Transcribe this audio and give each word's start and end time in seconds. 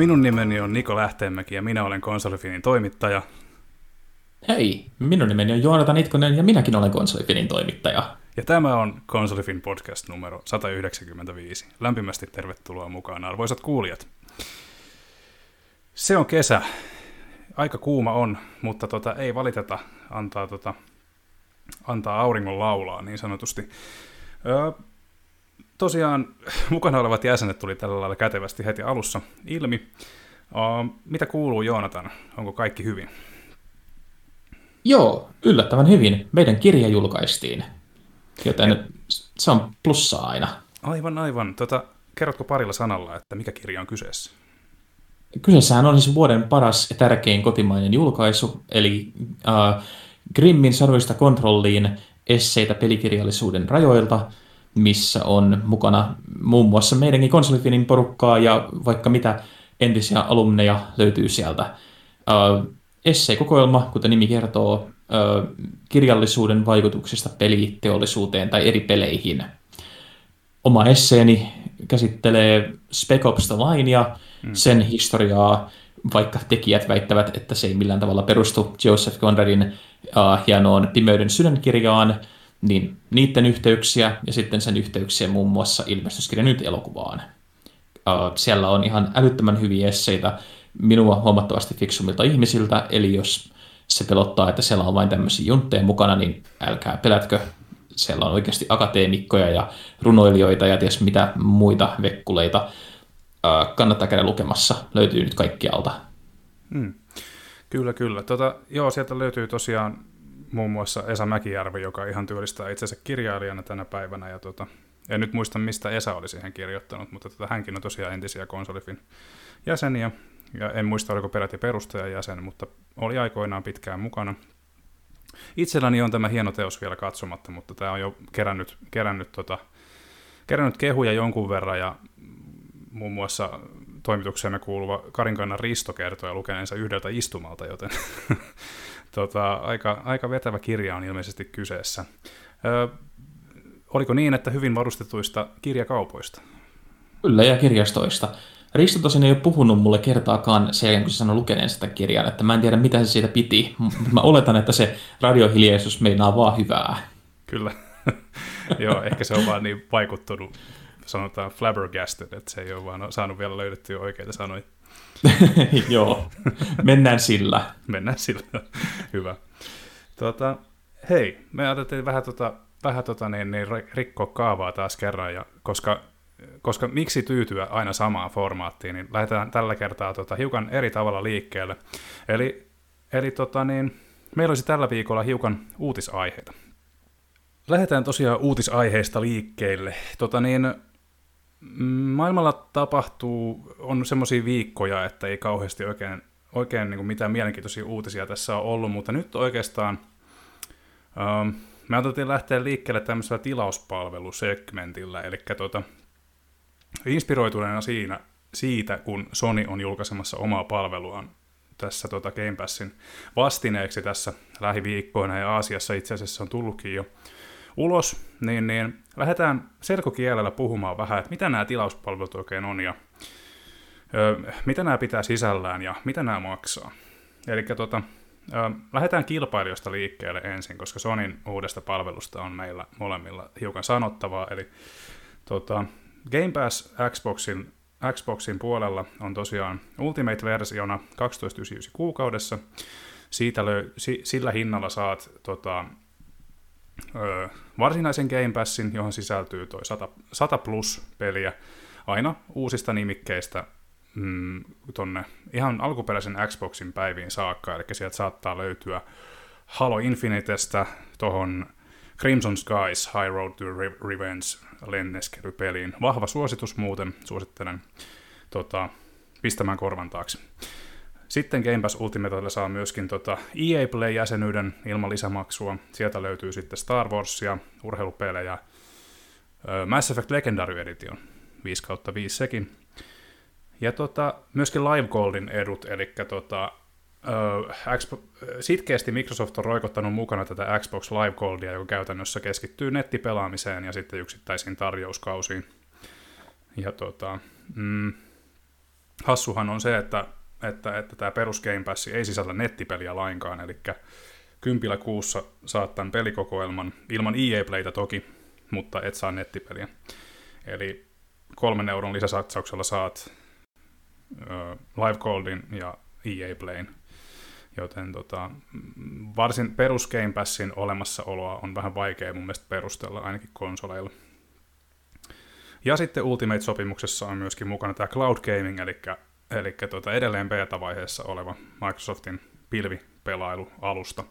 Minun 0.00 0.22
nimeni 0.22 0.60
on 0.60 0.72
Niko 0.72 0.96
Lähteenmäki 0.96 1.54
ja 1.54 1.62
minä 1.62 1.84
olen 1.84 2.00
Konsolifinin 2.00 2.62
toimittaja. 2.62 3.22
Hei, 4.48 4.86
minun 4.98 5.28
nimeni 5.28 5.52
on 5.52 5.62
Joonatan 5.62 5.96
Itkonen 5.96 6.36
ja 6.36 6.42
minäkin 6.42 6.76
olen 6.76 6.90
Konsolifinin 6.90 7.48
toimittaja. 7.48 8.16
Ja 8.36 8.44
tämä 8.44 8.76
on 8.76 9.02
Konsolifin 9.06 9.60
podcast 9.60 10.08
numero 10.08 10.42
195. 10.44 11.66
Lämpimästi 11.80 12.26
tervetuloa 12.26 12.88
mukaan, 12.88 13.24
arvoisat 13.24 13.60
kuulijat. 13.60 14.08
Se 15.94 16.16
on 16.16 16.26
kesä. 16.26 16.62
Aika 17.56 17.78
kuuma 17.78 18.12
on, 18.12 18.38
mutta 18.62 18.86
tota, 18.86 19.14
ei 19.14 19.34
valiteta. 19.34 19.78
Antaa, 20.10 20.46
tota, 20.46 20.74
antaa 21.86 22.20
auringon 22.20 22.58
laulaa 22.58 23.02
niin 23.02 23.18
sanotusti. 23.18 23.68
Öö, 24.46 24.72
tosiaan 25.80 26.28
mukana 26.70 27.00
olevat 27.00 27.24
jäsenet 27.24 27.58
tuli 27.58 27.74
tällä 27.74 28.00
lailla 28.00 28.16
kätevästi 28.16 28.64
heti 28.64 28.82
alussa 28.82 29.20
ilmi. 29.46 29.86
Uh, 30.54 30.94
mitä 31.04 31.26
kuuluu 31.26 31.62
Joonatan? 31.62 32.10
Onko 32.38 32.52
kaikki 32.52 32.84
hyvin? 32.84 33.08
Joo, 34.84 35.30
yllättävän 35.44 35.88
hyvin. 35.88 36.28
Meidän 36.32 36.56
kirja 36.56 36.88
julkaistiin, 36.88 37.64
joten 38.44 38.72
Et... 38.72 38.78
se 39.38 39.50
on 39.50 39.70
plussaa 39.82 40.26
aina. 40.26 40.48
Aivan, 40.82 41.18
aivan. 41.18 41.54
Tota, 41.54 41.84
kerrotko 42.14 42.44
parilla 42.44 42.72
sanalla, 42.72 43.16
että 43.16 43.34
mikä 43.34 43.52
kirja 43.52 43.80
on 43.80 43.86
kyseessä? 43.86 44.30
Kyseessähän 45.42 45.86
on 45.86 46.00
siis 46.00 46.14
vuoden 46.14 46.42
paras 46.42 46.90
ja 46.90 46.96
tärkein 46.96 47.42
kotimainen 47.42 47.92
julkaisu, 47.92 48.62
eli 48.68 49.12
uh, 49.18 49.82
Grimmin 50.34 50.74
sanoista 50.74 51.14
kontrolliin 51.14 51.98
esseitä 52.26 52.74
pelikirjallisuuden 52.74 53.68
rajoilta– 53.68 54.26
missä 54.74 55.24
on 55.24 55.62
mukana 55.64 56.14
muun 56.42 56.68
muassa 56.68 56.96
meidänkin 56.96 57.30
konsolifinin 57.30 57.84
porukkaa 57.84 58.38
ja 58.38 58.68
vaikka 58.84 59.10
mitä 59.10 59.42
entisiä 59.80 60.20
alumneja 60.20 60.80
löytyy 60.96 61.28
sieltä. 61.28 61.74
Esseekokoelma, 63.04 63.88
kuten 63.92 64.10
nimi 64.10 64.26
kertoo, 64.26 64.90
kirjallisuuden 65.88 66.66
vaikutuksista 66.66 67.30
peliteollisuuteen 67.38 68.48
tai 68.48 68.68
eri 68.68 68.80
peleihin. 68.80 69.44
Oma 70.64 70.84
esseeni 70.84 71.52
käsittelee 71.88 72.72
Spec 72.92 73.26
Ops 73.26 73.46
The 73.48 73.56
Linea, 73.56 74.16
hmm. 74.42 74.54
sen 74.54 74.80
historiaa, 74.80 75.70
vaikka 76.14 76.38
tekijät 76.48 76.88
väittävät, 76.88 77.36
että 77.36 77.54
se 77.54 77.66
ei 77.66 77.74
millään 77.74 78.00
tavalla 78.00 78.22
perustu 78.22 78.76
Joseph 78.84 79.18
Conradin 79.18 79.62
uh, 79.62 80.46
hienoon 80.46 80.88
Pimeyden 80.92 81.30
sydänkirjaan, 81.30 82.20
niin 82.60 82.96
niiden 83.10 83.46
yhteyksiä 83.46 84.16
ja 84.26 84.32
sitten 84.32 84.60
sen 84.60 84.76
yhteyksiä 84.76 85.28
muun 85.28 85.50
muassa 85.50 85.84
ilmestyskirja 85.86 86.44
nyt 86.44 86.62
elokuvaan. 86.62 87.22
Siellä 88.34 88.68
on 88.68 88.84
ihan 88.84 89.12
älyttömän 89.14 89.60
hyviä 89.60 89.88
esseitä 89.88 90.38
minua 90.82 91.20
huomattavasti 91.20 91.74
fiksumilta 91.74 92.22
ihmisiltä, 92.22 92.86
eli 92.90 93.14
jos 93.14 93.52
se 93.88 94.04
pelottaa, 94.04 94.48
että 94.48 94.62
siellä 94.62 94.84
on 94.84 94.94
vain 94.94 95.08
tämmöisiä 95.08 95.46
juntteja 95.46 95.82
mukana, 95.82 96.16
niin 96.16 96.42
älkää 96.60 96.96
pelätkö. 96.96 97.40
Siellä 97.96 98.26
on 98.26 98.32
oikeasti 98.32 98.66
akateemikkoja 98.68 99.50
ja 99.50 99.68
runoilijoita 100.02 100.66
ja 100.66 100.76
ties 100.76 101.00
mitä 101.00 101.32
muita 101.36 101.96
vekkuleita. 102.02 102.68
Kannattaa 103.74 104.08
käydä 104.08 104.24
lukemassa, 104.24 104.74
löytyy 104.94 105.24
nyt 105.24 105.34
kaikkialta. 105.34 106.00
Hmm. 106.74 106.94
Kyllä, 107.70 107.92
kyllä. 107.92 108.22
Tota, 108.22 108.54
joo, 108.70 108.90
sieltä 108.90 109.18
löytyy 109.18 109.46
tosiaan 109.46 110.04
muun 110.52 110.70
muassa 110.70 111.02
Esa 111.06 111.26
Mäkijärvi, 111.26 111.82
joka 111.82 112.06
ihan 112.06 112.26
työllistää 112.26 112.70
itsensä 112.70 112.96
kirjailijana 113.04 113.62
tänä 113.62 113.84
päivänä. 113.84 114.28
Ja 114.28 114.38
tota, 114.38 114.66
en 115.08 115.20
nyt 115.20 115.32
muista, 115.32 115.58
mistä 115.58 115.90
Esa 115.90 116.14
oli 116.14 116.28
siihen 116.28 116.52
kirjoittanut, 116.52 117.12
mutta 117.12 117.28
tota, 117.28 117.46
hänkin 117.50 117.76
on 117.76 117.82
tosiaan 117.82 118.14
entisiä 118.14 118.46
konsolifin 118.46 119.00
jäseniä. 119.66 120.10
Ja 120.54 120.70
en 120.70 120.86
muista, 120.86 121.12
oliko 121.12 121.28
peräti 121.28 121.58
perustajajäsen, 121.58 122.42
mutta 122.42 122.66
oli 122.96 123.18
aikoinaan 123.18 123.62
pitkään 123.62 124.00
mukana. 124.00 124.34
Itselläni 125.56 126.02
on 126.02 126.10
tämä 126.10 126.28
hieno 126.28 126.52
teos 126.52 126.80
vielä 126.80 126.96
katsomatta, 126.96 127.52
mutta 127.52 127.74
tämä 127.74 127.92
on 127.92 128.00
jo 128.00 128.16
kerännyt, 128.32 128.76
kerännyt, 128.90 129.32
tota, 129.32 129.58
kerännyt 130.46 130.76
kehuja 130.76 131.12
jonkun 131.12 131.48
verran 131.48 131.78
ja 131.78 131.96
muun 132.90 133.12
muassa 133.12 133.60
toimitukseemme 134.02 134.58
kuuluva 134.58 135.04
Karinkannan 135.12 135.60
Risto 135.60 135.92
kertoi 135.92 136.34
lukeneensa 136.34 136.74
yhdeltä 136.74 137.08
istumalta, 137.08 137.66
joten 137.66 137.90
tota, 139.14 139.52
aika, 139.52 140.02
aika 140.04 140.30
vetävä 140.30 140.58
kirja 140.58 140.96
on 140.96 141.04
ilmeisesti 141.04 141.44
kyseessä. 141.44 142.04
Ö, 142.64 142.88
oliko 143.94 144.14
niin, 144.14 144.34
että 144.34 144.50
hyvin 144.50 144.74
varustetuista 144.74 145.48
kirjakaupoista? 145.62 146.40
Kyllä, 147.22 147.44
ja 147.44 147.56
kirjastoista. 147.56 148.28
Risto 148.74 148.98
tosin 148.98 149.22
ei 149.22 149.30
ole 149.30 149.40
puhunut 149.40 149.82
mulle 149.82 149.98
kertaakaan 149.98 150.74
sen 150.74 150.86
jälkeen, 150.86 151.02
kun 151.02 151.10
se 151.10 151.16
sanoi 151.16 151.36
lukeneen 151.36 151.70
sitä 151.70 151.86
kirjaa, 151.86 152.28
että 152.28 152.44
mä 152.44 152.54
en 152.54 152.60
tiedä, 152.60 152.76
mitä 152.76 152.98
se 152.98 153.10
siitä 153.10 153.28
piti. 153.28 153.76
Mä 154.12 154.20
oletan, 154.20 154.56
että 154.56 154.72
se 154.72 154.96
radiohiljaisuus 155.20 156.00
meinaa 156.00 156.36
vaan 156.36 156.56
hyvää. 156.58 156.96
Kyllä. 157.46 157.70
Joo, 158.78 159.02
ehkä 159.02 159.24
se 159.24 159.34
on 159.34 159.46
vaan 159.46 159.62
niin 159.62 159.86
vaikuttunut, 159.92 160.58
sanotaan 161.06 161.50
flabbergasted, 161.50 162.32
että 162.32 162.50
se 162.50 162.60
ei 162.60 162.72
ole 162.72 162.84
vaan 162.84 163.12
saanut 163.12 163.38
vielä 163.38 163.56
löydettyä 163.56 163.98
oikeita 163.98 164.32
sanoja. 164.32 164.62
Joo, 165.88 166.30
mennään 166.82 167.20
sillä. 167.20 167.74
mennään 167.86 168.18
sillä, 168.18 168.42
hyvä. 169.12 169.36
Tuota, 170.18 170.56
hei, 171.10 171.46
me 171.52 171.62
ajateltiin 171.62 172.04
vähän, 172.04 172.22
tota, 172.22 172.54
vähän 172.84 173.04
tota, 173.04 173.28
niin, 173.28 173.50
niin 173.50 173.66
rikkoa 173.94 174.26
kaavaa 174.26 174.72
taas 174.72 174.96
kerran, 174.96 175.34
ja 175.34 175.46
koska, 175.62 176.00
koska 176.62 176.88
miksi 176.88 177.22
tyytyä 177.22 177.64
aina 177.64 177.92
samaan 177.92 178.30
formaattiin, 178.30 178.94
niin 178.94 179.08
lähdetään 179.12 179.50
tällä 179.50 179.74
kertaa 179.74 180.14
tota, 180.14 180.36
hiukan 180.36 180.70
eri 180.70 180.90
tavalla 180.90 181.22
liikkeelle. 181.22 181.76
Eli, 182.28 182.70
eli 183.12 183.30
tota, 183.30 183.64
niin, 183.64 184.00
meillä 184.36 184.50
olisi 184.50 184.66
tällä 184.66 184.90
viikolla 184.90 185.22
hiukan 185.22 185.60
uutisaiheita. 185.78 186.52
Lähdetään 187.68 188.04
tosiaan 188.04 188.40
uutisaiheista 188.40 189.20
liikkeelle. 189.20 189.94
Tota, 190.18 190.40
niin, 190.40 190.74
maailmalla 191.60 192.68
tapahtuu, 192.72 193.74
on 193.78 194.06
semmoisia 194.06 194.44
viikkoja, 194.44 195.04
että 195.04 195.26
ei 195.26 195.38
kauheasti 195.38 195.84
oikein, 195.84 196.22
oikein 196.52 196.90
niin 196.90 196.98
kuin 196.98 197.06
mitään 197.06 197.30
mielenkiintoisia 197.30 197.84
uutisia 197.84 198.26
tässä 198.26 198.56
on 198.56 198.62
ollut, 198.62 198.92
mutta 198.92 199.12
nyt 199.12 199.34
oikeastaan 199.34 199.98
ähm, 201.20 201.48
me 201.88 202.28
lähteä 202.28 202.64
liikkeelle 202.64 203.00
tämmöisellä 203.00 203.42
tilauspalvelusegmentillä, 203.42 205.20
eli 205.22 205.38
tuota, 205.56 205.82
inspiroituneena 207.06 207.80
siinä, 207.80 208.20
siitä, 208.54 208.98
kun 208.98 209.28
Sony 209.32 209.64
on 209.68 209.80
julkaisemassa 209.80 210.36
omaa 210.36 210.64
palveluaan 210.64 211.30
tässä 211.80 212.08
tuota 212.08 212.30
Game 212.30 212.56
Passin 212.56 212.92
vastineeksi 213.36 214.02
tässä 214.02 214.32
lähiviikkoina, 214.60 215.38
ja 215.38 215.50
Aasiassa 215.50 215.94
itse 215.94 216.14
asiassa 216.14 216.44
on 216.44 216.48
tullutkin 216.48 216.94
jo 216.94 217.06
ulos, 217.76 218.26
niin, 218.40 218.66
niin 218.66 218.98
lähdetään 219.16 219.70
selkokielellä 219.80 220.50
puhumaan 220.50 220.96
vähän, 220.96 221.18
että 221.18 221.30
mitä 221.30 221.48
nämä 221.48 221.64
tilauspalvelut 221.64 222.34
oikein 222.34 222.64
on 222.64 222.80
ja 222.80 222.94
ö, 224.14 224.52
mitä 224.64 224.84
nämä 224.84 224.98
pitää 224.98 225.22
sisällään 225.22 225.82
ja 225.82 225.94
mitä 226.04 226.22
nämä 226.22 226.40
maksaa. 226.40 226.90
Eli 227.48 227.62
tota, 227.62 228.02
lähdetään 228.92 229.24
kilpailijoista 229.24 229.92
liikkeelle 229.92 230.40
ensin, 230.40 230.78
koska 230.78 230.98
Sonin 230.98 231.40
uudesta 231.48 231.80
palvelusta 231.80 232.42
on 232.42 232.52
meillä 232.52 232.86
molemmilla 232.98 233.50
hiukan 233.60 233.84
sanottavaa. 233.84 234.46
Eli 234.50 234.68
tota, 235.44 235.84
Game 236.32 236.52
Pass 236.52 236.94
Xboxin, 237.10 237.72
Xboxin 238.12 238.58
puolella 238.58 239.04
on 239.20 239.34
tosiaan 239.34 239.80
Ultimate-versiona 239.98 240.98
12,99 240.98 241.90
kuukaudessa. 241.92 242.58
Siitä 243.30 243.64
löy, 243.64 243.92
si, 243.96 244.20
sillä 244.24 244.50
hinnalla 244.50 244.88
saat 244.88 245.30
tota, 245.42 245.84
öö, 247.16 247.48
varsinaisen 247.78 248.26
Game 248.26 248.52
Passin, 248.52 248.94
johon 248.94 249.12
sisältyy 249.12 249.66
toi 249.66 249.84
100, 249.84 250.08
100 250.32 250.58
plus 250.58 251.02
peliä 251.18 251.52
aina 252.06 252.34
uusista 252.54 252.92
nimikkeistä 252.92 253.64
mm, 254.14 254.64
tonne 254.94 255.24
ihan 255.52 255.80
alkuperäisen 255.80 256.36
Xboxin 256.46 256.92
päiviin 256.92 257.30
saakka, 257.30 257.74
eli 257.74 257.84
sieltä 257.92 258.16
saattaa 258.16 258.58
löytyä 258.58 259.00
Halo 259.66 259.98
Infinitestä 259.98 260.86
tuohon 261.18 261.66
Crimson 262.18 262.56
Skies 262.56 263.06
High 263.14 263.34
Road 263.34 263.52
to 263.52 263.64
Revenge 264.08 264.46
lenneskelypeliin. 264.86 265.92
Vahva 266.00 266.26
suositus 266.26 266.76
muuten, 266.76 267.14
suosittelen 267.24 267.82
tota, 268.50 268.88
pistämään 269.42 269.78
korvan 269.78 270.10
taakse. 270.10 270.38
Sitten 271.30 271.62
Game 271.62 271.80
Pass 271.80 272.00
Ultimatella 272.00 272.50
saa 272.50 272.68
myöskin 272.68 273.08
tota 273.08 273.38
EA 273.54 273.88
Play-jäsenyyden 273.88 274.74
ilman 274.86 275.10
lisämaksua. 275.10 275.76
Sieltä 275.92 276.22
löytyy 276.22 276.52
sitten 276.52 276.76
Star 276.76 277.08
Warsia, 277.08 277.58
urheilupelejä, 277.82 278.58
Mass 279.86 280.10
Effect 280.10 280.30
Legendary 280.30 280.80
Edition, 280.80 281.18
5 281.64 281.82
kautta 281.82 282.14
5 282.14 282.36
sekin. 282.36 282.70
Ja 283.80 283.92
tota, 283.92 284.34
myöskin 284.54 284.84
Live 284.84 285.08
Goldin 285.08 285.48
edut, 285.48 285.84
eli 285.84 286.12
tota, 286.28 286.72
Xbox, 287.98 288.20
sitkeästi 288.60 289.12
Microsoft 289.12 289.58
on 289.58 289.64
roikottanut 289.64 290.14
mukana 290.14 290.44
tätä 290.44 290.78
Xbox 290.78 291.10
Live 291.10 291.36
Goldia, 291.36 291.72
joka 291.72 291.86
käytännössä 291.86 292.40
keskittyy 292.40 292.90
nettipelaamiseen 292.90 293.84
ja 293.84 293.92
sitten 293.92 294.20
yksittäisiin 294.20 294.76
tarjouskausiin. 294.76 295.64
Ja 296.76 296.92
tota, 296.92 297.38
mm, 297.74 298.12
hassuhan 299.24 299.68
on 299.68 299.80
se, 299.80 299.96
että, 299.96 300.24
että, 300.62 300.98
että 300.98 301.16
tämä 301.16 301.30
perus 301.30 301.60
Game 301.60 301.82
Pass 301.84 302.08
ei 302.08 302.24
sisällä 302.24 302.52
nettipeliä 302.52 303.16
lainkaan, 303.16 303.60
eli 303.60 303.76
kympillä 304.60 304.96
kuussa 304.96 305.42
saat 305.66 305.94
tämän 305.94 306.12
pelikokoelman, 306.12 306.92
ilman 307.12 307.34
EA 307.36 307.64
Playtä 307.64 307.92
toki, 307.92 308.24
mutta 308.70 309.02
et 309.02 309.14
saa 309.14 309.32
nettipeliä. 309.32 309.88
Eli 310.66 311.10
kolmen 311.56 311.88
euron 311.88 312.12
lisäsatsauksella 312.12 312.82
saat 312.82 313.32
ö, 314.40 314.76
Live 314.96 315.18
Goldin 315.18 315.62
ja 315.70 315.94
EA 316.24 316.54
Playn. 316.56 316.88
Joten 317.76 318.12
tota, 318.12 318.50
varsin 319.36 319.74
perus 319.74 320.06
Game 320.06 320.32
Passin 320.32 320.72
olemassaoloa 320.76 321.60
on 321.62 321.74
vähän 321.74 321.94
vaikea 321.94 322.34
mun 322.34 322.42
mielestä 322.42 322.66
perustella 322.68 323.20
ainakin 323.20 323.50
konsoleilla. 323.52 324.10
Ja 325.84 325.96
sitten 325.96 326.22
Ultimate-sopimuksessa 326.22 327.26
on 327.26 327.38
myöskin 327.38 327.68
mukana 327.68 327.94
tämä 327.94 328.06
Cloud 328.06 328.36
Gaming, 328.36 328.80
eli, 328.80 329.00
eli 329.50 329.72
tota 329.90 330.12
edelleen 330.12 330.48
beta-vaiheessa 330.48 331.24
oleva 331.24 331.54
Microsoftin 331.80 332.40
pilvipelailualusta, 332.70 334.24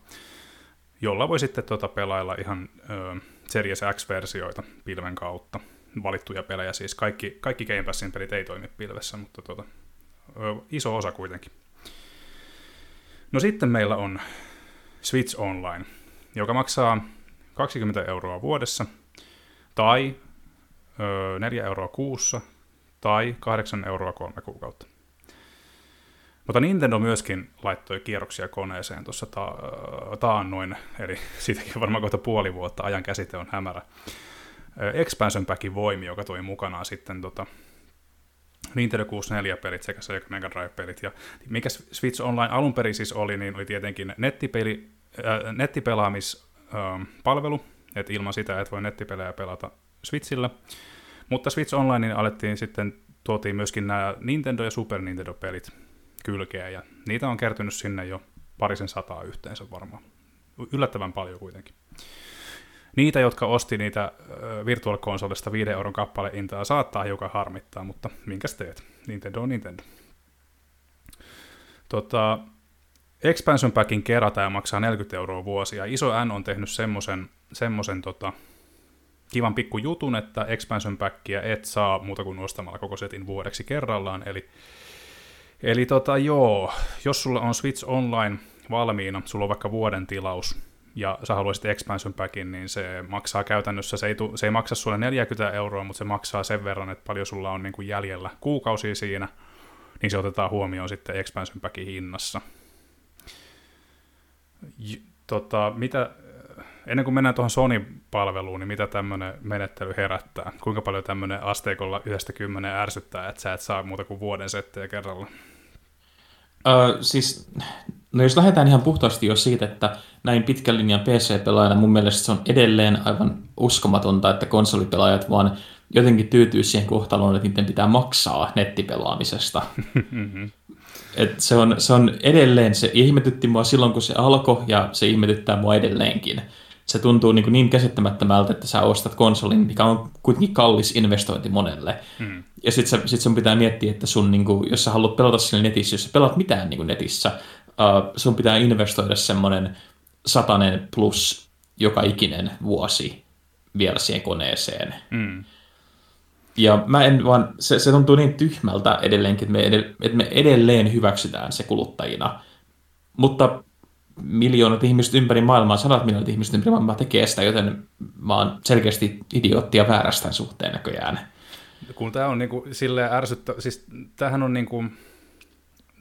jolla 1.01 1.29
voi 1.29 1.39
sitten 1.39 1.63
tota 1.63 1.87
pelailla 1.87 2.35
ihan 2.39 2.69
ö, 2.89 3.15
Series 3.47 3.81
X-versioita 3.95 4.63
pilven 4.85 5.15
kautta. 5.15 5.59
Valittuja 6.03 6.43
pelejä 6.43 6.73
siis. 6.73 6.95
Kaikki, 6.95 7.37
kaikki 7.41 7.65
Game 7.65 7.83
Passin 7.83 8.11
pelit 8.11 8.33
ei 8.33 8.43
toimi 8.45 8.67
pilvessä, 8.77 9.17
mutta 9.17 9.41
tota, 9.41 9.63
ö, 10.29 10.55
iso 10.69 10.95
osa 10.95 11.11
kuitenkin. 11.11 11.51
No 13.31 13.39
sitten 13.39 13.69
meillä 13.69 13.95
on 13.95 14.19
Switch 15.01 15.39
Online, 15.39 15.85
joka 16.35 16.53
maksaa 16.53 17.05
20 17.53 18.03
euroa 18.03 18.41
vuodessa 18.41 18.85
tai 19.75 20.15
4 21.39 21.65
euroa 21.65 21.87
kuussa 21.87 22.41
tai 23.01 23.35
8 23.39 23.87
euroa 23.87 24.13
kolme 24.13 24.41
kuukautta. 24.41 24.85
Mutta 26.49 26.59
Nintendo 26.59 26.99
myöskin 26.99 27.49
laittoi 27.63 27.99
kierroksia 27.99 28.47
koneeseen 28.47 29.03
tuossa 29.03 29.25
ta- 29.25 29.57
taannoin, 30.19 30.75
eli 30.99 31.15
siitäkin 31.39 31.73
varmaan 31.79 32.01
kohta 32.01 32.17
puoli 32.17 32.53
vuotta, 32.53 32.83
ajan 32.83 33.03
käsite 33.03 33.37
on 33.37 33.47
hämärä. 33.51 33.81
Expansion 34.93 35.45
Packin 35.45 35.75
voimi, 35.75 36.05
joka 36.05 36.23
toi 36.23 36.41
mukanaan 36.41 36.85
sitten 36.85 37.21
tota, 37.21 37.45
Nintendo 38.75 39.05
64-pelit 39.05 39.83
sekä 39.83 40.01
Sega 40.01 40.25
Mega 40.29 40.49
Drive-pelit. 40.49 41.03
Ja 41.03 41.11
mikä 41.49 41.69
Switch 41.69 42.21
Online 42.21 42.53
alun 42.53 42.73
perin 42.73 42.95
siis 42.95 43.13
oli, 43.13 43.37
niin 43.37 43.55
oli 43.55 43.65
tietenkin 43.65 44.13
nettipeli, 44.17 44.89
äh, 45.19 45.53
nettipelaamispalvelu, 45.53 47.55
äh, 47.55 47.61
että 47.95 48.13
ilman 48.13 48.33
sitä 48.33 48.61
et 48.61 48.71
voi 48.71 48.81
nettipelejä 48.81 49.33
pelata 49.33 49.71
Switchillä. 50.03 50.49
Mutta 51.29 51.49
Switch 51.49 51.75
Online 51.75 52.07
niin 52.07 52.17
alettiin 52.17 52.57
sitten, 52.57 52.93
tuotiin 53.23 53.55
myöskin 53.55 53.87
nämä 53.87 54.15
Nintendo 54.19 54.63
ja 54.63 54.71
Super 54.71 55.01
Nintendo-pelit 55.01 55.88
kylkeä, 56.25 56.69
ja 56.69 56.83
niitä 57.07 57.29
on 57.29 57.37
kertynyt 57.37 57.73
sinne 57.73 58.05
jo 58.05 58.21
parisen 58.57 58.87
sataa 58.87 59.23
yhteensä 59.23 59.69
varmaan. 59.71 60.03
Yllättävän 60.73 61.13
paljon 61.13 61.39
kuitenkin. 61.39 61.75
Niitä, 62.95 63.19
jotka 63.19 63.45
osti 63.45 63.77
niitä 63.77 64.11
Virtual 64.65 64.97
Consolesta 64.97 65.51
5 65.51 65.71
euron 65.71 65.93
intaa, 66.33 66.63
saattaa 66.63 67.03
hiukan 67.03 67.29
harmittaa, 67.33 67.83
mutta 67.83 68.09
minkäs 68.25 68.53
teet? 68.53 68.83
Nintendo 69.07 69.41
on 69.41 69.49
Nintendo. 69.49 69.83
Tota, 71.89 72.39
Expansion 73.23 73.71
Packin 73.71 74.03
kerätä 74.03 74.41
ja 74.41 74.49
maksaa 74.49 74.79
40 74.79 75.17
euroa 75.17 75.45
vuosia. 75.45 75.85
Iso 75.85 76.25
N 76.25 76.31
on 76.31 76.43
tehnyt 76.43 76.69
semmoisen, 76.69 77.29
semmoisen 77.53 78.01
tota, 78.01 78.33
kivan 79.31 79.55
pikku 79.55 79.77
jutun, 79.77 80.15
että 80.15 80.43
expansion 80.43 80.97
packia 80.97 81.41
et 81.41 81.65
saa 81.65 81.99
muuta 81.99 82.23
kuin 82.23 82.39
ostamalla 82.39 82.79
koko 82.79 82.97
setin 82.97 83.27
vuodeksi 83.27 83.63
kerrallaan, 83.63 84.27
eli, 84.27 84.49
eli 85.63 85.85
tota, 85.85 86.17
joo, 86.17 86.73
jos 87.05 87.23
sulla 87.23 87.41
on 87.41 87.53
Switch 87.53 87.83
Online 87.87 88.39
valmiina, 88.69 89.21
sulla 89.25 89.45
on 89.45 89.49
vaikka 89.49 89.71
vuoden 89.71 90.07
tilaus, 90.07 90.59
ja 90.95 91.19
sä 91.23 91.35
haluaisit 91.35 91.65
expansion 91.65 92.13
packin, 92.13 92.51
niin 92.51 92.69
se 92.69 93.03
maksaa 93.07 93.43
käytännössä, 93.43 93.97
se 93.97 94.07
ei, 94.07 94.15
tu, 94.15 94.31
se 94.35 94.47
ei 94.47 94.51
maksa 94.51 94.75
sulle 94.75 94.97
40 94.97 95.51
euroa, 95.51 95.83
mutta 95.83 95.97
se 95.97 96.03
maksaa 96.03 96.43
sen 96.43 96.63
verran, 96.63 96.89
että 96.89 97.03
paljon 97.07 97.25
sulla 97.25 97.51
on 97.51 97.63
niin 97.63 97.73
kuin 97.73 97.87
jäljellä 97.87 98.29
kuukausia 98.41 98.95
siinä, 98.95 99.27
niin 100.01 100.09
se 100.09 100.17
otetaan 100.17 100.49
huomioon 100.49 100.89
sitten 100.89 101.15
expansion 101.15 101.61
packin 101.61 101.85
hinnassa. 101.85 102.41
J, 104.77 104.93
tota, 105.27 105.73
mitä, 105.75 106.11
ennen 106.89 107.03
kuin 107.03 107.13
mennään 107.13 107.35
tuohon 107.35 107.49
Sony-palveluun, 107.49 108.59
niin 108.59 108.67
mitä 108.67 108.87
tämmöinen 108.87 109.33
menettely 109.41 109.93
herättää? 109.97 110.51
Kuinka 110.61 110.81
paljon 110.81 111.03
tämmöinen 111.03 111.43
asteikolla 111.43 112.01
yhdestä 112.05 112.33
kymmenen 112.33 112.75
ärsyttää, 112.75 113.29
että 113.29 113.41
sä 113.41 113.53
et 113.53 113.61
saa 113.61 113.83
muuta 113.83 114.03
kuin 114.03 114.19
vuoden 114.19 114.49
settejä 114.49 114.87
kerralla? 114.87 115.27
Öö, 116.67 116.97
siis, 117.01 117.51
no 118.11 118.23
jos 118.23 118.37
lähdetään 118.37 118.67
ihan 118.67 118.81
puhtaasti 118.81 119.27
jo 119.27 119.35
siitä, 119.35 119.65
että 119.65 119.97
näin 120.23 120.43
pitkän 120.43 120.77
linjan 120.77 120.99
PC-pelaajana 120.99 121.75
mun 121.75 121.91
mielestä 121.91 122.25
se 122.25 122.31
on 122.31 122.41
edelleen 122.45 123.07
aivan 123.07 123.37
uskomatonta, 123.57 124.29
että 124.29 124.45
konsolipelaajat 124.45 125.29
vaan 125.29 125.57
jotenkin 125.95 126.27
tyytyy 126.27 126.63
siihen 126.63 126.87
kohtaloon, 126.87 127.35
että 127.35 127.47
niiden 127.47 127.65
pitää 127.65 127.87
maksaa 127.87 128.51
nettipelaamisesta. 128.55 129.61
Et 131.15 131.39
se, 131.39 131.55
on, 131.55 131.75
se 131.77 131.93
on 131.93 132.11
edelleen, 132.23 132.75
se 132.75 132.91
ihmetytti 132.93 133.47
mua 133.47 133.63
silloin 133.63 133.93
kun 133.93 134.01
se 134.01 134.13
alkoi 134.17 134.63
ja 134.67 134.89
se 134.91 135.07
ihmetyttää 135.07 135.61
mua 135.61 135.75
edelleenkin 135.75 136.41
se 136.89 136.99
tuntuu 136.99 137.31
niin, 137.31 137.53
niin 137.53 137.69
käsittämättömältä, 137.69 138.53
että 138.53 138.67
sä 138.67 138.81
ostat 138.81 139.15
konsolin, 139.15 139.59
mikä 139.59 139.85
on 139.85 140.11
kuitenkin 140.23 140.53
kallis 140.53 140.95
investointi 140.95 141.49
monelle. 141.49 141.99
Hmm. 142.19 142.43
Ja 142.63 142.71
sitten 142.71 143.07
sit 143.07 143.21
sun 143.21 143.35
pitää 143.35 143.55
miettiä, 143.55 143.91
että 143.91 144.07
sun, 144.07 144.31
niin 144.31 144.45
kuin, 144.45 144.69
jos 144.69 144.83
sä 144.83 144.91
haluat 144.91 145.15
pelata 145.15 145.37
sinne 145.37 145.69
netissä, 145.69 145.93
jos 145.93 146.03
sä 146.03 146.09
pelaat 146.13 146.37
mitään 146.37 146.69
niin 146.69 146.77
kuin 146.77 146.87
netissä, 146.87 147.31
uh, 147.67 148.11
sun 148.15 148.35
pitää 148.35 148.57
investoida 148.57 149.15
semmoinen 149.15 149.77
satanen 150.25 150.87
plus 150.95 151.49
joka 151.77 152.01
ikinen 152.01 152.51
vuosi 152.63 153.23
vielä 153.77 153.99
siihen 153.99 154.21
koneeseen. 154.21 154.95
Hmm. 155.11 155.43
Ja 156.57 156.83
mä 156.87 157.05
en 157.05 157.25
vaan, 157.25 157.53
se, 157.59 157.79
se 157.79 157.91
tuntuu 157.91 158.15
niin 158.15 158.33
tyhmältä 158.33 158.99
edelleenkin, 159.01 159.47
että 159.47 159.51
me, 159.51 159.85
että 160.01 160.17
me 160.17 160.27
edelleen 160.31 160.93
hyväksytään 160.93 161.51
se 161.51 161.63
kuluttajina. 161.63 162.39
Mutta 163.17 163.63
miljoonat 164.21 164.83
ihmiset 164.83 165.13
ympäri 165.13 165.41
maailmaa, 165.41 165.77
sadat 165.77 166.05
miljoonat 166.05 166.29
ihmiset 166.29 166.53
ympäri 166.53 166.71
maailmaa 166.71 166.95
tekee 166.95 167.27
sitä, 167.27 167.43
joten 167.43 167.83
mä 168.21 168.35
oon 168.35 168.59
selkeästi 168.65 169.19
idioottia 169.33 169.87
väärästä 169.87 170.31
suhteen 170.31 170.73
näköjään. 170.73 171.19
Kun 171.95 172.11
tämä 172.11 172.27
on 172.27 172.37
niinku 172.37 172.67
silleen 172.71 173.13
ärsyttä, 173.13 173.53
siis 173.59 173.85
tämähän 174.15 174.43
on 174.43 174.53
niinku, 174.53 174.83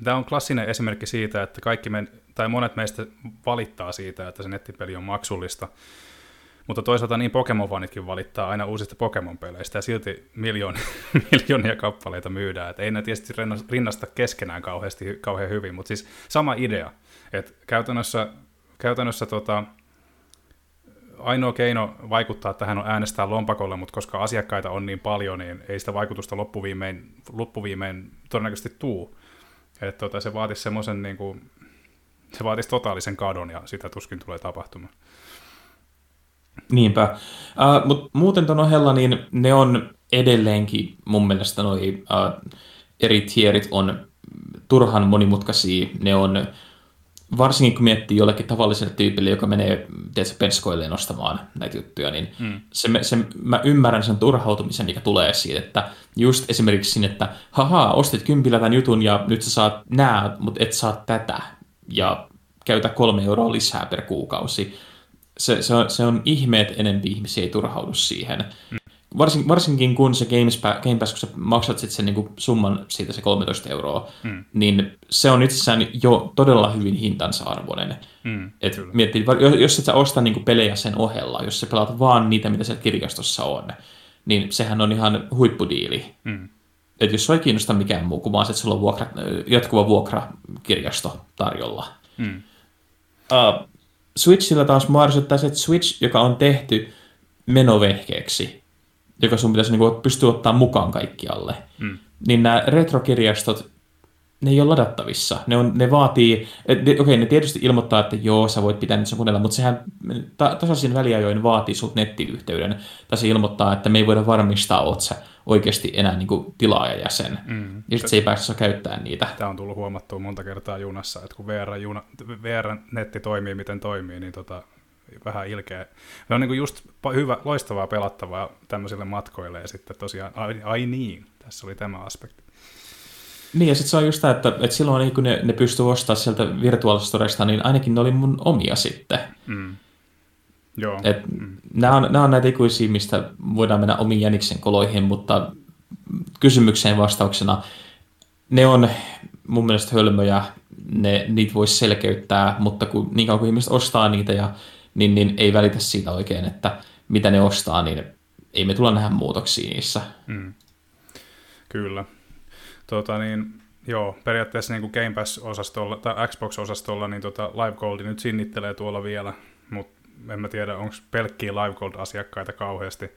tämä 0.04 0.16
on 0.16 0.24
klassinen 0.24 0.68
esimerkki 0.68 1.06
siitä, 1.06 1.42
että 1.42 1.60
kaikki 1.60 1.90
me, 1.90 2.06
tai 2.34 2.48
monet 2.48 2.76
meistä 2.76 3.06
valittaa 3.46 3.92
siitä, 3.92 4.28
että 4.28 4.42
se 4.42 4.48
nettipeli 4.48 4.96
on 4.96 5.04
maksullista, 5.04 5.68
mutta 6.68 6.82
toisaalta 6.82 7.16
niin 7.16 7.30
Pokemon-fanitkin 7.30 8.06
valittaa 8.06 8.48
aina 8.48 8.64
uusista 8.64 8.94
Pokemon-peleistä 8.94 9.78
ja 9.78 9.82
silti 9.82 10.30
miljoonia, 10.34 10.82
miljoonia 11.32 11.76
kappaleita 11.76 12.28
myydään. 12.28 12.70
Et 12.70 12.80
ei 12.80 12.90
ne 12.90 13.02
tietysti 13.02 13.34
rinnasta 13.70 14.06
keskenään 14.06 14.62
kauheasti, 14.62 15.18
kauhean 15.20 15.50
hyvin, 15.50 15.74
mutta 15.74 15.88
siis 15.88 16.08
sama 16.28 16.54
idea. 16.54 16.92
Et 17.32 17.56
käytännössä 17.66 18.28
käytännössä 18.78 19.26
tota, 19.26 19.64
ainoa 21.18 21.52
keino 21.52 21.94
vaikuttaa 22.08 22.54
tähän 22.54 22.78
on 22.78 22.86
äänestää 22.86 23.30
lompakolle, 23.30 23.76
mutta 23.76 23.92
koska 23.92 24.22
asiakkaita 24.22 24.70
on 24.70 24.86
niin 24.86 24.98
paljon, 24.98 25.38
niin 25.38 25.62
ei 25.68 25.80
sitä 25.80 25.94
vaikutusta 25.94 26.36
loppuviimein, 26.36 27.14
loppuviimein 27.32 28.10
todennäköisesti 28.30 28.76
tuu. 28.78 29.16
Et 29.80 29.98
tota, 29.98 30.20
se 30.20 30.34
vaatisi 30.34 30.62
semmoisen 30.62 31.02
niin 31.02 31.16
kuin, 31.16 31.50
se 32.32 32.44
vaatisi 32.44 32.68
totaalisen 32.68 33.16
kadon 33.16 33.50
ja 33.50 33.62
sitä 33.64 33.88
tuskin 33.88 34.18
tulee 34.18 34.38
tapahtumaan. 34.38 34.92
Niinpä. 36.72 37.08
Uh, 37.12 37.86
Mutta 37.86 38.10
muuten 38.12 38.46
tuon 38.46 38.60
ohella, 38.60 38.92
niin 38.92 39.26
ne 39.32 39.54
on 39.54 39.90
edelleenkin 40.12 40.96
mun 41.04 41.26
mielestä 41.26 41.62
noi 41.62 42.02
uh, 42.02 42.52
eri 43.00 43.20
tierit 43.20 43.68
on 43.70 44.08
turhan 44.68 45.06
monimutkaisia. 45.06 45.86
Ne 46.00 46.14
on, 46.14 46.46
varsinkin 47.38 47.74
kun 47.74 47.84
miettii 47.84 48.16
jollekin 48.16 48.46
tavalliselle 48.46 48.94
tyypille, 48.94 49.30
joka 49.30 49.46
menee 49.46 49.86
tiedätkö, 50.14 50.36
penskoilleen 50.38 50.92
ostamaan 50.92 51.40
näitä 51.58 51.76
juttuja, 51.76 52.10
niin 52.10 52.28
mm. 52.38 52.60
se, 52.72 52.88
se, 53.02 53.18
mä 53.42 53.60
ymmärrän 53.64 54.02
sen 54.02 54.16
turhautumisen, 54.16 54.86
mikä 54.86 55.00
tulee 55.00 55.34
siitä, 55.34 55.58
että 55.58 55.88
just 56.16 56.50
esimerkiksi 56.50 56.90
sinne, 56.90 57.08
että 57.08 57.28
haha, 57.50 57.92
ostit 57.92 58.22
kympillä 58.22 58.58
tämän 58.58 58.72
jutun 58.72 59.02
ja 59.02 59.24
nyt 59.28 59.42
sä 59.42 59.50
saat 59.50 59.80
nää, 59.90 60.36
mutta 60.38 60.64
et 60.64 60.72
saa 60.72 61.02
tätä. 61.06 61.42
Ja 61.88 62.28
käytä 62.64 62.88
kolme 62.88 63.24
euroa 63.24 63.52
lisää 63.52 63.86
per 63.86 64.02
kuukausi 64.02 64.78
se, 65.38 65.62
se, 65.62 65.74
on, 65.74 65.90
se 65.90 66.04
on 66.04 66.22
ihme, 66.24 66.60
että 66.60 66.74
enempi 66.76 67.08
ihmisiä 67.08 67.44
ei 67.44 67.50
turhaudu 67.50 67.94
siihen. 67.94 68.44
Mm. 68.70 68.78
Varsin, 69.18 69.48
varsinkin 69.48 69.94
kun 69.94 70.14
se 70.14 70.24
Games, 70.24 70.60
Game 70.82 70.96
Pass, 70.96 71.12
kun 71.12 71.18
sä 71.18 71.26
maksat 71.36 71.78
sitten 71.78 71.96
sen 71.96 72.04
niin 72.04 72.28
summan 72.36 72.84
siitä 72.88 73.12
se 73.12 73.22
13 73.22 73.68
euroa, 73.68 74.08
mm. 74.22 74.44
niin 74.52 74.92
se 75.10 75.30
on 75.30 75.42
itsessään 75.42 75.86
jo 76.02 76.32
todella 76.36 76.70
hyvin 76.70 76.94
hintansa 76.94 77.44
arvoinen. 77.44 77.96
Mm, 78.24 78.50
et 78.60 78.80
miettii, 78.92 79.24
jos 79.58 79.78
et 79.78 79.84
sä 79.84 79.94
osta 79.94 80.20
niin 80.20 80.44
pelejä 80.44 80.76
sen 80.76 80.98
ohella, 80.98 81.40
jos 81.44 81.60
sä 81.60 81.66
pelaat 81.66 81.98
vaan 81.98 82.30
niitä, 82.30 82.50
mitä 82.50 82.64
siellä 82.64 82.82
kirjastossa 82.82 83.44
on, 83.44 83.68
niin 84.26 84.52
sehän 84.52 84.80
on 84.80 84.92
ihan 84.92 85.28
huippudiili. 85.30 86.14
Mm. 86.24 86.48
että 87.00 87.14
jos 87.14 87.26
sua 87.26 87.34
ei 87.34 87.40
kiinnosta 87.40 87.74
mikään 87.74 88.06
muu 88.06 88.20
kuin 88.20 88.32
vaan 88.32 88.46
se, 88.46 88.50
että 88.50 88.62
sulla 88.62 88.74
on 88.74 88.80
vuokra, 88.80 89.06
jatkuva 89.46 89.86
vuokrakirjasto 89.86 91.20
tarjolla. 91.36 91.86
Mm. 92.16 92.42
Uh, 93.32 93.68
Switchillä 94.16 94.64
taas 94.64 94.88
mahdollistaa 94.88 95.38
se, 95.38 95.46
että 95.46 95.58
Switch, 95.58 96.02
joka 96.02 96.20
on 96.20 96.36
tehty 96.36 96.92
menovehkeeksi, 97.46 98.62
joka 99.22 99.36
sun 99.36 99.52
pitäisi 99.52 99.70
niin 99.70 99.78
kuin, 99.78 100.02
pystyä 100.02 100.28
ottaa 100.28 100.52
mukaan 100.52 100.90
kaikkialle, 100.90 101.54
mm. 101.78 101.98
niin 102.26 102.42
nämä 102.42 102.62
retrokirjastot 102.66 103.70
ne 104.40 104.50
ei 104.50 104.60
ole 104.60 104.68
ladattavissa. 104.68 105.38
Ne, 105.46 105.56
on, 105.56 105.72
ne 105.74 105.90
vaatii, 105.90 106.48
okei, 106.98 107.16
ne 107.16 107.26
tietysti 107.26 107.58
ilmoittaa, 107.62 108.00
että 108.00 108.16
joo, 108.16 108.48
sä 108.48 108.62
voit 108.62 108.80
pitää 108.80 108.96
niitä 108.96 109.16
kuunnella, 109.16 109.40
mutta 109.40 109.56
sehän 109.56 109.82
ta, 110.36 110.54
tasaisin 110.54 110.94
väliajoin 110.94 111.42
vaatii 111.42 111.74
sut 111.74 111.94
nettiyhteyden. 111.94 112.76
Tai 113.08 113.18
se 113.18 113.28
ilmoittaa, 113.28 113.72
että 113.72 113.88
me 113.88 113.98
ei 113.98 114.06
voida 114.06 114.26
varmistaa, 114.26 114.80
oot 114.80 115.00
sä 115.00 115.14
oikeasti 115.46 115.92
enää 115.94 116.16
niin 116.16 116.28
kuin 116.28 116.54
tilaajajäsen. 116.58 117.38
Mm. 117.46 117.76
Ja 117.76 117.98
sitten 117.98 118.10
se 118.10 118.16
ei 118.16 118.22
pääse 118.22 118.54
käyttää 118.54 119.00
niitä. 119.02 119.28
Tämä 119.38 119.50
on 119.50 119.56
tullut 119.56 119.76
huomattua 119.76 120.18
monta 120.18 120.44
kertaa 120.44 120.78
junassa, 120.78 121.20
että 121.22 121.36
kun 121.36 121.46
VR-netti 122.42 123.20
toimii, 123.20 123.54
miten 123.54 123.80
toimii, 123.80 124.20
niin 124.20 124.32
tota, 124.32 124.62
vähän 125.24 125.48
ilkeä. 125.48 125.86
Se 126.28 126.34
on 126.34 126.40
niin 126.40 126.48
kuin 126.48 126.58
just 126.58 126.82
hyvä, 127.14 127.38
loistavaa 127.44 127.86
pelattavaa 127.86 128.48
tämmöisille 128.68 129.04
matkoille, 129.04 129.60
ja 129.60 129.68
sitten 129.68 129.96
tosiaan, 129.98 130.32
ai, 130.34 130.62
ai 130.64 130.86
niin, 130.86 131.26
tässä 131.44 131.66
oli 131.66 131.74
tämä 131.74 131.98
aspekti. 131.98 132.42
Niin, 133.54 133.68
ja 133.68 133.74
sitten 133.74 133.90
se 133.90 133.96
on 133.96 134.06
just 134.06 134.20
tämä, 134.20 134.30
että, 134.30 134.48
että 134.48 134.76
silloin 134.76 135.14
kun 135.14 135.24
ne, 135.24 135.40
ne 135.42 135.52
pystyy 135.52 135.90
ostamaan 135.90 136.16
sieltä 136.20 136.60
virtuaalistoresta, 136.60 137.44
niin 137.44 137.66
ainakin 137.66 137.94
ne 137.94 138.00
oli 138.00 138.10
mun 138.10 138.36
omia 138.44 138.76
sitten. 138.76 139.18
Mm. 139.46 139.76
Joo. 140.76 141.00
Et 141.04 141.26
mm. 141.40 141.56
nämä, 141.74 141.96
on, 141.96 142.02
nämä 142.02 142.24
on 142.24 142.30
näitä 142.30 142.48
ikuisia, 142.48 142.88
mistä 142.88 143.30
voidaan 143.54 143.80
mennä 143.80 143.96
omiin 143.96 144.20
jäniksen 144.20 144.58
koloihin, 144.58 145.02
mutta 145.02 145.52
kysymykseen 146.40 146.96
vastauksena 146.96 147.62
ne 148.50 148.66
on 148.66 148.88
mun 149.46 149.66
mielestä 149.66 149.94
hölmöjä, 149.94 150.42
ne, 150.92 151.24
niitä 151.28 151.54
voisi 151.54 151.74
selkeyttää, 151.74 152.56
mutta 152.58 152.86
kun, 152.86 153.10
niin 153.14 153.26
kauan 153.26 153.38
kuin 153.38 153.48
ihmiset 153.48 153.72
ostaa 153.72 154.08
niitä, 154.08 154.32
ja, 154.32 154.50
niin, 154.94 155.14
niin 155.14 155.34
ei 155.36 155.52
välitä 155.52 155.78
siitä 155.78 156.12
oikein, 156.12 156.44
että 156.44 156.78
mitä 157.08 157.30
ne 157.30 157.40
ostaa, 157.40 157.82
niin 157.82 158.04
ei 158.54 158.64
me 158.64 158.74
tulla 158.74 158.90
nähdä 158.90 159.10
muutoksia 159.10 159.70
niissä. 159.70 160.00
Mm. 160.26 160.54
Kyllä. 161.68 162.04
Tota 162.86 163.18
niin, 163.18 163.60
joo, 163.86 164.18
periaatteessa 164.24 164.72
niin 164.72 164.80
kuin 164.80 164.92
Game 164.92 165.14
Pass-osastolla 165.14 165.96
tai 165.96 166.28
Xbox-osastolla, 166.28 167.08
niin 167.08 167.22
tota 167.22 167.50
Live 167.54 167.76
Gold 167.76 168.00
nyt 168.00 168.18
sinnittelee 168.18 168.74
tuolla 168.74 169.02
vielä, 169.02 169.32
mutta 169.70 170.08
en 170.28 170.40
mä 170.40 170.48
tiedä, 170.48 170.76
onko 170.76 170.94
pelkkiä 171.10 171.52
Live 171.54 171.74
Gold-asiakkaita 171.74 172.52
kauheasti. 172.52 173.10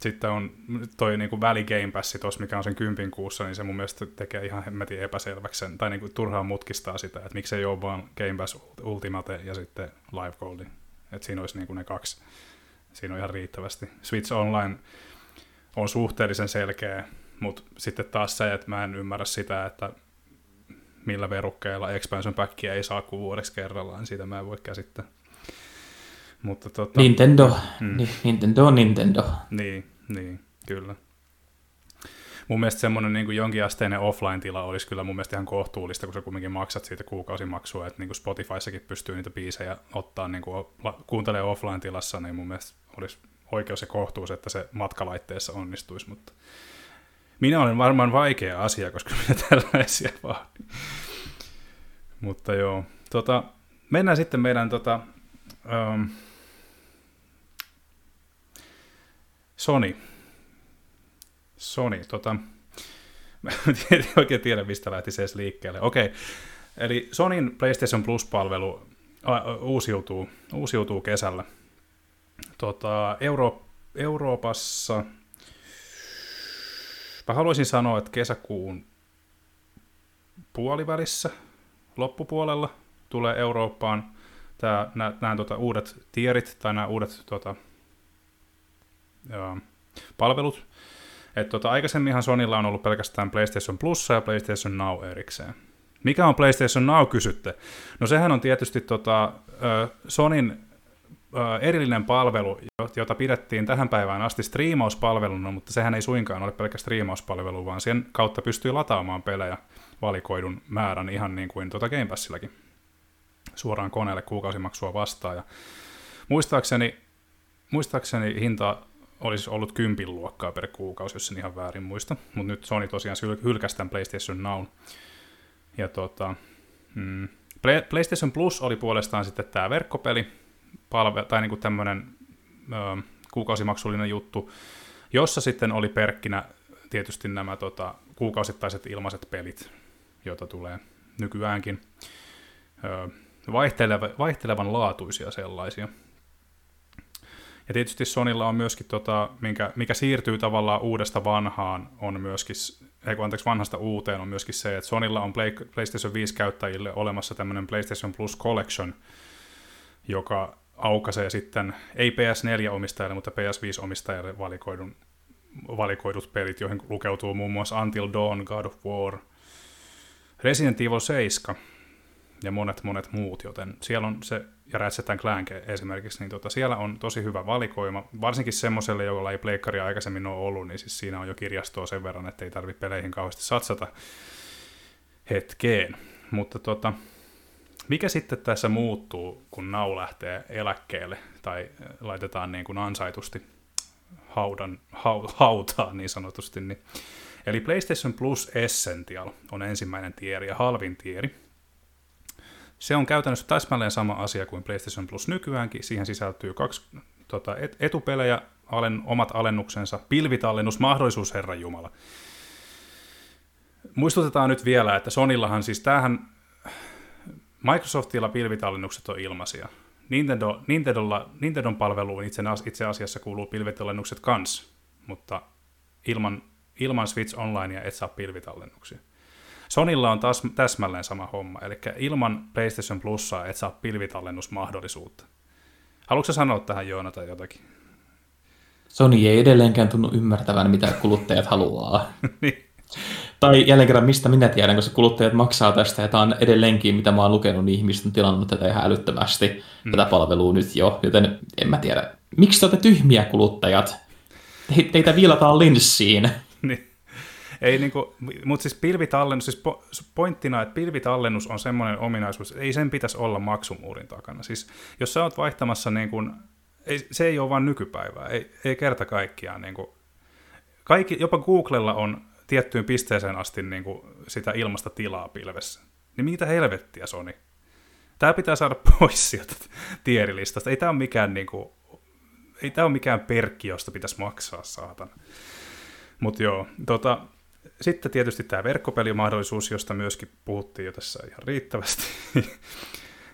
sitten 0.00 0.30
on 0.30 0.50
toi 0.96 1.16
niin 1.16 1.30
kuin 1.30 1.40
väli 1.40 1.64
Game 1.64 1.90
Passi 1.92 2.18
tuossa, 2.18 2.40
mikä 2.40 2.56
on 2.56 2.64
sen 2.64 2.74
kympin 2.74 3.10
kuussa, 3.10 3.44
niin 3.44 3.54
se 3.54 3.62
mun 3.62 3.76
mielestä 3.76 4.06
tekee 4.06 4.46
ihan 4.46 4.64
hemmetin 4.64 5.00
epäselväksi 5.00 5.58
sen, 5.58 5.78
tai 5.78 5.90
niin 5.90 6.00
kuin 6.00 6.14
turhaan 6.14 6.46
mutkistaa 6.46 6.98
sitä, 6.98 7.18
että 7.18 7.34
miksei 7.34 7.64
ole 7.64 7.80
vaan 7.80 8.08
Game 8.16 8.34
Pass 8.36 8.58
Ultimate 8.82 9.40
ja 9.44 9.54
sitten 9.54 9.90
Live 10.12 10.34
Gold. 10.38 10.60
Että 11.14 11.26
siinä 11.26 11.40
olisi 11.40 11.58
niin 11.58 11.66
kuin 11.66 11.76
ne 11.76 11.84
kaksi. 11.84 12.22
Siinä 12.92 13.14
on 13.14 13.18
ihan 13.18 13.30
riittävästi. 13.30 13.88
Switch 14.02 14.32
Online 14.32 14.76
on 15.76 15.88
suhteellisen 15.88 16.48
selkeä 16.48 17.04
mutta 17.40 17.62
sitten 17.78 18.04
taas 18.04 18.36
se, 18.36 18.54
että 18.54 18.70
mä 18.70 18.84
en 18.84 18.94
ymmärrä 18.94 19.24
sitä, 19.24 19.66
että 19.66 19.90
millä 21.06 21.30
verukkeilla 21.30 21.92
expansion 21.92 22.34
packia 22.34 22.74
ei 22.74 22.82
saa 22.82 23.02
kuin 23.02 23.20
vuodeksi 23.20 23.54
kerrallaan, 23.54 23.98
niin 23.98 24.06
siitä 24.06 24.26
mä 24.26 24.38
en 24.38 24.46
voi 24.46 24.58
käsittää. 24.62 25.04
Mutta 26.42 26.70
tota, 26.70 27.00
Nintendo, 27.00 27.56
mm. 27.80 27.96
Nintendo, 28.24 28.70
Nintendo. 28.70 29.24
Niin, 29.50 29.86
niin, 30.08 30.40
kyllä. 30.66 30.94
Mun 32.48 32.60
mielestä 32.60 32.80
semmoinen 32.80 33.12
niin 33.12 33.36
jonkinasteinen 33.36 34.00
offline-tila 34.00 34.62
olisi 34.62 34.88
kyllä 34.88 35.04
mun 35.04 35.16
mielestä 35.16 35.36
ihan 35.36 35.46
kohtuullista, 35.46 36.06
kun 36.06 36.14
sä 36.14 36.20
kumminkin 36.20 36.52
maksat 36.52 36.84
siitä 36.84 37.04
kuukausimaksua, 37.04 37.86
että 37.86 37.98
niin 37.98 38.08
kuin 38.08 38.16
Spotifyssakin 38.16 38.80
pystyy 38.80 39.16
niitä 39.16 39.30
biisejä 39.30 39.76
ottaa, 39.92 40.28
niin 40.28 40.42
kuin 40.42 40.66
kuuntelee 41.06 41.42
offline-tilassa, 41.42 42.20
niin 42.20 42.34
mun 42.34 42.48
mielestä 42.48 42.74
olisi 42.98 43.18
oikeus 43.52 43.80
ja 43.80 43.86
kohtuus, 43.86 44.30
että 44.30 44.50
se 44.50 44.68
matkalaitteessa 44.72 45.52
onnistuisi, 45.52 46.08
mutta 46.08 46.32
minä 47.40 47.60
olen 47.60 47.78
varmaan 47.78 48.12
vaikea 48.12 48.62
asia, 48.62 48.90
koska 48.90 49.14
minä 49.28 49.40
tällaisia 49.48 50.10
vaan. 50.22 50.46
Mutta 52.20 52.54
joo, 52.54 52.84
tota, 53.10 53.44
mennään 53.90 54.16
sitten 54.16 54.40
meidän 54.40 54.68
tota, 54.68 55.00
um, 55.94 56.08
Sony. 59.56 59.96
Sony, 61.56 62.00
tota, 62.08 62.36
mä 63.42 63.50
en 63.90 64.04
oikein 64.16 64.40
tiedä, 64.40 64.64
mistä 64.64 64.90
lähti 64.90 65.10
se 65.10 65.22
edes 65.22 65.34
liikkeelle. 65.34 65.80
Okei, 65.80 66.12
eli 66.76 67.08
Sonin 67.12 67.56
PlayStation 67.56 68.02
Plus-palvelu 68.02 68.86
uusiutuu, 69.60 70.28
uusiutuu 70.52 71.00
kesällä. 71.00 71.44
Tota, 72.58 73.16
Euro- 73.20 73.66
Euroopassa 73.94 75.04
Mä 77.28 77.34
haluaisin 77.34 77.66
sanoa, 77.66 77.98
että 77.98 78.10
kesäkuun 78.10 78.84
puolivälissä, 80.52 81.30
loppupuolella 81.96 82.74
tulee 83.08 83.38
Eurooppaan 83.38 84.10
nämä 85.20 85.36
tota, 85.36 85.56
uudet 85.56 86.06
tierit 86.12 86.56
tai 86.58 86.74
nämä 86.74 86.86
uudet 86.86 87.22
tota, 87.26 87.54
ja, 89.28 89.56
palvelut. 90.18 90.66
Et, 91.36 91.48
tota, 91.48 91.70
aikaisemminhan 91.70 92.22
Sonilla 92.22 92.58
on 92.58 92.66
ollut 92.66 92.82
pelkästään 92.82 93.30
PlayStation 93.30 93.78
Plus 93.78 94.08
ja 94.08 94.20
PlayStation 94.20 94.78
Now 94.78 95.04
erikseen. 95.04 95.54
Mikä 96.04 96.26
on 96.26 96.34
PlayStation 96.34 96.86
Now, 96.86 97.06
kysytte? 97.06 97.54
No 98.00 98.06
sehän 98.06 98.32
on 98.32 98.40
tietysti 98.40 98.80
tota, 98.80 99.32
Sonin 100.08 100.64
erillinen 101.60 102.04
palvelu, 102.04 102.58
jota 102.96 103.14
pidettiin 103.14 103.66
tähän 103.66 103.88
päivään 103.88 104.22
asti 104.22 104.42
striimauspalveluna, 104.42 105.50
mutta 105.50 105.72
sehän 105.72 105.94
ei 105.94 106.02
suinkaan 106.02 106.42
ole 106.42 106.52
pelkkä 106.52 106.78
striimauspalvelu, 106.78 107.66
vaan 107.66 107.80
sen 107.80 108.06
kautta 108.12 108.42
pystyy 108.42 108.72
lataamaan 108.72 109.22
pelejä 109.22 109.58
valikoidun 110.02 110.62
määrän 110.68 111.08
ihan 111.08 111.34
niin 111.34 111.48
kuin 111.48 111.70
tuota 111.70 111.88
Game 111.88 112.06
Passillakin 112.06 112.50
suoraan 113.54 113.90
koneelle 113.90 114.22
kuukausimaksua 114.22 114.94
vastaan. 114.94 115.36
Ja 115.36 115.42
muistaakseni, 116.28 116.96
muistaakseni 117.70 118.40
hinta 118.40 118.76
olisi 119.20 119.50
ollut 119.50 119.72
kympin 119.72 120.14
luokkaa 120.14 120.52
per 120.52 120.66
kuukausi, 120.66 121.16
jos 121.16 121.30
en 121.30 121.38
ihan 121.38 121.56
väärin 121.56 121.82
muista, 121.82 122.16
mutta 122.34 122.52
nyt 122.52 122.64
Sony 122.64 122.88
tosiaan 122.88 123.16
hylkäsi 123.44 123.76
tämän 123.76 123.90
PlayStation 123.90 124.42
Now. 124.42 124.64
Ja 125.78 125.88
tota, 125.88 126.34
mm, 126.94 127.28
PlayStation 127.90 128.32
Plus 128.32 128.60
oli 128.60 128.76
puolestaan 128.76 129.24
sitten 129.24 129.44
tämä 129.44 129.70
verkkopeli, 129.70 130.26
palve, 130.90 131.24
tai 131.24 131.40
niin 131.40 131.48
kuin 131.48 131.60
tämmöinen 131.60 132.06
kuukausimaksullinen 133.32 134.08
juttu, 134.08 134.50
jossa 135.12 135.40
sitten 135.40 135.72
oli 135.72 135.88
perkkinä 135.88 136.44
tietysti 136.90 137.28
nämä 137.28 137.56
tota, 137.56 137.94
kuukausittaiset 138.16 138.86
ilmaiset 138.86 139.28
pelit, 139.30 139.70
joita 140.24 140.46
tulee 140.46 140.78
nykyäänkin. 141.20 141.80
Ö, 142.84 143.08
vaihteleva, 143.52 144.10
vaihtelevan 144.18 144.72
laatuisia 144.72 145.30
sellaisia. 145.30 145.88
Ja 147.68 147.74
tietysti 147.74 148.04
Sonilla 148.04 148.48
on 148.48 148.54
myöskin, 148.54 148.86
tota, 148.86 149.28
minkä, 149.40 149.72
mikä 149.76 149.94
siirtyy 149.94 150.38
tavallaan 150.38 150.80
uudesta 150.80 151.24
vanhaan, 151.24 151.88
on 152.00 152.20
myöskin, 152.20 152.56
ei 153.06 153.16
anteeksi, 153.22 153.44
vanhasta 153.44 153.76
uuteen 153.76 154.20
on 154.20 154.28
myöskin 154.28 154.54
se, 154.54 154.76
että 154.76 154.88
Sonilla 154.88 155.20
on 155.20 155.32
Play, 155.32 155.50
PlayStation 155.74 156.14
5 156.14 156.34
käyttäjille 156.34 156.92
olemassa 156.94 157.34
tämmöinen 157.34 157.66
PlayStation 157.66 158.12
Plus 158.12 158.38
Collection, 158.38 158.94
joka 160.08 160.58
aukaisee 160.76 161.30
sitten, 161.30 161.74
ei 161.96 162.10
PS4-omistajalle, 162.10 163.14
mutta 163.14 163.30
PS5-omistajalle 163.30 164.38
valikoidun, 164.38 164.96
valikoidut 165.68 166.32
pelit, 166.32 166.60
joihin 166.60 166.82
lukeutuu 166.88 167.34
muun 167.34 167.52
muassa 167.52 167.80
Until 167.80 168.08
Dawn, 168.12 168.42
God 168.44 168.64
of 168.64 168.86
War, 168.86 169.18
Resident 170.42 170.80
Evil 170.80 171.00
7 171.00 171.56
ja 172.42 172.50
monet 172.50 172.84
monet 172.84 173.12
muut, 173.12 173.44
joten 173.44 173.76
siellä 173.80 174.06
on 174.06 174.22
se, 174.22 174.44
ja 174.72 174.78
Ratchet 174.78 175.06
Clank 175.20 175.50
esimerkiksi, 175.50 176.20
niin 176.20 176.30
tota, 176.30 176.50
siellä 176.50 176.76
on 176.76 176.98
tosi 176.98 177.22
hyvä 177.22 177.46
valikoima, 177.46 178.08
varsinkin 178.20 178.52
semmoiselle, 178.52 179.04
jolla 179.04 179.32
ei 179.32 179.38
pleikkaria 179.38 179.84
aikaisemmin 179.84 180.26
ole 180.26 180.36
ollut, 180.36 180.68
niin 180.68 180.78
siis 180.78 180.98
siinä 180.98 181.20
on 181.20 181.28
jo 181.28 181.34
kirjastoa 181.34 181.86
sen 181.86 182.02
verran, 182.02 182.28
että 182.28 182.44
ei 182.44 182.50
tarvitse 182.50 182.80
peleihin 182.80 183.10
kauheasti 183.10 183.42
satsata 183.42 183.86
hetkeen. 185.30 185.96
Mutta 186.30 186.58
tota, 186.58 186.92
mikä 187.88 188.08
sitten 188.08 188.38
tässä 188.38 188.68
muuttuu, 188.68 189.42
kun 189.50 189.70
nau 189.70 189.96
lähtee 189.96 190.44
eläkkeelle 190.48 191.18
tai 191.42 191.70
laitetaan 192.00 192.52
niin 192.52 192.64
kuin 192.64 192.78
ansaitusti 192.78 193.42
haudan, 194.28 194.80
hautaan 195.36 195.96
niin 195.96 196.08
sanotusti, 196.08 196.60
niin 196.60 196.82
Eli 197.46 197.60
PlayStation 197.60 198.12
Plus 198.12 198.50
Essential 198.54 199.30
on 199.52 199.62
ensimmäinen 199.62 200.12
tieri 200.12 200.46
ja 200.46 200.54
halvin 200.54 200.96
tieri. 200.96 201.34
Se 202.84 202.96
on 202.96 203.06
käytännössä 203.06 203.46
täsmälleen 203.46 203.90
sama 203.90 204.12
asia 204.12 204.46
kuin 204.46 204.62
PlayStation 204.62 205.06
Plus 205.06 205.28
nykyäänkin. 205.28 205.84
Siihen 205.84 206.06
sisältyy 206.06 206.54
kaksi 206.54 206.82
tota, 207.28 207.56
etupelejä 207.80 208.42
alen, 208.66 209.02
omat 209.04 209.30
alennuksensa. 209.34 210.00
Pilvitallennusmahdollisuus, 210.08 211.34
Herran 211.34 211.60
Jumala. 211.60 211.90
Muistutetaan 213.94 214.50
nyt 214.50 214.64
vielä, 214.64 214.96
että 214.96 215.10
Sonillahan 215.10 215.62
siis 215.62 215.80
tämähän, 215.80 216.28
Microsoftilla 217.62 218.28
pilvitallennukset 218.28 219.08
on 219.08 219.20
ilmaisia. 219.20 219.68
Nintendo, 220.08 220.60
Nintendolla, 220.66 221.30
Nintendon 221.40 221.76
palveluun 221.76 222.24
itse, 222.24 222.42
itse 222.66 222.84
asiassa 222.84 223.20
kuuluu 223.20 223.46
pilvitallennukset 223.46 224.20
kans, 224.20 224.74
mutta 225.06 225.42
ilman, 226.06 226.42
ilman 226.80 227.06
Switch 227.06 227.38
Onlinea 227.38 227.82
et 227.82 227.94
saa 227.94 228.08
pilvitallennuksia. 228.08 228.98
Sonilla 229.68 230.10
on 230.10 230.20
taas 230.20 230.42
täsmälleen 230.54 231.04
sama 231.04 231.28
homma, 231.32 231.58
eli 231.62 231.78
ilman 231.96 232.44
PlayStation 232.54 233.00
Plusaa 233.00 233.46
et 233.46 233.56
saa 233.56 233.70
pilvitallennusmahdollisuutta. 233.70 235.24
Haluatko 236.06 236.32
sanoa 236.32 236.58
tähän 236.58 236.88
Joonata 236.88 237.22
jotakin? 237.22 237.60
Sony 238.88 239.16
ei 239.16 239.40
edelleenkään 239.40 239.88
tunnu 239.88 240.10
ymmärtävän, 240.12 240.70
mitä 240.70 240.86
kuluttajat 240.86 241.46
haluaa. 241.46 242.12
niin. 242.40 242.64
Tai 243.40 243.64
jälleen 243.66 243.86
kerran, 243.86 244.04
mistä 244.04 244.28
minä 244.28 244.48
tiedän, 244.48 244.76
koska 244.76 244.94
kuluttajat 244.94 245.32
maksaa 245.32 245.72
tästä, 245.72 246.02
ja 246.02 246.08
tämä 246.08 246.22
on 246.22 246.34
edelleenkin, 246.40 246.94
mitä 246.94 247.12
mä 247.12 247.22
oon 247.22 247.32
lukenut, 247.32 247.64
niin 247.64 247.78
ihmiset 247.78 248.06
on 248.06 248.12
tilannut 248.12 248.48
tätä 248.48 248.68
ihan 248.68 248.84
älyttömästi, 248.84 249.62
mm. 249.84 249.90
tätä 249.90 250.04
palvelua 250.04 250.52
nyt 250.52 250.76
jo, 250.76 251.00
joten 251.02 251.38
en 251.58 251.68
mä 251.68 251.78
tiedä. 251.78 252.10
Miksi 252.36 252.60
te 252.60 252.66
olette 252.66 252.82
tyhmiä 252.82 253.24
kuluttajat? 253.24 253.96
Teitä 254.92 255.16
viilataan 255.16 255.58
linssiin. 255.58 256.30
Ei 257.60 257.78
niinku, 257.78 258.16
mutta 258.44 258.62
siis 258.62 258.74
pilvitallennus, 258.74 259.44
siis 259.44 259.56
po, 259.56 259.84
pointtina, 260.14 260.62
että 260.62 260.74
pilvitallennus 260.74 261.46
on 261.46 261.58
semmoinen 261.58 261.98
ominaisuus, 261.98 262.50
että 262.50 262.62
ei 262.62 262.72
sen 262.72 262.90
pitäisi 262.90 263.18
olla 263.18 263.38
maksumuurin 263.38 264.08
takana. 264.08 264.42
Siis 264.42 264.66
jos 265.00 265.12
sä 265.12 265.22
oot 265.22 265.36
vaihtamassa, 265.36 265.90
niin 265.90 266.10
kun, 266.10 266.36
ei, 266.86 267.06
se 267.10 267.26
ei 267.26 267.38
ole 267.38 267.50
vain 267.50 267.64
nykypäivää, 267.64 268.28
ei, 268.28 268.50
ei 268.64 268.76
kerta 268.76 269.04
kaikkiaan. 269.04 269.60
Niin 269.60 269.74
kun, 269.74 269.94
kaikki, 270.84 271.16
jopa 271.20 271.38
Googlella 271.38 271.94
on 271.94 272.22
tiettyyn 272.46 272.84
pisteeseen 272.84 273.36
asti 273.36 273.62
niin 273.62 273.84
kuin 273.84 274.00
sitä 274.28 274.52
ilmasta 274.54 274.90
tilaa 274.90 275.28
pilvessä. 275.28 275.80
Niin 276.16 276.24
mitä 276.24 276.46
helvettiä, 276.46 277.06
Sony? 277.06 277.32
Tämä 278.18 278.32
pitää 278.32 278.56
saada 278.56 278.74
pois 278.98 279.30
sieltä 279.30 279.54
tierilistasta. 280.04 280.70
Ei 280.70 280.76
tämä 280.76 280.90
ole 280.90 280.98
mikään, 280.98 281.34
niin 281.34 281.46
kuin, 281.46 281.68
ei 282.62 282.70
tämä 282.70 282.84
ole 282.84 282.92
mikään 282.92 283.20
perkki, 283.20 283.68
josta 283.68 283.90
pitäisi 283.90 284.18
maksaa, 284.18 284.62
saatan. 284.62 285.10
Mutta 286.20 286.42
joo, 286.42 286.66
tota, 286.86 287.26
sitten 287.84 288.12
tietysti 288.12 288.44
tämä 288.44 288.64
verkkopelimahdollisuus, 288.64 289.70
josta 289.70 289.94
myöskin 289.94 290.28
puhuttiin 290.44 290.86
jo 290.86 290.92
tässä 290.92 291.26
ihan 291.26 291.42
riittävästi. 291.42 292.02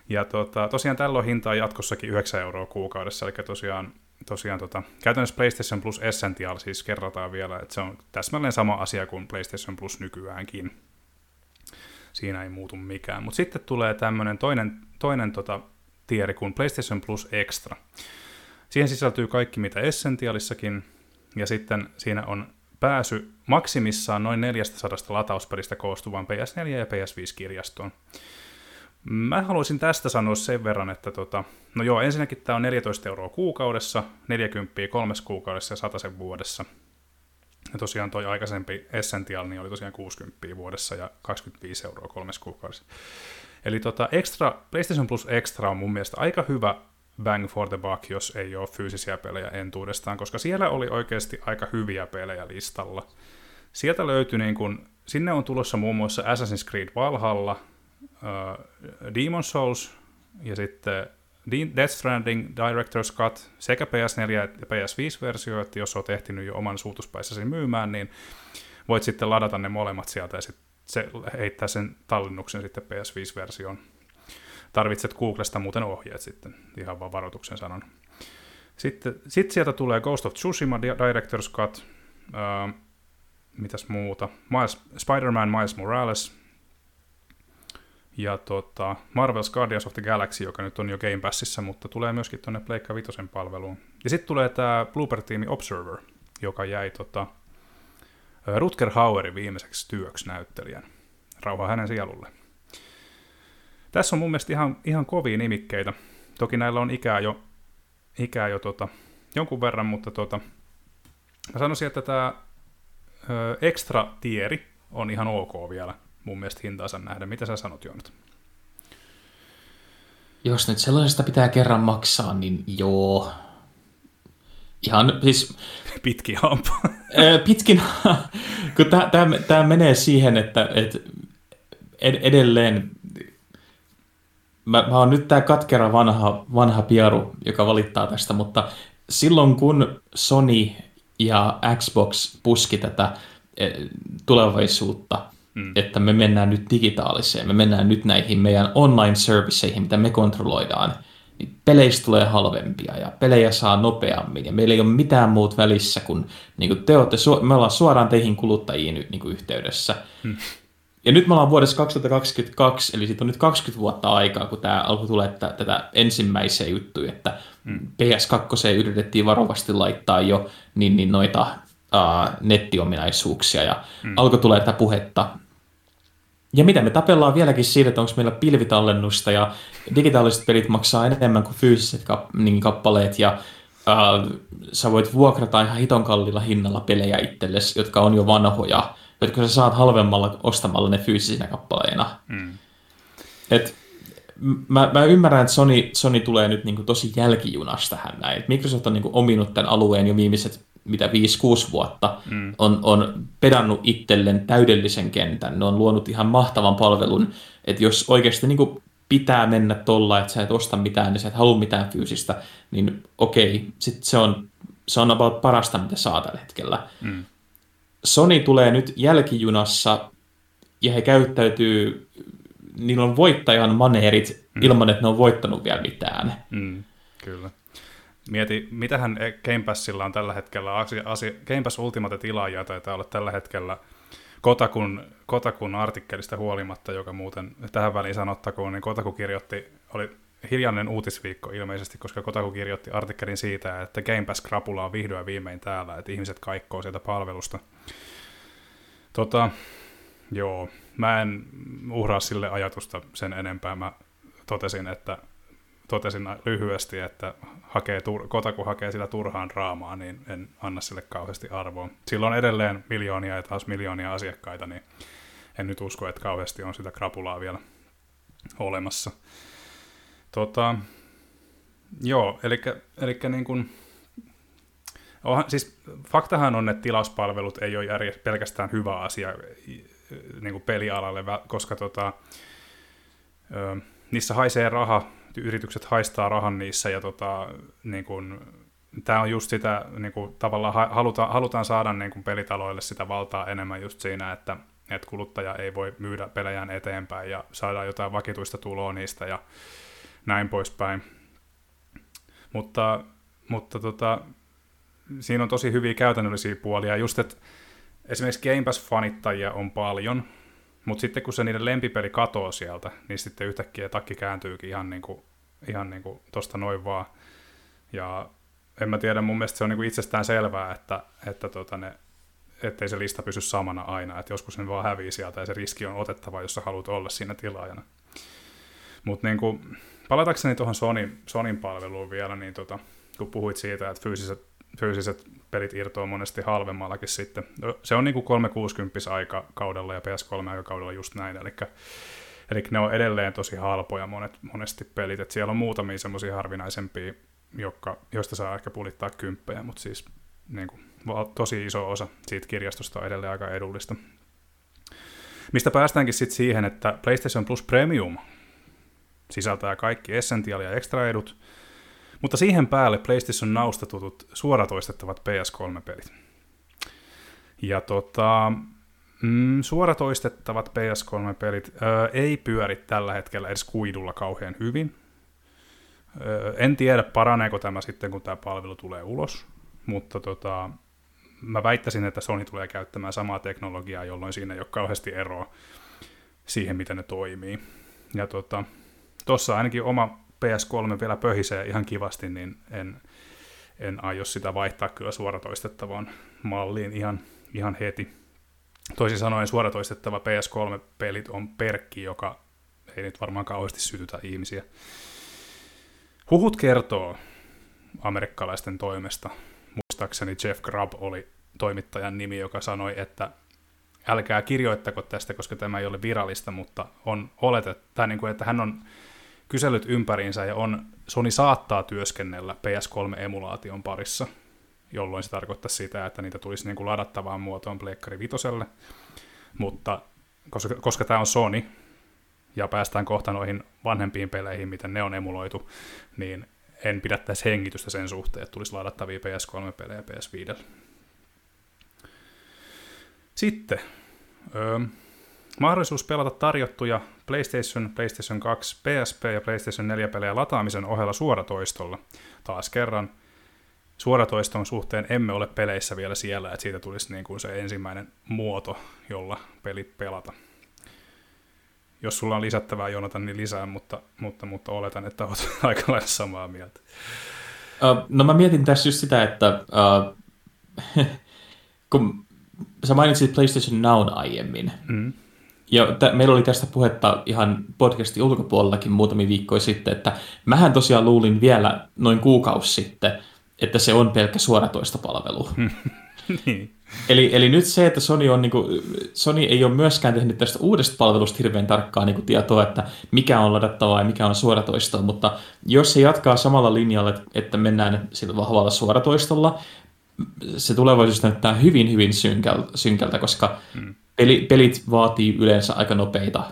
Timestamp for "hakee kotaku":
257.61-258.63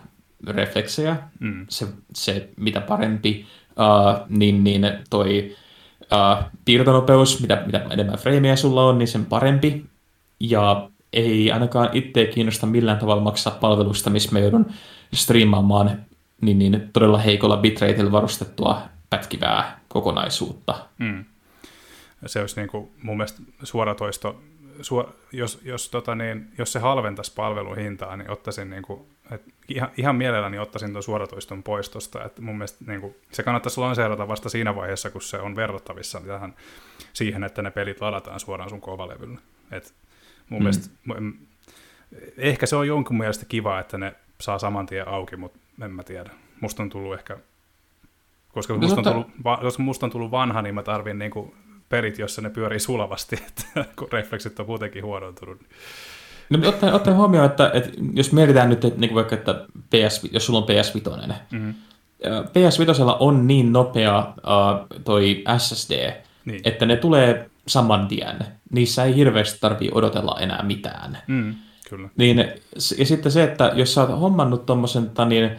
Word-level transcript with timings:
refleksejä. 0.47 1.17
Mm. 1.39 1.65
Se, 1.69 1.88
se, 2.13 2.49
mitä 2.58 2.82
parempi, 2.82 3.45
uh, 3.69 4.27
niin, 4.29 4.63
niin 4.63 4.82
toi 5.10 5.55
uh, 6.01 6.43
piirtonopeus, 6.65 7.41
mitä, 7.41 7.63
mitä 7.65 7.86
enemmän 7.89 8.17
freimejä 8.17 8.55
sulla 8.55 8.86
on, 8.86 8.97
niin 8.97 9.08
sen 9.08 9.25
parempi. 9.25 9.86
Ja 10.39 10.89
ei 11.13 11.51
ainakaan 11.51 11.89
itse 11.93 12.25
kiinnosta 12.25 12.65
millään 12.65 12.99
tavalla 12.99 13.21
maksaa 13.21 13.58
palvelusta, 13.62 14.10
missä 14.10 14.32
mä 14.32 14.39
joudun 14.39 14.65
striimaamaan 15.13 16.05
niin, 16.41 16.60
niin 16.60 16.89
todella 16.93 17.17
heikolla 17.17 17.58
bitrateilla 17.58 18.12
varustettua 18.12 18.82
pätkivää 19.10 19.79
kokonaisuutta. 19.88 20.75
Mm. 20.97 21.25
Se 22.25 22.41
olisi 22.41 22.60
niin 22.60 22.69
kuin 22.69 22.89
mun 23.03 23.17
mielestä 23.17 23.41
suoratoisto, 23.63 24.41
suor, 24.81 25.09
jos, 25.31 25.59
jos, 25.63 25.89
tota 25.89 26.15
niin, 26.15 26.47
jos 26.57 26.71
se 26.71 26.79
halventaisi 26.79 27.33
palvelun 27.35 27.77
hintaa, 27.77 28.17
niin 28.17 28.31
ottaisin 28.31 28.69
niin 28.69 28.83
kuin, 28.83 29.01
et 29.31 29.41
ihan, 29.67 29.89
ihan 29.97 30.15
mielelläni 30.15 30.59
ottaisin 30.59 30.91
tuon 30.91 31.03
suoratoiston 31.03 31.63
poistosta. 31.63 32.23
Et 32.23 32.39
mun 32.39 32.57
mielestä 32.57 32.85
niin 32.87 33.01
kuin, 33.01 33.15
se 33.31 33.43
kannattaisi 33.43 33.79
lanseerata 33.79 34.27
vasta 34.27 34.49
siinä 34.49 34.75
vaiheessa, 34.75 35.09
kun 35.09 35.21
se 35.21 35.37
on 35.37 35.55
verrattavissa 35.55 36.21
tähän, 36.21 36.53
siihen, 37.13 37.43
että 37.43 37.61
ne 37.61 37.71
pelit 37.71 38.01
ladataan 38.01 38.39
suoraan 38.39 38.69
sun 38.69 38.81
kovalevylle. 38.81 39.39
Et 39.71 39.93
mun 40.49 40.61
mm. 40.61 40.63
mielestä, 40.63 40.89
ehkä 42.37 42.65
se 42.65 42.75
on 42.75 42.87
jonkun 42.87 43.17
mielestä 43.17 43.45
kiva, 43.45 43.79
että 43.79 43.97
ne 43.97 44.15
saa 44.41 44.59
saman 44.59 44.85
tien 44.85 45.07
auki, 45.07 45.35
mutta 45.35 45.59
en 45.81 45.91
mä 45.91 46.03
tiedä. 46.03 46.29
Musta 46.61 46.83
on 46.83 46.89
tullut 46.89 47.13
ehkä, 47.13 47.37
koska 48.53 48.73
no, 48.73 48.79
musta 48.79 48.97
on 48.97 49.03
tullut, 49.03 49.27
koska 49.61 49.83
musta 49.83 50.05
on 50.05 50.11
tullut 50.11 50.31
vanha, 50.31 50.61
niin 50.61 50.75
mä 50.75 50.83
tarvin 50.83 51.19
niin 51.19 51.31
kuin 51.31 51.53
pelit, 51.89 52.19
jossa 52.19 52.41
ne 52.41 52.49
pyörii 52.49 52.80
sulavasti, 52.80 53.36
että 53.47 53.86
kun 53.95 54.08
refleksit 54.12 54.60
on 54.60 54.65
kuitenkin 54.65 55.06
huonontunut. 55.06 55.62
No, 56.49 56.69
ottaen, 56.69 56.93
ottaen 56.93 57.17
huomioon, 57.17 57.45
että, 57.45 57.71
että 57.73 57.89
jos 58.13 58.32
mietitään 58.32 58.69
nyt, 58.69 58.86
että 58.86 58.99
niin 58.99 59.15
vaikka, 59.15 59.36
että 59.36 59.65
PS, 59.89 60.30
jos 60.32 60.45
sulla 60.45 60.60
on 60.60 60.65
PS5, 60.65 61.34
mm-hmm. 61.52 61.73
PS5 62.23 63.15
on 63.19 63.47
niin 63.47 63.73
nopea 63.73 64.34
uh, 64.38 65.02
toi 65.04 65.43
SSD, 65.58 66.13
niin. 66.45 66.62
että 66.63 66.86
ne 66.86 66.95
tulee 66.95 67.49
saman 67.67 68.08
tien. 68.08 68.38
Niissä 68.71 69.04
ei 69.04 69.15
hirveästi 69.15 69.58
tarvitse 69.62 69.95
odotella 69.95 70.39
enää 70.39 70.63
mitään. 70.63 71.17
Mm, 71.28 71.56
kyllä. 71.89 72.10
Niin, 72.17 72.38
ja 72.97 73.06
sitten 73.06 73.32
se, 73.32 73.43
että 73.43 73.71
jos 73.75 73.93
sä 73.93 74.02
oot 74.02 74.21
hommannut 74.21 74.65
tuommoisen 74.65 75.12
niin, 75.30 75.52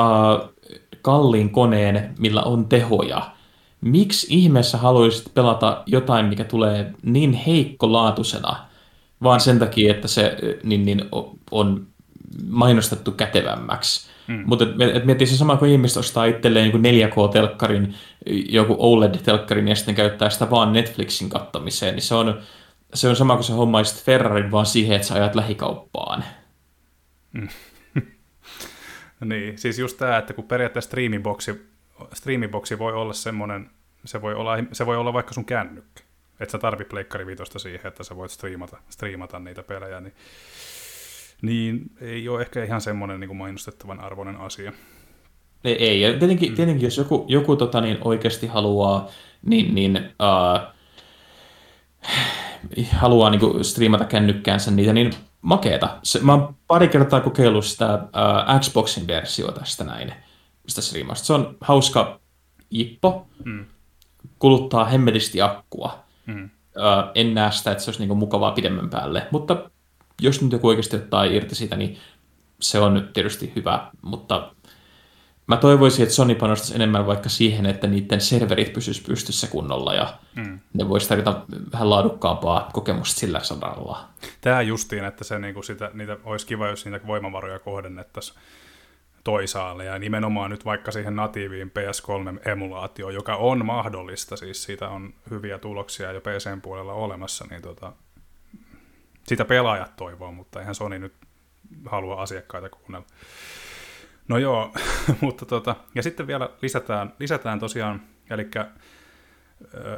uh, 0.00 0.54
kalliin 1.02 1.50
koneen, 1.50 2.14
millä 2.18 2.42
on 2.42 2.68
tehoja, 2.68 3.30
miksi 3.84 4.26
ihmeessä 4.30 4.78
haluaisit 4.78 5.34
pelata 5.34 5.82
jotain, 5.86 6.26
mikä 6.26 6.44
tulee 6.44 6.92
niin 7.02 7.32
heikkolaatuisena, 7.32 8.66
vaan 9.22 9.40
sen 9.40 9.58
takia, 9.58 9.90
että 9.90 10.08
se 10.08 10.36
niin, 10.62 10.84
niin, 10.84 11.04
on 11.50 11.86
mainostettu 12.48 13.10
kätevämmäksi. 13.10 14.10
Mm. 14.26 14.42
Mutta 14.46 14.64
et, 14.64 14.96
et 14.96 15.04
miettii 15.04 15.26
se 15.26 15.36
sama, 15.36 15.56
kun 15.56 15.68
ihmiset 15.68 15.96
ostaa 15.96 16.24
itselleen 16.24 16.82
niin 16.82 17.08
4K-telkkarin, 17.08 17.94
joku 18.48 18.76
OLED-telkkarin 18.78 19.68
ja 19.68 19.74
sitten 19.74 19.94
käyttää 19.94 20.30
sitä 20.30 20.50
vaan 20.50 20.72
Netflixin 20.72 21.28
kattamiseen, 21.28 21.94
niin 21.94 22.02
se 22.02 22.14
on, 22.14 22.40
se 22.94 23.08
on 23.08 23.16
sama 23.16 23.34
kuin 23.34 23.44
se 23.44 23.52
hommaisit 23.52 24.04
Ferrarin 24.04 24.50
vaan 24.50 24.66
siihen, 24.66 24.96
että 24.96 25.08
sä 25.08 25.14
ajat 25.14 25.34
lähikauppaan. 25.34 26.24
Mm. 27.32 27.48
niin, 29.30 29.58
siis 29.58 29.78
just 29.78 29.98
tämä, 29.98 30.18
että 30.18 30.34
kun 30.34 30.44
periaatteessa 30.44 30.88
streamiboksi, 30.88 31.74
streamiboksi 32.12 32.78
voi 32.78 32.92
olla 32.92 33.12
semmoinen, 33.12 33.70
se 34.04 34.22
voi 34.22 34.34
olla, 34.34 34.52
se 34.72 34.86
voi 34.86 34.96
olla 34.96 35.12
vaikka 35.12 35.34
sun 35.34 35.44
kännykkä. 35.44 36.02
Että 36.40 36.52
sä 36.52 36.58
tarvit 36.58 36.88
pleikkari 36.88 37.26
vitosta 37.26 37.58
siihen, 37.58 37.86
että 37.86 38.04
sä 38.04 38.16
voit 38.16 38.30
striimata, 38.30 38.76
striimata 38.88 39.38
niitä 39.38 39.62
pelejä, 39.62 40.00
niin, 40.00 40.14
niin 41.42 41.90
ei 42.00 42.28
ole 42.28 42.40
ehkä 42.40 42.64
ihan 42.64 42.80
semmoinen 42.80 43.20
niin 43.20 43.28
kuin 43.28 43.38
mainostettavan 43.38 44.00
arvoinen 44.00 44.36
asia. 44.36 44.72
Ei, 45.64 45.88
ei. 45.88 46.00
ja 46.00 46.18
tietenkin, 46.18 46.50
mm. 46.50 46.56
tietenkin 46.56 46.86
jos 46.86 46.96
joku, 46.96 47.24
joku 47.28 47.56
tota, 47.56 47.80
niin 47.80 47.98
oikeasti 48.00 48.46
haluaa, 48.46 49.08
niin, 49.42 49.74
niin 49.74 49.96
uh, 49.96 50.74
haluaa 52.92 53.30
niin 53.30 53.40
kuin, 53.40 53.64
striimata 53.64 54.04
kännykkäänsä 54.04 54.70
niitä, 54.70 54.92
niin 54.92 55.12
makeeta. 55.42 55.98
Se, 56.02 56.20
mä 56.22 56.32
oon 56.32 56.54
pari 56.66 56.88
kertaa 56.88 57.20
kokeillut 57.20 57.64
sitä 57.64 57.94
uh, 57.94 58.60
Xboxin 58.60 59.06
versiota 59.06 59.60
tästä 59.60 59.84
näin, 59.84 60.14
sitä 60.66 60.80
striimasta. 60.80 61.26
Se 61.26 61.32
on 61.32 61.56
hauska 61.60 62.20
jippo, 62.70 63.26
mm. 63.44 63.64
Kuluttaa 64.38 64.84
hemmetisti 64.84 65.42
akkua. 65.42 65.98
Mm. 66.26 66.50
En 67.14 67.34
näe 67.34 67.52
sitä, 67.52 67.70
että 67.70 67.84
se 67.84 67.90
olisi 67.90 68.00
niin 68.00 68.08
kuin, 68.08 68.18
mukavaa 68.18 68.52
pidemmän 68.52 68.90
päälle, 68.90 69.26
mutta 69.30 69.70
jos 70.20 70.42
nyt 70.42 70.52
joku 70.52 70.68
oikeasti 70.68 70.96
ottaa 70.96 71.24
irti 71.24 71.54
siitä, 71.54 71.76
niin 71.76 71.98
se 72.60 72.78
on 72.78 72.94
nyt 72.94 73.12
tietysti 73.12 73.52
hyvä, 73.56 73.90
mutta 74.02 74.52
mä 75.46 75.56
toivoisin, 75.56 76.02
että 76.02 76.14
Sony 76.14 76.34
panostaisi 76.34 76.74
enemmän 76.74 77.06
vaikka 77.06 77.28
siihen, 77.28 77.66
että 77.66 77.86
niiden 77.86 78.20
serverit 78.20 78.72
pysyisi 78.72 79.02
pystyssä 79.02 79.46
kunnolla 79.46 79.94
ja 79.94 80.14
mm. 80.34 80.58
ne 80.72 80.88
voisi 80.88 81.08
tarjota 81.08 81.44
vähän 81.72 81.90
laadukkaampaa 81.90 82.70
kokemusta 82.72 83.20
sillä 83.20 83.40
saralla. 83.40 84.08
Tämä 84.40 84.62
justiin, 84.62 85.04
että 85.04 85.24
se 85.24 85.38
niinku 85.38 85.62
sitä, 85.62 85.90
niitä 85.94 86.16
olisi 86.24 86.46
kiva, 86.46 86.68
jos 86.68 86.84
niitä 86.84 87.06
voimavaroja 87.06 87.58
kohdennettaisiin 87.58 88.38
toisaalle 89.24 89.84
ja 89.84 89.98
nimenomaan 89.98 90.50
nyt 90.50 90.64
vaikka 90.64 90.92
siihen 90.92 91.16
natiiviin 91.16 91.72
PS3-emulaatioon, 91.78 93.14
joka 93.14 93.36
on 93.36 93.66
mahdollista, 93.66 94.36
siis 94.36 94.62
siitä 94.62 94.88
on 94.88 95.14
hyviä 95.30 95.58
tuloksia 95.58 96.12
jo 96.12 96.20
PCn 96.20 96.60
puolella 96.60 96.92
olemassa, 96.92 97.46
niin 97.50 97.62
tota, 97.62 97.92
sitä 99.22 99.44
pelaajat 99.44 99.96
toivoo, 99.96 100.32
mutta 100.32 100.60
eihän 100.60 100.74
Sony 100.74 100.98
nyt 100.98 101.14
halua 101.86 102.22
asiakkaita 102.22 102.68
kuunnella. 102.68 103.06
No 104.28 104.38
joo, 104.38 104.72
mutta 105.20 105.46
tota, 105.46 105.76
ja 105.94 106.02
sitten 106.02 106.26
vielä 106.26 106.50
lisätään, 106.62 107.12
lisätään 107.18 107.58
tosiaan, 107.58 108.02
eli 108.30 108.50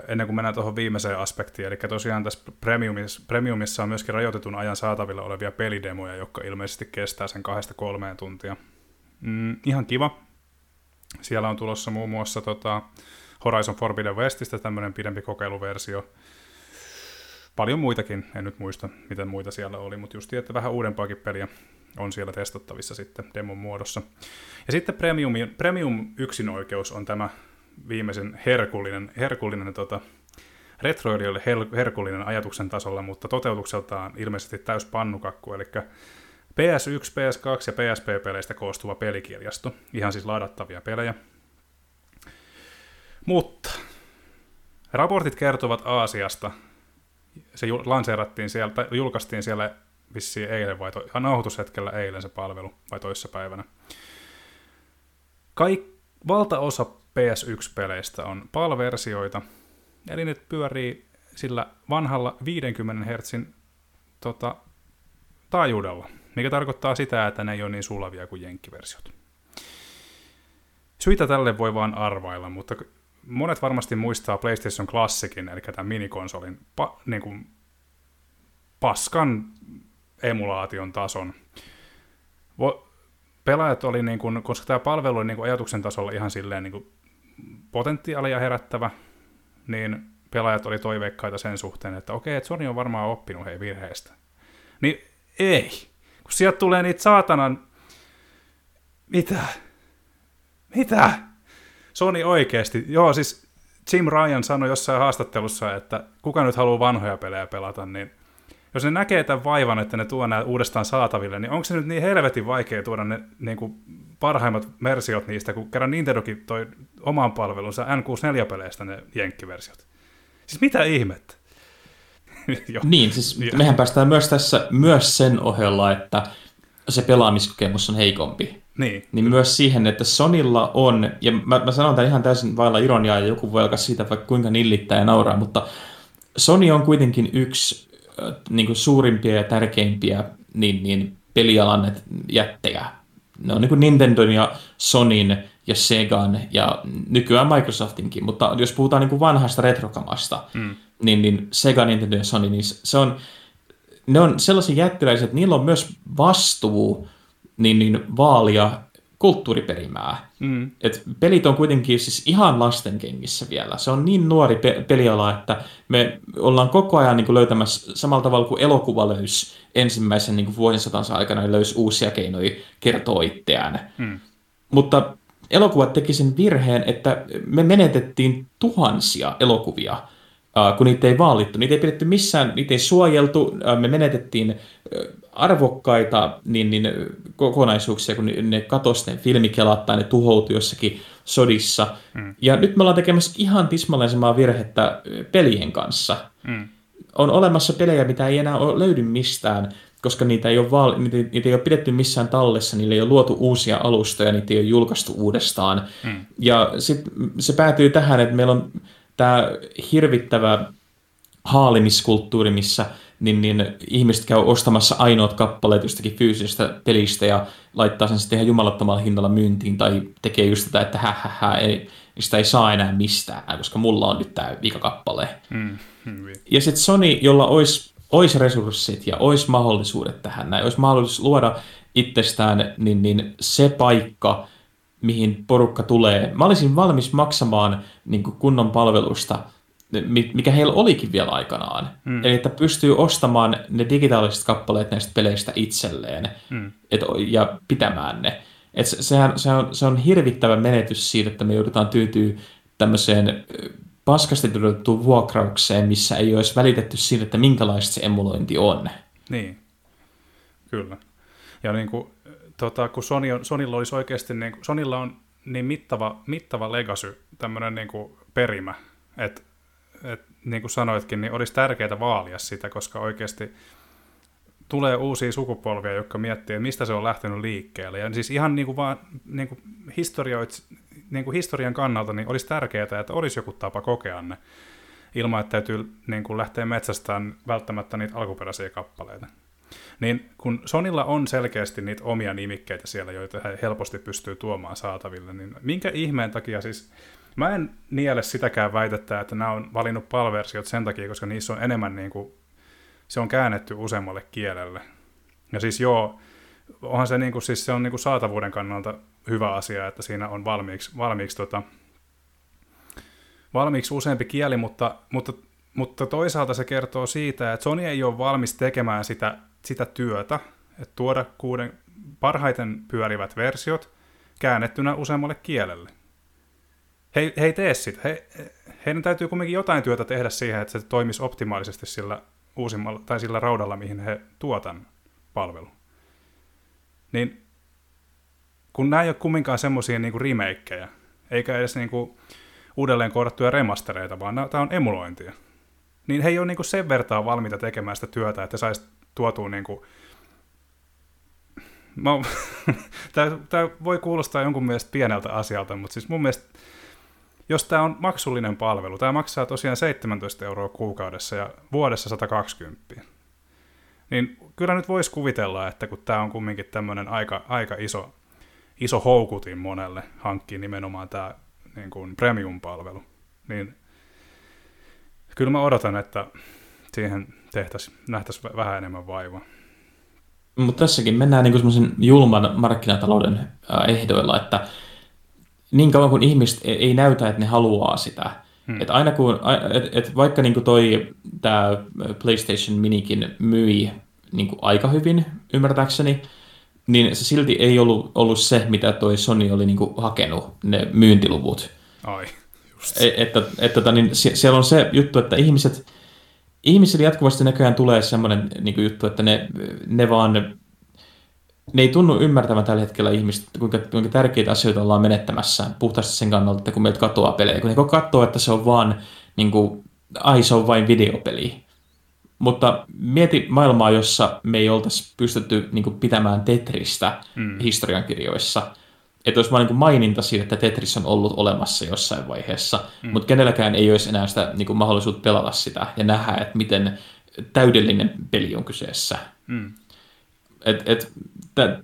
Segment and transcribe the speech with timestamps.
[0.09, 4.77] ennen kuin mennään tuohon viimeiseen aspektiin, eli tosiaan tässä Premiumissa, Premiumissa on myöskin rajoitetun ajan
[4.77, 8.57] saatavilla olevia pelidemoja, jotka ilmeisesti kestää sen kahdesta kolmeen tuntia.
[9.21, 10.19] Mm, ihan kiva.
[11.21, 12.83] Siellä on tulossa muun muassa tota,
[13.45, 16.09] Horizon Forbidden Westistä tämmöinen pidempi kokeiluversio,
[17.57, 21.49] paljon muitakin, en nyt muista, miten muita siellä oli, mutta just että vähän uudempaakin peliä
[21.99, 24.03] on siellä testattavissa sitten demon muodossa.
[24.67, 27.29] Ja sitten Premium, Premium yksinoikeus on tämä
[27.89, 30.01] viimeisen herkullinen, herkullinen tota,
[30.83, 35.65] retroilijoille her, herkullinen ajatuksen tasolla, mutta toteutukseltaan ilmeisesti täys pannukakku, eli
[36.61, 41.15] PS1, PS2 ja PSP-peleistä koostuva pelikirjasto, ihan siis ladattavia pelejä.
[43.27, 43.71] Mutta
[44.93, 46.51] raportit kertovat Aasiasta,
[47.55, 49.75] se lanseerattiin siellä, tai julkaistiin siellä
[50.15, 53.65] vissiin eilen vai to, nauhoitushetkellä eilen se palvelu vai toissapäivänä.
[55.55, 55.87] Kaik,
[56.29, 59.43] valtaosa PS1-peleistä on PAL-versioita,
[60.11, 63.33] eli ne pyörii sillä vanhalla 50 Hz
[64.21, 64.57] tota,
[65.51, 69.13] taajuudella, mikä tarkoittaa sitä, että ne ei ole niin sulavia kuin jenkkiversiot.
[70.99, 72.75] Syitä tälle voi vaan arvailla, mutta
[73.27, 77.47] monet varmasti muistaa PlayStation Classicin, eli tämän minikonsolin pa, niin kuin
[78.81, 79.45] paskan
[80.23, 81.35] emulaation tason.
[82.59, 82.89] Vo,
[83.45, 86.73] pelaajat oli, niin kuin, koska tämä palvelu oli niin kuin ajatuksen tasolla ihan silleen niin
[86.73, 86.93] kuin
[87.73, 88.91] potentiaalia herättävä,
[89.67, 94.13] niin pelaajat oli toiveikkaita sen suhteen, että okei, että Sony on varmaan oppinut hei virheestä.
[94.81, 94.99] Niin
[95.39, 95.96] ei.
[96.27, 97.61] Kun sieltä tulee niitä saatanan...
[99.07, 99.41] Mitä?
[100.75, 101.11] Mitä?
[101.93, 103.47] Sony oikeasti, joo siis
[103.93, 108.11] Jim Ryan sanoi jossain haastattelussa, että kuka nyt haluaa vanhoja pelejä pelata, niin
[108.75, 111.87] jos ne näkee tämän vaivan, että ne tuo nämä uudestaan saataville, niin onko se nyt
[111.87, 113.75] niin helvetin vaikea tuoda ne niin kuin
[114.21, 116.67] parhaimmat versiot niistä, kun kerran Nintendokin toi
[117.01, 119.87] oman palvelunsa N64-peleistä ne jenkkiversiot.
[120.47, 121.36] Siis mitä ihmettä?
[122.85, 123.59] niin, siis ja.
[123.59, 126.23] mehän päästään myös tässä myös sen ohella, että
[126.89, 128.63] se pelaamiskokemus on heikompi.
[128.79, 129.05] Niin.
[129.13, 133.19] Niin myös siihen, että Sonilla on, ja mä, mä sanon tämän ihan täysin vailla ironiaa,
[133.19, 135.67] ja joku voi alkaa siitä vaikka kuinka nillittää ja nauraa, mutta
[136.37, 137.89] Sony on kuitenkin yksi
[138.23, 141.93] äh, niin kuin suurimpia ja tärkeimpiä niin, niin pelialan
[142.29, 142.87] jättejä.
[143.43, 149.01] Ne on niin kuin Nintendon ja Sonin ja Segan ja nykyään Microsoftinkin, mutta jos puhutaan
[149.01, 150.77] niin kuin vanhasta retrokamasta, mm.
[151.03, 153.17] Niin, niin Sega, Nintendo ja Sony, niin se on,
[154.07, 157.09] ne on sellaisia jättiläisiä, että niillä on myös vastuu
[157.57, 158.81] niin, niin vaalia
[159.19, 160.31] kulttuuriperimää.
[160.39, 160.71] Mm.
[160.81, 163.77] Et pelit on kuitenkin siis ihan lastenkengissä vielä.
[163.77, 168.23] Se on niin nuori pe- peliala, että me ollaan koko ajan niin kuin löytämässä samalla
[168.23, 173.93] tavalla kuin elokuva löysi ensimmäisen niin kuin vuosisatansa aikana niin löysi uusia keinoja kertoa itseään.
[173.99, 174.21] Mm.
[174.71, 175.17] Mutta
[175.51, 180.03] elokuvat teki sen virheen, että me menetettiin tuhansia elokuvia,
[180.79, 181.59] kun niitä ei vaalittu.
[181.59, 184.55] Niitä ei pidetty missään, niitä ei suojeltu, me menetettiin
[185.33, 186.89] arvokkaita niin, niin,
[187.37, 191.87] kokonaisuuksia, kun ne katosi ne filmikelat tai ne tuhoutui jossakin sodissa.
[192.15, 192.35] Mm.
[192.41, 196.17] Ja nyt me ollaan tekemässä ihan tismalleen samaa virhettä pelien kanssa.
[196.47, 196.69] Mm.
[197.19, 201.49] On olemassa pelejä, mitä ei enää löydy mistään, koska niitä ei, ole vaali, niitä, niitä
[201.49, 205.13] ei ole pidetty missään tallessa, niille ei ole luotu uusia alustoja, niitä ei ole julkaistu
[205.17, 205.83] uudestaan.
[206.05, 206.27] Mm.
[206.39, 208.71] Ja sitten se päätyy tähän, että meillä on
[209.17, 209.51] tämä
[209.93, 210.73] hirvittävä
[211.45, 212.87] haalimiskulttuuri, missä
[213.21, 218.47] niin, niin ihmiset käy ostamassa ainoat kappaleet jostakin fyysisestä pelistä ja laittaa sen sitten ihan
[218.47, 222.73] jumalattomalla hinnalla myyntiin tai tekee just tätä, että hä, hä, hä ei, sitä ei saa
[222.73, 225.29] enää mistään, koska mulla on nyt tämä viikakappale.
[225.51, 225.79] Mm,
[226.51, 231.57] ja sitten Sony, jolla olisi, olisi resurssit ja olisi mahdollisuudet tähän, näin, olisi mahdollisuus luoda
[231.95, 234.49] itsestään niin, niin se paikka,
[235.03, 236.33] mihin porukka tulee.
[236.35, 239.39] Mä olisin valmis maksamaan niin kunnon palvelusta–
[240.35, 241.91] mikä heillä olikin vielä aikanaan.
[242.05, 242.25] Mm.
[242.25, 246.73] Eli että pystyy ostamaan ne digitaaliset kappaleet näistä peleistä itselleen mm.
[246.91, 248.43] et, ja pitämään ne.
[248.75, 252.35] Et se, sehän, se, on, se on hirvittävä menetys siitä, että me joudutaan tyytyä
[252.79, 253.45] tämmöiseen
[254.05, 258.91] paskasti toteutettuun vuokraukseen, missä ei olisi välitetty siitä, että minkälaista se emulointi on.
[259.31, 259.59] Niin,
[260.71, 260.97] kyllä.
[261.63, 262.07] Ja niin kuin,
[262.57, 267.75] tota, kun Sony on, Sonylla olisi oikeasti, niin Sonylla on niin mittava, mittava legacy, tämmöinen
[267.75, 268.75] niin kuin perimä,
[269.19, 269.43] että
[270.05, 273.53] et, niin kuin sanoitkin, niin olisi tärkeää vaalia sitä, koska oikeasti
[274.69, 277.99] tulee uusia sukupolvia, jotka miettii, mistä se on lähtenyt liikkeelle.
[277.99, 279.61] Ja siis ihan niin kuin vaan niin kuin
[281.11, 284.39] niin kuin historian kannalta niin olisi tärkeää, että olisi joku tapa kokea ne,
[285.15, 289.27] ilman että täytyy niin kuin lähteä metsästään välttämättä niitä alkuperäisiä kappaleita.
[290.01, 295.33] Niin kun Sonilla on selkeästi niitä omia nimikkeitä siellä, joita he helposti pystyy tuomaan saataville,
[295.33, 296.93] niin minkä ihmeen takia siis
[297.37, 301.63] Mä en niele sitäkään väitettä, että nämä on valinnut palversiot sen takia, koska niissä on
[301.63, 302.33] enemmän niin kuin,
[303.09, 304.81] se on käännetty useammalle kielelle.
[305.53, 306.21] Ja siis joo,
[306.83, 308.95] onhan se, niin kuin, siis se on niin kuin saatavuuden kannalta
[309.31, 311.63] hyvä asia, että siinä on valmiiksi, valmiiksi, tota,
[313.55, 315.33] valmiiksi useampi kieli, mutta, mutta,
[315.75, 320.93] mutta toisaalta se kertoo siitä, että Sony ei ole valmis tekemään sitä, sitä työtä, että
[320.97, 321.73] tuoda kuuden
[322.21, 323.91] parhaiten pyörivät versiot
[324.41, 325.91] käännettynä useammalle kielelle
[327.17, 328.01] he, he ei tee sitä.
[328.05, 328.27] He,
[328.87, 332.23] heidän täytyy kuitenkin jotain työtä tehdä siihen, että se toimisi optimaalisesti sillä
[332.57, 334.87] uusimmalla, tai sillä raudalla, mihin he tuotan
[335.35, 335.69] palvelu.
[337.13, 337.43] Niin
[338.73, 340.89] kun nämä ei ole kumminkaan semmoisia niin remakeja,
[341.31, 342.17] eikä edes niin kuin
[342.77, 345.33] uudelleen koodattuja remastereita, vaan tämä on emulointia,
[346.07, 348.83] niin he ei ole niin kuin sen vertaa valmiita tekemään sitä työtä, että saisi
[349.17, 349.81] tuotua niin kuin
[353.49, 356.59] tämä voi kuulostaa jonkun mielestä pieneltä asialta, mutta siis mun mielestä
[357.49, 362.95] jos tämä on maksullinen palvelu, tämä maksaa tosiaan 17 euroa kuukaudessa ja vuodessa 120,
[364.11, 368.15] niin kyllä nyt voisi kuvitella, että kun tämä on kumminkin tämmöinen aika, aika iso,
[368.81, 371.35] iso houkutin monelle hankkia nimenomaan tämä
[371.77, 373.03] niin kuin premium-palvelu,
[373.49, 373.75] niin
[375.37, 376.27] kyllä mä odotan, että
[376.95, 379.41] siihen tehtäisiin, nähtäisiin vähän enemmän vaivaa.
[380.57, 383.41] Mutta tässäkin mennään niin semmoisen julman markkinatalouden
[383.89, 384.67] ehdoilla, että
[385.71, 388.31] niin kauan kuin ihmiset ei näytä, että ne haluaa sitä.
[388.67, 388.81] Hmm.
[388.81, 389.41] Et aina kun,
[389.75, 391.85] et, et vaikka niin toi tämä
[392.23, 393.91] PlayStation Minikin myi
[394.33, 396.23] niin aika hyvin, ymmärtääkseni,
[396.87, 401.71] niin se silti ei ollut, ollut se, mitä toi Sony oli niin hakenut, ne myyntiluvut.
[402.05, 402.27] Ai,
[402.75, 403.01] just.
[403.01, 405.87] Et, että, että, tota, niin siellä on se juttu, että ihmiset,
[406.67, 409.49] ihmisille jatkuvasti näköjään tulee semmoinen niin juttu, että ne,
[409.87, 410.33] ne vaan
[411.73, 416.31] ne ei tunnu ymmärtävän tällä hetkellä ihmiset, kuinka, kuinka tärkeitä asioita ollaan menettämässä puhtaasti sen
[416.31, 417.61] kannalta, että kun meiltä katoaa pelejä.
[417.61, 419.01] Kun ne katsoo, että se on vaan
[419.37, 419.85] niin kuin,
[420.21, 421.65] ai se on vain videopeli.
[422.39, 427.59] Mutta mieti maailmaa, jossa me ei oltaisi pystytty niin kuin, pitämään Tetristä mm.
[427.59, 428.63] historiankirjoissa.
[429.27, 433.11] Että olisi vain niin maininta siitä, että Tetris on ollut olemassa jossain vaiheessa, mm.
[433.11, 436.99] mutta kenelläkään ei olisi enää sitä niin kuin, mahdollisuutta pelata sitä ja nähdä, että miten
[437.53, 439.19] täydellinen peli on kyseessä.
[439.47, 439.73] Mm.
[440.65, 441.13] Et, et,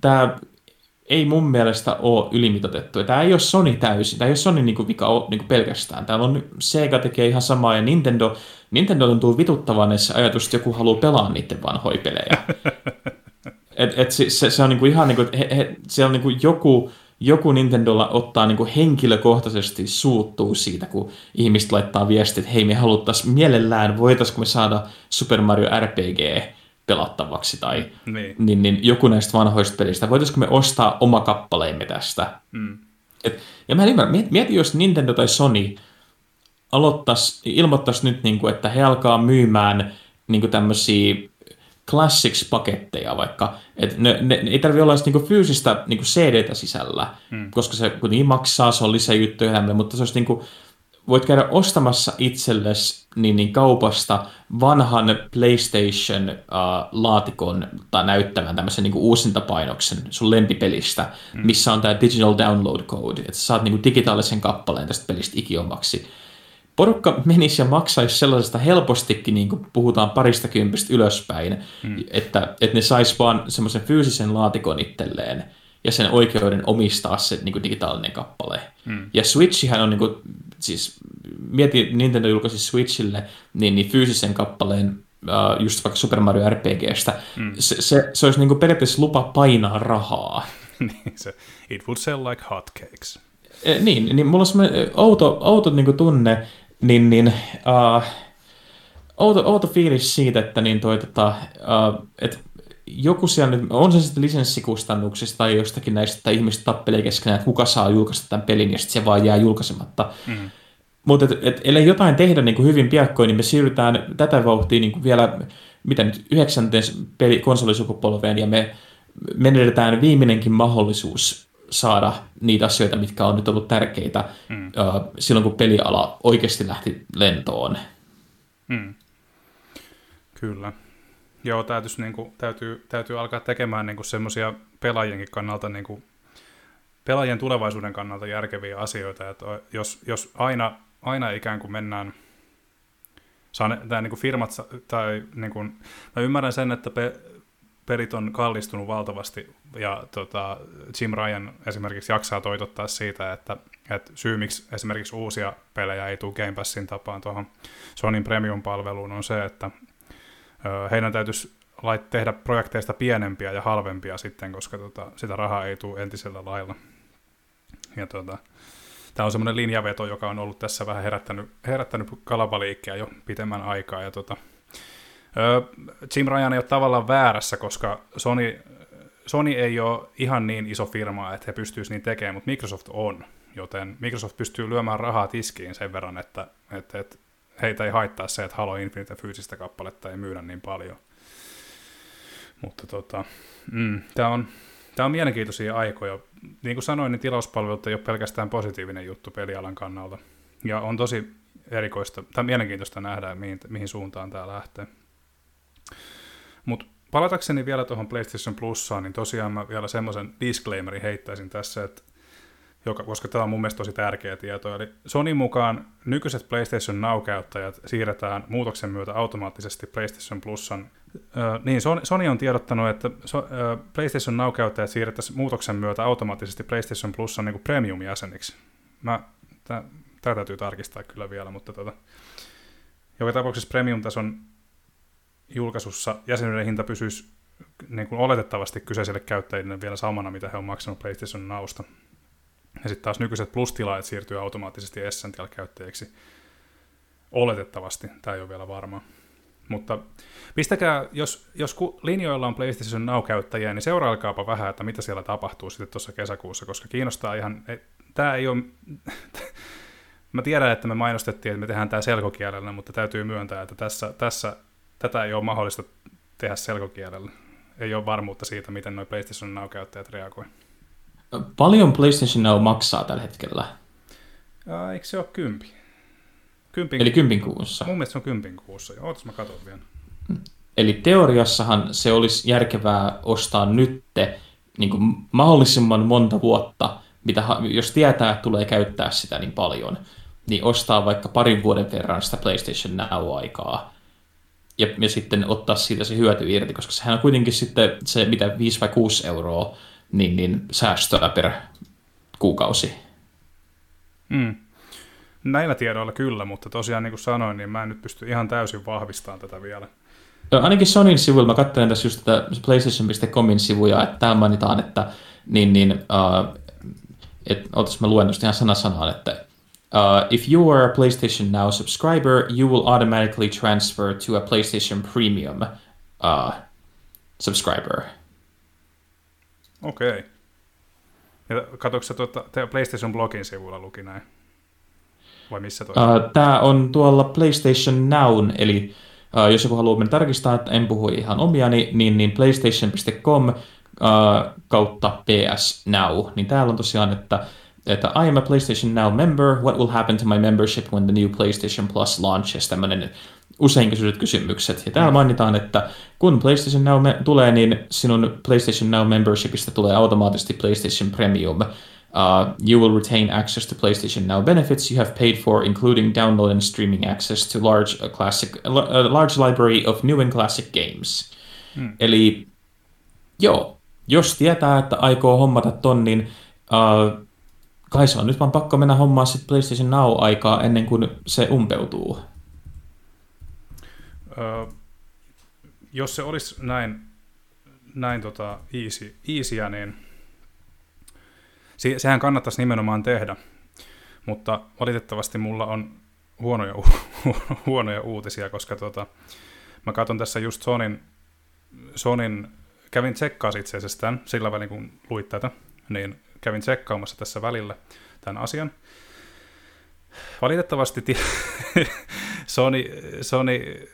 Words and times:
Tämä 0.00 0.36
ei 1.06 1.24
mun 1.24 1.50
mielestä 1.50 1.96
ole 1.96 2.28
ylimitotettu. 2.32 3.04
Tämä 3.04 3.22
ei 3.22 3.32
ole 3.32 3.40
Sony 3.40 3.76
täysin, 3.76 4.18
tämä 4.18 4.26
ei 4.26 4.30
ole 4.30 4.36
Sony 4.36 4.62
niinku 4.62 4.88
vika 4.88 5.26
niinku 5.30 5.44
pelkästään. 5.48 6.06
Täällä 6.06 6.24
on 6.24 6.42
Sega 6.58 6.98
tekee 6.98 7.28
ihan 7.28 7.42
samaa 7.42 7.76
ja 7.76 7.82
Nintendo, 7.82 8.36
Nintendo 8.70 9.06
tuntuu 9.06 9.38
vituttavan 9.38 9.88
näissä 9.88 10.14
ajatus, 10.14 10.44
että 10.44 10.56
joku 10.56 10.72
haluaa 10.72 11.00
pelaa 11.00 11.32
niiden 11.32 11.62
vanhoja 11.62 11.98
pelejä. 12.02 12.42
et, 13.76 13.98
et 13.98 14.10
se, 14.10 14.30
se, 14.30 14.50
se, 14.50 14.62
on 14.62 14.68
niinku 14.68 14.86
ihan 14.86 15.08
niinku, 15.08 15.24
he, 15.38 15.48
he, 15.56 15.76
se 15.88 16.04
on 16.04 16.12
niinku 16.12 16.30
joku, 16.30 16.92
joku 17.24 17.52
Nintendolla 17.52 18.08
ottaa 18.08 18.46
niinku 18.46 18.68
henkilökohtaisesti 18.76 19.86
suuttuu 19.86 20.54
siitä, 20.54 20.86
kun 20.86 21.10
ihmiset 21.34 21.72
laittaa 21.72 22.08
viestit, 22.08 22.38
että 22.38 22.50
hei 22.50 22.64
me 22.64 22.74
haluttaisiin 22.74 23.34
mielellään, 23.34 23.98
voitaisiko 23.98 24.40
me 24.40 24.46
saada 24.46 24.86
Super 25.10 25.40
Mario 25.40 25.68
RPG 25.80 26.18
pelattavaksi 26.86 27.60
tai 27.60 27.84
niin. 28.06 28.36
Niin, 28.38 28.62
niin 28.62 28.78
joku 28.82 29.08
näistä 29.08 29.38
vanhoista 29.38 29.76
pelistä. 29.76 30.10
Voitaisiko 30.10 30.40
me 30.40 30.48
ostaa 30.48 30.96
oma 31.00 31.20
kappaleemme 31.20 31.84
tästä? 31.84 32.40
Mm. 32.52 32.78
Et, 33.24 33.38
ja 33.68 33.74
mä 33.74 33.82
en 33.82 33.88
ymmärrä, 33.88 34.12
mieti, 34.12 34.28
mieti, 34.30 34.54
jos 34.54 34.74
Nintendo 34.74 35.14
tai 35.14 35.28
Sony 35.28 35.74
aloittaisi, 36.72 37.40
ilmoittaisi 37.44 38.10
nyt, 38.10 38.22
niin 38.22 38.38
kuin, 38.38 38.54
että 38.54 38.68
he 38.68 38.82
alkaa 38.82 39.18
myymään 39.18 39.92
niin 40.26 40.50
tämmöisiä 40.50 41.14
classics-paketteja 41.92 43.16
vaikka, 43.16 43.54
että 43.76 43.96
ne, 43.98 44.18
ne, 44.20 44.42
ne 44.42 44.50
ei 44.50 44.58
tarvitse 44.58 44.82
olla 44.82 44.94
niin 45.06 45.26
fyysistä 45.26 45.84
niin 45.86 46.02
CD-tä 46.02 46.54
sisällä, 46.54 47.06
mm. 47.30 47.50
koska 47.50 47.76
se 47.76 47.90
kuitenkin 47.90 48.26
maksaa, 48.26 48.72
se 48.72 48.84
on 48.84 48.92
lisäjuttuja 48.92 49.74
mutta 49.74 49.96
se 49.96 50.02
olisi 50.02 50.14
niin 50.14 50.24
kuin, 50.24 50.40
voit 51.08 51.26
käydä 51.26 51.48
ostamassa 51.50 52.12
itsellesi 52.18 53.06
niin, 53.16 53.36
niin 53.36 53.52
kaupasta 53.52 54.26
vanhan 54.60 55.18
PlayStation-laatikon 55.34 57.68
uh, 57.74 57.80
tai 57.90 58.06
näyttämään 58.06 58.56
tämmöisen 58.56 58.84
niin 58.84 58.94
uusintapainoksen 58.94 59.98
sun 60.10 60.30
lempipelistä, 60.30 61.08
mm. 61.34 61.46
missä 61.46 61.72
on 61.72 61.80
tämä 61.80 62.00
digital 62.00 62.38
download 62.38 62.82
code, 62.82 63.20
että 63.20 63.36
sä 63.36 63.46
saat 63.46 63.62
niin 63.62 63.72
kuin 63.72 63.84
digitaalisen 63.84 64.40
kappaleen 64.40 64.88
tästä 64.88 65.04
pelistä 65.06 65.38
ikiomaksi. 65.38 66.08
Porukka 66.76 67.22
menisi 67.24 67.62
ja 67.62 67.68
maksaisi 67.68 68.18
sellaisesta 68.18 68.58
helpostikin, 68.58 69.34
niin 69.34 69.48
kuin 69.48 69.66
puhutaan 69.72 70.10
parista 70.10 70.48
kympistä 70.48 70.94
ylöspäin, 70.94 71.56
mm. 71.82 72.04
että, 72.10 72.56
että 72.60 72.74
ne 72.74 72.82
sais 72.82 73.18
vaan 73.18 73.44
semmoisen 73.48 73.82
fyysisen 73.82 74.34
laatikon 74.34 74.80
itselleen, 74.80 75.44
ja 75.84 75.92
sen 75.92 76.10
oikeuden 76.10 76.62
omistaa 76.66 77.18
se 77.18 77.38
niin 77.42 77.52
kuin 77.52 77.62
digitaalinen 77.62 78.12
kappale. 78.12 78.60
Mm. 78.84 79.10
Ja 79.14 79.24
Switchihän 79.24 79.80
on, 79.80 79.90
niin 79.90 79.98
kuin, 79.98 80.14
siis 80.58 80.96
mieti 81.50 81.90
Nintendo 81.92 82.28
julkaisi 82.28 82.58
Switchille 82.58 83.24
niin, 83.54 83.74
niin 83.74 83.88
fyysisen 83.88 84.34
kappaleen 84.34 84.98
uh, 85.22 85.62
just 85.62 85.84
vaikka 85.84 85.96
Super 85.96 86.20
Mario 86.20 86.50
RPGstä, 86.50 87.20
mm. 87.36 87.52
se, 87.58 87.82
se, 87.82 88.10
se 88.14 88.26
olisi 88.26 88.38
niin 88.38 88.48
kuin 88.48 88.60
periaatteessa 88.60 89.02
lupa 89.02 89.22
painaa 89.22 89.78
rahaa. 89.78 90.46
niin, 90.78 91.12
se, 91.16 91.34
it 91.70 91.88
would 91.88 91.98
sell 91.98 92.24
like 92.24 92.42
hotcakes. 92.50 93.18
E, 93.64 93.78
niin, 93.78 94.16
niin 94.16 94.26
mulla 94.26 94.42
on 94.42 94.46
semmoinen 94.46 94.90
outo, 94.94 95.38
outo 95.40 95.70
niin 95.70 95.84
kuin 95.84 95.96
tunne, 95.96 96.46
niin, 96.82 97.10
niin 97.10 97.26
uh, 97.26 98.02
outo, 99.16 99.42
outo 99.46 99.66
fiilis 99.66 100.14
siitä, 100.14 100.40
että 100.40 100.60
niin 100.60 100.80
toi, 100.80 100.98
tota, 100.98 101.34
uh, 101.56 102.06
että 102.18 102.38
joku 102.86 103.26
siellä 103.26 103.56
nyt, 103.56 103.66
on 103.70 103.92
se 103.92 104.00
sitten 104.00 104.22
lisenssikustannuksista 104.22 105.38
tai 105.38 105.56
jostakin 105.56 105.94
näistä, 105.94 106.16
että 106.16 106.30
ihmiset 106.30 106.64
tappelee 106.64 107.02
keskenään, 107.02 107.34
että 107.34 107.44
kuka 107.44 107.64
saa 107.64 107.90
julkaista 107.90 108.26
tämän 108.28 108.46
pelin 108.46 108.72
ja 108.72 108.78
sitten 108.78 108.92
se 108.92 109.04
vaan 109.04 109.24
jää 109.24 109.36
julkaisematta. 109.36 110.10
Mm. 110.26 110.50
Mutta 111.04 111.24
et, 111.24 111.38
et, 111.42 111.60
ellei 111.64 111.86
jotain 111.86 112.14
tehdä 112.14 112.42
niin 112.42 112.54
kuin 112.54 112.68
hyvin 112.68 112.88
piakkoin, 112.88 113.28
niin 113.28 113.36
me 113.36 113.42
siirrytään 113.42 114.06
tätä 114.16 114.44
vauhtia 114.44 114.80
niin 114.80 114.92
kuin 114.92 115.02
vielä, 115.02 115.38
mitä 115.82 116.04
nyt, 116.04 116.26
yhdeksänteen 116.30 116.82
peli, 117.18 117.38
konsolisukupolveen 117.38 118.38
ja 118.38 118.46
me 118.46 118.74
menetetään 119.34 120.00
viimeinenkin 120.00 120.52
mahdollisuus 120.52 121.51
saada 121.72 122.12
niitä 122.40 122.66
asioita, 122.66 122.96
mitkä 122.96 123.24
on 123.24 123.36
nyt 123.36 123.48
ollut 123.48 123.68
tärkeitä 123.68 124.24
mm. 124.48 124.72
silloin, 125.18 125.44
kun 125.44 125.54
peliala 125.54 126.16
oikeasti 126.22 126.68
lähti 126.68 127.06
lentoon. 127.16 127.76
Mm. 128.68 128.94
Kyllä. 130.34 130.72
Joo, 131.44 131.62
täytyisi, 131.62 132.02
niin 132.02 132.12
kuin, 132.12 132.32
täytyy, 132.38 132.86
täytyy 132.88 133.20
alkaa 133.20 133.40
tekemään 133.40 133.86
niin 133.86 134.04
semmoisia 134.04 134.54
pelaajienkin 134.80 135.28
kannalta, 135.30 135.68
niin 135.68 135.84
kuin, 135.84 136.02
pelaajien 137.04 137.38
tulevaisuuden 137.38 137.92
kannalta 137.92 138.26
järkeviä 138.26 138.78
asioita. 138.78 139.30
Että 139.30 139.46
jos, 139.72 140.00
jos 140.06 140.30
aina, 140.34 140.76
aina 141.02 141.30
ikään 141.30 141.60
kuin 141.60 141.72
mennään, 141.72 142.14
tämä 143.88 144.00
niin 144.00 144.10
kuin 144.10 144.20
firmat, 144.20 144.50
tai 144.88 145.22
niin 145.34 145.50
kuin, 145.50 145.76
mä 146.16 146.22
ymmärrän 146.22 146.52
sen, 146.52 146.72
että 146.72 146.90
pe, 146.90 147.12
pelit 147.86 148.14
on 148.14 148.32
kallistunut 148.32 148.86
valtavasti, 148.86 149.56
ja 149.76 150.04
tota, 150.10 150.56
Jim 151.00 151.12
Ryan 151.14 151.52
esimerkiksi 151.66 152.12
jaksaa 152.12 152.40
toitottaa 152.40 152.88
siitä, 152.88 153.32
että, 153.32 153.56
että 153.90 154.12
syy 154.14 154.36
miksi 154.36 154.74
esimerkiksi 154.74 155.16
uusia 155.16 155.52
pelejä 155.74 156.08
ei 156.08 156.16
tule 156.16 156.32
Game 156.32 156.52
Passin 156.52 156.86
tapaan 156.86 157.20
tuohon 157.20 157.46
Sonin 157.94 158.24
Premium-palveluun 158.24 159.12
on 159.12 159.24
se, 159.24 159.44
että 159.44 159.70
heidän 160.90 161.12
täytyisi 161.12 161.52
lait 161.82 162.10
tehdä 162.10 162.32
projekteista 162.32 162.92
pienempiä 162.92 163.52
ja 163.52 163.62
halvempia 163.62 164.18
sitten, 164.18 164.52
koska 164.52 164.78
tota, 164.78 165.12
sitä 165.16 165.36
rahaa 165.36 165.66
ei 165.66 165.76
tule 165.76 166.02
entisellä 166.02 166.44
lailla. 166.44 166.74
Ja 167.96 168.06
tota, 168.06 168.38
tämä 169.14 169.24
on 169.24 169.32
semmoinen 169.32 169.56
linjaveto, 169.56 170.06
joka 170.06 170.30
on 170.30 170.38
ollut 170.38 170.58
tässä 170.58 170.86
vähän 170.86 171.02
herättänyt, 171.02 171.50
herättänyt 171.66 172.08
kalabaliikkeja 172.24 172.96
jo 172.96 173.08
pitemmän 173.26 173.62
aikaa. 173.62 174.02
Ja 174.02 174.10
tota, 174.10 174.36
Jim 176.16 176.26
Ryan 176.28 176.52
ei 176.52 176.58
ole 176.58 176.64
tavallaan 176.64 177.08
väärässä, 177.08 177.56
koska 177.56 178.00
Sony, 178.16 178.60
Sony 179.26 179.52
ei 179.52 179.80
ole 179.80 180.08
ihan 180.18 180.46
niin 180.46 180.66
iso 180.66 180.86
firma, 180.86 181.34
että 181.34 181.44
he 181.46 181.52
pystyisivät 181.52 181.96
niin 181.96 182.04
tekemään, 182.04 182.34
mutta 182.34 182.50
Microsoft 182.50 182.88
on. 182.90 183.24
Joten 183.56 183.96
Microsoft 184.00 184.36
pystyy 184.36 184.70
lyömään 184.70 185.00
rahaa 185.00 185.28
tiskiin 185.28 185.74
sen 185.74 185.92
verran, 185.92 186.18
että, 186.18 186.46
että, 186.72 186.98
että 186.98 187.16
heitä 187.62 187.84
ei 187.84 187.90
haittaa 187.90 188.28
se, 188.28 188.44
että 188.44 188.56
Halo 188.56 188.76
Infinite 188.76 189.14
fyysistä 189.14 189.56
kappaletta 189.56 190.10
ei 190.10 190.16
myydä 190.16 190.42
niin 190.42 190.60
paljon. 190.60 190.96
Mutta 192.60 192.86
tota, 192.86 193.24
mm, 193.72 194.02
tämä 194.14 194.28
on, 194.28 194.48
tää 194.96 195.06
on 195.06 195.12
mielenkiintoisia 195.12 195.76
aikoja. 195.76 196.18
Niin 196.62 196.76
kuin 196.76 196.82
sanoin, 196.82 197.12
niin 197.12 197.20
tilauspalvelut 197.20 197.86
ei 197.86 197.94
ole 197.94 198.02
pelkästään 198.02 198.50
positiivinen 198.50 199.06
juttu 199.06 199.30
pelialan 199.30 199.74
kannalta. 199.74 200.18
Ja 200.64 200.80
on 200.80 200.96
tosi 200.96 201.32
erikoista, 201.70 202.22
tai 202.34 202.44
mielenkiintoista 202.44 203.00
nähdä, 203.00 203.34
mihin, 203.34 203.60
mihin 203.68 203.88
suuntaan 203.88 204.30
tämä 204.30 204.46
lähtee. 204.46 204.86
Mutta 206.64 206.84
palatakseni 207.10 207.66
vielä 207.66 207.84
tuohon 207.84 208.08
PlayStation 208.08 208.54
Plusaan, 208.54 209.02
niin 209.02 209.12
tosiaan 209.12 209.52
mä 209.52 209.68
vielä 209.68 209.88
semmoisen 209.88 210.34
disclaimerin 210.40 211.02
heittäisin 211.02 211.50
tässä, 211.50 211.84
että 211.84 212.02
joka, 212.86 213.02
koska 213.02 213.28
tämä 213.28 213.44
on 213.44 213.50
mun 213.50 213.60
mielestä 213.60 213.78
tosi 213.78 213.92
tärkeä 213.92 214.36
tieto. 214.36 214.74
Eli 214.74 214.88
Sonin 215.06 215.36
mukaan 215.36 215.86
nykyiset 216.04 216.48
PlayStation 216.48 217.00
Now-käyttäjät 217.00 217.80
siirretään 217.86 218.44
muutoksen 218.48 218.90
myötä 218.90 219.12
automaattisesti 219.12 219.86
PlayStation 219.86 220.40
Plusan. 220.40 220.90
Ö, 221.16 221.60
niin, 221.64 221.80
Sony 222.02 222.28
on 222.28 222.38
tiedottanut, 222.38 222.88
että 222.88 223.10
so, 223.24 223.48
PlayStation 223.92 224.36
Now-käyttäjät 224.36 224.90
siirrettäisiin 224.90 225.36
muutoksen 225.36 225.76
myötä 225.76 226.04
automaattisesti 226.04 226.62
PlayStation 226.62 227.12
Plusan 227.12 227.44
niin 227.44 227.60
premium-jäseniksi. 227.60 228.56
Mä, 229.02 229.20
tämä 229.64 229.84
täytyy 230.22 230.56
tarkistaa 230.56 231.02
kyllä 231.02 231.30
vielä, 231.30 231.50
mutta 231.50 231.72
tota, 231.72 231.92
joka 233.20 233.32
tapauksessa 233.32 233.68
premium-tason 233.68 234.51
julkaisussa 235.54 236.16
jäsenyyden 236.26 236.66
hinta 236.66 236.84
pysyisi 236.84 237.24
niin 237.88 238.08
kuin 238.08 238.18
oletettavasti 238.18 238.80
kyseiselle 238.80 239.20
käyttäjille 239.20 239.80
vielä 239.80 239.96
samana, 239.96 240.30
mitä 240.30 240.48
he 240.48 240.58
on 240.58 240.64
maksanut 240.64 240.98
PlayStation 240.98 241.48
Nowsta. 241.48 241.84
Ja 242.82 242.88
sitten 242.88 243.04
taas 243.04 243.20
nykyiset 243.20 243.52
plus-tilaajat 243.52 244.04
siirtyy 244.04 244.40
automaattisesti 244.40 245.00
Essential-käyttäjiksi. 245.00 246.12
Oletettavasti, 247.32 248.08
tämä 248.22 248.34
ei 248.34 248.40
ole 248.40 248.48
vielä 248.48 248.68
varma. 248.68 249.02
Mutta 249.68 249.98
pistäkää, 250.54 251.08
jos, 251.12 251.50
jos 251.54 251.76
linjoilla 252.02 252.46
on 252.46 252.54
PlayStation 252.54 253.06
Now-käyttäjiä, 253.06 253.74
niin 253.74 253.82
seurailkaapa 253.82 254.46
vähän, 254.46 254.70
että 254.70 254.84
mitä 254.84 255.02
siellä 255.02 255.22
tapahtuu 255.22 255.70
sitten 255.70 255.88
tuossa 255.88 256.12
kesäkuussa, 256.12 256.66
koska 256.66 256.88
kiinnostaa 256.88 257.34
ihan, 257.34 257.64
tämä 258.14 258.34
ei 258.34 258.46
ole, 258.46 258.62
mä 260.32 260.42
tiedän, 260.42 260.70
että 260.70 260.88
me 260.88 260.94
mainostettiin, 260.94 261.52
että 261.52 261.60
me 261.60 261.66
tehdään 261.66 261.88
tämä 261.88 262.02
selkokielellä, 262.02 262.72
mutta 262.72 262.92
täytyy 262.92 263.24
myöntää, 263.24 263.62
että 263.62 263.74
tässä, 263.74 264.12
tässä 264.12 264.56
tätä 265.02 265.24
ei 265.24 265.32
ole 265.32 265.44
mahdollista 265.44 265.82
tehdä 266.38 266.56
selkokielellä. 266.56 267.30
Ei 267.78 267.94
ole 267.94 268.06
varmuutta 268.06 268.44
siitä, 268.44 268.70
miten 268.70 268.96
nuo 268.96 269.04
PlayStation 269.04 269.54
Now-käyttäjät 269.54 270.10
reagoivat. 270.10 270.52
Paljon 271.56 271.92
PlayStation 271.92 272.42
Now 272.42 272.62
maksaa 272.62 273.04
tällä 273.04 273.22
hetkellä? 273.22 273.64
Ja, 274.66 274.92
eikö 274.92 275.06
se 275.06 275.18
ole 275.18 275.26
kympi? 275.32 275.72
Kympin, 276.72 277.00
Eli 277.00 277.10
kympin 277.10 277.40
kuussa. 277.40 277.84
Mun 277.84 277.94
mielestä 277.94 278.12
se 278.12 278.18
on 278.18 278.22
kympin 278.22 278.56
kuussa. 278.56 278.94
Ootas 279.00 279.24
mä 279.24 279.32
katson 279.32 279.56
vielä. 279.66 279.78
Eli 280.76 280.92
teoriassahan 280.92 281.94
se 281.94 282.12
olisi 282.12 282.50
järkevää 282.50 283.18
ostaa 283.22 283.66
nytte 283.66 284.40
niin 284.78 284.90
kuin 284.90 285.02
mahdollisimman 285.32 286.06
monta 286.06 286.40
vuotta, 286.40 286.96
mitä, 287.24 287.44
jos 287.60 287.90
tietää, 287.90 288.30
että 288.30 288.42
tulee 288.42 288.64
käyttää 288.64 289.10
sitä 289.10 289.38
niin 289.38 289.52
paljon, 289.52 289.98
niin 290.46 290.64
ostaa 290.64 291.04
vaikka 291.04 291.28
parin 291.28 291.62
vuoden 291.62 291.92
verran 291.92 292.22
sitä 292.22 292.36
PlayStation 292.36 292.96
Now-aikaa 292.96 293.91
ja, 294.78 294.86
ja 294.98 295.08
sitten 295.08 295.48
ottaa 295.48 295.76
siitä 295.76 296.04
se 296.04 296.16
hyöty 296.16 296.50
irti, 296.50 296.72
koska 296.72 296.92
sehän 296.92 297.14
on 297.14 297.20
kuitenkin 297.20 297.52
sitten 297.52 297.90
se, 298.04 298.24
mitä 298.24 298.58
5 298.58 298.80
vai 298.80 298.88
6 298.88 299.26
euroa, 299.26 299.76
niin, 300.12 300.36
niin 300.36 300.62
säästöä 300.70 301.28
per 301.28 301.50
kuukausi. 302.38 302.94
Mm. 304.28 304.54
Näillä 305.44 305.74
tiedoilla 305.74 306.12
kyllä, 306.12 306.44
mutta 306.44 306.70
tosiaan 306.70 307.02
niin 307.02 307.10
kuin 307.10 307.20
sanoin, 307.20 307.56
niin 307.56 307.70
mä 307.70 307.82
en 307.82 307.88
nyt 307.88 308.02
pysty 308.02 308.28
ihan 308.28 308.48
täysin 308.48 308.86
vahvistamaan 308.86 309.40
tätä 309.40 309.62
vielä. 309.62 309.88
Ainakin 310.50 310.86
Sonyn 310.86 311.18
sivuilla, 311.18 311.46
mä 311.46 311.54
katselen 311.54 311.88
tässä 311.88 312.06
just 312.06 312.24
tätä 312.24 312.46
PlayStation.comin 312.64 313.60
sivuja, 313.60 314.02
että 314.02 314.16
täällä 314.18 314.38
mainitaan, 314.38 314.80
että 314.80 315.06
niin, 315.46 315.72
niin, 315.72 315.92
uh, 315.92 316.58
et, 317.46 317.68
otas 317.72 318.00
mä 318.00 318.06
luen 318.06 318.30
ihan 318.42 318.54
sana 318.54 318.74
sanaan, 318.74 319.10
että 319.10 319.44
Uh, 319.92 320.26
if 320.30 320.48
you 320.48 320.70
are 320.70 320.84
a 320.84 320.94
PlayStation 320.94 321.50
Now 321.50 321.70
subscriber, 321.70 322.48
you 322.50 322.66
will 322.66 322.88
automatically 322.88 323.48
transfer 323.48 324.14
to 324.14 324.36
a 324.36 324.40
PlayStation 324.40 325.02
Premium 325.12 325.62
uh, 326.20 326.52
subscriber. 327.40 328.02
Okei. 329.82 330.08
Okay. 330.08 330.22
Ja 331.48 331.60
katsoitko 331.78 332.02
sä 332.02 332.14
tuota, 332.14 332.44
PlayStation 332.70 333.12
Blogin 333.12 333.44
sivulla 333.44 333.78
luki 333.78 334.02
näin? 334.02 334.22
Vai 335.50 335.60
missä 335.60 335.84
toi? 335.84 335.94
Uh, 335.96 336.30
Tämä 336.32 336.60
on 336.60 336.92
tuolla 336.92 337.24
PlayStation 337.24 338.10
Now, 338.10 338.48
eli 338.58 338.94
uh, 339.36 339.52
jos 339.52 339.64
joku 339.64 339.76
haluaa 339.76 339.98
mennä 339.98 340.10
tarkistaa, 340.10 340.54
että 340.54 340.70
en 340.70 340.86
puhu 340.86 341.08
ihan 341.08 341.40
omiani, 341.40 341.90
niin, 341.92 342.16
niin 342.16 342.30
playstation.com 342.30 343.48
uh, 343.48 343.54
kautta 344.68 345.22
PS 345.24 345.86
Now, 345.86 346.26
niin 346.36 346.46
täällä 346.46 346.70
on 346.70 346.76
tosiaan, 346.76 347.12
että 347.12 347.46
että 347.86 348.08
I 348.24 348.28
am 348.28 348.36
a 348.36 348.40
PlayStation 348.40 348.94
Now 348.94 349.14
member, 349.14 349.62
what 349.62 349.78
will 349.78 349.86
happen 349.86 350.16
to 350.16 350.24
my 350.24 350.38
membership 350.38 350.92
when 350.92 351.04
the 351.04 351.12
new 351.12 351.28
PlayStation 351.36 351.88
Plus 351.88 352.20
launches, 352.20 352.68
tämmöinen 352.68 353.10
usein 353.58 353.90
kysytyt 353.90 354.16
kysymykset. 354.16 354.82
Ja 354.86 354.92
täällä 354.92 355.10
mm. 355.10 355.14
mainitaan, 355.14 355.54
että 355.54 355.90
kun 356.18 356.38
PlayStation 356.38 356.84
Now 356.84 357.02
tulee, 357.24 357.52
niin 357.52 357.78
sinun 357.90 358.38
PlayStation 358.46 358.90
Now 358.90 359.08
membershipistä 359.08 359.70
tulee 359.70 359.96
automaattisesti 359.96 360.54
PlayStation 360.54 361.10
Premium. 361.10 361.60
Uh, 361.60 362.54
you 362.68 362.80
will 362.80 362.98
retain 362.98 363.32
access 363.32 363.66
to 363.66 363.74
PlayStation 363.74 364.26
Now 364.26 364.44
benefits 364.44 364.90
you 364.90 364.98
have 364.98 365.10
paid 365.18 365.36
for, 365.36 365.64
including 365.64 366.14
download 366.14 366.50
and 366.50 366.60
streaming 366.60 367.10
access 367.10 367.52
to 367.52 367.58
large 367.62 368.04
uh, 368.04 368.10
classic, 368.10 368.56
uh, 368.66 369.12
large 369.12 369.46
library 369.46 369.84
of 369.86 370.04
new 370.04 370.20
and 370.20 370.32
classic 370.32 370.72
games. 370.72 371.30
Hmm. 371.74 371.92
Eli 372.00 372.46
joo, 373.38 373.78
jos 374.08 374.38
tietää, 374.38 374.78
että 374.78 374.96
aikoo 374.96 375.36
hommata 375.36 375.70
tonnin, 375.70 376.28
uh, 376.72 377.26
kai 377.92 378.08
se 378.08 378.18
on 378.18 378.26
nyt 378.26 378.40
vaan 378.40 378.52
pakko 378.52 378.76
mennä 378.76 378.94
hommaan 378.94 379.26
sitten 379.26 379.48
PlayStation 379.48 379.90
Now-aikaa 379.90 380.62
ennen 380.62 380.86
kuin 380.86 381.08
se 381.26 381.48
umpeutuu. 381.50 382.18
Öö, 384.38 384.66
jos 385.92 386.16
se 386.16 386.22
olisi 386.22 386.54
näin, 386.58 387.00
näin 387.94 388.20
tota 388.20 388.58
easy, 388.74 389.16
easyä, 389.28 389.68
niin 389.68 389.96
se, 391.76 391.98
sehän 391.98 392.20
kannattaisi 392.20 392.62
nimenomaan 392.62 393.02
tehdä. 393.02 393.36
Mutta 394.26 394.60
valitettavasti 394.80 395.38
mulla 395.38 395.66
on 395.66 395.90
huonoja, 396.40 396.74
huonoja 397.66 398.00
uutisia, 398.00 398.50
koska 398.50 398.76
tota, 398.76 399.06
mä 399.86 399.92
katson 399.92 400.18
tässä 400.18 400.40
just 400.40 400.62
Sonin, 400.62 401.00
Sonin 401.94 402.48
kävin 402.90 403.14
tsekkaa 403.14 403.50
itse 403.58 403.76
asiassa 403.76 403.98
tämän, 403.98 404.22
sillä 404.24 404.52
välin 404.52 404.68
kun 404.68 404.92
luit 405.10 405.28
tätä, 405.28 405.50
niin 405.88 406.20
kävin 406.42 406.60
tsekkaamassa 406.60 407.16
tässä 407.16 407.42
välillä 407.42 407.74
tämän 408.20 408.42
asian. 408.42 408.70
Valitettavasti 410.42 411.04
Sony, 412.46 412.84
Sony 413.20 413.88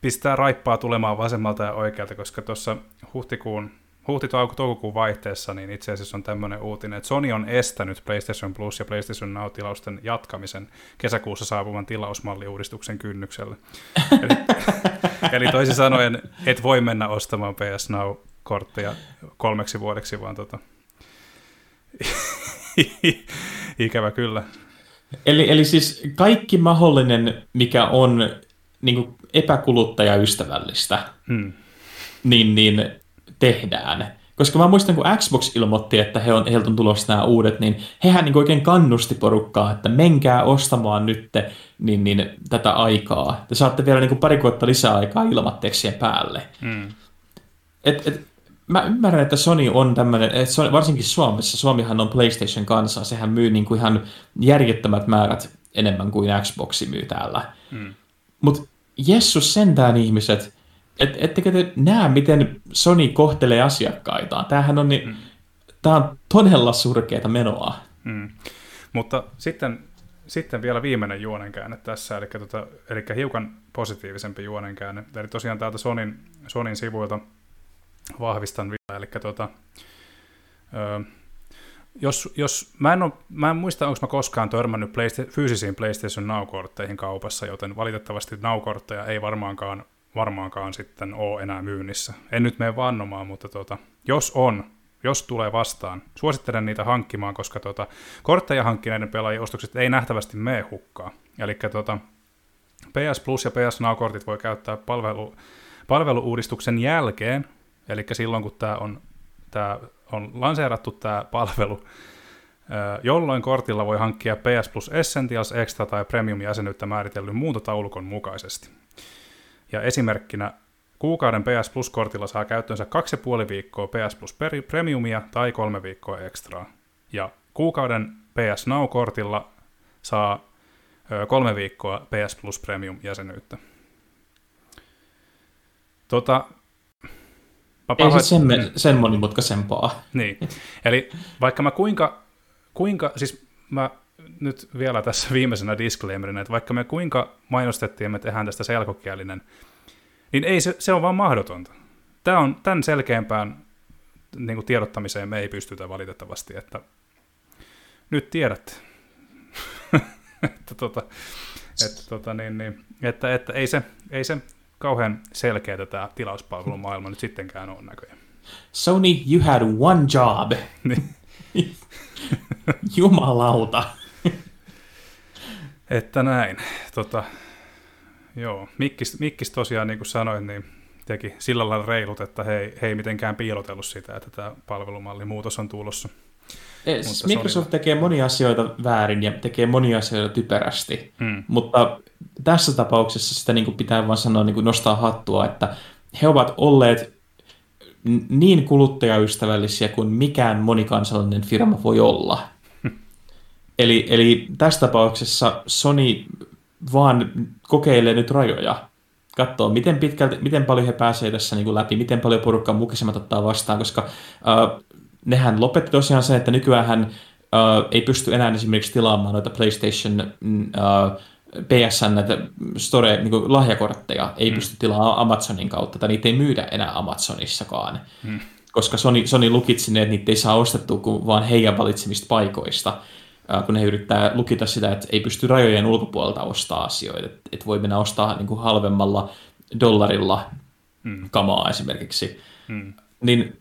pistää 0.00 0.36
raippaa 0.36 0.78
tulemaan 0.78 1.18
vasemmalta 1.18 1.64
ja 1.64 1.72
oikealta, 1.72 2.14
koska 2.14 2.42
tuossa 2.42 2.76
huhtikuun, 3.14 3.70
huhti-toukokuun 4.08 4.94
vaihteessa 4.94 5.54
niin 5.54 5.70
itse 5.70 5.92
asiassa 5.92 6.16
on 6.16 6.22
tämmöinen 6.22 6.62
uutinen, 6.62 6.96
että 6.96 7.06
Sony 7.06 7.32
on 7.32 7.48
estänyt 7.48 8.02
PlayStation 8.04 8.54
Plus 8.54 8.78
ja 8.78 8.84
PlayStation 8.84 9.34
Now-tilausten 9.34 10.00
jatkamisen 10.02 10.68
kesäkuussa 10.98 11.44
saapuvan 11.44 11.86
tilausmalliuudistuksen 11.86 12.98
kynnyksellä. 12.98 13.56
eli, 14.22 14.34
eli 15.32 15.52
toisin 15.52 15.74
sanoen, 15.74 16.22
et 16.46 16.62
voi 16.62 16.80
mennä 16.80 17.08
ostamaan 17.08 17.54
PS 17.54 17.90
Now-kortteja 17.90 18.94
kolmeksi 19.36 19.80
vuodeksi, 19.80 20.20
vaan 20.20 20.34
tota, 20.34 20.58
Ikävä 23.78 24.10
kyllä. 24.10 24.42
Eli, 25.26 25.50
eli 25.50 25.64
siis 25.64 26.02
kaikki 26.14 26.58
mahdollinen, 26.58 27.42
mikä 27.52 27.86
on 27.86 28.30
niin 28.82 28.94
kuin 28.94 29.14
epäkuluttajaystävällistä, 29.34 30.98
hmm. 31.28 31.52
niin, 32.24 32.54
niin 32.54 32.90
tehdään. 33.38 34.20
Koska 34.36 34.58
mä 34.58 34.68
muistan, 34.68 34.94
kun 34.94 35.04
Xbox 35.16 35.56
ilmoitti, 35.56 35.98
että 35.98 36.20
he 36.20 36.32
on, 36.32 36.46
heiltä 36.46 36.70
on 36.70 36.76
tulossa 36.76 37.12
nämä 37.12 37.24
uudet, 37.24 37.60
niin 37.60 37.76
hehän 38.04 38.24
niin 38.24 38.36
oikein 38.36 38.60
kannusti 38.60 39.14
porukkaa, 39.14 39.72
että 39.72 39.88
menkää 39.88 40.44
ostamaan 40.44 41.06
nyt 41.06 41.30
niin, 41.78 42.04
niin, 42.04 42.30
tätä 42.48 42.72
aikaa. 42.72 43.44
Te 43.48 43.54
saatte 43.54 43.84
vielä 43.84 44.00
niin 44.00 44.16
pari 44.16 44.42
vuotta 44.42 44.66
lisää 44.66 44.96
aikaa 44.96 45.22
ilmatteeksi 45.22 45.92
päälle. 45.92 46.42
Hmm. 46.60 46.88
Et, 47.84 48.06
et, 48.06 48.20
mä 48.70 48.82
ymmärrän, 48.82 49.22
että 49.22 49.36
Sony 49.36 49.70
on 49.74 49.94
tämmöinen, 49.94 50.30
että 50.34 50.52
Sony, 50.52 50.72
varsinkin 50.72 51.04
Suomessa, 51.04 51.56
Suomihan 51.56 52.00
on 52.00 52.08
PlayStation 52.08 52.66
kanssa, 52.66 53.04
sehän 53.04 53.30
myy 53.30 53.50
niin 53.50 53.64
kuin 53.64 53.80
ihan 53.80 54.02
järjettömät 54.40 55.06
määrät 55.06 55.50
enemmän 55.74 56.10
kuin 56.10 56.30
Xboxi 56.42 56.86
myy 56.86 57.06
täällä. 57.06 57.52
Hmm. 57.70 57.94
Mutta 58.40 58.62
Jessus 58.96 59.54
sentään 59.54 59.96
ihmiset, 59.96 60.54
et, 61.00 61.16
ettekö 61.18 61.52
te 61.52 61.72
näe, 61.76 62.08
miten 62.08 62.60
Sony 62.72 63.08
kohtelee 63.08 63.62
asiakkaitaan? 63.62 64.46
Tämähän 64.46 64.78
on, 64.78 64.88
niin, 64.88 65.04
hmm. 65.04 65.16
tää 65.82 65.96
on 65.96 66.18
todella 66.28 66.72
surkeata 66.72 67.28
menoa. 67.28 67.74
Hmm. 68.04 68.30
Mutta 68.92 69.24
sitten, 69.38 69.78
sitten 70.26 70.62
vielä 70.62 70.82
viimeinen 70.82 71.22
juonenkäänne 71.22 71.76
tässä, 71.76 72.18
eli, 72.18 72.26
tota, 72.26 72.66
eli 72.90 73.04
hiukan 73.16 73.56
positiivisempi 73.72 74.44
juonenkäänne. 74.44 75.04
Eli 75.16 75.28
tosiaan 75.28 75.58
täältä 75.58 75.78
Sonin, 75.78 76.18
Sonin 76.46 76.76
sivuilta 76.76 77.18
vahvistan 78.20 78.70
vielä. 78.70 78.98
Eli 78.98 79.06
tota, 79.06 79.48
ö, 80.74 81.04
jos, 81.94 82.32
jos, 82.36 82.74
mä, 82.78 82.92
en 82.92 83.02
ole, 83.02 83.12
mä 83.28 83.50
en 83.50 83.56
muista, 83.56 83.88
onko 83.88 83.98
mä 84.02 84.08
koskaan 84.08 84.48
törmännyt 84.48 84.92
Playsta- 84.92 85.30
fyysisiin 85.30 85.74
PlayStation 85.74 86.26
Now-kortteihin 86.26 86.96
kaupassa, 86.96 87.46
joten 87.46 87.76
valitettavasti 87.76 88.36
Now-kortteja 88.36 89.06
ei 89.06 89.22
varmaankaan, 89.22 89.84
varmaankaan 90.14 90.74
sitten 90.74 91.14
ole 91.14 91.42
enää 91.42 91.62
myynnissä. 91.62 92.14
En 92.32 92.42
nyt 92.42 92.58
mene 92.58 92.76
vannomaan, 92.76 93.26
mutta 93.26 93.48
tota, 93.48 93.78
jos 94.04 94.32
on, 94.34 94.64
jos 95.04 95.22
tulee 95.22 95.52
vastaan, 95.52 96.02
suosittelen 96.14 96.66
niitä 96.66 96.84
hankkimaan, 96.84 97.34
koska 97.34 97.60
tota, 97.60 97.86
kortteja 98.22 98.64
hankkineiden 98.64 99.08
pelaajien 99.08 99.42
ostokset 99.42 99.76
ei 99.76 99.88
nähtävästi 99.88 100.36
mene 100.36 100.60
hukkaa. 100.70 101.10
Eli 101.38 101.54
tota, 101.54 101.98
PS 102.86 103.20
Plus 103.20 103.44
ja 103.44 103.50
PS 103.50 103.80
Now-kortit 103.80 104.26
voi 104.26 104.38
käyttää 104.38 104.76
palvelu, 104.76 105.36
palveluuudistuksen 105.86 106.78
jälkeen 106.78 107.48
Eli 107.90 108.04
silloin, 108.12 108.42
kun 108.42 108.54
tämä 108.58 108.76
on, 108.76 109.00
tämä 109.50 109.78
on 110.12 110.30
lanseerattu 110.34 110.90
tämä 110.90 111.24
palvelu, 111.30 111.84
jolloin 113.02 113.42
kortilla 113.42 113.86
voi 113.86 113.98
hankkia 113.98 114.36
PS 114.36 114.68
Plus 114.68 114.90
Essentials, 114.92 115.52
Extra 115.52 115.86
tai 115.86 116.04
Premium-jäsenyyttä 116.04 116.86
määritellyn 116.86 117.36
muuntotaulukon 117.36 118.04
mukaisesti. 118.04 118.70
Ja 119.72 119.82
esimerkkinä 119.82 120.52
kuukauden 120.98 121.42
PS 121.42 121.70
Plus-kortilla 121.70 122.26
saa 122.26 122.44
käyttöönsä 122.44 122.84
2,5 123.42 123.48
viikkoa 123.48 123.86
PS 123.86 124.14
Plus 124.14 124.38
Premiumia 124.68 125.22
tai 125.30 125.52
kolme 125.52 125.82
viikkoa 125.82 126.18
ekstraa. 126.18 126.66
Ja 127.12 127.30
kuukauden 127.54 128.12
PS 128.34 128.66
Now-kortilla 128.66 129.48
saa 130.02 130.44
kolme 131.28 131.54
viikkoa 131.54 131.98
PS 132.10 132.36
Plus 132.36 132.58
Premium-jäsenyyttä. 132.58 133.58
Tota, 136.08 136.44
Mä 137.98 138.04
Ei 138.04 138.10
se 138.10 138.20
sen, 138.20 138.42
mm. 138.42 138.70
sen 138.76 138.96
monimutkaisempaa. 138.96 140.02
Niin, 140.12 140.38
eli 140.84 141.10
vaikka 141.40 141.62
mä 141.62 141.70
kuinka, 141.70 142.22
kuinka, 142.74 143.12
siis 143.16 143.46
mä 143.70 143.90
nyt 144.40 144.68
vielä 144.78 145.02
tässä 145.02 145.28
viimeisenä 145.32 145.78
disclaimerina, 145.78 146.40
että 146.40 146.52
vaikka 146.52 146.74
me 146.74 146.84
kuinka 146.84 147.32
mainostettiin, 147.48 148.10
me 148.10 148.18
tehdään 148.18 148.46
tästä 148.46 148.64
selkokielinen, 148.64 149.42
niin 150.32 150.44
ei 150.44 150.60
se, 150.60 150.76
se 150.78 150.92
on 150.92 151.02
vaan 151.02 151.14
mahdotonta. 151.14 151.70
Tämä 152.24 152.38
on 152.38 152.56
tämän 152.62 152.82
selkeämpään 152.82 153.56
niin 154.36 154.56
kuin 154.56 154.66
tiedottamiseen 154.66 155.28
me 155.28 155.38
ei 155.38 155.48
pystytä 155.48 155.88
valitettavasti, 155.88 156.56
että 156.56 156.80
nyt 158.10 158.30
tiedätte. 158.30 158.72
että, 160.42 160.74
tota, 160.76 161.02
että, 161.84 162.02
tota, 162.08 162.34
niin, 162.34 162.58
niin, 162.58 162.84
että, 163.02 163.34
että 163.34 163.52
ei, 163.52 163.66
se, 163.66 163.82
ei 164.10 164.24
se 164.24 164.38
kauhean 164.80 165.20
selkeä 165.32 165.86
tämä 165.86 166.08
tilauspalvelumaailma 166.14 167.10
nyt 167.10 167.18
sittenkään 167.18 167.70
ole 167.70 167.82
näköjään. 167.82 168.18
Sony, 168.72 169.08
you 169.32 169.42
had 169.42 169.62
one 169.78 170.06
job. 170.14 170.52
Niin. 171.54 171.76
Jumalauta. 172.96 173.84
että 175.90 176.22
näin. 176.22 176.56
Tota, 176.94 177.24
joo, 178.36 178.68
Mikkis, 178.78 179.20
Mikkis 179.20 179.50
tosiaan, 179.50 179.86
niin 179.86 179.98
kuin 179.98 180.06
sanoin, 180.06 180.46
niin 180.46 180.64
teki 181.06 181.34
sillä 181.38 181.68
lailla 181.68 181.86
reilut, 181.86 182.20
että 182.20 182.44
he, 182.44 182.74
he 182.82 182.86
ei 182.86 182.94
mitenkään 182.94 183.36
piilotellut 183.36 183.86
sitä, 183.86 184.16
että 184.16 184.30
tämä 184.30 184.54
palvelumallin 184.66 185.28
muutos 185.28 185.58
on 185.58 185.68
tulossa. 185.68 186.08
Siis 186.84 187.26
Microsoft 187.26 187.66
oli... 187.66 187.70
tekee 187.70 187.94
monia 187.94 188.24
asioita 188.24 188.70
väärin 188.84 189.22
ja 189.22 189.32
tekee 189.32 189.66
monia 189.66 189.98
asioita 189.98 190.34
typerästi, 190.34 191.12
hmm. 191.20 191.44
mutta 191.48 192.00
tässä 192.44 192.72
tapauksessa 192.72 193.34
sitä 193.34 193.52
niin 193.52 193.64
kuin 193.64 193.76
pitää 193.76 194.06
vaan 194.06 194.16
sanoa, 194.16 194.44
niin 194.44 194.54
kuin 194.54 194.64
nostaa 194.64 194.96
hattua, 194.96 195.44
että 195.44 195.76
he 196.22 196.28
ovat 196.28 196.54
olleet 196.56 197.20
niin 198.28 198.64
kuluttajaystävällisiä 198.64 199.88
kuin 199.88 200.08
mikään 200.08 200.58
monikansallinen 200.58 201.42
firma 201.42 201.82
voi 201.82 202.00
olla. 202.00 202.42
eli, 203.78 204.06
eli 204.08 204.48
tässä 204.58 204.80
tapauksessa 204.80 205.62
Sony 205.66 206.24
vaan 206.92 207.32
kokeilee 207.62 208.14
nyt 208.14 208.30
rajoja. 208.30 208.88
Katsoo, 209.36 209.68
miten, 209.68 209.98
pitkälti, 209.98 210.36
miten 210.40 210.64
paljon 210.64 210.86
he 210.86 210.92
pääsevät 210.92 211.32
tässä 211.32 211.56
niin 211.56 211.64
kuin 211.64 211.74
läpi, 211.74 211.96
miten 211.96 212.20
paljon 212.20 212.40
porukkaa 212.40 212.74
mukisemat 212.74 213.16
ottaa 213.16 213.44
vastaan, 213.44 213.78
koska 213.78 214.02
uh, 214.04 214.84
nehän 215.24 215.60
lopetti 215.60 215.90
tosiaan 215.90 216.22
sen, 216.22 216.36
että 216.36 216.50
nykyään 216.50 216.86
hän 216.86 217.00
uh, 217.02 217.88
ei 217.90 218.00
pysty 218.00 218.34
enää 218.34 218.54
esimerkiksi 218.54 218.92
tilaamaan 218.92 219.32
noita 219.32 219.50
PlayStation 219.50 220.32
uh, 220.42 221.20
PSN 221.68 222.14
näitä 222.14 222.38
store, 222.76 223.16
niin 223.16 223.30
kuin 223.30 223.52
lahjakortteja 223.52 224.34
ei 224.36 224.50
mm. 224.50 224.54
pysty 224.54 224.76
tilaamaan 224.78 225.18
Amazonin 225.18 225.68
kautta, 225.68 225.98
tai 225.98 226.08
niitä 226.08 226.28
ei 226.28 226.36
myydä 226.36 226.62
enää 226.62 226.98
Amazonissakaan. 226.98 228.00
Mm. 228.22 228.40
Koska 228.72 228.96
Sony, 228.96 229.26
Sony 229.26 229.50
lukitsi 229.50 229.92
ne, 229.92 230.02
että 230.02 230.10
niitä 230.10 230.32
ei 230.32 230.36
saa 230.36 230.54
ostettua 230.54 230.98
kuin 230.98 231.26
vaan 231.26 231.42
heidän 231.42 231.78
valitsemista 231.78 232.26
paikoista, 232.28 232.98
kun 233.66 233.76
he 233.76 233.84
yrittää 233.84 234.30
lukita 234.34 234.66
sitä, 234.66 234.92
että 234.92 235.06
ei 235.12 235.20
pysty 235.20 235.46
rajojen 235.46 235.86
ulkopuolelta 235.86 236.42
ostaa 236.42 236.84
asioita. 236.84 237.26
Että 237.26 237.40
et 237.52 237.66
voi 237.66 237.78
mennä 237.78 237.98
ostaa 237.98 238.36
niin 238.36 238.46
kuin 238.46 238.60
halvemmalla 238.60 239.30
dollarilla 239.80 240.50
mm. 241.02 241.30
kamaa 241.30 241.70
esimerkiksi. 241.70 242.40
Mm. 242.68 242.92
Niin 243.20 243.59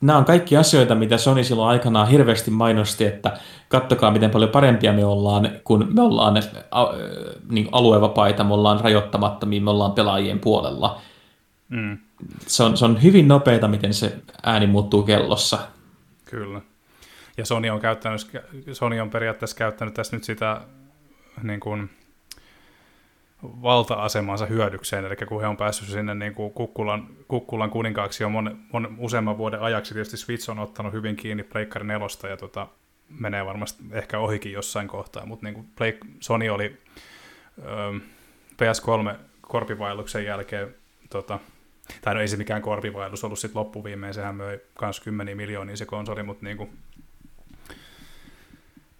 nämä 0.00 0.18
on 0.18 0.24
kaikki 0.24 0.56
asioita, 0.56 0.94
mitä 0.94 1.18
Sony 1.18 1.44
silloin 1.44 1.68
aikanaan 1.68 2.08
hirveästi 2.08 2.50
mainosti, 2.50 3.04
että 3.04 3.38
kattokaa 3.68 4.10
miten 4.10 4.30
paljon 4.30 4.50
parempia 4.50 4.92
me 4.92 5.04
ollaan, 5.04 5.50
kun 5.64 5.88
me 5.94 6.02
ollaan 6.02 6.34
niin 7.50 7.68
aluevapaita, 7.72 8.44
me 8.44 8.54
ollaan 8.54 8.80
rajoittamattomia, 8.80 9.60
me 9.60 9.70
ollaan 9.70 9.92
pelaajien 9.92 10.38
puolella. 10.38 11.00
Mm. 11.68 11.98
Se, 12.46 12.62
on, 12.62 12.76
se 12.76 12.84
on 12.84 13.02
hyvin 13.02 13.28
nopeita, 13.28 13.68
miten 13.68 13.94
se 13.94 14.16
ääni 14.42 14.66
muuttuu 14.66 15.02
kellossa. 15.02 15.58
Kyllä. 16.24 16.60
Ja 17.36 17.46
Sony 17.46 17.70
on, 17.70 17.80
käyttänyt, 17.80 18.42
Sony 18.72 19.00
on 19.00 19.10
periaatteessa 19.10 19.56
käyttänyt 19.56 19.94
tässä 19.94 20.16
nyt 20.16 20.24
sitä 20.24 20.60
niin 21.42 21.60
kuin, 21.60 21.90
valta-asemansa 23.42 24.46
hyödykseen, 24.46 25.04
eli 25.04 25.16
kun 25.16 25.40
he 25.40 25.46
on 25.46 25.56
päässyt 25.56 25.88
sinne 25.88 26.14
niin 26.14 26.34
kuin 26.34 26.52
Kukkulan, 26.52 27.08
Kukkulan 27.28 27.70
kuninkaaksi 27.70 28.22
jo 28.22 28.28
mon, 28.28 28.58
mon, 28.72 28.94
useamman 28.98 29.38
vuoden 29.38 29.60
ajaksi, 29.60 29.94
tietysti 29.94 30.16
Switch 30.16 30.50
on 30.50 30.58
ottanut 30.58 30.92
hyvin 30.92 31.16
kiinni 31.16 31.42
Pleikkari 31.42 31.86
nelosta 31.86 32.28
ja 32.28 32.36
tota, 32.36 32.66
menee 33.08 33.46
varmasti 33.46 33.84
ehkä 33.92 34.18
ohikin 34.18 34.52
jossain 34.52 34.88
kohtaa, 34.88 35.26
mutta 35.26 35.46
niin 35.46 35.54
kuin 35.54 35.68
Play, 35.76 35.92
Sony 36.20 36.48
oli 36.48 36.78
ö, 37.58 38.00
PS3 38.52 39.16
korpivaelluksen 39.40 40.24
jälkeen, 40.24 40.74
tota, 41.10 41.38
tai 42.00 42.14
no 42.14 42.20
ei 42.20 42.28
se 42.28 42.36
mikään 42.36 42.62
korpivaellus 42.62 43.24
ollut 43.24 43.38
sitten 43.38 43.60
loppuviimein, 43.60 44.14
sehän 44.14 44.34
möi 44.34 44.60
myös 44.80 45.00
kymmeniä 45.00 45.34
miljoonia 45.34 45.76
se 45.76 45.86
konsoli, 45.86 46.22
mutta 46.22 46.44
niin 46.44 46.56
kuin, 46.56 46.78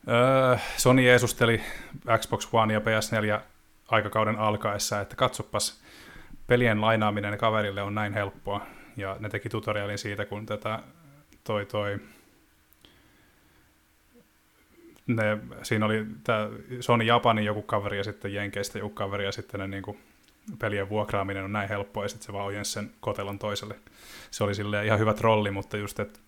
ö, 0.08 0.58
Sony 0.76 1.02
jeesusteli 1.02 1.60
Xbox 2.18 2.48
One 2.52 2.74
ja 2.74 2.80
PS4 2.80 3.55
aikakauden 3.88 4.38
alkaessa, 4.38 5.00
että 5.00 5.16
katsopas, 5.16 5.82
pelien 6.46 6.80
lainaaminen 6.80 7.38
kaverille 7.38 7.82
on 7.82 7.94
näin 7.94 8.12
helppoa. 8.12 8.66
Ja 8.96 9.16
ne 9.20 9.28
teki 9.28 9.48
tutorialin 9.48 9.98
siitä, 9.98 10.24
kun 10.24 10.46
tätä 10.46 10.82
toi 11.44 11.66
toi 11.66 11.98
ne, 15.06 15.38
siinä 15.62 15.86
oli 15.86 16.06
tämä 16.24 16.48
Sony 16.80 17.04
Japanin 17.04 17.44
joku 17.44 17.62
kaveri 17.62 17.98
ja 17.98 18.04
sitten 18.04 18.34
Jenkeistä 18.34 18.78
joku 18.78 18.94
kaveri 18.94 19.24
ja 19.24 19.32
sitten 19.32 19.60
ne 19.60 19.66
niin 19.66 19.82
kuin, 19.82 19.98
pelien 20.58 20.88
vuokraaminen 20.88 21.44
on 21.44 21.52
näin 21.52 21.68
helppoa 21.68 22.04
ja 22.04 22.08
sitten 22.08 22.26
se 22.26 22.32
vaan 22.32 22.46
ojensi 22.46 22.72
sen 22.72 22.90
kotelon 23.00 23.38
toiselle. 23.38 23.74
Se 24.30 24.44
oli 24.44 24.54
sille 24.54 24.86
ihan 24.86 24.98
hyvä 24.98 25.14
trolli, 25.14 25.50
mutta 25.50 25.76
just, 25.76 26.00
että 26.00 26.18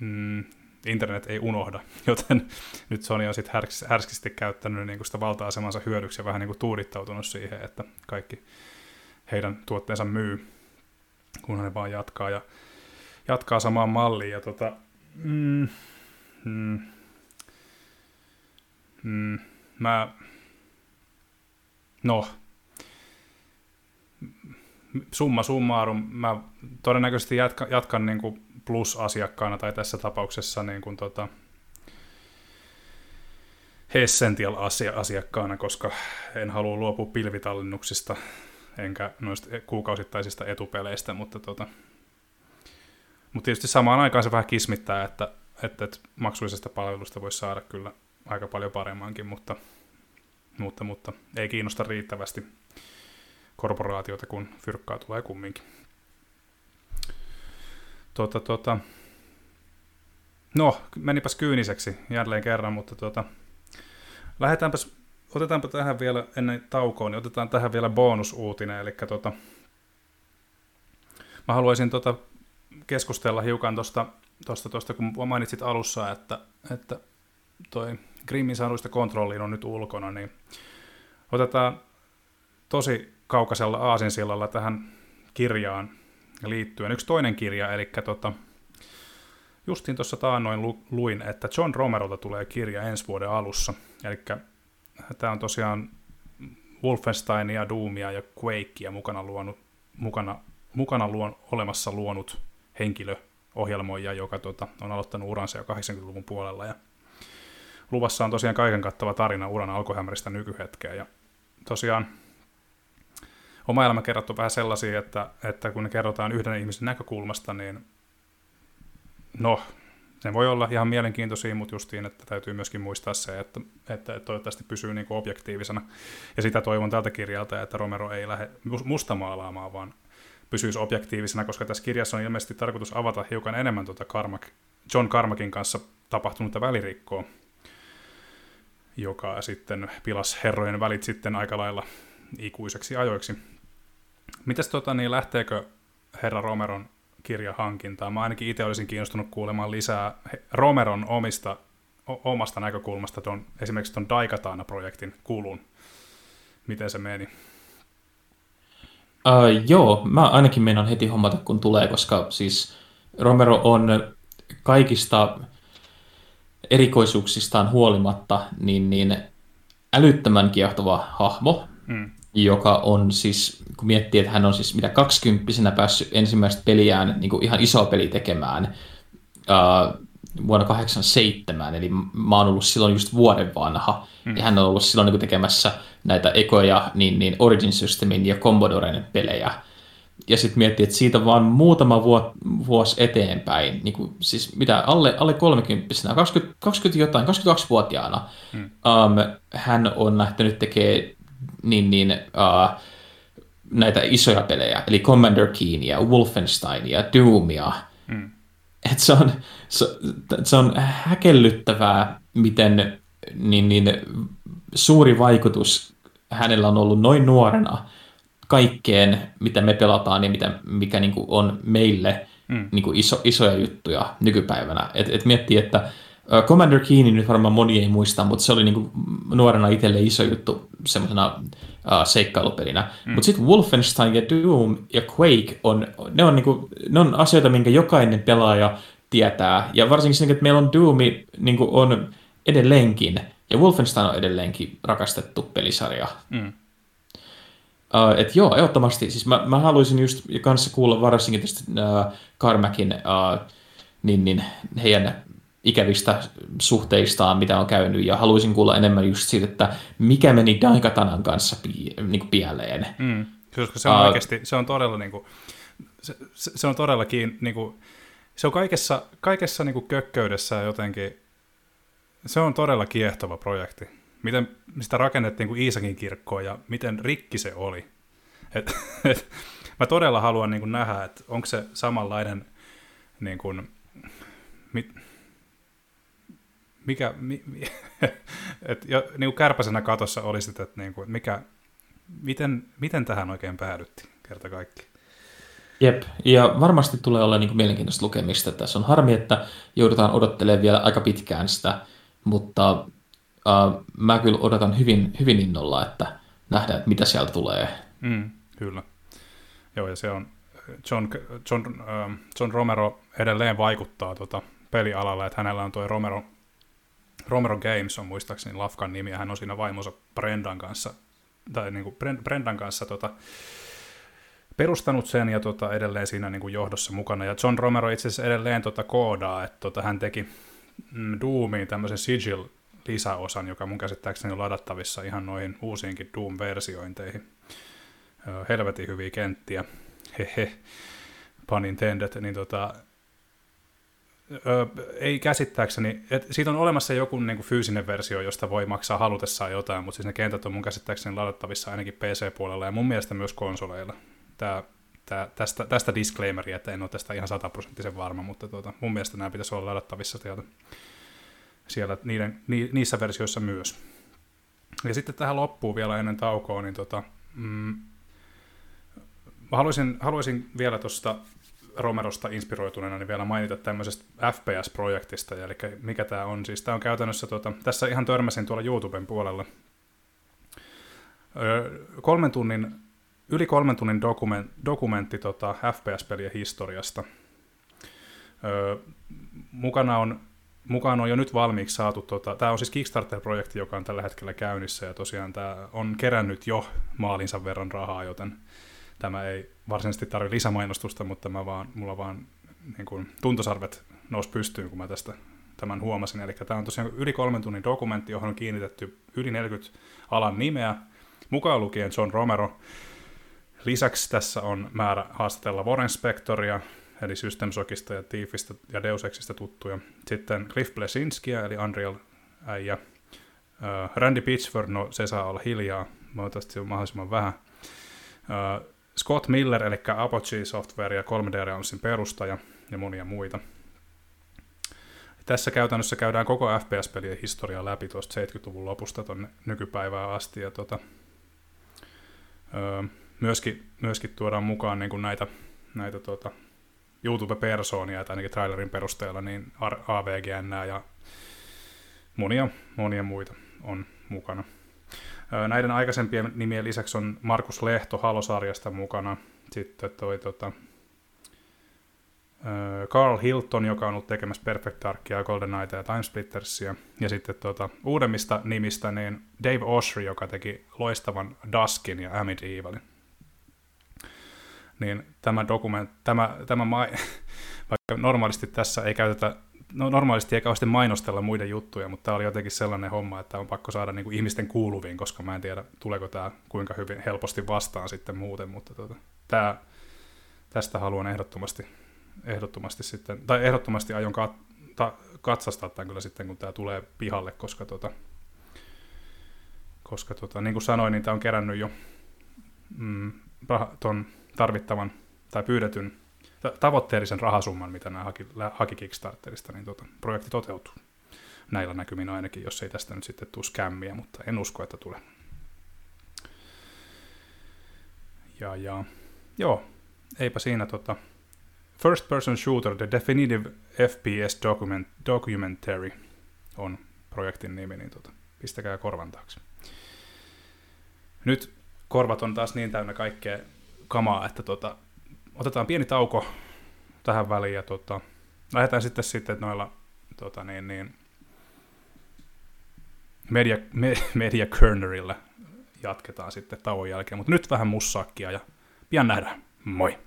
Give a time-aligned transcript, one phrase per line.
[0.00, 0.44] mm,
[0.86, 2.46] internet ei unohda, joten
[2.88, 6.58] nyt Sony on sitten härs, härskisti käyttänyt niin sitä valta-asemansa hyödyksi ja vähän niin kuin
[6.58, 8.42] tuudittautunut siihen, että kaikki
[9.32, 10.46] heidän tuotteensa myy,
[11.42, 12.40] kunhan ne vaan jatkaa ja
[13.28, 14.30] jatkaa samaan malliin.
[14.30, 14.72] Ja tota,
[15.14, 15.68] mm,
[16.44, 16.80] mm,
[19.02, 19.38] mm,
[19.78, 20.12] mä,
[22.02, 22.28] no,
[25.12, 26.40] summa summarum, mä
[26.82, 31.28] todennäköisesti jatkan, jatkan niin kuin Plus-asiakkaana tai tässä tapauksessa niin kuin tota,
[33.94, 35.90] Essential-asiakkaana, koska
[36.34, 38.16] en halua luopua pilvitallennuksista
[38.78, 41.66] enkä noista kuukausittaisista etupeleistä, mutta, tota,
[43.32, 45.32] mutta tietysti samaan aikaan se vähän kismittää, että,
[45.62, 47.92] että, että maksullisesta palvelusta voisi saada kyllä
[48.26, 49.56] aika paljon paremmankin, mutta,
[50.58, 52.44] mutta, mutta ei kiinnosta riittävästi
[53.56, 55.64] korporaatiota, kun fyrkkaa tulee kumminkin.
[58.20, 58.78] Tota, tota,
[60.54, 63.24] no, menipäs kyyniseksi jälleen kerran, mutta tota,
[64.40, 64.92] lähdetäänpäs,
[65.34, 69.32] otetaanpa tähän vielä ennen taukoa, niin otetaan tähän vielä bonusuutinen, eli tota,
[71.48, 72.14] mä haluaisin tota
[72.86, 74.06] keskustella hiukan tuosta,
[74.46, 76.38] tosta, tosta, kun mainitsit alussa, että,
[76.70, 77.00] että
[77.70, 80.32] toi Grimmin saaduista kontrolliin on nyt ulkona, niin
[81.32, 81.80] otetaan
[82.68, 84.92] tosi kaukaisella aasinsillalla tähän
[85.34, 85.99] kirjaan
[86.44, 88.32] liittyen yksi toinen kirja, eli tota,
[89.66, 93.74] justiin tuossa taannoin lu, luin, että John Romerolta tulee kirja ensi vuoden alussa,
[94.04, 94.18] eli
[95.18, 95.90] tämä on tosiaan
[96.84, 99.58] Wolfensteinia, Doomia ja Quakea mukana, luonut,
[99.96, 100.40] mukana,
[100.74, 102.40] mukana luon, olemassa luonut
[102.78, 103.16] henkilö,
[103.54, 106.66] ohjelmoija, joka tota, on aloittanut uransa jo 80-luvun puolella.
[106.66, 106.74] Ja
[107.90, 110.96] luvassa on tosiaan kaiken kattava tarina uran alkuhämäristä nykyhetkeen.
[110.96, 111.06] Ja
[111.68, 112.06] tosiaan
[113.68, 117.84] oma elämä kerrottu vähän sellaisia, että, että kun ne kerrotaan yhden ihmisen näkökulmasta, niin
[119.38, 119.60] no,
[120.24, 124.64] ne voi olla ihan mielenkiintoisia, mutta justiin, että täytyy myöskin muistaa se, että, että toivottavasti
[124.64, 125.82] pysyy niin kuin objektiivisena.
[126.36, 128.50] Ja sitä toivon tältä kirjalta, että Romero ei lähde
[128.84, 129.94] mustamaalaamaan, vaan
[130.50, 134.48] pysyisi objektiivisena, koska tässä kirjassa on ilmeisesti tarkoitus avata hiukan enemmän tuota Carmack,
[134.94, 135.80] John Carmackin kanssa
[136.10, 137.24] tapahtunutta välirikkoa.
[138.96, 141.86] joka sitten pilas herrojen välit sitten aika lailla
[142.38, 143.38] ikuiseksi ajoiksi.
[144.46, 145.64] Mitäs tota, niin lähteekö
[146.22, 146.86] herra Romeron
[147.22, 148.10] kirjahankintaa?
[148.10, 150.14] Mä ainakin itse olisin kiinnostunut kuulemaan lisää
[150.52, 151.56] Romeron omista,
[152.08, 155.60] o- omasta näkökulmasta ton, esimerkiksi tuon Daikatana-projektin kulun.
[156.66, 157.28] Miten se meni?
[159.26, 162.76] Uh, joo, mä ainakin meinaan heti hommata, kun tulee, koska siis
[163.18, 164.14] Romero on
[164.62, 165.38] kaikista
[166.70, 169.16] erikoisuuksistaan huolimatta niin, niin
[169.92, 172.10] älyttömän kiehtova hahmo, mm.
[172.34, 177.30] Joka on siis, kun miettii, että hän on siis mitä kaksikymppisenä päässyt ensimmäistä peliään niin
[177.30, 178.74] kuin ihan iso peli tekemään
[179.34, 180.06] uh,
[180.46, 184.36] vuonna 87, eli mä oon ollut silloin just vuoden vanha, mm.
[184.36, 185.72] ja hän on ollut silloin niin tekemässä
[186.04, 189.50] näitä ekoja, niin, niin Origin Systemin ja Commodoren pelejä,
[190.28, 192.02] ja sitten miettii, että siitä vaan muutama
[192.66, 198.64] vuosi eteenpäin, niin kuin, siis mitä alle, alle 30 20, 20 jotain, 22-vuotiaana, hmm.
[198.64, 201.19] um, hän on lähtenyt tekemään
[201.62, 202.80] niin, niin, uh,
[203.70, 207.72] näitä isoja pelejä, eli Commander Keenia, Wolfensteinia, Doomia.
[208.08, 208.30] Hmm.
[208.92, 209.32] Et se, on,
[209.68, 209.86] se,
[210.44, 212.98] se on häkellyttävää, miten
[213.34, 213.92] niin, niin,
[214.74, 215.94] suuri vaikutus
[216.30, 217.84] hänellä on ollut noin nuorena–
[218.50, 222.68] kaikkeen, mitä me pelataan ja mitä, mikä niin kuin on meille mm.
[222.72, 224.90] niin kuin iso, isoja juttuja nykypäivänä.
[224.94, 225.88] Et, et miettii, että
[226.46, 228.90] Commander Keenin nyt varmaan moni ei muista, mutta se oli niin kuin
[229.34, 232.90] nuorena itselle iso juttu semmoisena uh, seikkailupelinä.
[233.06, 233.12] Mm.
[233.12, 237.48] Mutta sitten Wolfenstein ja Doom ja Quake, on, ne, on niin kuin, ne on asioita,
[237.48, 238.78] minkä jokainen pelaaja
[239.10, 239.70] tietää.
[239.74, 242.14] Ja varsinkin sen, että meillä on Doomi niin kuin on
[242.46, 243.20] edelleenkin,
[243.50, 246.06] ja Wolfenstein on edelleenkin rakastettu pelisarja.
[246.30, 246.52] Mm.
[247.94, 249.10] Uh, et joo, ehdottomasti.
[249.10, 253.40] Siis mä, mä haluaisin just kanssa kuulla varsinkin tästä uh, Carmackin uh,
[254.02, 254.44] niin, niin,
[254.82, 255.22] heidän
[255.64, 256.22] ikävistä
[256.60, 261.56] suhteistaan, mitä on käynyt, ja haluaisin kuulla enemmän just siitä, että mikä meni Daikatanan kanssa
[261.62, 262.86] pi, niin kuin pieleen.
[262.98, 265.24] Mm, koska se on uh, oikeasti, se on todella niin kuin,
[266.02, 267.74] se, se, on todellakin niin kuin,
[268.36, 271.16] se on kaikessa, kaikessa niin kuin kökköydessä jotenkin,
[272.26, 274.48] se on todella kiehtova projekti miten
[274.80, 277.86] sitä rakennettiin kuin Iisakin kirkkoa ja miten rikki se oli.
[278.54, 278.72] Et,
[279.10, 279.28] et,
[279.80, 282.46] mä todella haluan niin kuin nähdä, että onko se samanlainen,
[283.20, 283.70] niin kuin,
[284.72, 284.94] mit,
[286.90, 287.60] mikä, mi, mi,
[288.70, 291.42] et, jo, niin kuin kärpäsenä katossa olisi, että, niin kuin, mikä,
[292.22, 294.82] miten, miten tähän oikein päädyttiin, kerta kaikki.
[295.80, 298.52] Jep, ja varmasti tulee olla niin kuin mielenkiintoista lukemista.
[298.52, 301.80] Tässä on harmi, että joudutaan odottelemaan vielä aika pitkään sitä,
[302.24, 306.18] mutta uh, mä kyllä odotan hyvin, hyvin innolla, että
[306.50, 307.68] nähdään, että mitä sieltä tulee.
[308.00, 308.82] Mm, kyllä.
[309.76, 310.26] Joo, ja se on,
[310.90, 311.08] John,
[311.50, 316.22] John, uh, John Romero edelleen vaikuttaa tota pelialalla, että hänellä on tuo Romero,
[317.30, 320.94] Romero Games on muistaakseni Lafkan nimi, ja hän on siinä vaimonsa Brendan kanssa,
[321.52, 323.10] tai niin kuin Brendan kanssa tota,
[324.56, 327.24] perustanut sen ja tota, edelleen siinä niin kuin johdossa mukana.
[327.24, 330.28] Ja John Romero itse asiassa edelleen tota, koodaa, että tota, hän teki
[330.92, 332.44] mm, Doomiin tämmöisen Sigil
[332.86, 337.28] lisäosan, joka mun käsittääkseni on ladattavissa ihan noihin uusiinkin Doom-versiointeihin.
[338.48, 339.64] Helvetin hyviä kenttiä,
[340.18, 340.52] hehe,
[341.46, 342.74] pun intended, niin tota,
[344.32, 344.66] ö,
[344.98, 349.52] ei käsittääkseni, et siitä on olemassa joku niin kuin fyysinen versio, josta voi maksaa halutessaan
[349.52, 353.32] jotain, mutta siis ne kentät on mun käsittääkseni ladattavissa ainakin PC-puolella ja mun mielestä myös
[353.32, 353.94] konsoleilla.
[354.38, 354.62] Tää,
[355.06, 359.16] tää, tästä, tästä disclaimeria, että en ole tästä ihan sataprosenttisen varma, mutta tuota, mun mielestä
[359.16, 360.42] nämä pitäisi olla ladattavissa sieltä
[361.68, 363.78] siellä niiden, ni, niissä versioissa myös.
[364.84, 367.02] Ja sitten tähän loppuu vielä ennen taukoa, niin tota,
[367.34, 367.74] mm,
[369.52, 371.16] haluaisin, haluaisin vielä tuosta
[371.82, 376.46] Romerosta inspiroituneena niin vielä mainita tämmöisestä FPS-projektista, eli mikä tämä on.
[376.46, 379.44] Siis tämä on käytännössä, tota, tässä ihan törmäsin tuolla YouTuben puolella,
[381.36, 382.74] öö, kolmen tunnin,
[383.28, 387.04] yli kolmen tunnin dokument, dokumentti tota, FPS-pelien historiasta.
[388.44, 388.76] Öö,
[389.52, 390.20] mukana on
[390.68, 394.34] mukaan on jo nyt valmiiksi saatu, tota, tämä on siis Kickstarter-projekti, joka on tällä hetkellä
[394.34, 396.66] käynnissä, ja tosiaan tämä on kerännyt jo
[396.98, 398.36] maalinsa verran rahaa, joten
[399.00, 402.26] tämä ei varsinaisesti tarvitse lisämainostusta, mutta mä vaan, mulla vaan
[402.78, 405.14] niin kuin, tuntosarvet nousi pystyyn, kun mä tästä
[405.56, 406.20] tämän huomasin.
[406.20, 409.78] Eli tämä on tosiaan yli kolmen tunnin dokumentti, johon on kiinnitetty yli 40
[410.10, 410.76] alan nimeä,
[411.30, 412.56] mukaan lukien John Romero.
[413.64, 416.60] Lisäksi tässä on määrä haastatella Warren Spectoria,
[417.02, 419.78] eli System Shockista ja Thiefistä ja Deus Exista tuttuja.
[420.08, 421.94] Sitten Cliff Blesinskiä, eli Unreal
[422.46, 422.78] äijä.
[423.96, 425.86] Randy Pitchford, no se saa olla hiljaa,
[426.16, 427.32] toivottavasti on mahdollisimman vähän.
[429.00, 432.38] Scott Miller, eli Apogee Software ja 3D Realmsin perustaja
[432.70, 433.38] ja monia muita.
[435.26, 440.78] tässä käytännössä käydään koko FPS-pelien historiaa läpi tuosta 70-luvun lopusta tuonne nykypäivään asti, ja tota,
[442.54, 442.82] öö,
[443.20, 445.26] myöskin, myöskin tuodaan mukaan niin kuin näitä,
[445.74, 446.30] näitä tota,
[447.04, 449.52] YouTube-persoonia, tai ainakin trailerin perusteella, niin
[449.88, 450.82] AVGN ja
[452.16, 454.44] monia, monia muita on mukana.
[455.48, 459.16] Näiden aikaisempien nimien lisäksi on Markus Lehto Halosarjasta mukana,
[459.52, 460.52] sitten toi tota,
[462.88, 466.74] Carl Hilton, joka on ollut tekemässä Perfect Darkia Golden Knightia ja Timesplittersia.
[467.00, 472.10] Ja sitten tuota, uudemmista nimistä niin Dave Oshry, joka teki loistavan Duskin ja
[472.42, 472.82] Evilin.
[474.80, 476.86] Niin tämä dokument, tämä, tämä ma-
[477.70, 479.36] vaikka normaalisti tässä ei käytetä,
[479.72, 483.46] no normaalisti ei kauheasti mainostella muiden juttuja, mutta tämä oli jotenkin sellainen homma, että on
[483.46, 487.46] pakko saada niin kuin ihmisten kuuluviin, koska mä en tiedä, tuleeko tämä kuinka hyvin helposti
[487.46, 488.94] vastaan sitten muuten, mutta tuota,
[489.28, 489.56] tämä,
[490.50, 491.66] tästä haluan ehdottomasti
[492.24, 494.32] ehdottomasti sitten, tai ehdottomasti aion kat,
[494.76, 497.90] ta, katsastaa tämän kyllä sitten, kun tämä tulee pihalle, koska, tota,
[499.82, 501.70] koska tota, niin kuin sanoin, niin tämä on kerännyt jo
[502.76, 503.12] mm,
[503.80, 504.06] ton
[504.36, 504.92] tarvittavan
[505.30, 505.99] tai pyydetyn
[506.60, 510.74] tavoitteellisen rahasumman, mitä nämä haki, haki Kickstarterista, niin tota, projekti toteutuu.
[511.50, 515.00] Näillä näkymin ainakin, jos ei tästä nyt sitten tule skämmiä, mutta en usko, että tulee.
[518.40, 518.84] Ja, ja
[519.38, 519.64] joo,
[520.18, 520.96] eipä siinä tota,
[521.82, 523.50] First Person Shooter, The Definitive
[523.88, 525.90] FPS document, Documentary
[526.56, 526.78] on
[527.10, 529.40] projektin nimi, niin tota, pistäkää korvan taakse.
[531.24, 531.54] Nyt
[531.88, 533.38] korvat on taas niin täynnä kaikkea
[533.88, 534.76] kamaa, että tota,
[535.40, 536.26] otetaan pieni tauko
[537.02, 538.00] tähän väliin ja tota,
[538.54, 539.72] lähdetään sitten sitten noilla
[540.16, 540.94] tota, niin, niin,
[543.30, 545.16] media, me, media kernerillä
[545.82, 548.40] jatketaan sitten tauon jälkeen, mutta nyt vähän mussakkia ja
[548.90, 549.42] pian nähdään.
[549.64, 549.98] Moi!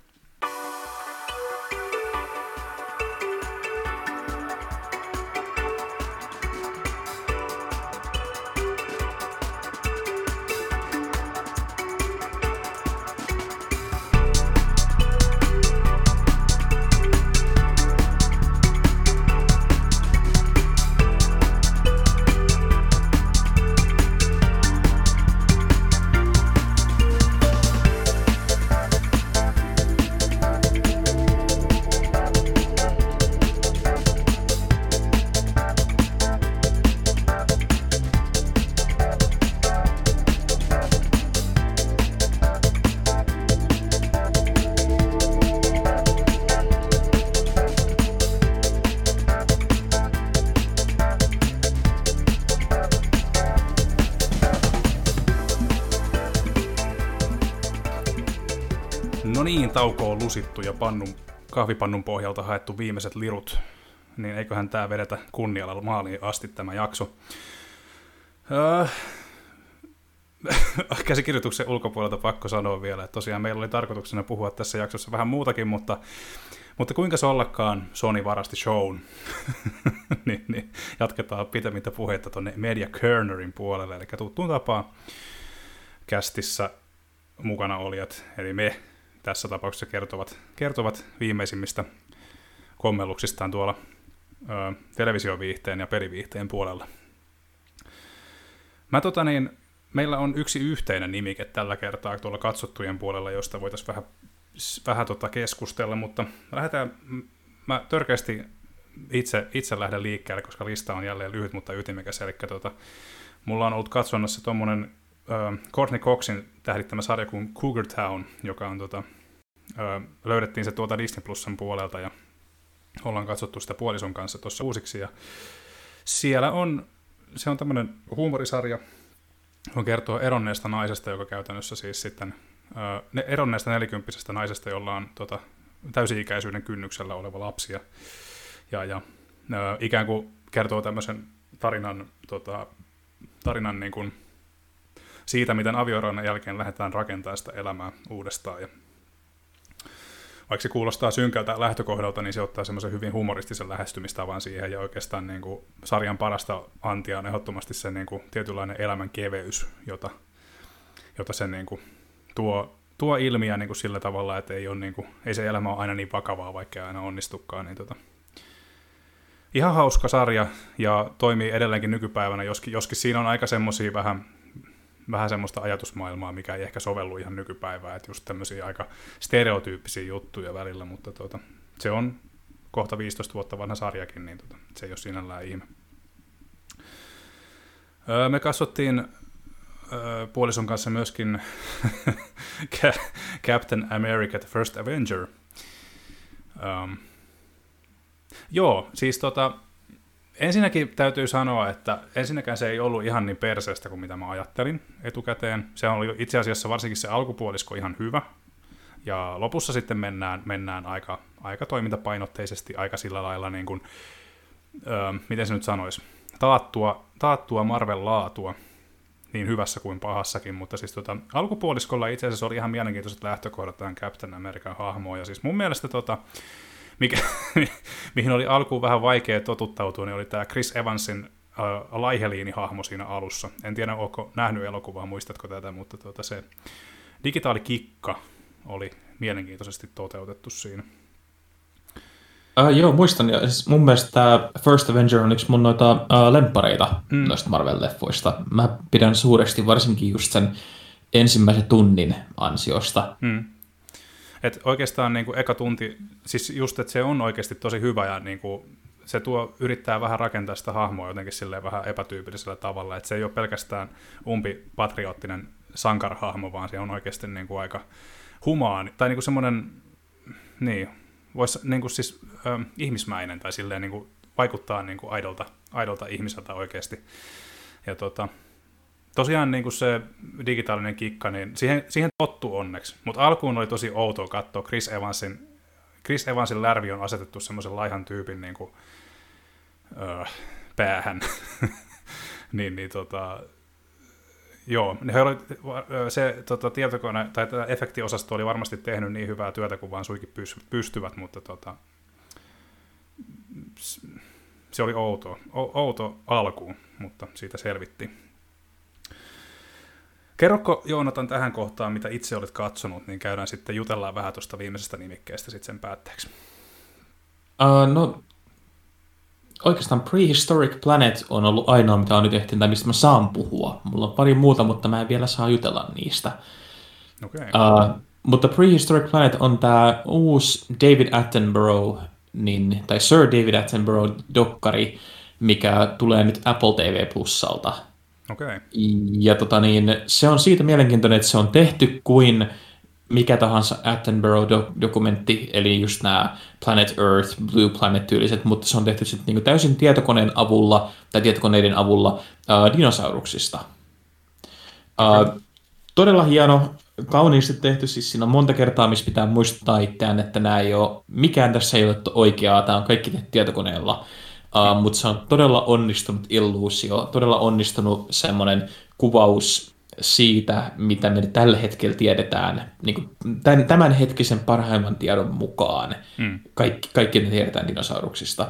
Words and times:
Lusittu 60.37 60.61
ja 60.61 60.73
pannun, 60.73 61.15
kahvipannun 61.51 62.03
pohjalta 62.03 62.43
haettu 62.43 62.77
viimeiset 62.77 63.15
lirut, 63.15 63.59
niin 64.17 64.35
eiköhän 64.37 64.69
tämä 64.69 64.89
vedetä 64.89 65.17
kunnialla 65.31 65.81
maaliin 65.81 66.17
asti 66.21 66.47
tämä 66.47 66.73
jakso. 66.73 67.13
Öö, 68.51 68.85
käsikirjoituksen 71.07 71.69
ulkopuolelta 71.69 72.17
pakko 72.17 72.47
sanoa 72.47 72.81
vielä, 72.81 73.03
että 73.03 73.13
tosiaan 73.13 73.41
meillä 73.41 73.59
oli 73.59 73.67
tarkoituksena 73.67 74.23
puhua 74.23 74.51
tässä 74.51 74.77
jaksossa 74.77 75.11
vähän 75.11 75.27
muutakin, 75.27 75.67
mutta, 75.67 75.97
mutta 76.77 76.93
kuinka 76.93 77.17
se 77.17 77.25
ollakaan 77.25 77.89
Sony 77.93 78.23
varasti 78.23 78.55
shown, 78.55 78.99
niin, 80.25 80.45
niin, 80.47 80.71
jatketaan 80.99 81.47
pitemmittä 81.47 81.91
puheita 81.91 82.29
tuonne 82.29 82.53
Media 82.55 82.89
Kernerin 83.01 83.53
puolelle, 83.53 83.95
eli 83.95 84.05
tuttuun 84.17 84.49
tapaan 84.49 84.85
kästissä 86.07 86.69
mukana 87.37 87.77
olijat, 87.77 88.25
eli 88.37 88.53
me 88.53 88.79
tässä 89.23 89.47
tapauksessa 89.47 89.85
kertovat, 89.85 90.39
kertovat 90.55 91.05
viimeisimmistä 91.19 91.83
kommelluksistaan 92.77 93.51
tuolla 93.51 93.75
ö, 94.49 94.73
televisioviihteen 94.95 95.79
ja 95.79 95.87
peliviihteen 95.87 96.47
puolella. 96.47 96.87
Mä 98.91 99.01
tota 99.01 99.23
niin, 99.23 99.49
meillä 99.93 100.17
on 100.17 100.33
yksi 100.35 100.59
yhteinen 100.59 101.11
nimike 101.11 101.45
tällä 101.45 101.77
kertaa 101.77 102.19
tuolla 102.19 102.37
katsottujen 102.37 102.99
puolella, 102.99 103.31
josta 103.31 103.61
voitaisiin 103.61 103.87
vähän, 103.87 104.03
vähän 104.87 105.05
tota 105.05 105.29
keskustella, 105.29 105.95
mutta 105.95 106.25
lähdetään, 106.51 106.97
mä 107.67 107.85
törkeästi 107.89 108.41
itse, 109.11 109.47
itse 109.53 109.79
lähden 109.79 110.03
liikkeelle, 110.03 110.41
koska 110.41 110.65
lista 110.65 110.93
on 110.93 111.05
jälleen 111.05 111.31
lyhyt, 111.31 111.53
mutta 111.53 111.73
ytimekäs, 111.73 112.21
eli 112.21 112.33
tota, 112.47 112.71
mulla 113.45 113.67
on 113.67 113.73
ollut 113.73 113.89
katsonnassa 113.89 114.43
tuommoinen 114.43 114.91
Courtney 115.71 115.99
Coxin 115.99 116.49
tähdittämä 116.63 117.01
sarja 117.01 117.25
kuin 117.25 117.53
Cougar 117.53 117.87
Town, 117.87 118.25
joka 118.43 118.67
on 118.67 118.77
tota, 118.77 119.03
ö, 119.79 120.01
löydettiin 120.25 120.65
se 120.65 120.71
tuolta 120.71 120.97
Disney 120.97 121.23
Plusan 121.23 121.57
puolelta 121.57 121.99
ja 121.99 122.11
ollaan 123.03 123.27
katsottu 123.27 123.59
sitä 123.59 123.73
puolison 123.73 124.13
kanssa 124.13 124.37
tuossa 124.37 124.63
uusiksi. 124.63 124.99
Ja 124.99 125.09
siellä 126.05 126.51
on, 126.51 126.85
se 127.35 127.49
on 127.49 127.57
tämmöinen 127.57 127.93
huumorisarja, 128.15 128.79
on 129.75 129.85
kertoo 129.85 130.19
eronneesta 130.19 130.69
naisesta, 130.69 131.09
joka 131.09 131.25
käytännössä 131.25 131.75
siis 131.75 132.01
sitten, 132.01 132.33
ö, 133.15 133.21
eronneesta 133.27 133.71
nelikymppisestä 133.71 134.33
naisesta, 134.33 134.69
jolla 134.69 134.95
on 134.95 135.09
tota, 135.15 135.39
täysi-ikäisyyden 135.91 136.61
kynnyksellä 136.63 137.15
oleva 137.15 137.39
lapsi 137.39 137.73
ja, 137.73 137.79
ja, 138.71 138.85
ja 138.85 139.01
ö, 139.53 139.77
ikään 139.79 140.05
kuin 140.05 140.33
kertoo 140.51 140.81
tämmöisen 140.81 141.23
tarinan, 141.59 142.05
tota, 142.27 142.67
tarinan 143.43 143.79
niin 143.79 143.91
kuin, 143.91 144.13
siitä, 145.25 145.53
miten 145.53 145.75
avioeron 145.75 146.25
jälkeen 146.25 146.57
lähdetään 146.57 146.93
rakentamaan 146.93 147.37
sitä 147.37 147.51
elämää 147.51 147.91
uudestaan. 148.09 148.61
Ja 148.61 148.67
vaikka 150.49 150.61
se 150.61 150.69
kuulostaa 150.69 151.11
synkältä 151.11 151.59
lähtökohdalta, 151.59 152.21
niin 152.21 152.33
se 152.33 152.41
ottaa 152.41 152.63
semmoisen 152.63 152.91
hyvin 152.91 153.13
humoristisen 153.13 153.69
lähestymistavan 153.69 154.41
siihen, 154.41 154.71
ja 154.71 154.79
oikeastaan 154.79 155.27
niin 155.27 155.41
kuin, 155.41 155.65
sarjan 155.83 156.17
parasta 156.17 156.61
antia 156.81 157.19
on 157.19 157.27
ehdottomasti 157.27 157.73
se 157.73 157.91
niin 157.91 158.05
kuin, 158.05 158.23
tietynlainen 158.31 158.81
elämän 158.81 159.09
keveys, 159.09 159.67
jota, 159.87 160.09
jota 161.17 161.33
se 161.33 161.47
niin 161.47 161.65
kuin, 161.65 161.81
tuo, 162.35 162.75
tuo 162.97 163.17
ilmiä 163.17 163.57
niin 163.57 163.67
kuin, 163.67 163.77
sillä 163.77 163.99
tavalla, 163.99 164.37
että 164.37 164.53
ei, 164.53 164.67
ole, 164.67 164.75
niin 164.75 164.93
kuin, 164.93 165.07
ei 165.25 165.33
se 165.33 165.47
elämä 165.47 165.69
ole 165.69 165.79
aina 165.79 165.93
niin 165.93 166.09
vakavaa, 166.13 166.53
vaikka 166.53 166.87
aina 166.87 167.01
onnistukaan. 167.01 167.65
Niin, 167.65 167.75
tota, 167.75 167.95
ihan 169.53 169.75
hauska 169.75 170.07
sarja, 170.07 170.47
ja 170.77 171.11
toimii 171.17 171.51
edelleenkin 171.51 171.91
nykypäivänä, 171.91 172.43
joskin, 172.43 172.73
joskin 172.73 172.97
siinä 172.97 173.19
on 173.19 173.27
aika 173.27 173.47
semmoisia 173.47 173.93
vähän 173.93 174.25
vähän 175.11 175.29
semmoista 175.29 175.61
ajatusmaailmaa, 175.61 176.31
mikä 176.31 176.55
ei 176.55 176.63
ehkä 176.63 176.79
sovellu 176.79 177.17
ihan 177.17 177.35
nykypäivään, 177.35 177.95
että 177.95 178.09
just 178.09 178.25
tämmöisiä 178.25 178.65
aika 178.65 178.87
stereotyyppisiä 179.19 180.03
juttuja 180.03 180.53
välillä, 180.53 180.85
mutta 180.85 181.11
tuota, 181.11 181.39
se 181.79 181.91
on 181.91 182.15
kohta 182.71 182.97
15 182.97 183.33
vuotta 183.33 183.57
vanha 183.57 183.75
sarjakin, 183.75 184.25
niin 184.25 184.37
tota, 184.37 184.55
se 184.75 184.85
ei 184.85 184.91
ole 184.91 184.97
sinällään 184.97 185.45
ihme. 185.45 185.67
Öö, 188.09 188.29
me 188.29 188.39
kasvattiin 188.39 189.07
öö, 189.93 190.27
puolison 190.27 190.67
kanssa 190.67 190.89
myöskin 190.89 191.41
Captain 193.47 193.87
America 193.89 194.39
The 194.39 194.47
First 194.47 194.77
Avenger. 194.77 195.27
Um, 196.83 196.97
joo, 198.51 198.89
siis 198.93 199.17
tota, 199.17 199.57
ensinnäkin 200.39 200.89
täytyy 200.89 201.27
sanoa, 201.27 201.69
että 201.69 201.99
ensinnäkään 202.15 202.57
se 202.57 202.69
ei 202.69 202.79
ollut 202.79 203.03
ihan 203.03 203.25
niin 203.25 203.37
perseestä 203.37 203.89
kuin 203.89 204.01
mitä 204.01 204.17
mä 204.17 204.29
ajattelin 204.29 204.81
etukäteen. 205.03 205.69
Se 205.75 205.87
oli 205.87 206.15
itse 206.17 206.39
asiassa 206.39 206.69
varsinkin 206.69 206.97
se 206.97 207.07
alkupuolisko 207.07 207.75
ihan 207.75 207.95
hyvä. 207.99 208.21
Ja 209.05 209.35
lopussa 209.37 209.73
sitten 209.73 209.97
mennään, 209.97 210.41
mennään 210.45 210.85
aika, 210.85 211.19
aika 211.41 211.65
toimintapainotteisesti, 211.65 212.75
aika 212.75 212.97
sillä 212.97 213.23
lailla 213.23 213.49
niin 213.49 213.65
kuin, 213.65 213.81
öö, 214.87 215.13
miten 215.29 215.47
se 215.47 215.53
nyt 215.53 215.63
sanoisi, 215.63 216.01
taattua, 216.39 217.05
taattua 217.19 217.63
Marvel-laatua, 217.63 218.53
niin 219.33 219.47
hyvässä 219.47 219.79
kuin 219.79 219.99
pahassakin, 219.99 220.55
mutta 220.55 220.77
siis 220.77 220.91
tota, 220.91 221.17
alkupuoliskolla 221.33 222.07
itse 222.07 222.27
asiassa 222.27 222.45
oli 222.45 222.55
ihan 222.55 222.71
mielenkiintoiset 222.71 223.23
lähtökohdat 223.23 223.77
tähän 223.77 223.95
Captain 223.95 224.33
American 224.33 224.75
hahmoon, 224.75 225.19
ja 225.19 225.25
siis 225.25 225.43
mun 225.43 225.57
mielestä 225.57 225.87
tota, 225.87 226.17
mikä, 226.99 227.17
mihin 228.15 228.31
oli 228.31 228.45
alkuun 228.45 228.81
vähän 228.81 229.01
vaikea 229.01 229.41
totuttautua, 229.41 230.05
niin 230.05 230.15
oli 230.15 230.25
tämä 230.25 230.45
Chris 230.45 230.75
Evansin 230.75 231.25
uh, 231.25 231.99
Laiheliini-hahmo 231.99 232.83
siinä 232.83 233.05
alussa. 233.05 233.49
En 233.63 233.75
tiedä, 233.75 233.95
onko 233.95 234.31
nähnyt 234.35 234.63
elokuvaa, 234.63 235.05
muistatko 235.05 235.47
tätä, 235.47 235.71
mutta 235.71 235.97
tuota, 235.97 236.23
se 236.23 236.43
digitaalikikka 237.23 238.19
oli 238.65 238.91
mielenkiintoisesti 239.19 239.89
toteutettu 239.95 240.49
siinä. 240.49 240.83
Uh, 242.59 242.69
joo, 242.69 242.91
muistan. 242.91 243.29
Ja 243.29 243.39
siis 243.39 243.67
mun 243.67 243.85
mielestä 243.85 244.11
tämä 244.11 244.49
First 244.63 244.89
Avenger 244.89 245.19
on 245.19 245.31
yksi 245.31 245.45
mun 245.49 245.63
noita 245.63 245.91
uh, 245.91 246.31
lempareita 246.31 247.01
mm. 247.11 247.27
noista 247.27 247.49
Marvel-leffoista. 247.49 248.33
Mä 248.51 248.77
pidän 248.91 249.15
suuresti 249.15 249.65
varsinkin 249.65 250.09
just 250.09 250.31
sen 250.31 250.51
ensimmäisen 251.13 251.63
tunnin 251.63 252.15
ansiosta. 252.37 253.15
Mm. 253.21 253.45
Et 254.43 254.59
oikeastaan 254.63 255.13
niin 255.13 255.25
kuin 255.25 255.39
eka 255.39 255.55
tunti, 255.55 255.97
siis 256.25 256.49
just, 256.49 256.79
että 256.79 256.93
se 256.93 257.03
on 257.03 257.21
oikeasti 257.21 257.55
tosi 257.55 257.81
hyvä 257.81 258.05
ja 258.05 258.19
niin 258.19 258.39
kuin, 258.39 258.77
se 259.05 259.19
tuo, 259.19 259.55
yrittää 259.59 260.01
vähän 260.01 260.19
rakentaa 260.19 260.55
sitä 260.55 260.73
hahmoa 260.73 261.07
jotenkin 261.07 261.33
silleen 261.33 261.63
vähän 261.63 261.87
epätyypillisellä 261.87 262.55
tavalla, 262.55 262.97
että 262.97 263.09
se 263.09 263.15
ei 263.15 263.23
ole 263.23 263.31
pelkästään 263.31 263.89
umpi 264.27 264.63
patriottinen 264.75 265.47
sankarhahmo, 265.75 266.51
vaan 266.51 266.69
se 266.69 266.79
on 266.79 266.91
oikeasti 266.91 267.27
niin 267.27 267.47
kuin 267.47 267.59
aika 267.59 267.81
humaani, 268.45 268.93
tai 268.97 269.09
niin 269.09 269.15
kuin 269.15 269.23
semmoinen, 269.23 269.71
niin, 270.59 270.89
voisi 271.35 271.59
niin 271.63 271.81
kuin 271.81 271.91
siis 271.91 272.19
ö, 272.45 272.59
ihmismäinen 272.77 273.39
tai 273.39 273.51
silleen 273.51 273.81
niin 273.81 273.91
kuin 273.91 274.07
vaikuttaa 274.37 274.83
niin 274.83 274.97
kuin 274.97 275.13
aidolta, 275.13 275.45
aidolta 275.71 276.05
ihmiseltä 276.07 276.53
oikeasti. 276.53 276.99
Ja 277.85 277.95
tota, 277.95 278.27
tosiaan 279.15 279.51
niin 279.51 279.63
kuin 279.63 279.73
se 279.73 280.01
digitaalinen 280.45 280.95
kikka, 280.95 281.31
niin 281.31 281.57
siihen, 281.57 281.85
siihen 281.87 282.09
tottu 282.17 282.57
onneksi. 282.57 282.95
Mutta 283.05 283.27
alkuun 283.27 283.57
oli 283.57 283.67
tosi 283.67 283.91
outoa 283.93 284.27
katsoa 284.27 284.63
Chris 284.63 284.87
Evansin, 284.87 285.47
Chris 286.05 286.27
Evansin 286.27 286.61
lärvi 286.61 286.91
on 286.91 287.01
asetettu 287.01 287.39
semmoisen 287.39 287.75
laihan 287.75 288.05
tyypin 288.05 288.41
niin 288.41 288.53
kuin, 288.53 288.71
öö, 290.01 290.23
päähän. 290.75 291.19
niin, 292.51 292.75
niin 292.75 292.89
tota, 292.89 293.43
joo, 294.67 294.97
he 295.13 295.21
oli, 295.21 295.37
se 296.09 296.43
tota, 296.45 296.69
tietokone 296.69 297.29
tai 297.33 297.47
tämä 297.47 297.65
efektiosasto 297.65 298.35
oli 298.35 298.45
varmasti 298.45 298.77
tehnyt 298.77 299.13
niin 299.13 299.27
hyvää 299.27 299.51
työtä 299.51 299.77
kuin 299.77 299.91
vaan 299.91 300.05
suikin 300.05 300.33
pystyvät, 300.69 301.17
mutta 301.17 301.41
tota, 301.41 301.75
se 304.71 304.83
oli 304.83 304.93
outo, 304.93 305.39
outo 305.53 306.19
alkuun, 306.27 306.75
mutta 306.99 307.27
siitä 307.33 307.57
selvittiin. 307.57 308.22
Kerroko 310.43 310.81
Joonatan 310.85 311.27
tähän 311.27 311.51
kohtaan, 311.51 311.91
mitä 311.91 312.09
itse 312.09 312.37
olet 312.37 312.51
katsonut, 312.51 313.07
niin 313.07 313.19
käydään 313.19 313.47
sitten 313.47 313.75
jutellaan 313.75 314.15
vähän 314.15 314.33
tuosta 314.33 314.57
viimeisestä 314.57 314.97
nimikkeestä 314.97 315.51
sitten 315.51 315.65
sen 315.65 315.79
päätteeksi. 315.79 316.27
Uh, 317.61 317.93
no, 317.93 318.23
oikeastaan 319.65 320.01
Prehistoric 320.01 320.81
Planet 320.83 321.25
on 321.29 321.45
ollut 321.45 321.69
ainoa, 321.69 321.97
mitä 321.97 322.17
on 322.17 322.23
nyt 322.23 322.33
ehtinyt, 322.33 322.59
tai 322.59 322.67
mistä 322.67 322.87
mä 322.87 322.93
saan 322.93 323.29
puhua. 323.29 323.81
Mulla 323.83 324.07
on 324.07 324.13
pari 324.13 324.33
muuta, 324.33 324.63
mutta 324.63 324.87
mä 324.87 325.01
en 325.01 325.09
vielä 325.09 325.27
saa 325.27 325.49
jutella 325.49 325.91
niistä. 325.95 326.31
Okay. 327.25 327.47
Uh, 327.47 328.01
mutta 328.23 328.47
Prehistoric 328.47 329.11
Planet 329.11 329.35
on 329.39 329.57
tämä 329.57 330.01
uusi 330.05 330.65
David 330.81 331.13
Attenborough, 331.13 332.01
niin, 332.33 332.83
tai 332.87 332.99
Sir 332.99 333.25
David 333.25 333.53
Attenborough 333.53 334.15
dokkari, 334.35 334.99
mikä 335.39 335.95
tulee 335.97 336.23
nyt 336.23 336.41
Apple 336.45 336.73
TV 336.75 337.13
Plusalta. 337.13 337.92
Okay. 338.33 338.59
Ja 339.19 339.35
tota 339.35 339.59
niin, 339.59 339.95
se 340.07 340.29
on 340.29 340.39
siitä 340.39 340.63
mielenkiintoinen, 340.63 341.15
että 341.15 341.27
se 341.27 341.37
on 341.37 341.47
tehty 341.47 342.01
kuin 342.03 342.47
mikä 343.09 343.37
tahansa 343.37 343.75
Attenborough-dokumentti, 343.83 345.49
eli 345.53 345.81
just 345.81 346.03
nämä 346.03 346.37
Planet 346.65 346.95
Earth, 346.97 347.41
Blue 347.51 347.69
Planet-tyyliset, 347.69 348.45
mutta 348.45 348.67
se 348.67 348.77
on 348.77 348.85
tehty 348.85 349.05
sitten 349.05 349.25
niinku 349.25 349.41
täysin 349.41 349.75
tietokoneen 349.75 350.31
avulla, 350.35 350.91
tai 351.11 351.21
tietokoneiden 351.21 351.77
avulla 351.77 352.13
uh, 352.13 352.77
dinosauruksista. 352.77 353.59
Uh, 355.01 355.41
todella 355.95 356.23
hieno, 356.23 356.75
kauniisti 357.05 357.53
tehty, 357.53 357.87
siis 357.87 358.11
siinä 358.11 358.25
on 358.25 358.31
monta 358.31 358.53
kertaa, 358.53 358.87
missä 358.87 359.05
pitää 359.05 359.25
muistuttaa 359.25 359.79
itseään, 359.79 360.19
että 360.19 360.39
nämä 360.39 360.59
ei 360.59 360.73
ole, 360.73 361.03
mikään 361.07 361.53
tässä 361.53 361.77
ei 361.77 361.85
ole 361.85 361.97
oikeaa, 362.13 362.61
tämä 362.61 362.77
on 362.77 362.83
kaikki 362.83 363.09
tehty 363.09 363.27
tietokoneella. 363.31 364.05
Uh, 364.55 364.81
mutta 364.81 364.99
se 364.99 365.07
on 365.07 365.21
todella 365.29 365.61
onnistunut 365.61 366.25
illuusio, 366.29 367.09
todella 367.11 367.39
onnistunut 367.39 368.07
semmoinen 368.09 368.69
kuvaus 368.97 369.75
siitä, 370.01 370.71
mitä 370.77 371.09
me 371.09 371.21
tällä 371.21 371.57
hetkellä 371.57 371.95
tiedetään, 371.95 372.71
niin 372.85 372.93
kuin 372.93 373.09
tämän, 373.43 373.65
tämänhetkisen 373.65 374.39
parhaimman 374.39 374.95
tiedon 374.95 375.35
mukaan. 375.35 375.95
Mm. 376.17 376.39
Kaikki, 376.53 376.89
kaikki 376.93 377.19
ne 377.19 377.29
tiedetään 377.29 377.67
dinosauruksista. 377.67 378.47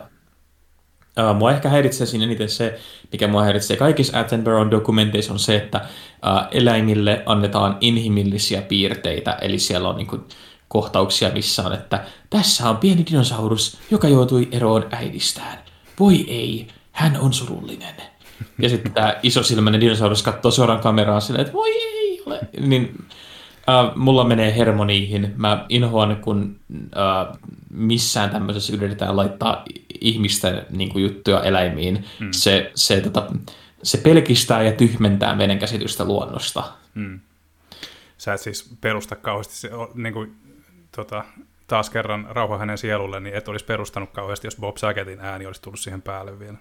Uh, 1.20 1.36
mua 1.36 1.52
ehkä 1.52 1.70
häiritsee 1.70 2.08
siinä 2.08 2.26
eniten 2.26 2.50
se, 2.50 2.80
mikä 3.12 3.28
mua 3.28 3.44
häiritsee 3.44 3.78
kaikissa 3.78 4.20
Attenborough 4.20 4.72
dokumenteissa 4.72 5.34
on 5.34 5.40
se, 5.40 5.56
että 5.56 5.82
uh, 5.86 6.48
eläimille 6.52 7.24
annetaan 7.26 7.78
inhimillisiä 7.82 8.62
piirteitä, 8.62 9.38
eli 9.42 9.60
siellä 9.60 9.90
on 9.90 9.96
niin 9.96 10.08
kuin, 10.08 10.22
kohtauksia, 10.68 11.30
missä 11.30 11.64
on, 11.64 11.74
että 11.74 12.04
tässä 12.30 12.70
on 12.70 12.78
pieni 12.78 13.06
dinosaurus, 13.12 13.78
joka 13.92 14.08
joutui 14.08 14.48
eroon 14.52 14.86
äidistään 14.92 15.64
voi 16.00 16.26
ei, 16.28 16.68
hän 16.92 17.18
on 17.20 17.34
surullinen. 17.34 17.96
Ja 18.60 18.70
sitten 18.70 18.94
tämä 18.94 19.16
isosilmäinen 19.24 19.82
dinosaurus 19.82 20.24
katsoo 20.24 20.52
suoraan 20.52 20.80
kameraan 20.80 21.22
silleen, 21.22 21.42
että 21.42 21.54
voi 21.54 21.70
ei 21.70 22.22
ole. 22.26 22.40
Niin 22.60 23.06
äh, 23.70 23.96
mulla 23.96 24.24
menee 24.24 24.56
hermo 24.58 24.86
niihin. 24.86 25.34
Mä 25.38 25.66
inhoan, 25.70 26.16
kun 26.16 26.60
äh, 26.98 27.38
missään 27.70 28.30
tämmöisessä 28.30 28.74
yritetään 28.74 29.18
laittaa 29.18 29.64
ihmisten 30.02 30.66
niin 30.70 30.90
kuin, 30.90 31.04
juttuja 31.04 31.44
eläimiin. 31.44 32.06
Mm. 32.20 32.28
Se, 32.32 32.72
se, 32.76 33.02
tota, 33.02 33.32
se 33.84 33.98
pelkistää 33.98 34.64
ja 34.64 34.72
tyhmentää 34.72 35.36
meidän 35.36 35.60
käsitystä 35.60 36.06
luonnosta. 36.06 36.64
Mm. 36.94 37.20
Sä 38.18 38.34
et 38.34 38.42
siis 38.42 38.76
perusta 38.82 39.16
kauheasti 39.16 39.56
se, 39.56 39.70
niin 39.94 40.14
kuin, 40.14 40.36
tota, 40.96 41.24
taas 41.68 41.90
kerran 41.90 42.28
rauha 42.30 42.58
hänen 42.58 42.78
sielulle, 42.78 43.20
niin 43.20 43.36
et 43.36 43.48
olisi 43.48 43.66
perustanut 43.66 44.10
kauheasti, 44.12 44.48
jos 44.48 44.56
Bob 44.56 44.78
Sacketin 44.78 45.20
ääni 45.20 45.46
olisi 45.46 45.62
tullut 45.62 45.80
siihen 45.80 46.02
päälle 46.02 46.40
vielä. 46.40 46.58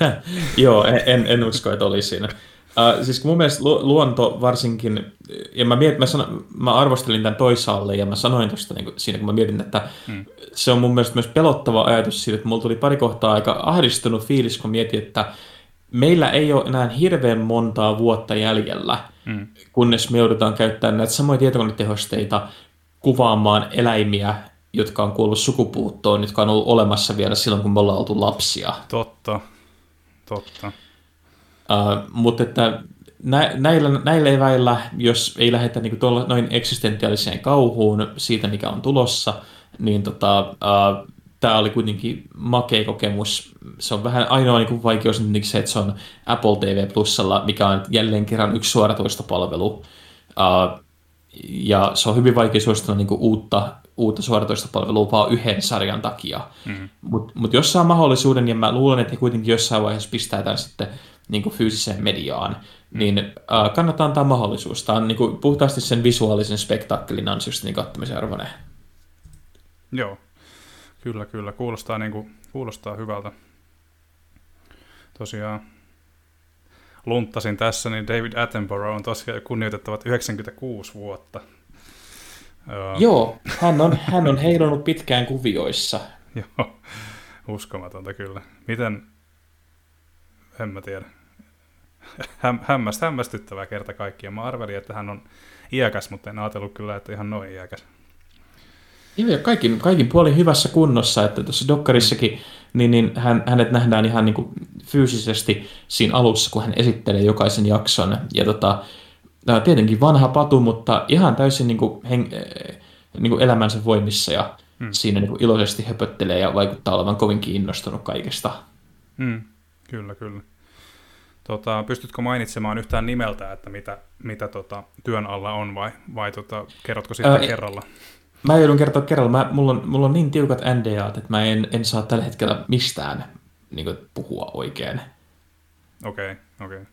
Joo, 0.56 0.84
en, 0.84 1.26
en 1.26 1.44
usko, 1.44 1.70
että 1.70 1.84
olisi 1.84 2.08
siinä. 2.08 2.28
Uh, 2.76 3.04
siis 3.04 3.24
mun 3.24 3.36
mielestä 3.36 3.64
lu- 3.64 3.86
luonto 3.86 4.38
varsinkin, 4.40 5.12
ja 5.52 5.64
mä, 5.64 5.76
mietin, 5.76 5.98
mä, 5.98 6.06
sanon, 6.06 6.44
mä 6.56 6.74
arvostelin 6.74 7.22
tämän 7.22 7.36
toisaalle, 7.36 7.96
ja 7.96 8.06
mä 8.06 8.14
sanoin 8.14 8.48
tuosta 8.48 8.74
niin 8.74 8.92
siinä, 8.96 9.18
kun 9.18 9.26
mä 9.26 9.32
mietin, 9.32 9.60
että 9.60 9.88
hmm. 10.06 10.24
se 10.52 10.72
on 10.72 10.78
mun 10.78 10.94
mielestä 10.94 11.14
myös 11.14 11.26
pelottava 11.26 11.84
ajatus 11.84 12.24
siitä, 12.24 12.34
että 12.36 12.48
mulla 12.48 12.62
tuli 12.62 12.76
pari 12.76 12.96
kohtaa 12.96 13.32
aika 13.32 13.60
ahdistunut 13.62 14.26
fiilis, 14.26 14.58
kun 14.58 14.70
mietin, 14.70 15.02
että 15.02 15.32
meillä 15.90 16.30
ei 16.30 16.52
ole 16.52 16.64
enää 16.66 16.88
hirveän 16.88 17.38
montaa 17.38 17.98
vuotta 17.98 18.34
jäljellä, 18.34 18.98
hmm. 19.26 19.46
kunnes 19.72 20.10
me 20.10 20.18
joudutaan 20.18 20.54
käyttämään 20.54 20.96
näitä 20.96 21.12
samoja 21.12 21.38
tietokonetehosteita 21.38 22.48
kuvaamaan 23.02 23.66
eläimiä, 23.72 24.34
jotka 24.72 25.02
on 25.02 25.12
kuollut 25.12 25.38
sukupuuttoon, 25.38 26.20
jotka 26.20 26.42
on 26.42 26.48
ollut 26.48 26.66
olemassa 26.66 27.16
vielä 27.16 27.34
silloin, 27.34 27.62
kun 27.62 27.72
me 27.72 27.80
ollaan 27.80 27.98
oltu 27.98 28.20
lapsia. 28.20 28.72
Totta, 28.88 29.40
totta. 30.26 30.66
Uh, 30.66 32.10
mutta 32.12 32.42
että 32.42 32.82
nä, 33.22 33.52
näillä, 33.54 34.00
näillä 34.04 34.30
eväillä, 34.30 34.76
jos 34.96 35.36
ei 35.38 35.52
lähdetä 35.52 35.80
niin 35.80 35.98
tuolla, 35.98 36.26
noin 36.28 36.46
eksistentiaaliseen 36.50 37.38
kauhuun 37.38 38.08
siitä, 38.16 38.48
mikä 38.48 38.68
on 38.68 38.82
tulossa, 38.82 39.34
niin 39.78 40.02
tota, 40.02 40.40
uh, 40.40 41.12
tämä 41.40 41.58
oli 41.58 41.70
kuitenkin 41.70 42.28
makea 42.36 42.84
kokemus. 42.84 43.54
Se 43.78 43.94
on 43.94 44.04
vähän 44.04 44.26
ainoa 44.30 44.58
niin 44.58 44.82
vaikeus 44.82 45.20
niin 45.20 45.44
se, 45.44 45.58
että 45.58 45.70
se 45.70 45.78
on 45.78 45.94
Apple 46.26 46.56
TV 46.60 46.92
Plusalla, 46.92 47.42
mikä 47.44 47.68
on 47.68 47.82
jälleen 47.90 48.26
kerran 48.26 48.56
yksi 48.56 48.70
suoratoistopalvelu. 48.70 49.66
Uh, 49.66 50.82
ja 51.48 51.90
se 51.94 52.08
on 52.08 52.16
hyvin 52.16 52.34
vaikea 52.34 52.60
suositella 52.60 52.96
niin 52.96 53.08
uutta, 53.10 53.72
uutta 53.96 54.22
suoratoistopalvelua 54.22 55.10
vaan 55.10 55.32
yhden 55.32 55.62
sarjan 55.62 56.02
takia. 56.02 56.40
Mm. 56.64 56.88
Mutta 57.00 57.32
mut 57.36 57.52
jos 57.52 57.72
saa 57.72 57.84
mahdollisuuden, 57.84 58.48
ja 58.48 58.54
mä 58.54 58.72
luulen, 58.72 58.98
että 58.98 59.10
he 59.10 59.16
kuitenkin 59.16 59.50
jossain 59.50 59.82
vaiheessa 59.82 60.08
pistää 60.10 60.42
tämän 60.42 60.58
sitten 60.58 60.88
niin 61.28 61.42
kuin 61.42 61.54
fyysiseen 61.54 62.02
mediaan, 62.02 62.56
mm. 62.90 62.98
niin 62.98 63.18
äh, 63.18 63.72
kannattaa 63.74 64.06
antaa 64.06 64.24
mahdollisuus. 64.24 64.82
Tämä 64.82 64.98
on 64.98 65.08
niin 65.08 65.18
kuin, 65.18 65.36
puhtaasti 65.36 65.80
sen 65.80 66.02
visuaalisen 66.02 66.58
spektaakkelin 66.58 67.28
ansiosta 67.28 67.66
niin 67.66 67.74
kattomisen 67.74 68.16
arvoinen. 68.16 68.48
Joo, 69.92 70.18
kyllä, 71.00 71.26
kyllä. 71.26 71.52
Kuulostaa, 71.52 71.98
niin 71.98 72.12
kuin, 72.12 72.34
kuulostaa 72.52 72.96
hyvältä. 72.96 73.32
Tosiaan 75.18 75.60
lunttasin 77.06 77.56
tässä, 77.56 77.90
niin 77.90 78.06
David 78.06 78.32
Attenborough 78.36 78.96
on 78.96 79.02
tosiaan 79.02 79.42
kunnioitettavat 79.42 80.06
96 80.06 80.94
vuotta. 80.94 81.40
Joo, 82.98 83.38
hän 83.60 83.80
on, 83.80 83.98
hän 84.02 84.28
on 84.28 84.38
heilunut 84.38 84.84
pitkään 84.84 85.26
kuvioissa. 85.26 86.00
Joo, 86.58 86.76
uskomatonta 87.48 88.14
kyllä. 88.14 88.42
Miten, 88.66 89.02
en 90.60 90.68
mä 90.68 90.80
tiedä. 90.80 91.04
Häm, 92.38 92.58
hämmäst, 92.62 93.02
hämmästyttävää 93.02 93.66
kerta 93.66 93.94
kaikkiaan. 93.94 94.34
Mä 94.34 94.42
arvelin, 94.42 94.76
että 94.76 94.94
hän 94.94 95.10
on 95.10 95.22
iäkäs, 95.72 96.10
mutta 96.10 96.30
en 96.30 96.38
ajatellut 96.38 96.74
kyllä, 96.74 96.96
että 96.96 97.12
ihan 97.12 97.30
noin 97.30 97.50
iäkäs. 97.50 97.84
Joo, 99.16 99.30
ja 99.30 99.38
kaikin, 99.38 99.78
kaikin 99.78 100.08
puolin 100.08 100.36
hyvässä 100.36 100.68
kunnossa, 100.68 101.24
että 101.24 101.42
tuossa 101.42 101.68
Dokkarissakin 101.68 102.40
niin, 102.72 102.90
niin 102.90 103.12
hän, 103.16 103.42
hänet 103.46 103.72
nähdään 103.72 104.04
ihan 104.04 104.24
niin 104.24 104.34
kuin 104.34 104.48
fyysisesti 104.84 105.68
siinä 105.88 106.14
alussa, 106.14 106.50
kun 106.50 106.62
hän 106.62 106.72
esittelee 106.76 107.22
jokaisen 107.22 107.66
jakson. 107.66 108.18
Ja 108.34 108.44
tota, 108.44 108.84
tietenkin 109.64 110.00
vanha 110.00 110.28
patu, 110.28 110.60
mutta 110.60 111.04
ihan 111.08 111.36
täysin 111.36 111.66
niin 111.66 111.78
kuin 111.78 112.06
heng, 112.06 112.30
niin 113.18 113.30
kuin 113.30 113.42
elämänsä 113.42 113.84
voimissa 113.84 114.32
ja 114.32 114.56
hmm. 114.80 114.88
siinä 114.92 115.20
niin 115.20 115.28
kuin 115.30 115.42
iloisesti 115.42 115.82
höpöttelee 115.82 116.38
ja 116.38 116.54
vaikuttaa 116.54 116.94
olevan 116.94 117.16
kovin 117.16 117.40
kiinnostunut 117.40 118.02
kaikesta. 118.02 118.52
Hmm. 119.18 119.42
Kyllä, 119.90 120.14
kyllä. 120.14 120.40
Tota, 121.44 121.84
pystytkö 121.86 122.22
mainitsemaan 122.22 122.78
yhtään 122.78 123.06
nimeltä, 123.06 123.52
että 123.52 123.70
mitä, 123.70 123.98
mitä 124.22 124.48
tota, 124.48 124.82
työn 125.04 125.26
alla 125.26 125.52
on 125.52 125.74
vai, 125.74 125.90
vai 126.14 126.32
tota, 126.32 126.66
kerrotko 126.82 127.14
sitten 127.14 127.32
Ää, 127.32 127.38
kerralla? 127.38 127.82
Mä 128.42 128.58
joudun 128.58 128.78
kertoa 128.78 129.02
kerralla. 129.02 129.30
Mä, 129.30 129.48
mulla, 129.52 129.72
on, 129.72 129.88
mulla 129.88 130.06
on 130.06 130.12
niin 130.12 130.30
tiukat 130.30 130.60
NDAt, 130.60 131.16
että 131.16 131.30
mä 131.30 131.44
en, 131.44 131.68
en 131.72 131.84
saa 131.84 132.02
tällä 132.02 132.24
hetkellä 132.24 132.64
mistään 132.68 133.24
niin 133.70 133.84
kuin, 133.84 133.96
puhua 134.14 134.50
oikein. 134.54 135.00
Okei, 136.04 136.32
okay, 136.32 136.44
okei. 136.66 136.78
Okay. 136.78 136.92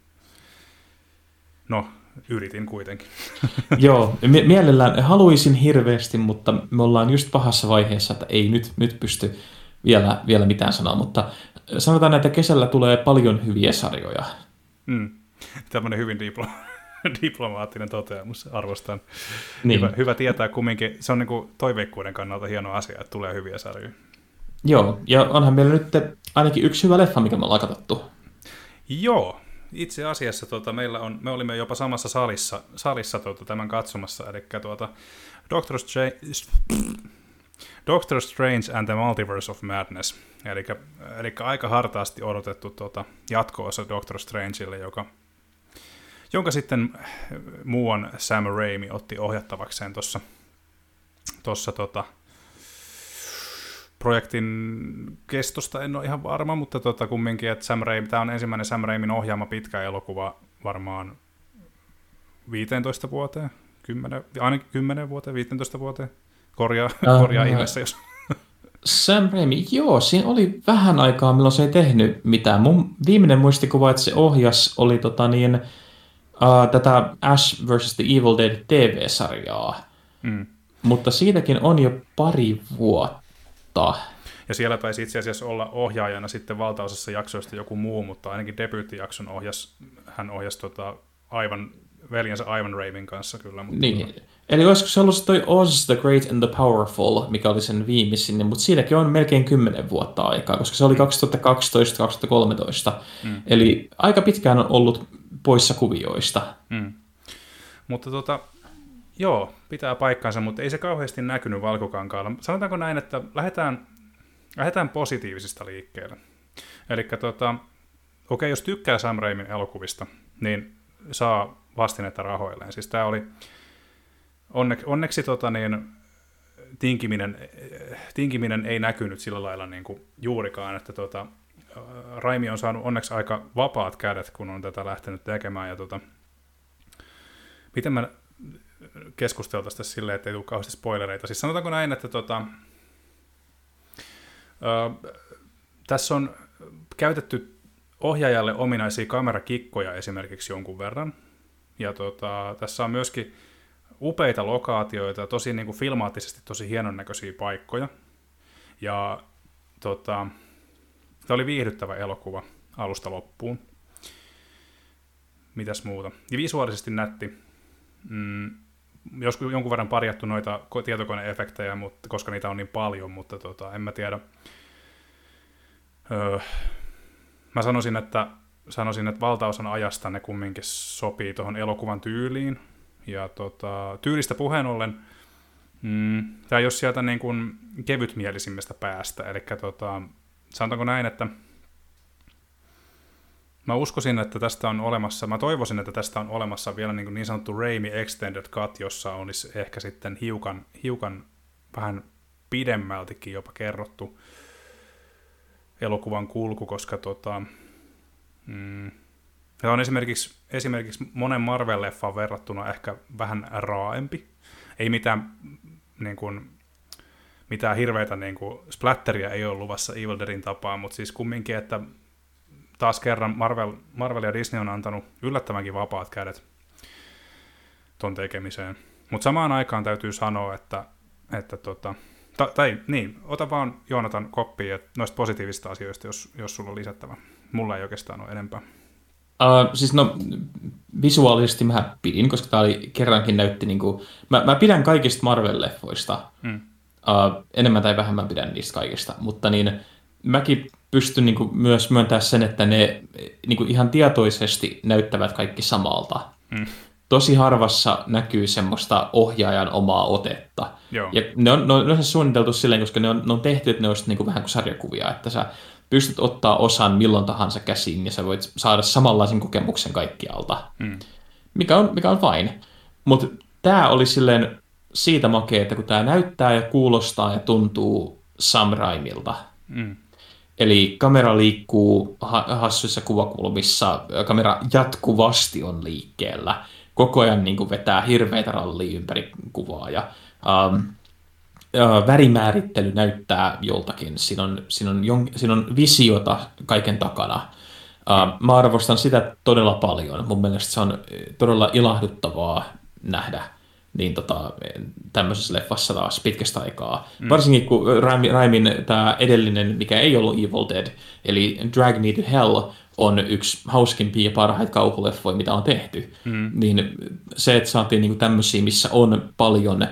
No, 1.69 1.87
yritin 2.29 2.65
kuitenkin. 2.65 3.07
Joo, 3.77 4.17
mie- 4.27 4.43
mielellään 4.43 5.03
haluaisin 5.03 5.53
hirveästi, 5.53 6.17
mutta 6.17 6.53
me 6.71 6.83
ollaan 6.83 7.09
just 7.09 7.31
pahassa 7.31 7.67
vaiheessa, 7.67 8.13
että 8.13 8.25
ei 8.29 8.49
nyt, 8.49 8.73
nyt 8.77 8.99
pysty 8.99 9.39
vielä, 9.85 10.21
vielä 10.27 10.45
mitään 10.45 10.73
sanoa, 10.73 10.95
mutta 10.95 11.31
sanotaan, 11.77 12.13
että 12.13 12.29
kesällä 12.29 12.67
tulee 12.67 12.97
paljon 12.97 13.45
hyviä 13.45 13.71
sarjoja. 13.71 14.23
Mm. 14.85 15.09
Tämmöinen 15.69 15.99
hyvin 15.99 16.17
diplo- 16.17 16.68
diplomaattinen 17.21 17.89
toteamus, 17.89 18.47
arvostan. 18.47 19.01
Niin. 19.63 19.81
Hyvä, 19.81 19.93
hyvä 19.97 20.15
tietää 20.15 20.49
kumminkin, 20.49 20.97
se 20.99 21.11
on 21.11 21.19
niin 21.19 21.27
kuin 21.27 21.51
toiveikkuuden 21.57 22.13
kannalta 22.13 22.45
hieno 22.45 22.71
asia, 22.71 22.95
että 22.99 23.11
tulee 23.11 23.33
hyviä 23.33 23.57
sarjoja. 23.57 23.91
Joo, 24.63 24.99
ja 25.07 25.23
onhan 25.23 25.53
meillä 25.53 25.73
nyt 25.73 25.87
ainakin 26.35 26.63
yksi 26.63 26.83
hyvä 26.83 26.97
leffa, 26.97 27.21
mikä 27.21 27.37
me 27.37 27.45
ollaan 27.45 27.61
katsottu. 27.61 28.01
Joo, 28.89 29.41
itse 29.73 30.05
asiassa 30.05 30.45
tuota, 30.45 30.73
meillä 30.73 30.99
on, 30.99 31.19
me 31.21 31.31
olimme 31.31 31.55
jopa 31.55 31.75
samassa 31.75 32.09
salissa, 32.09 32.61
salissa 32.75 33.19
tuota, 33.19 33.45
tämän 33.45 33.67
katsomassa, 33.67 34.29
eli 34.29 34.43
tuota, 34.61 34.89
Doctor, 35.49 35.79
Strange, 35.79 36.15
Doctor 37.87 38.21
Strange 38.21 38.73
and 38.73 38.87
the 38.87 38.95
Multiverse 38.95 39.51
of 39.51 39.61
Madness, 39.61 40.15
eli, 40.45 40.65
eli 41.19 41.33
aika 41.39 41.67
hartaasti 41.67 42.23
odotettu 42.23 42.69
tuota, 42.69 43.05
jatko-osa 43.29 43.85
Doctor 43.89 44.19
Strangeille, 44.19 44.77
joka 44.77 45.05
jonka 46.34 46.51
sitten 46.51 46.93
muuan 47.63 48.11
Sam 48.17 48.45
Raimi 48.45 48.89
otti 48.89 49.17
ohjattavakseen 49.17 49.93
tuossa 49.93 50.19
tossa, 51.43 51.71
tota, 51.71 52.03
projektin 53.99 55.17
kestosta 55.27 55.84
en 55.84 55.95
ole 55.95 56.05
ihan 56.05 56.23
varma, 56.23 56.55
mutta 56.55 56.80
tota, 56.80 57.07
kumminkin, 57.07 57.49
että 57.49 57.65
Sam 57.65 57.80
Raimi, 57.84 58.07
tämä 58.07 58.21
on 58.21 58.30
ensimmäinen 58.30 58.65
Sam 58.65 58.84
Raimin 58.84 59.11
ohjaama 59.11 59.45
pitkä 59.45 59.82
elokuva 59.84 60.36
varmaan 60.63 61.17
15 62.51 63.11
vuoteen, 63.11 63.49
10, 63.84 64.23
ainakin 64.39 64.67
10 64.71 65.09
vuoteen, 65.09 65.34
15 65.34 65.80
vuoteen. 65.80 66.11
Korjaa, 66.55 66.89
uh, 67.07 67.21
korjaa 67.21 67.45
ihmeessä, 67.45 67.80
jos... 67.80 67.97
Sam 68.86 69.30
Raimi, 69.32 69.65
joo, 69.71 69.99
siinä 69.99 70.27
oli 70.27 70.61
vähän 70.67 70.99
aikaa, 70.99 71.34
milloin 71.34 71.51
se 71.51 71.63
ei 71.63 71.71
tehnyt 71.71 72.25
mitään. 72.25 72.61
Mun 72.61 72.95
viimeinen 73.05 73.39
muistikuva, 73.39 73.89
että 73.89 74.01
se 74.01 74.13
ohjas, 74.15 74.73
oli 74.77 74.97
tota 74.97 75.27
niin, 75.27 75.61
uh, 76.41 76.71
tätä 76.71 77.15
Ash 77.21 77.67
vs. 77.67 77.95
The 77.95 78.03
Evil 78.03 78.37
Dead 78.37 78.55
TV-sarjaa. 78.67 79.81
Mm. 80.21 80.45
Mutta 80.81 81.11
siitäkin 81.11 81.59
on 81.61 81.79
jo 81.79 81.91
pari 82.15 82.61
vuotta. 82.77 83.95
Ja 84.49 84.55
siellä 84.55 84.77
taisi 84.77 85.01
itse 85.01 85.19
asiassa 85.19 85.45
olla 85.45 85.69
ohjaajana 85.69 86.27
sitten 86.27 86.57
valtaosassa 86.57 87.11
jaksoista 87.11 87.55
joku 87.55 87.75
muu, 87.75 88.03
mutta 88.03 88.29
ainakin 88.29 88.57
debyyttijakson 88.57 89.27
ohjas, 89.27 89.75
hän 90.05 90.29
ohjasi 90.29 90.59
tota, 90.59 90.95
aivan, 91.31 91.71
veljensä 92.11 92.43
Ivan 92.43 92.73
Raven 92.73 93.05
kanssa 93.05 93.37
kyllä. 93.37 93.63
Mutta 93.63 93.81
niin. 93.81 94.07
Tota... 94.07 94.21
Eli 94.49 94.65
olisiko 94.65 94.89
se 94.89 94.99
ollut 94.99 95.25
toi 95.25 95.43
Oz 95.47 95.85
the 95.85 95.95
Great 95.95 96.31
and 96.31 96.43
the 96.47 96.55
Powerful, 96.57 97.21
mikä 97.29 97.49
oli 97.49 97.61
sen 97.61 97.87
viimeisin, 97.87 98.45
mutta 98.45 98.63
siinäkin 98.63 98.97
on 98.97 99.09
melkein 99.11 99.43
10 99.43 99.89
vuotta 99.89 100.22
aikaa, 100.22 100.57
koska 100.57 100.76
se 100.76 100.85
oli 100.85 100.95
2012-2013. 100.95 100.97
Mm. 103.23 103.41
Eli 103.47 103.89
aika 103.97 104.22
pitkään 104.22 104.59
on 104.59 104.65
ollut 104.69 105.07
poissa 105.44 105.74
kuvioista. 105.74 106.56
Mm. 106.70 106.94
Mutta 107.88 108.11
tota, 108.11 108.40
joo, 109.20 109.56
pitää 109.70 109.95
paikkansa, 109.95 110.41
mutta 110.41 110.61
ei 110.61 110.70
se 110.70 110.78
kauheasti 110.78 111.22
näkynyt 111.22 111.61
valkokankaalla. 111.61 112.32
Sanotaanko 112.41 112.78
näin, 112.78 112.98
että 112.98 113.22
lähdetään, 113.36 113.88
lähdetään 114.57 114.90
positiivisista 114.90 115.66
liikkeelle. 115.66 116.18
Eli 116.90 117.03
tota, 117.03 117.56
okei, 118.30 118.49
jos 118.49 118.61
tykkää 118.61 118.98
Sam 118.98 119.20
Raimin 119.20 119.45
elokuvista, 119.45 120.06
niin 120.41 120.76
saa 121.11 121.66
vastinetta 121.78 122.24
rahoilleen. 122.24 122.74
Siis 122.74 122.88
tämä 122.88 123.06
oli, 123.06 123.24
onne, 124.49 124.78
onneksi 124.86 125.24
tota 125.24 125.52
niin, 125.52 125.88
tinkiminen, 126.80 127.49
tinkiminen 128.14 128.66
ei 128.66 128.80
näkynyt 128.80 129.20
sillä 129.20 129.44
lailla 129.44 129.66
niin 129.66 129.84
kuin 129.84 130.02
juurikaan, 130.18 130.76
että 130.76 130.94
tota, 130.94 131.26
Raimi 132.17 132.49
on 132.49 132.57
saanut 132.57 132.85
onneksi 132.85 133.13
aika 133.13 133.45
vapaat 133.55 133.95
kädet, 133.95 134.29
kun 134.29 134.49
on 134.49 134.61
tätä 134.61 134.85
lähtenyt 134.85 135.23
tekemään. 135.23 135.69
Ja 135.69 135.75
tota, 135.75 135.99
miten 137.75 137.93
mä 137.93 138.09
keskusteltaisiin 139.15 139.77
tästä 139.77 139.93
silleen, 139.93 140.15
että 140.15 140.29
ei 140.29 140.33
tule 140.33 140.43
kauheasti 140.43 140.73
spoilereita. 140.73 141.27
Siis 141.27 141.39
sanotaanko 141.39 141.69
näin, 141.69 141.91
että 141.91 142.07
tota, 142.07 142.41
ö, 144.61 145.09
tässä 145.87 146.15
on 146.15 146.35
käytetty 146.97 147.59
ohjaajalle 147.99 148.53
ominaisia 148.53 149.05
kamerakikkoja 149.05 149.93
esimerkiksi 149.93 150.53
jonkun 150.53 150.77
verran. 150.77 151.13
Ja 151.79 151.93
tota, 151.93 152.55
tässä 152.59 152.85
on 152.85 152.91
myöskin 152.91 153.35
upeita 154.01 154.45
lokaatioita, 154.45 155.27
tosi 155.27 155.53
niin 155.53 155.65
kuin 155.65 155.77
filmaattisesti 155.77 156.41
tosi 156.45 156.69
hienon 156.69 156.97
näköisiä 156.97 157.33
paikkoja. 157.33 157.87
Ja 158.81 159.23
tota, 159.79 160.27
Tämä 161.30 161.35
oli 161.35 161.45
viihdyttävä 161.45 161.95
elokuva 161.95 162.43
alusta 162.77 163.11
loppuun. 163.11 163.60
Mitäs 165.56 165.84
muuta? 165.84 166.11
Ja 166.31 166.38
visuaalisesti 166.38 166.91
nätti. 166.91 167.34
Mm, 168.10 168.51
joskus 169.19 169.51
jonkun 169.51 169.69
verran 169.69 169.88
parjattu 169.88 170.26
noita 170.26 170.60
tietokoneefektejä, 170.85 171.76
mutta, 171.76 172.10
koska 172.10 172.31
niitä 172.31 172.49
on 172.49 172.57
niin 172.57 172.68
paljon, 172.68 173.11
mutta 173.11 173.39
tota, 173.39 173.73
en 173.73 173.81
mä 173.81 173.91
tiedä. 173.91 174.19
Öö, 176.11 176.39
mä 177.56 177.61
sanoisin, 177.61 177.95
että, 177.95 178.27
sanoisin, 178.69 179.07
että 179.07 179.22
valtaosan 179.22 179.68
ajasta 179.68 180.10
ne 180.10 180.19
kumminkin 180.19 180.64
sopii 180.64 181.34
tuohon 181.34 181.57
elokuvan 181.57 182.01
tyyliin. 182.01 182.60
Ja 183.07 183.30
tota, 183.30 183.97
tyylistä 184.01 184.35
puheen 184.35 184.65
ollen, 184.65 184.99
mm, 185.81 186.35
tämä 186.47 186.60
jos 186.60 186.80
sieltä 186.80 187.01
niin 187.01 187.19
kuin 187.19 187.60
kevytmielisimmästä 187.85 188.73
päästä, 188.73 189.23
eli 189.23 189.43
tota, 189.61 190.01
sanotaanko 190.49 190.84
näin, 190.84 191.05
että 191.05 191.27
mä 193.65 193.76
uskoisin, 193.76 194.19
että 194.19 194.39
tästä 194.39 194.69
on 194.69 194.80
olemassa, 194.80 195.27
mä 195.27 195.38
toivoisin, 195.38 195.80
että 195.80 195.91
tästä 195.91 196.19
on 196.19 196.30
olemassa 196.30 196.76
vielä 196.76 196.93
niin, 196.93 197.13
niin 197.13 197.26
sanottu 197.26 197.57
Raimi 197.57 197.89
Extended 197.93 198.45
Cut, 198.49 198.80
jossa 198.80 199.13
olisi 199.13 199.51
ehkä 199.55 199.80
sitten 199.80 200.17
hiukan, 200.21 200.65
hiukan 200.84 201.26
vähän 201.76 202.03
pidemmältikin 202.49 203.34
jopa 203.34 203.51
kerrottu 203.53 204.19
elokuvan 205.81 206.27
kulku, 206.27 206.65
koska 206.65 206.97
tota, 206.97 207.41
mm, 208.45 208.91
Ja 209.63 209.71
on 209.71 209.80
esimerkiksi, 209.80 210.35
esimerkiksi 210.49 211.09
monen 211.13 211.41
Marvel-leffan 211.41 212.15
verrattuna 212.15 212.69
ehkä 212.69 212.95
vähän 213.17 213.47
raaempi. 213.51 214.27
Ei 214.80 214.89
mitään, 214.89 215.31
niin 215.99 216.15
kuin, 216.15 216.49
mitään 217.49 217.77
hirveitä 217.77 218.15
niin 218.15 218.35
kuin, 218.35 218.59
splatteria 218.69 219.30
ei 219.30 219.45
ole 219.45 219.59
luvassa 219.59 219.93
Evil 219.93 220.19
Deadin 220.19 220.41
tapaan, 220.41 220.80
mutta 220.80 220.95
siis 220.95 221.11
kumminkin, 221.11 221.55
että 221.55 221.80
taas 222.77 222.99
kerran 222.99 223.38
Marvel, 223.38 223.73
Marvel 223.93 224.23
ja 224.23 224.34
Disney 224.34 224.61
on 224.61 224.69
antanut 224.69 225.03
yllättävänkin 225.21 225.73
vapaat 225.73 226.09
kädet 226.09 226.43
ton 227.97 228.15
tekemiseen. 228.15 228.77
Mutta 229.11 229.23
samaan 229.23 229.51
aikaan 229.51 229.84
täytyy 229.84 230.11
sanoa, 230.11 230.53
että, 230.53 230.85
että 231.34 231.57
tota, 231.57 231.95
ta, 232.38 232.51
tai 232.55 232.77
niin, 232.88 233.19
ota 233.26 233.49
vaan 233.49 233.81
Joonatan 233.89 234.30
koppia 234.31 234.80
noista 234.97 235.15
positiivista 235.15 235.69
asioista, 235.69 236.07
jos, 236.07 236.30
jos 236.38 236.55
sulla 236.55 236.69
on 236.69 236.76
lisättävä. 236.76 237.17
Mulla 237.51 237.77
ei 237.77 237.84
oikeastaan 237.84 238.21
ole 238.21 238.31
enempää. 238.31 238.61
Uh, 239.43 239.69
siis 239.73 239.93
no, 239.93 240.17
visuaalisesti 241.01 241.63
mä 241.63 241.97
pidin, 242.01 242.30
koska 242.30 242.47
tää 242.47 242.59
oli 242.59 242.89
kerrankin 242.93 243.38
näytti 243.38 243.65
niinku, 243.65 244.05
mä, 244.30 244.43
mä 244.45 244.55
pidän 244.55 244.84
kaikista 244.84 245.23
Marvel-leffoista. 245.23 246.17
Mm. 246.41 246.61
Uh, 247.10 247.44
enemmän 247.53 247.81
tai 247.81 247.98
vähemmän 247.98 248.27
pidän 248.27 248.53
niistä 248.53 248.73
kaikista, 248.73 249.14
mutta 249.19 249.49
niin 249.49 249.80
mäkin 250.23 250.68
pystyn 250.91 251.26
niinku 251.26 251.49
myös 251.53 251.90
myöntämään 251.91 252.22
sen, 252.22 252.44
että 252.44 252.65
ne 252.65 253.03
niinku 253.48 253.64
ihan 253.64 253.90
tietoisesti 253.90 254.80
näyttävät 254.86 255.31
kaikki 255.31 255.61
samalta. 255.61 256.19
Mm. 256.52 256.65
Tosi 257.10 257.36
harvassa 257.36 258.03
näkyy 258.07 258.48
semmoista 258.48 259.10
ohjaajan 259.14 259.72
omaa 259.72 260.06
otetta. 260.06 260.72
Joo. 260.91 261.10
Ja 261.11 261.22
ne 261.36 261.52
on, 261.52 261.68
ne 261.68 261.73
on, 261.73 261.88
ne 261.88 261.94
on 261.94 262.03
suunniteltu 262.03 262.53
silleen, 262.53 262.81
koska 262.81 262.99
ne 262.99 263.10
on, 263.10 263.23
ne 263.26 263.34
on 263.34 263.41
tehty, 263.41 263.69
että 263.69 263.81
ne 263.81 263.88
olisi 263.88 264.03
niinku 264.07 264.26
vähän 264.26 264.41
kuin 264.41 264.49
sarjakuvia, 264.49 265.10
että 265.10 265.30
sä 265.30 265.45
pystyt 265.90 266.19
ottaa 266.19 266.57
osan 266.57 266.91
milloin 266.91 267.26
tahansa 267.26 267.60
käsiin 267.60 268.06
ja 268.06 268.11
sä 268.11 268.26
voit 268.26 268.52
saada 268.57 268.81
samanlaisen 268.81 269.40
kokemuksen 269.40 269.94
kaikkialta. 269.94 270.64
Mm. 270.80 270.99
Mikä, 271.53 271.77
on, 271.77 271.90
mikä 271.94 272.10
on 272.10 272.19
fine. 272.19 272.60
Mutta 273.06 273.27
tämä 273.61 273.90
oli 273.90 274.06
silleen 274.06 274.60
siitä 274.94 275.28
makea, 275.28 275.61
että 275.61 275.76
kun 275.76 275.84
tämä 275.84 276.03
näyttää 276.03 276.53
ja 276.53 276.61
kuulostaa 276.61 277.34
ja 277.34 277.40
tuntuu 277.40 278.22
Sam 278.40 278.74
Raimilta. 278.74 279.36
Mm. 279.68 279.95
Eli 280.57 280.95
kamera 280.99 281.38
liikkuu 281.38 282.18
hassuissa 282.60 283.02
kuvakulmissa, 283.02 284.02
kamera 284.28 284.60
jatkuvasti 284.74 285.64
on 285.64 285.84
liikkeellä. 285.84 286.66
Koko 286.94 287.20
ajan 287.20 287.44
niin 287.44 287.57
kuin 287.57 287.70
vetää 287.70 288.02
hirveitä 288.02 288.52
rallia 288.52 288.98
ympäri 288.98 289.32
kuvaa. 289.53 289.90
Ja, 289.90 290.07
um, 290.72 290.84
värimäärittely 292.07 292.91
näyttää 292.91 293.57
joltakin. 293.61 294.18
Siinä 294.18 294.44
on, 294.44 294.64
siinä 294.68 294.91
on, 294.91 295.06
jon, 295.06 295.30
siinä 295.36 295.53
on 295.53 295.76
visiota 295.76 296.40
kaiken 296.66 296.98
takana. 296.98 297.48
Mä 298.40 298.56
arvostan 298.56 298.98
sitä 298.98 299.36
todella 299.44 299.74
paljon. 299.74 300.28
Mun 300.28 300.41
mielestä 300.41 300.74
se 300.74 300.80
on 300.80 300.99
todella 301.38 301.70
ilahduttavaa 301.74 302.64
nähdä 303.03 303.44
niin 303.99 304.13
tota, 304.13 304.53
tämmöisessä 305.13 305.53
leffassa 305.53 305.93
taas 305.93 306.19
pitkästä 306.19 306.59
aikaa. 306.59 307.09
Mm. 307.19 307.30
Varsinkin 307.30 307.65
kun 307.65 308.03
Raimin 308.31 308.71
tämä 308.85 309.15
edellinen, 309.19 309.76
mikä 309.77 309.99
ei 309.99 310.15
ollut 310.15 310.35
Evil 310.35 310.69
Dead, 310.69 310.88
eli 311.26 311.59
Drag 311.76 311.97
Me 311.97 312.13
to 312.13 312.31
Hell, 312.31 312.61
on 312.97 313.19
yksi 313.19 313.61
hauskimpia 313.65 314.30
ja 314.30 314.35
parhaita 314.35 314.71
kauhuleffoja, 314.71 315.38
mitä 315.38 315.53
on 315.53 315.63
tehty. 315.63 316.13
Mm. 316.26 316.51
Niin 316.53 316.95
se, 317.38 317.57
että 317.57 317.69
saatiin 317.69 318.01
niinku 318.01 318.17
tämmöisiä, 318.17 318.63
missä 318.63 318.89
on 318.91 319.30
paljon 319.38 319.88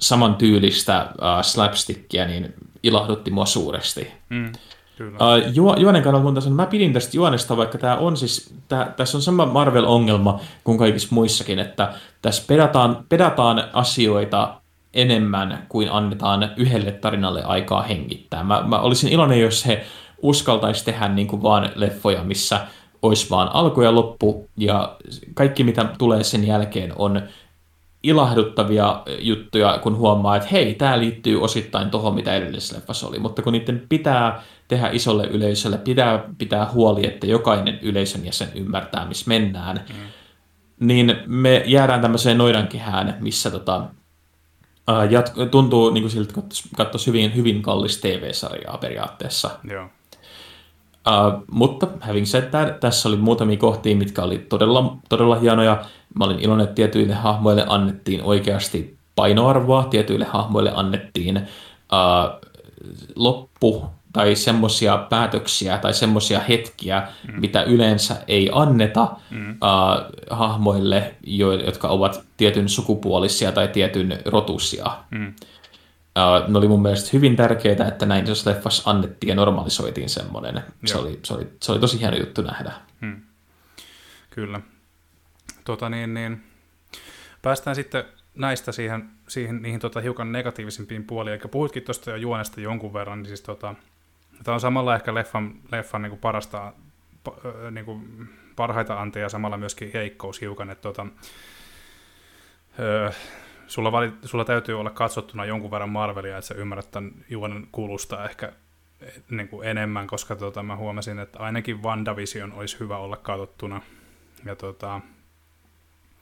samantyylistä 0.00 1.08
uh, 1.12 1.44
slapstickia, 1.44 2.26
niin 2.26 2.54
ilahdutti 2.82 3.30
mua 3.30 3.46
suuresti. 3.46 4.08
Mm, 4.28 4.52
kyllä. 5.02 5.18
Uh, 5.18 5.52
ju- 5.54 5.76
juonen 5.78 6.02
kannalta 6.02 6.24
mun 6.24 6.34
tason, 6.34 6.52
mä 6.52 6.66
pidin 6.66 6.92
tästä 6.92 7.16
juonesta, 7.16 7.56
vaikka 7.56 7.78
tämä 7.78 7.96
on 7.96 8.16
siis, 8.16 8.54
tää, 8.68 8.92
tässä 8.96 9.18
on 9.18 9.22
sama 9.22 9.46
Marvel-ongelma 9.46 10.40
kuin 10.64 10.78
kaikissa 10.78 11.08
muissakin, 11.10 11.58
että 11.58 11.92
tässä 12.22 12.44
pedataan, 12.46 13.04
pedataan 13.08 13.64
asioita 13.72 14.54
enemmän 14.94 15.66
kuin 15.68 15.92
annetaan 15.92 16.50
yhdelle 16.56 16.92
tarinalle 16.92 17.42
aikaa 17.42 17.82
hengittää. 17.82 18.44
Mä, 18.44 18.62
mä 18.66 18.78
olisin 18.78 19.12
iloinen, 19.12 19.40
jos 19.40 19.66
he 19.66 19.84
uskaltaisi 20.22 20.84
tehdä 20.84 21.08
niin 21.08 21.26
kuin 21.26 21.42
vaan 21.42 21.70
leffoja, 21.74 22.24
missä 22.24 22.60
olisi 23.02 23.30
vaan 23.30 23.48
alku 23.54 23.82
ja 23.82 23.94
loppu, 23.94 24.48
ja 24.56 24.96
kaikki 25.34 25.64
mitä 25.64 25.84
tulee 25.98 26.24
sen 26.24 26.46
jälkeen 26.46 26.92
on 26.96 27.22
ilahduttavia 28.02 29.02
juttuja, 29.18 29.78
kun 29.82 29.96
huomaa, 29.96 30.36
että 30.36 30.48
hei, 30.52 30.74
tämä 30.74 30.98
liittyy 30.98 31.42
osittain 31.42 31.90
tuohon, 31.90 32.14
mitä 32.14 32.34
edellisessä 32.34 32.76
leffassa 32.76 33.08
oli, 33.08 33.18
mutta 33.18 33.42
kun 33.42 33.52
niiden 33.52 33.82
pitää 33.88 34.42
tehdä 34.72 34.88
isolle 34.92 35.26
yleisölle, 35.26 35.78
pitää 35.78 36.24
pitää 36.38 36.70
huoli, 36.72 37.06
että 37.06 37.26
jokainen 37.26 37.78
yleisön 37.82 38.24
jäsen 38.24 38.48
ymmärtää, 38.54 39.08
missä 39.08 39.24
mennään, 39.28 39.80
mm. 39.88 39.94
niin 40.86 41.16
me 41.26 41.62
jäädään 41.66 42.00
tämmöiseen 42.00 42.38
noidankehään, 42.38 43.16
missä 43.20 43.50
tota, 43.50 43.84
ää, 44.88 45.06
jat- 45.06 45.48
tuntuu 45.50 45.90
niin 45.90 46.02
kuin 46.02 46.10
siltä, 46.10 46.32
että 46.40 46.54
katsoisi 46.76 47.06
hyvin, 47.06 47.36
hyvin 47.36 47.62
kallis 47.62 47.98
TV-sarjaa 47.98 48.78
periaatteessa. 48.78 49.50
Joo. 49.70 49.84
Uh, 49.84 51.44
mutta 51.50 51.88
having 52.00 52.26
said 52.26 52.44
that, 52.44 52.80
tässä 52.80 53.08
oli 53.08 53.16
muutamia 53.16 53.56
kohtia, 53.56 53.96
mitkä 53.96 54.22
oli 54.22 54.38
todella, 54.38 54.96
todella 55.08 55.38
hienoja. 55.38 55.84
Mä 56.18 56.24
olin 56.24 56.40
iloinen, 56.40 56.64
että 56.64 56.74
tietyille 56.74 57.14
hahmoille 57.14 57.64
annettiin 57.68 58.22
oikeasti 58.22 58.96
painoarvoa, 59.16 59.84
tietyille 59.84 60.24
hahmoille 60.24 60.72
annettiin 60.74 61.36
uh, 61.36 62.50
loppu 63.16 63.86
tai 64.12 64.36
semmoisia 64.36 64.98
päätöksiä 64.98 65.78
tai 65.78 65.94
semmoisia 65.94 66.40
hetkiä, 66.40 67.08
mm. 67.28 67.40
mitä 67.40 67.62
yleensä 67.62 68.16
ei 68.28 68.50
anneta 68.52 69.08
mm. 69.30 69.50
uh, 69.50 69.58
hahmoille, 70.30 71.14
jo, 71.26 71.52
jotka 71.52 71.88
ovat 71.88 72.24
tietyn 72.36 72.68
sukupuolisia 72.68 73.52
tai 73.52 73.68
tietyn 73.68 74.18
rotusia. 74.24 74.86
Mm. 75.10 75.34
Uh, 76.18 76.50
ne 76.50 76.58
oli 76.58 76.68
mun 76.68 76.82
mielestä 76.82 77.10
hyvin 77.12 77.36
tärkeää, 77.36 77.88
että 77.88 78.06
näin 78.06 78.26
jos 78.26 78.46
leffassa 78.46 78.90
annettiin 78.90 79.28
ja 79.28 79.34
normalisoitiin 79.34 80.08
semmoinen. 80.08 80.62
Se 80.84 80.98
oli, 80.98 81.20
se, 81.24 81.34
oli, 81.34 81.48
se 81.60 81.72
oli 81.72 81.80
tosi 81.80 82.00
hieno 82.00 82.16
juttu 82.16 82.42
nähdä. 82.42 82.72
Hmm. 83.00 83.22
Kyllä. 84.30 84.60
Tota 85.64 85.88
niin, 85.88 86.14
niin. 86.14 86.42
Päästään 87.42 87.76
sitten 87.76 88.04
näistä 88.34 88.72
siihen, 88.72 89.10
siihen 89.28 89.62
niihin 89.62 89.80
tota, 89.80 90.00
hiukan 90.00 90.32
negatiivisimpiin 90.32 91.04
puoliin. 91.04 91.34
Eli 91.34 91.50
puhuitkin 91.50 91.82
tuosta 91.82 92.10
jo 92.10 92.16
juonesta 92.16 92.60
jonkun 92.60 92.92
verran, 92.92 93.18
niin 93.18 93.28
siis 93.28 93.40
tota, 93.40 93.74
tämä 94.44 94.54
on 94.54 94.60
samalla 94.60 94.94
ehkä 94.94 95.14
leffan, 95.14 95.54
leffan 95.72 96.02
niin 96.02 96.10
kuin 96.10 96.20
parasta, 96.20 96.72
pa, 97.24 97.34
niin 97.70 97.84
kuin 97.84 98.28
parhaita 98.56 99.00
anteja, 99.00 99.28
samalla 99.28 99.56
myöskin 99.56 99.90
heikkous 99.94 100.40
hiukan, 100.40 100.70
että 100.70 100.82
tota, 100.82 101.06
öö, 102.78 103.10
sulla, 103.66 103.92
vali, 103.92 104.12
sulla 104.24 104.44
täytyy 104.44 104.80
olla 104.80 104.90
katsottuna 104.90 105.44
jonkun 105.44 105.70
verran 105.70 105.90
Marvelia, 105.90 106.38
että 106.38 106.48
sä 106.48 106.54
ymmärrät 106.54 106.90
tämän 106.90 107.12
juonen 107.28 107.68
kulusta 107.72 108.24
ehkä 108.24 108.52
niin 109.30 109.48
kuin 109.48 109.68
enemmän, 109.68 110.06
koska 110.06 110.36
tota, 110.36 110.62
mä 110.62 110.76
huomasin, 110.76 111.18
että 111.18 111.38
ainakin 111.38 111.82
WandaVision 111.82 112.52
olisi 112.52 112.80
hyvä 112.80 112.98
olla 112.98 113.16
katsottuna. 113.16 113.82
Ja 114.44 114.56
tota, 114.56 115.00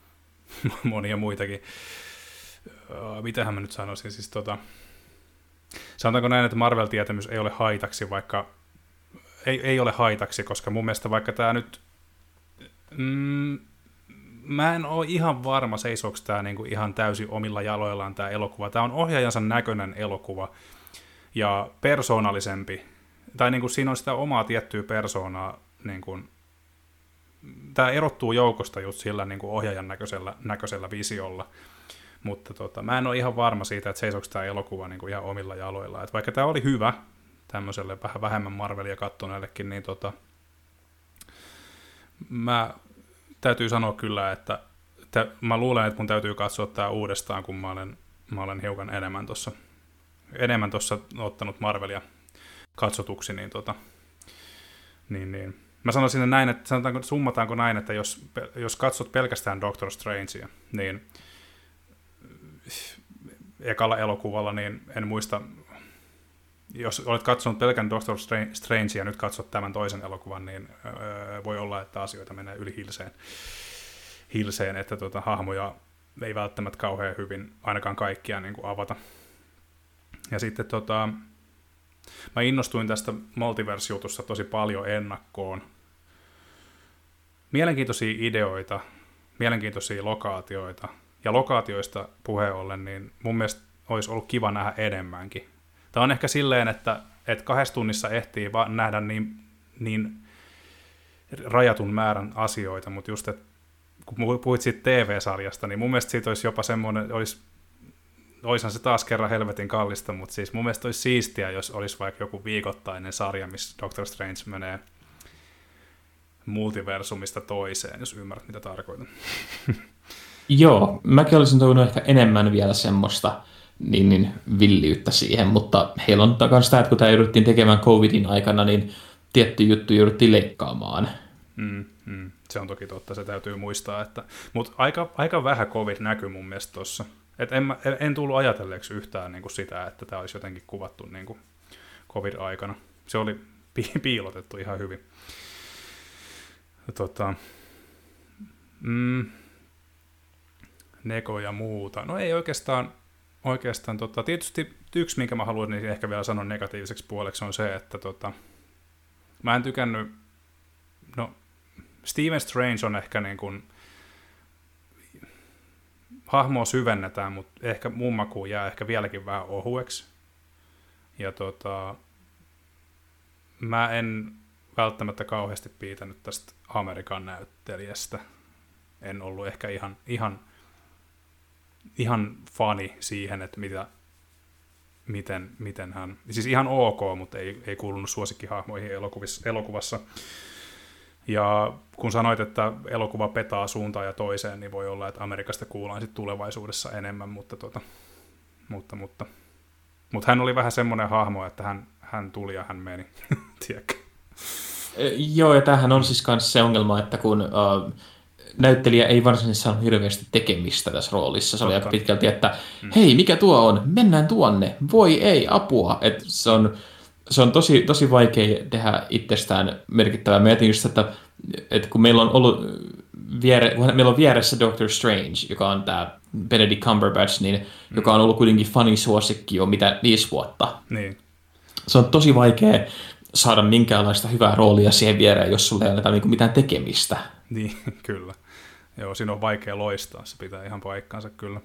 monia 0.83 1.17
muitakin. 1.17 1.61
Mitähän 3.21 3.53
mä 3.53 3.59
nyt 3.59 3.71
sanoisin? 3.71 4.11
Siis, 4.11 4.29
tota, 4.29 4.57
sanotaanko 5.97 6.27
näin, 6.27 6.45
että 6.45 6.57
Marvel-tietämys 6.57 7.27
ei 7.31 7.37
ole 7.37 7.49
haitaksi, 7.49 8.09
vaikka 8.09 8.45
ei, 9.45 9.61
ei 9.61 9.79
ole 9.79 9.91
haitaksi, 9.91 10.43
koska 10.43 10.71
mun 10.71 10.85
mielestä 10.85 11.09
vaikka 11.09 11.31
tämä 11.31 11.53
nyt 11.53 11.81
mm, 12.97 13.59
mä 14.43 14.75
en 14.75 14.85
ole 14.85 15.05
ihan 15.09 15.43
varma, 15.43 15.77
seisooko 15.77 16.17
tämä 16.23 16.43
niinku 16.43 16.65
ihan 16.65 16.93
täysin 16.93 17.29
omilla 17.29 17.61
jaloillaan 17.61 18.15
tämä 18.15 18.29
elokuva. 18.29 18.69
Tämä 18.69 18.85
on 18.85 18.91
ohjaajansa 18.91 19.39
näköinen 19.39 19.93
elokuva 19.97 20.51
ja 21.35 21.69
persoonallisempi. 21.81 22.81
Tai 23.37 23.51
niinku 23.51 23.69
siinä 23.69 23.91
on 23.91 23.97
sitä 23.97 24.13
omaa 24.13 24.43
tiettyä 24.43 24.83
persoonaa. 24.83 25.59
Niinku, 25.83 26.19
tämä 27.73 27.89
erottuu 27.89 28.31
joukosta 28.31 28.79
just 28.79 28.99
sillä 28.99 29.25
niinku 29.25 29.57
ohjaajan 29.57 29.87
näköisellä, 29.87 30.35
näköisellä 30.43 30.91
visiolla. 30.91 31.47
Mutta 32.23 32.53
tota, 32.53 32.81
mä 32.81 32.97
en 32.97 33.07
ole 33.07 33.17
ihan 33.17 33.35
varma 33.35 33.63
siitä, 33.63 33.89
että 33.89 33.99
seisoiko 33.99 34.27
tämä 34.29 34.45
elokuva 34.45 34.87
niinku 34.87 35.07
ihan 35.07 35.23
omilla 35.23 35.55
jaloillaan. 35.55 36.03
Et 36.03 36.13
vaikka 36.13 36.31
tämä 36.31 36.47
oli 36.47 36.63
hyvä 36.63 36.93
tämmöiselle 37.47 37.97
vähän 38.03 38.21
vähemmän 38.21 38.51
Marvelia 38.51 38.95
kattoneellekin, 38.95 39.69
niin 39.69 39.83
tota, 39.83 40.13
mä 42.29 42.73
täytyy 43.41 43.69
sanoa 43.69 43.93
kyllä, 43.93 44.31
että 44.31 44.59
te, 45.11 45.27
mä 45.41 45.57
luulen, 45.57 45.85
että 45.85 45.97
mun 45.97 46.07
täytyy 46.07 46.35
katsoa 46.35 46.67
tämä 46.67 46.89
uudestaan, 46.89 47.43
kun 47.43 47.55
mä 47.55 47.71
olen, 47.71 47.97
mä 48.31 48.43
olen 48.43 48.61
hiukan 48.61 48.89
enemmän 48.89 49.25
tuossa 49.25 49.51
enemmän 50.35 50.71
tossa 50.71 50.97
ottanut 51.17 51.59
Marvelia 51.59 52.01
katsotuksi, 52.75 53.33
niin, 53.33 53.49
tota, 53.49 53.75
niin, 55.09 55.31
niin. 55.31 55.59
mä 55.83 55.91
sanoisin 55.91 56.29
näin, 56.29 56.49
että 56.49 56.69
sanotaanko, 56.69 57.01
summataanko 57.01 57.55
näin, 57.55 57.77
että 57.77 57.93
jos, 57.93 58.25
jos 58.55 58.75
katsot 58.75 59.11
pelkästään 59.11 59.61
Doctor 59.61 59.91
Strangea, 59.91 60.47
niin 60.71 61.07
ekalla 63.59 63.97
elokuvalla, 63.97 64.53
niin 64.53 64.81
en 64.95 65.07
muista, 65.07 65.41
jos 66.73 66.99
olet 66.99 67.23
katsonut 67.23 67.59
pelkän 67.59 67.89
Doctor 67.89 68.17
Strange 68.53 68.97
ja 68.97 69.03
nyt 69.03 69.15
katsot 69.15 69.51
tämän 69.51 69.73
toisen 69.73 70.01
elokuvan, 70.01 70.45
niin 70.45 70.69
öö, 70.85 71.43
voi 71.43 71.57
olla, 71.57 71.81
että 71.81 72.01
asioita 72.01 72.33
menee 72.33 72.55
yli 72.55 72.73
hilseen, 72.77 73.11
hilseen 74.33 74.75
että 74.75 74.97
tuota, 74.97 75.21
hahmoja 75.21 75.75
ei 76.21 76.35
välttämättä 76.35 76.77
kauhean 76.77 77.15
hyvin 77.17 77.53
ainakaan 77.63 77.95
kaikkia 77.95 78.39
niin 78.39 78.53
kuin 78.53 78.65
avata. 78.65 78.95
Ja 80.31 80.39
sitten 80.39 80.65
tota, 80.65 81.09
mä 82.35 82.41
innostuin 82.41 82.87
tästä 82.87 83.13
multiverse-jutusta 83.35 84.23
tosi 84.23 84.43
paljon 84.43 84.89
ennakkoon. 84.89 85.61
Mielenkiintoisia 87.51 88.15
ideoita, 88.17 88.79
mielenkiintoisia 89.39 90.05
lokaatioita. 90.05 90.87
Ja 91.23 91.33
lokaatioista 91.33 92.09
puheen 92.23 92.53
ollen, 92.53 92.85
niin 92.85 93.11
mun 93.23 93.35
mielestä 93.35 93.61
olisi 93.89 94.11
ollut 94.11 94.27
kiva 94.27 94.51
nähdä 94.51 94.73
enemmänkin. 94.77 95.49
Tämä 95.91 96.03
on 96.03 96.11
ehkä 96.11 96.27
silleen, 96.27 96.67
että, 96.67 97.01
että 97.27 97.43
kahdessa 97.43 97.73
tunnissa 97.73 98.09
ehtii 98.09 98.53
vaan 98.53 98.75
nähdä 98.77 99.01
niin, 99.01 99.35
niin 99.79 100.17
rajatun 101.43 101.93
määrän 101.93 102.31
asioita, 102.35 102.89
mutta 102.89 103.11
just, 103.11 103.27
että 103.27 103.45
kun 104.05 104.39
puhuit 104.41 104.61
siitä 104.61 104.79
TV-sarjasta, 104.83 105.67
niin 105.67 105.79
mun 105.79 105.89
mielestä 105.89 106.11
siitä 106.11 106.29
olisi 106.29 106.47
jopa 106.47 106.63
semmoinen, 106.63 107.13
olisi, 107.13 107.41
olisihan 108.43 108.71
se 108.71 108.79
taas 108.79 109.05
kerran 109.05 109.29
helvetin 109.29 109.67
kallista, 109.67 110.13
mutta 110.13 110.33
siis 110.33 110.53
mun 110.53 110.63
mielestä 110.63 110.87
olisi 110.87 110.99
siistiä, 111.01 111.51
jos 111.51 111.71
olisi 111.71 111.99
vaikka 111.99 112.23
joku 112.23 112.43
viikoittainen 112.43 113.13
sarja, 113.13 113.47
missä 113.47 113.75
Doctor 113.81 114.05
Strange 114.05 114.41
menee 114.45 114.79
multiversumista 116.45 117.41
toiseen, 117.41 117.99
jos 117.99 118.13
ymmärrät, 118.13 118.47
mitä 118.47 118.59
tarkoitan. 118.59 119.07
Joo, 120.49 121.01
mäkin 121.03 121.37
olisin 121.37 121.59
toivonut 121.59 121.87
ehkä 121.87 122.01
enemmän 122.05 122.51
vielä 122.51 122.73
semmoista 122.73 123.41
niin, 123.79 124.09
niin 124.09 124.33
villiyttä 124.59 125.11
siihen, 125.11 125.47
mutta 125.47 125.93
heillä 126.07 126.23
on 126.23 126.35
takana 126.35 126.61
sitä, 126.61 126.79
että 126.79 126.89
kun 126.89 126.97
tämä 126.97 127.11
jouduttiin 127.11 127.45
tekemään 127.45 127.79
covidin 127.79 128.27
aikana, 128.27 128.65
niin 128.65 128.91
tietty 129.33 129.63
juttu 129.63 129.93
jouduttiin 129.93 130.31
leikkaamaan. 130.31 131.09
Mm, 131.55 131.85
mm, 132.05 132.31
se 132.49 132.59
on 132.59 132.67
toki 132.67 132.87
totta, 132.87 133.15
se 133.15 133.23
täytyy 133.25 133.55
muistaa, 133.55 134.01
että, 134.01 134.23
mutta 134.53 134.71
aika, 134.77 135.11
aika 135.17 135.43
vähän 135.43 135.67
covid 135.67 135.97
näkyy 135.99 136.29
mun 136.29 136.45
mielestä 136.45 136.73
tuossa. 136.73 137.05
Et 137.39 137.51
en, 137.51 137.75
en, 137.99 138.13
tullut 138.13 138.35
ajatelleeksi 138.35 138.93
yhtään 138.93 139.31
niin 139.31 139.41
kuin 139.41 139.51
sitä, 139.51 139.85
että 139.87 140.05
tämä 140.05 140.19
olisi 140.19 140.37
jotenkin 140.37 140.63
kuvattu 140.67 141.05
niin 141.05 141.25
kuin 141.25 141.39
covid-aikana. 142.13 142.75
Se 143.07 143.17
oli 143.17 143.39
pi- 143.73 143.99
piilotettu 144.01 144.57
ihan 144.57 144.79
hyvin. 144.79 144.99
Tota, 146.95 147.33
mm, 148.81 149.25
Neko 151.03 151.39
ja 151.39 151.51
muuta. 151.51 152.05
No 152.05 152.17
ei 152.17 152.33
oikeastaan, 152.33 152.93
oikeastaan 153.43 153.97
tota, 153.97 154.23
tietysti 154.23 154.73
yksi, 154.95 155.17
minkä 155.17 155.35
mä 155.35 155.45
haluan 155.45 155.69
niin 155.69 155.85
ehkä 155.85 156.09
vielä 156.09 156.23
sanoa 156.23 156.43
negatiiviseksi 156.43 157.05
puoleksi, 157.07 157.45
on 157.45 157.53
se, 157.53 157.75
että 157.75 157.97
tota, 157.97 158.31
mä 159.43 159.55
en 159.55 159.63
tykännyt, 159.63 160.11
no 161.17 161.33
Steven 162.03 162.41
Strange 162.41 162.85
on 162.85 162.95
ehkä 162.95 163.21
niin 163.21 163.37
kuin, 163.37 163.63
hahmoa 166.27 166.65
syvennetään, 166.65 167.33
mutta 167.33 167.67
ehkä 167.67 167.89
mun 167.89 168.15
jää 168.49 168.67
ehkä 168.67 168.87
vieläkin 168.87 169.25
vähän 169.25 169.45
ohueksi. 169.45 170.05
Ja 171.19 171.31
tota, 171.31 171.95
mä 173.59 173.91
en 173.91 174.31
välttämättä 174.77 175.23
kauheasti 175.23 175.69
piitänyt 175.69 176.23
tästä 176.23 176.53
Amerikan 176.67 177.25
näyttelijästä. 177.25 178.19
En 179.01 179.21
ollut 179.21 179.47
ehkä 179.47 179.69
ihan, 179.69 179.97
ihan, 180.07 180.39
ihan 181.97 182.37
fani 182.51 182.95
siihen, 182.99 183.41
että 183.41 183.59
mitä, 183.59 183.87
miten, 185.07 185.49
miten 185.59 185.93
hän... 185.93 186.17
Siis 186.29 186.45
ihan 186.45 186.67
ok, 186.67 186.99
mutta 187.17 187.37
ei, 187.37 187.63
ei 187.67 187.75
kuulunut 187.75 188.09
suosikkihahmoihin 188.09 188.91
elokuvissa, 188.91 189.49
elokuvassa. 189.49 189.99
Ja 191.27 191.73
kun 191.95 192.11
sanoit, 192.11 192.39
että 192.39 192.73
elokuva 192.89 193.27
petaa 193.27 193.67
suuntaan 193.67 194.05
ja 194.05 194.13
toiseen, 194.13 194.59
niin 194.59 194.71
voi 194.71 194.87
olla, 194.87 195.07
että 195.07 195.23
Amerikasta 195.23 195.65
kuullaan 195.65 196.01
sitten 196.01 196.15
tulevaisuudessa 196.15 196.91
enemmän, 196.91 197.29
mutta, 197.29 197.57
tota, 197.57 197.81
mutta, 198.69 198.95
mutta, 198.95 199.25
mutta 200.13 200.31
hän 200.31 200.41
oli 200.41 200.55
vähän 200.55 200.71
semmoinen 200.71 201.09
hahmo, 201.09 201.45
että 201.45 201.63
hän, 201.63 201.87
hän 201.99 202.31
tuli 202.31 202.55
ja 202.55 202.65
hän 202.67 202.77
meni, 202.77 203.05
tiedätkö? 203.67 203.93
Joo, 205.17 205.53
ja 205.53 205.61
tämähän 205.61 205.91
on 205.91 206.03
siis 206.03 206.27
myös 206.27 206.51
se 206.51 206.63
ongelma, 206.63 206.99
että 206.99 207.17
kun 207.17 207.41
uh, 207.41 207.93
näyttelijä 208.57 209.05
ei 209.05 209.23
varsinaisesti 209.23 209.63
saanut 209.63 209.83
hirveästi 209.83 210.25
tekemistä 210.31 210.91
tässä 210.91 211.11
roolissa. 211.11 211.57
Se 211.57 211.65
oli 211.65 211.73
aika 211.73 211.89
pitkälti, 211.89 212.27
että 212.27 212.55
mm. 212.81 212.89
hei, 212.95 213.15
mikä 213.15 213.35
tuo 213.35 213.67
on? 213.67 213.81
Mennään 213.85 214.27
tuonne. 214.27 214.75
Voi 214.91 215.21
ei, 215.21 215.47
apua. 215.49 215.97
Et 216.01 216.23
se 216.27 216.49
on, 216.49 216.73
se 217.29 217.41
on 217.41 217.51
tosi, 217.51 217.81
tosi 217.81 218.11
vaikea 218.11 218.63
tehdä 218.69 219.03
itsestään 219.09 219.79
merkittävää. 219.87 220.39
Mietin 220.39 220.67
just, 220.67 220.85
että, 220.85 221.13
että 221.71 221.87
kun 221.87 222.01
meillä 222.01 222.21
on 222.21 222.29
ollut 222.29 222.65
viere, 223.41 223.75
kun 223.75 223.85
meillä 223.85 224.09
on 224.09 224.17
vieressä 224.17 224.59
Doctor 224.59 224.89
Strange, 224.89 225.47
joka 225.49 225.69
on 225.69 225.83
tämä 225.83 226.11
Benedict 226.47 226.83
Cumberbatch, 226.83 227.41
niin, 227.41 227.55
mm. 227.55 227.95
joka 227.95 228.13
on 228.13 228.21
ollut 228.21 228.37
kuitenkin 228.37 228.67
fanisuosikki 228.67 229.55
jo 229.55 229.65
mitä 229.65 229.99
viisi 230.03 230.31
vuotta. 230.31 230.77
Niin. 230.89 231.17
Se 231.87 231.97
on 231.97 232.05
tosi 232.05 232.35
vaikea 232.35 232.79
saada 233.33 233.61
minkäänlaista 233.61 234.27
hyvää 234.27 234.55
roolia 234.55 234.91
siihen 234.91 235.17
viereen, 235.17 235.51
jos 235.51 235.67
sulle 235.67 235.85
ei 235.85 235.89
anneta 235.89 236.11
niinku 236.11 236.27
mitään 236.27 236.49
tekemistä. 236.49 237.17
Niin, 237.49 237.77
kyllä. 238.03 238.33
Joo, 238.97 239.15
siinä 239.15 239.31
on 239.31 239.41
vaikea 239.41 239.77
loistaa, 239.77 240.25
se 240.25 240.35
pitää 240.39 240.65
ihan 240.65 240.81
paikkaansa 240.81 241.29
kyllä. 241.29 241.61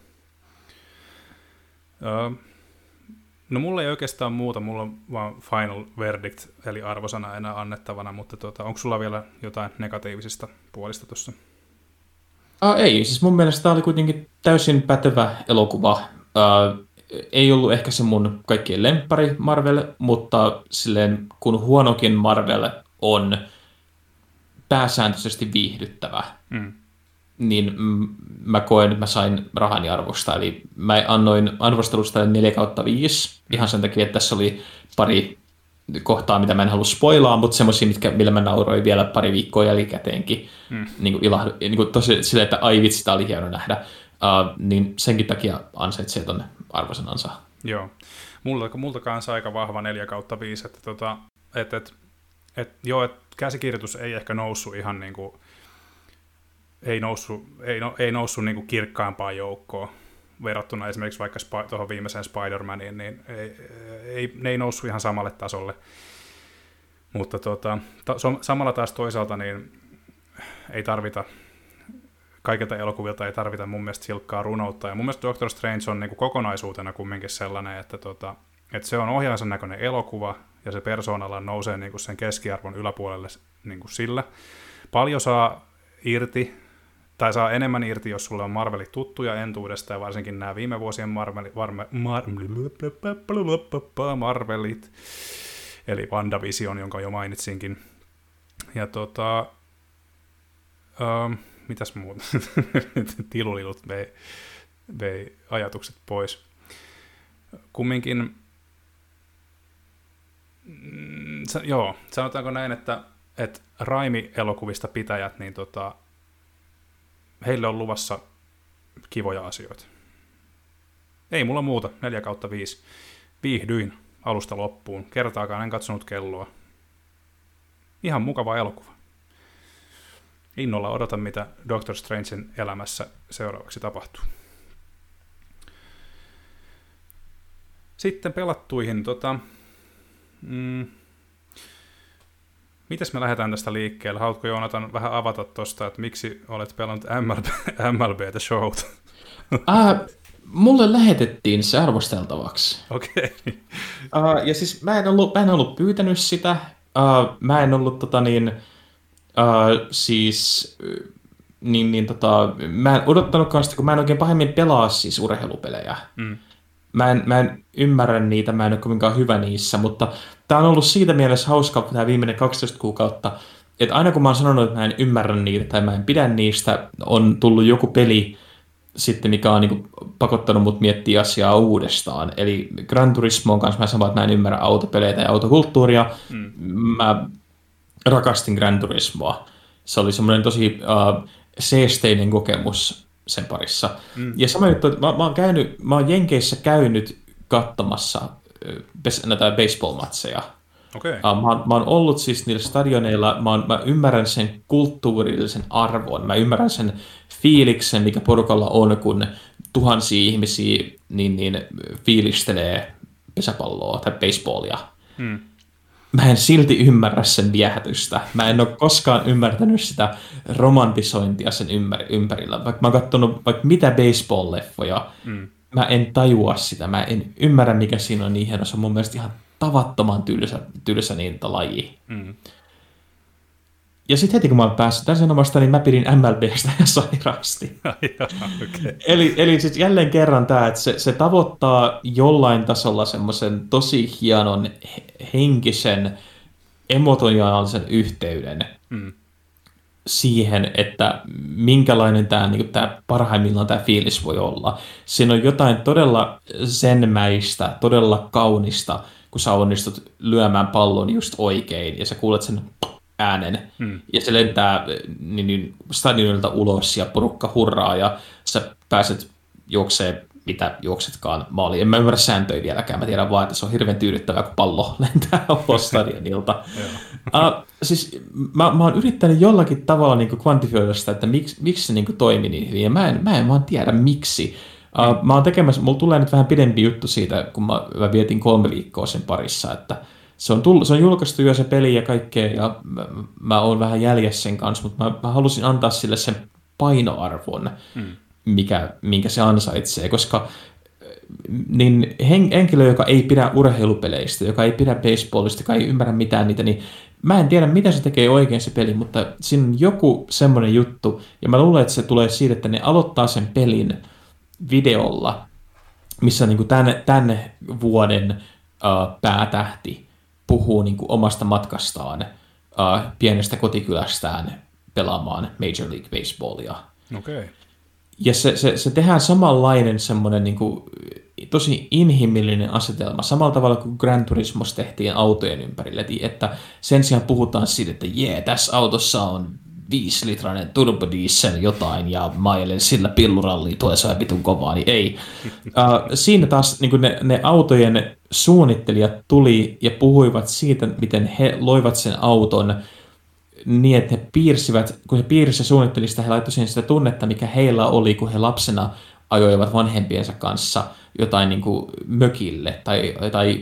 Öö, 2.03 2.31
no 3.51 3.61
mulla 3.61 3.83
ei 3.83 3.89
oikeastaan 3.89 4.33
muuta, 4.33 4.61
mulla 4.61 4.83
on 4.83 4.99
vaan 5.13 5.41
final 5.41 5.85
verdict, 5.99 6.47
eli 6.67 6.83
arvosana 6.83 7.37
enää 7.37 7.61
annettavana, 7.61 8.13
mutta 8.13 8.37
tota, 8.37 8.65
onko 8.65 8.79
sulla 8.79 8.99
vielä 8.99 9.25
jotain 9.43 9.71
negatiivisista 9.79 10.49
puolista 10.73 11.07
tuossa? 11.07 11.33
Uh, 12.65 12.75
ei, 12.77 13.05
siis 13.05 13.23
mun 13.23 13.37
mielestä 13.37 13.63
tämä 13.63 13.73
oli 13.73 13.83
kuitenkin 13.83 14.29
täysin 14.43 14.83
pätevä 14.83 15.37
elokuva. 15.49 15.93
Uh, 15.93 16.87
ei 17.33 17.53
ollut 17.53 17.73
ehkä 17.73 17.91
se 17.91 18.03
mun 18.03 18.41
kaikkien 18.47 18.83
lemppari 18.83 19.37
Marvel, 19.39 19.85
mutta 19.99 20.63
silleen 20.71 21.27
kun 21.41 21.61
huonokin 21.61 22.13
Marvel 22.13 22.71
on 23.03 23.39
pääsääntöisesti 24.69 25.53
viihdyttävä, 25.53 26.25
mm. 26.51 26.73
Niin 27.39 27.73
mä 28.45 28.61
koen, 28.61 28.93
että 28.93 29.01
mä 29.01 29.07
sain 29.07 29.51
rahani 29.55 29.89
arvosta. 29.89 30.35
Eli 30.35 30.63
mä 30.77 31.05
annoin 31.09 31.51
arvostelusta 31.61 32.27
4 32.27 32.51
kautta 32.51 32.85
5, 32.85 33.41
ihan 33.53 33.69
sen 33.69 33.81
takia, 33.81 34.03
että 34.03 34.13
tässä 34.13 34.35
oli 34.35 34.63
pari 34.97 35.39
kohtaa, 36.03 36.39
mitä 36.39 36.55
mä 36.55 36.63
en 36.63 36.69
halua 36.69 36.85
spoilaa, 36.85 37.37
mutta 37.37 37.57
semmoisia, 37.57 37.89
mitkä, 37.89 38.11
millä 38.11 38.31
mä 38.31 38.41
nauroin 38.41 38.85
vielä 38.85 39.05
pari 39.05 39.33
viikkoa 39.33 39.65
jälkikäteenkin. 39.65 40.49
Mm. 40.71 40.87
Niin 40.99 41.13
kuin 41.13 41.25
ilahdu, 41.25 41.51
niin 41.61 41.77
kuin 41.77 41.93
tosi 41.93 42.23
silleen, 42.23 42.45
että 42.45 42.59
ai 42.61 42.83
vitsi, 42.83 43.05
tämä 43.05 43.15
oli 43.15 43.29
hieno 43.29 43.49
nähdä. 43.49 43.85
Uh, 44.13 44.57
niin 44.59 44.95
senkin 44.97 45.27
takia 45.27 45.61
ansaitsee 45.77 46.25
tuonne 46.25 46.45
arvosanansa. 46.71 47.31
Joo. 47.65 47.91
Multa, 48.45 48.77
multa 48.77 49.01
kanssa 49.01 49.33
aika 49.33 49.53
vahva 49.53 49.83
4 49.83 50.07
kautta 50.07 50.41
5, 50.41 50.67
että 50.67 50.79
tota, 50.83 51.17
et, 51.55 51.75
et, 51.75 51.95
et, 52.57 52.71
joo, 52.85 53.05
et 53.05 53.13
käsikirjoitus 53.37 53.97
ei 53.97 54.13
ehkä 54.13 54.35
noussut 54.35 54.77
ihan 54.77 55.01
niin 55.01 55.13
kuin, 55.13 55.33
ei 56.87 57.01
noussut, 57.01 57.47
ei, 57.63 57.81
no, 57.81 57.95
ei 57.99 58.13
noussut 58.13 58.45
niin 58.45 58.55
kuin 58.55 58.67
kirkkaampaan 58.67 59.37
joukkoon 59.37 59.89
verrattuna 60.45 60.89
esimerkiksi 60.89 61.19
vaikka 61.19 61.39
spa, 61.39 61.65
tuohon 61.65 61.89
viimeiseen 61.89 62.25
Spider-Maniin, 62.25 62.99
niin 62.99 63.21
ei, 63.29 63.57
ei, 64.05 64.33
ne 64.35 64.51
ei 64.51 64.59
noussut 64.59 64.89
ihan 64.89 65.01
samalle 65.01 65.31
tasolle. 65.31 65.75
Mutta 67.13 67.39
tota, 67.39 67.79
ta, 68.05 68.15
samalla 68.41 68.73
taas 68.73 68.93
toisaalta 68.93 69.37
niin 69.37 69.73
ei 70.71 70.83
tarvita 70.83 71.25
kaikilta 72.43 72.77
elokuvilta 72.77 73.27
ei 73.27 73.33
tarvita 73.33 73.67
mun 73.67 73.85
mielestä 73.85 74.05
silkkaa 74.05 74.43
runoutta. 74.43 74.89
Ja 74.89 74.95
mun 74.95 75.05
mielestä 75.05 75.29
Doctor 75.29 75.51
Strange 75.51 75.91
on 75.91 76.01
niin 76.01 76.09
kuin 76.09 76.19
kokonaisuutena 76.19 76.93
kumminkin 76.93 77.31
sellainen, 77.31 77.79
että, 77.79 77.99
tota, 77.99 78.35
että 78.73 78.89
se 78.89 78.99
on 78.99 79.09
ohjaajansa 79.09 79.45
näköinen 79.45 79.81
elokuva, 79.81 80.35
ja 80.65 80.73
se 80.73 80.81
persoonalla 80.81 81.41
nousee 81.41 81.77
niin 81.77 81.91
kuin 81.91 82.01
sen 82.01 82.17
keskiarvon 82.17 82.75
yläpuolelle 82.75 83.29
niin 83.65 83.81
kuin 83.81 83.91
sillä. 83.91 84.25
Paljon 84.91 85.21
saa 85.21 85.69
irti, 86.05 86.55
tai 87.19 87.33
saa 87.33 87.51
enemmän 87.51 87.85
irti, 87.85 88.11
jos 88.11 88.25
sulle 88.25 88.43
on 88.43 88.51
Marvelit 88.51 88.93
tuttuja 88.93 89.35
entuudesta, 89.35 89.93
ja 89.93 90.01
varsinkin 90.01 90.39
nämä 90.39 90.55
viime 90.55 90.81
vuosien 90.81 91.09
Marvelit, 91.09 91.55
Marve, 91.55 91.87
Mar, 91.91 92.25
Marvelit 94.17 94.93
eli 95.87 96.09
WandaVision, 96.13 96.79
jonka 96.79 97.01
jo 97.01 97.11
mainitsinkin. 97.11 97.79
Ja 98.75 98.87
tota, 98.87 99.47
um, 101.01 101.39
mitäs 101.69 101.95
muuta? 101.95 102.25
Tilulilut 103.31 103.89
vei, 103.89 104.13
vei 105.01 105.37
ajatukset 105.51 105.97
pois. 106.07 106.45
Kumminkin, 107.73 108.35
mm, 110.65 111.43
joo, 111.65 111.97
sanotaanko 112.11 112.51
näin, 112.51 112.73
että, 112.73 113.03
että 113.39 113.61
Raimi-elokuvista 113.81 114.89
pitäjät, 114.89 115.39
niin 115.39 115.55
tota, 115.55 115.95
heille 117.47 117.67
on 117.67 117.79
luvassa 117.79 118.19
kivoja 119.11 119.47
asioita. 119.47 119.85
Ei 121.31 121.45
mulla 121.45 121.63
muuta, 121.63 121.91
4 122.03 122.21
kautta 122.21 122.51
5. 122.51 122.83
Viihdyin 123.43 123.99
alusta 124.23 124.57
loppuun. 124.57 125.05
Kertaakaan 125.05 125.63
en 125.63 125.71
katsonut 125.71 126.05
kelloa. 126.05 126.47
Ihan 128.03 128.23
mukava 128.23 128.57
elokuva. 128.57 128.97
Innolla 130.57 130.91
odotan, 130.91 131.21
mitä 131.21 131.47
Doctor 131.69 131.97
Strangen 131.97 132.51
elämässä 132.59 133.09
seuraavaksi 133.31 133.81
tapahtuu. 133.81 134.23
Sitten 137.97 138.33
pelattuihin, 138.33 139.05
tota, 139.05 139.39
mm, 140.43 140.87
Mites 142.89 143.13
me 143.13 143.21
lähdetään 143.21 143.51
tästä 143.51 143.73
liikkeelle? 143.73 144.21
Haluatko 144.21 144.47
Joonatan 144.47 144.93
vähän 144.93 145.13
avata 145.13 145.45
tuosta, 145.45 145.87
että 145.87 146.01
miksi 146.01 146.43
olet 146.49 146.75
pelannut 146.77 147.05
MLB, 147.21 147.47
MLBtä 147.99 148.39
showt? 148.39 148.87
Äh, 149.69 150.01
mulle 150.47 150.93
lähetettiin 150.93 151.63
se 151.63 151.79
arvosteltavaksi. 151.79 152.85
Okei. 152.91 153.11
Okay. 153.25 153.53
Uh, 154.17 154.47
ja 154.47 154.55
siis 154.55 154.83
mä 154.83 154.99
en 154.99 155.09
ollut, 155.09 155.35
mä 155.35 155.43
en 155.43 155.51
ollut 155.51 155.77
pyytänyt 155.77 156.19
sitä. 156.19 156.57
Uh, 156.99 157.37
mä 157.41 157.63
en 157.63 157.75
ollut 157.75 157.99
tota 157.99 158.21
niin, 158.21 158.49
uh, 158.49 159.87
siis 159.91 160.77
niin, 161.61 161.93
niin 161.93 162.07
tota, 162.07 162.55
mä 162.69 162.97
en 162.97 163.03
odottanutkaan 163.07 163.65
sitä, 163.65 163.77
kun 163.77 163.85
mä 163.85 163.93
en 163.93 163.99
oikein 163.99 164.19
pahemmin 164.19 164.53
pelaa 164.53 164.89
siis 164.89 165.19
urheilupelejä. 165.19 165.97
Mm. 166.17 166.37
Mä 166.93 167.11
en, 167.11 167.23
mä 167.27 167.41
en 167.41 167.65
ymmärrä 167.77 168.21
niitä, 168.21 168.53
mä 168.53 168.67
en 168.67 168.73
ole 168.73 168.81
kovinkaan 168.81 169.17
hyvä 169.17 169.39
niissä, 169.39 169.79
mutta 169.79 170.13
tämä 170.49 170.61
on 170.61 170.67
ollut 170.67 170.85
siitä 170.85 171.13
mielessä 171.13 171.49
hauska 171.49 171.89
tämä 171.93 172.07
viimeinen 172.07 172.37
12 172.37 172.79
kuukautta, 172.79 173.33
että 173.81 173.95
aina 173.95 174.13
kun 174.13 174.23
mä 174.23 174.29
oon 174.29 174.37
sanonut, 174.37 174.65
että 174.65 174.79
mä 174.79 174.85
en 174.85 174.95
ymmärrä 174.99 175.37
niitä 175.37 175.65
tai 175.65 175.81
mä 175.81 175.95
en 175.95 176.05
pidä 176.05 176.29
niistä, 176.29 176.89
on 177.07 177.37
tullut 177.41 177.65
joku 177.65 177.87
peli, 177.87 178.39
sitten, 178.97 179.31
mikä 179.31 179.53
on 179.53 179.61
niin 179.61 179.89
pakottanut 180.19 180.63
mut 180.63 180.81
miettiä 180.81 181.21
asiaa 181.21 181.57
uudestaan. 181.57 182.33
Eli 182.37 182.69
Gran 182.87 183.13
Turismo 183.13 183.53
on 183.53 183.61
kanssa 183.61 183.81
mä 183.81 183.87
sanon, 183.87 184.09
että 184.09 184.21
mä 184.21 184.25
en 184.25 184.31
ymmärrä 184.31 184.59
autopeleitä 184.59 185.21
ja 185.21 185.31
autokulttuuria. 185.31 186.11
Mm. 186.31 186.53
Mä 186.97 187.27
rakastin 188.07 188.55
Gran 188.55 188.81
Turismoa. 188.81 189.49
Se 189.85 190.01
oli 190.01 190.13
semmoinen 190.13 190.43
tosi 190.43 190.81
uh, 190.83 191.29
seesteinen 191.59 192.31
kokemus 192.31 193.07
sen 193.27 193.45
parissa. 193.45 193.91
Mm. 194.17 194.33
Ja 194.37 194.49
sama 194.49 194.69
juttu, 194.69 194.87
että 194.87 195.01
mä, 195.01 195.13
mä, 195.13 195.25
oon 195.25 195.35
käynyt, 195.35 195.83
mä 195.83 195.95
oon 195.95 196.11
Jenkeissä 196.11 196.57
käynyt 196.57 197.19
katsomassa 197.49 198.21
näitä 199.27 199.51
baseball-matseja. 199.51 200.43
Okay. 200.97 201.13
Mä, 201.13 201.65
mä 201.67 201.75
oon 201.75 201.89
ollut 201.89 202.19
siis 202.19 202.47
niillä 202.47 202.63
stadioneilla, 202.63 203.37
mä, 203.41 203.51
oon, 203.51 203.65
mä 203.69 203.81
ymmärrän 203.85 204.27
sen 204.27 204.63
kulttuurillisen 204.69 205.65
arvon, 205.71 206.27
mä 206.27 206.35
ymmärrän 206.35 206.71
sen 206.71 206.93
fiiliksen, 207.43 208.03
mikä 208.03 208.21
porukalla 208.21 208.69
on, 208.69 208.97
kun 208.97 209.27
tuhansia 209.73 210.31
ihmisiä 210.31 210.85
niin, 211.09 211.37
niin 211.37 211.59
fiilistelee 212.05 212.95
pesäpalloa 213.35 213.99
tai 213.99 214.13
baseballia. 214.13 214.79
Hmm. 215.19 215.39
Mä 216.13 216.31
en 216.31 216.37
silti 216.37 216.79
ymmärrä 216.79 217.23
sen 217.23 217.53
viehätystä. 217.53 218.21
Mä 218.35 218.51
en 218.51 218.61
ole 218.61 218.77
koskaan 218.79 219.29
ymmärtänyt 219.29 219.81
sitä 219.81 220.17
romantisointia 220.57 221.51
sen 221.51 221.69
ympärillä. 222.09 222.65
Vaikka 222.65 222.81
mä 222.83 222.89
oon 222.89 223.03
katsonut 223.03 223.45
vaikka 223.45 223.63
mitä 223.65 223.91
baseball-leffoja, 223.91 225.01
hmm. 225.25 225.49
Mä 225.77 225.83
en 225.83 226.13
tajua 226.13 226.57
sitä. 226.57 226.87
Mä 226.87 227.03
en 227.03 227.35
ymmärrä, 227.41 227.75
mikä 227.75 227.99
siinä 227.99 228.27
on 228.27 228.33
niin 228.33 228.47
hieno. 228.47 228.65
Se 228.65 228.77
on 228.77 228.81
mun 228.81 228.93
mielestä 228.93 229.19
ihan 229.19 229.33
tavattoman 229.59 230.23
tylsä, 230.23 230.61
tylsä 230.85 231.15
niin 231.15 231.39
laji. 231.43 231.99
Hmm. 232.09 232.35
Ja 234.09 234.17
sitten 234.17 234.39
heti 234.39 234.49
kun 234.49 234.57
mä 234.57 234.63
oon 234.63 234.77
päässyt 234.77 235.07
tämän 235.07 235.31
omasta, 235.31 235.61
niin 235.61 235.71
mä 235.71 235.79
pidin 235.79 236.05
MLBstä 236.17 236.71
ja 236.81 236.87
sairaasti. 236.87 237.79
okay. 237.85 238.93
eli, 239.07 239.35
eli 239.37 239.61
siis 239.61 239.77
jälleen 239.77 240.11
kerran 240.11 240.47
tämä, 240.47 240.67
että 240.67 240.81
se, 240.81 240.99
se 240.99 241.13
tavoittaa 241.13 242.01
jollain 242.03 242.65
tasolla 242.65 243.05
semmoisen 243.05 243.69
tosi 243.69 244.21
hienon 244.21 244.71
henkisen, 245.35 246.19
emotionaalisen 246.91 247.89
yhteyden 247.89 248.59
mm. 248.91 249.13
Siihen, 250.07 250.71
että 250.75 251.21
minkälainen 251.57 252.27
tämä, 252.27 252.47
niin 252.47 252.69
tämä 252.69 253.03
parhaimmillaan 253.07 253.67
tämä 253.67 253.81
fiilis 253.81 254.25
voi 254.25 254.39
olla. 254.39 254.79
Siinä 255.07 255.35
on 255.35 255.45
jotain 255.45 255.77
todella 255.77 256.41
senmäistä, 256.65 257.77
todella 257.81 258.29
kaunista, 258.31 259.01
kun 259.31 259.41
sä 259.41 259.53
onnistut 259.53 260.13
lyömään 260.19 260.67
pallon 260.67 261.11
just 261.11 261.35
oikein 261.39 261.99
ja 261.99 262.07
sä 262.07 262.15
kuulet 262.15 262.43
sen 262.43 262.61
äänen, 263.19 263.73
hmm. 263.79 264.01
ja 264.13 264.21
se 264.21 264.33
lentää 264.33 264.87
niin, 265.21 265.47
niin 265.47 265.75
stadionilta 265.93 266.49
ulos, 266.49 266.97
ja 266.97 267.05
porukka 267.05 267.53
hurraa, 267.55 267.97
ja 267.97 268.19
sä 268.45 268.71
pääset 268.89 269.29
juoksee 269.69 270.27
mitä 270.47 270.79
juoksetkaan 270.83 271.47
maaliin. 271.51 271.83
En 271.83 271.89
mä 271.89 271.97
ymmärrä 271.97 272.17
sääntöjä 272.17 272.63
vieläkään, 272.63 273.01
mä 273.01 273.07
tiedän 273.07 273.31
vaan, 273.31 273.43
että 273.43 273.55
se 273.55 273.67
on 273.67 273.73
hirveän 273.73 273.97
tyydyttävää, 273.97 274.43
kun 274.43 274.53
pallo 274.57 274.97
lentää 274.99 275.47
ulos 275.69 275.89
stadionilta. 275.89 276.65
Uh, 277.35 277.65
siis 277.83 278.23
mä, 278.55 278.73
mä 278.73 278.85
oon 278.85 278.95
yrittänyt 278.95 279.41
jollakin 279.41 279.87
tavalla 279.87 280.17
niin 280.17 280.39
kvantifioida 280.39 280.95
sitä, 280.95 281.13
että 281.13 281.27
miksi, 281.27 281.57
miksi 281.61 281.87
se 281.87 281.93
niin 281.93 282.17
toimi 282.19 282.49
niin 282.49 282.69
hyvin, 282.69 282.83
ja 282.83 282.91
mä 282.91 283.09
en, 283.09 283.21
mä 283.23 283.39
en 283.39 283.49
vaan 283.49 283.65
tiedä 283.65 283.93
miksi. 283.93 284.55
Uh, 284.99 285.25
mä 285.25 285.35
oon 285.35 285.43
tekemässä, 285.43 285.83
mulla 285.83 285.99
tulee 285.99 286.19
nyt 286.19 286.33
vähän 286.33 286.47
pidempi 286.47 286.83
juttu 286.83 287.07
siitä, 287.07 287.51
kun 287.53 287.67
mä, 287.67 287.87
mä 287.99 288.13
vietin 288.13 288.41
kolme 288.41 288.71
viikkoa 288.71 289.07
sen 289.07 289.23
parissa, 289.23 289.73
että 289.73 290.01
se 290.37 290.53
on, 290.53 290.63
tullut, 290.63 290.87
se 290.87 290.93
on 290.93 291.01
julkaistu 291.01 291.43
jo 291.43 291.55
se 291.55 291.65
peli 291.65 291.95
ja 291.95 292.03
kaikkea, 292.03 292.47
ja 292.47 292.77
mä, 292.85 293.07
mä 293.41 293.61
oon 293.61 293.79
vähän 293.79 294.01
jäljessä 294.01 294.43
sen 294.43 294.57
kanssa, 294.57 294.85
mutta 294.85 295.05
mä, 295.05 295.13
mä 295.23 295.33
halusin 295.33 295.65
antaa 295.65 295.91
sille 295.91 296.17
sen 296.17 296.37
painoarvon, 296.79 297.71
mm. 297.95 298.07
mikä, 298.45 298.91
minkä 299.03 299.29
se 299.29 299.41
ansaitsee, 299.41 300.09
koska 300.09 300.49
niin 301.69 302.17
hen, 302.29 302.51
henkilö, 302.53 302.87
joka 302.87 303.05
ei 303.05 303.23
pidä 303.23 303.51
urheilupeleistä, 303.55 304.45
joka 304.45 304.65
ei 304.65 304.73
pidä 304.73 304.95
baseballista, 304.95 305.63
joka 305.63 305.75
ei 305.75 305.87
ymmärrä 305.87 306.13
mitään 306.13 306.49
niitä, 306.49 306.63
niin 306.63 306.83
mä 307.27 307.41
en 307.41 307.49
tiedä, 307.49 307.67
mitä 307.67 307.93
se 307.93 308.03
tekee 308.03 308.31
oikein 308.31 308.61
se 308.61 308.71
peli, 308.71 308.95
mutta 308.95 309.27
siinä 309.41 309.65
on 309.65 309.81
joku 309.81 310.27
semmoinen 310.31 310.75
juttu, 310.75 311.23
ja 311.43 311.49
mä 311.49 311.59
luulen, 311.59 311.83
että 311.83 311.95
se 311.95 312.03
tulee 312.03 312.29
siitä, 312.29 312.53
että 312.53 312.69
ne 312.69 312.81
aloittaa 312.81 313.27
sen 313.27 313.47
pelin 313.47 313.97
videolla, 314.71 315.47
missä 316.23 316.47
niin 316.47 316.57
kuin 316.57 316.69
tämän, 316.69 317.03
tämän 317.07 317.41
vuoden 317.81 318.31
uh, 318.31 319.21
päätähti 319.21 320.07
puhuu 320.47 320.83
niin 320.83 320.97
kuin 320.97 321.11
omasta 321.11 321.45
matkastaan 321.45 322.21
uh, 322.71 323.13
pienestä 323.19 323.57
kotikylästään 323.57 324.63
pelaamaan 324.95 325.51
Major 325.59 325.93
League 325.93 326.21
Baseballia. 326.21 326.75
Okay. 327.19 327.49
Ja 328.19 328.35
se, 328.35 328.57
se, 328.57 328.77
se 328.77 328.91
tehdään 328.91 329.21
samanlainen 329.21 329.99
semmoinen 329.99 330.45
niin 330.45 330.57
kuin, 330.57 330.83
tosi 331.51 331.89
inhimillinen 331.91 332.71
asetelma, 332.71 333.23
samalla 333.23 333.55
tavalla 333.55 333.77
kuin 333.77 333.97
Gran 333.99 334.25
Turismos 334.25 334.75
tehtiin 334.75 335.15
autojen 335.15 335.61
ympärille, 335.61 336.07
että 336.21 336.57
sen 336.81 337.05
sijaan 337.05 337.27
puhutaan 337.27 337.67
siitä, 337.67 337.91
että 337.91 338.07
jee, 338.15 338.41
tässä 338.41 338.77
autossa 338.77 339.23
on 339.23 339.49
5-litrainen 339.95 340.69
turbodiesel 340.75 341.63
jotain 341.63 342.11
ja 342.11 342.33
mä 342.39 342.51
ajelen 342.51 342.81
sillä 342.81 343.09
pilluralliin, 343.09 343.79
tulee 343.79 343.97
se 343.97 344.19
vitun 344.19 344.43
kovaa, 344.43 344.75
niin 344.75 344.91
ei. 344.91 345.17
Uh, 345.67 345.73
siinä 346.15 346.47
taas 346.47 346.81
niin 346.81 347.01
ne, 347.01 347.19
ne 347.23 347.41
autojen 347.43 348.17
suunnittelijat 348.31 349.13
tuli 349.29 349.79
ja 349.83 349.91
puhuivat 349.91 350.49
siitä, 350.49 350.89
miten 351.01 351.27
he 351.27 351.57
loivat 351.61 351.97
sen 351.97 352.23
auton 352.23 352.75
niin, 353.67 353.99
että 353.99 354.17
he 354.17 354.27
piirsivät, 354.33 354.99
kun 355.09 355.19
he 355.19 355.25
piirsivät 355.25 355.59
ja 355.59 355.65
suunnittelivat 355.65 356.11
sitä, 356.11 356.23
he 356.23 356.43
siihen 356.49 356.69
sitä 356.69 356.83
tunnetta, 356.83 357.27
mikä 357.27 357.47
heillä 357.47 357.87
oli, 357.87 358.15
kun 358.15 358.33
he 358.33 358.39
lapsena 358.39 358.91
ajoivat 359.31 359.73
vanhempiensa 359.73 360.33
kanssa 360.33 360.85
jotain 361.19 361.49
niin 361.49 361.61
kuin 361.61 361.91
mökille, 362.07 362.81
tai, 362.85 363.15
tai 363.33 363.61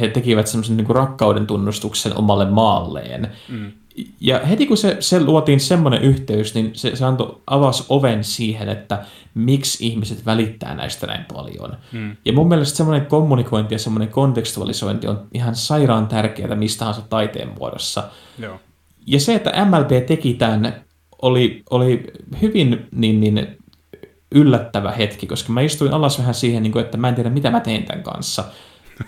he 0.00 0.08
tekivät 0.08 0.46
semmoisen 0.46 0.76
niin 0.76 0.86
kuin 0.86 0.96
rakkauden 0.96 1.46
tunnustuksen 1.46 2.18
omalle 2.18 2.44
maalleen. 2.44 3.32
Mm 3.48 3.72
ja 4.20 4.38
heti 4.38 4.66
kun 4.66 4.76
se, 4.76 4.96
se 5.00 5.24
luotiin 5.24 5.60
semmoinen 5.60 6.02
yhteys, 6.02 6.54
niin 6.54 6.70
se, 6.74 6.96
se 6.96 7.04
antoi, 7.04 7.40
avasi 7.46 7.84
oven 7.88 8.24
siihen, 8.24 8.68
että 8.68 9.04
miksi 9.34 9.86
ihmiset 9.86 10.26
välittää 10.26 10.74
näistä 10.74 11.06
näin 11.06 11.24
paljon. 11.34 11.76
Hmm. 11.92 12.16
Ja 12.24 12.32
mun 12.32 12.48
mielestä 12.48 12.76
semmoinen 12.76 13.06
kommunikointi 13.06 13.74
ja 13.74 13.78
semmoinen 13.78 14.08
kontekstualisointi 14.08 15.06
on 15.06 15.26
ihan 15.34 15.54
sairaan 15.54 16.06
tärkeää 16.06 16.54
mistä 16.54 16.78
tahansa 16.78 17.02
taiteen 17.08 17.48
muodossa. 17.58 18.04
Joo. 18.38 18.60
Ja 19.06 19.20
se, 19.20 19.34
että 19.34 19.64
MLB 19.64 20.06
teki 20.06 20.34
tämän, 20.34 20.84
oli, 21.22 21.62
oli 21.70 22.04
hyvin 22.42 22.86
niin, 22.94 23.20
niin 23.20 23.56
yllättävä 24.34 24.92
hetki, 24.92 25.26
koska 25.26 25.52
mä 25.52 25.60
istuin 25.60 25.92
alas 25.92 26.18
vähän 26.18 26.34
siihen, 26.34 26.62
niin 26.62 26.72
kuin, 26.72 26.84
että 26.84 26.98
mä 26.98 27.08
en 27.08 27.14
tiedä, 27.14 27.30
mitä 27.30 27.50
mä 27.50 27.60
tein 27.60 27.84
tämän 27.84 28.02
kanssa. 28.02 28.44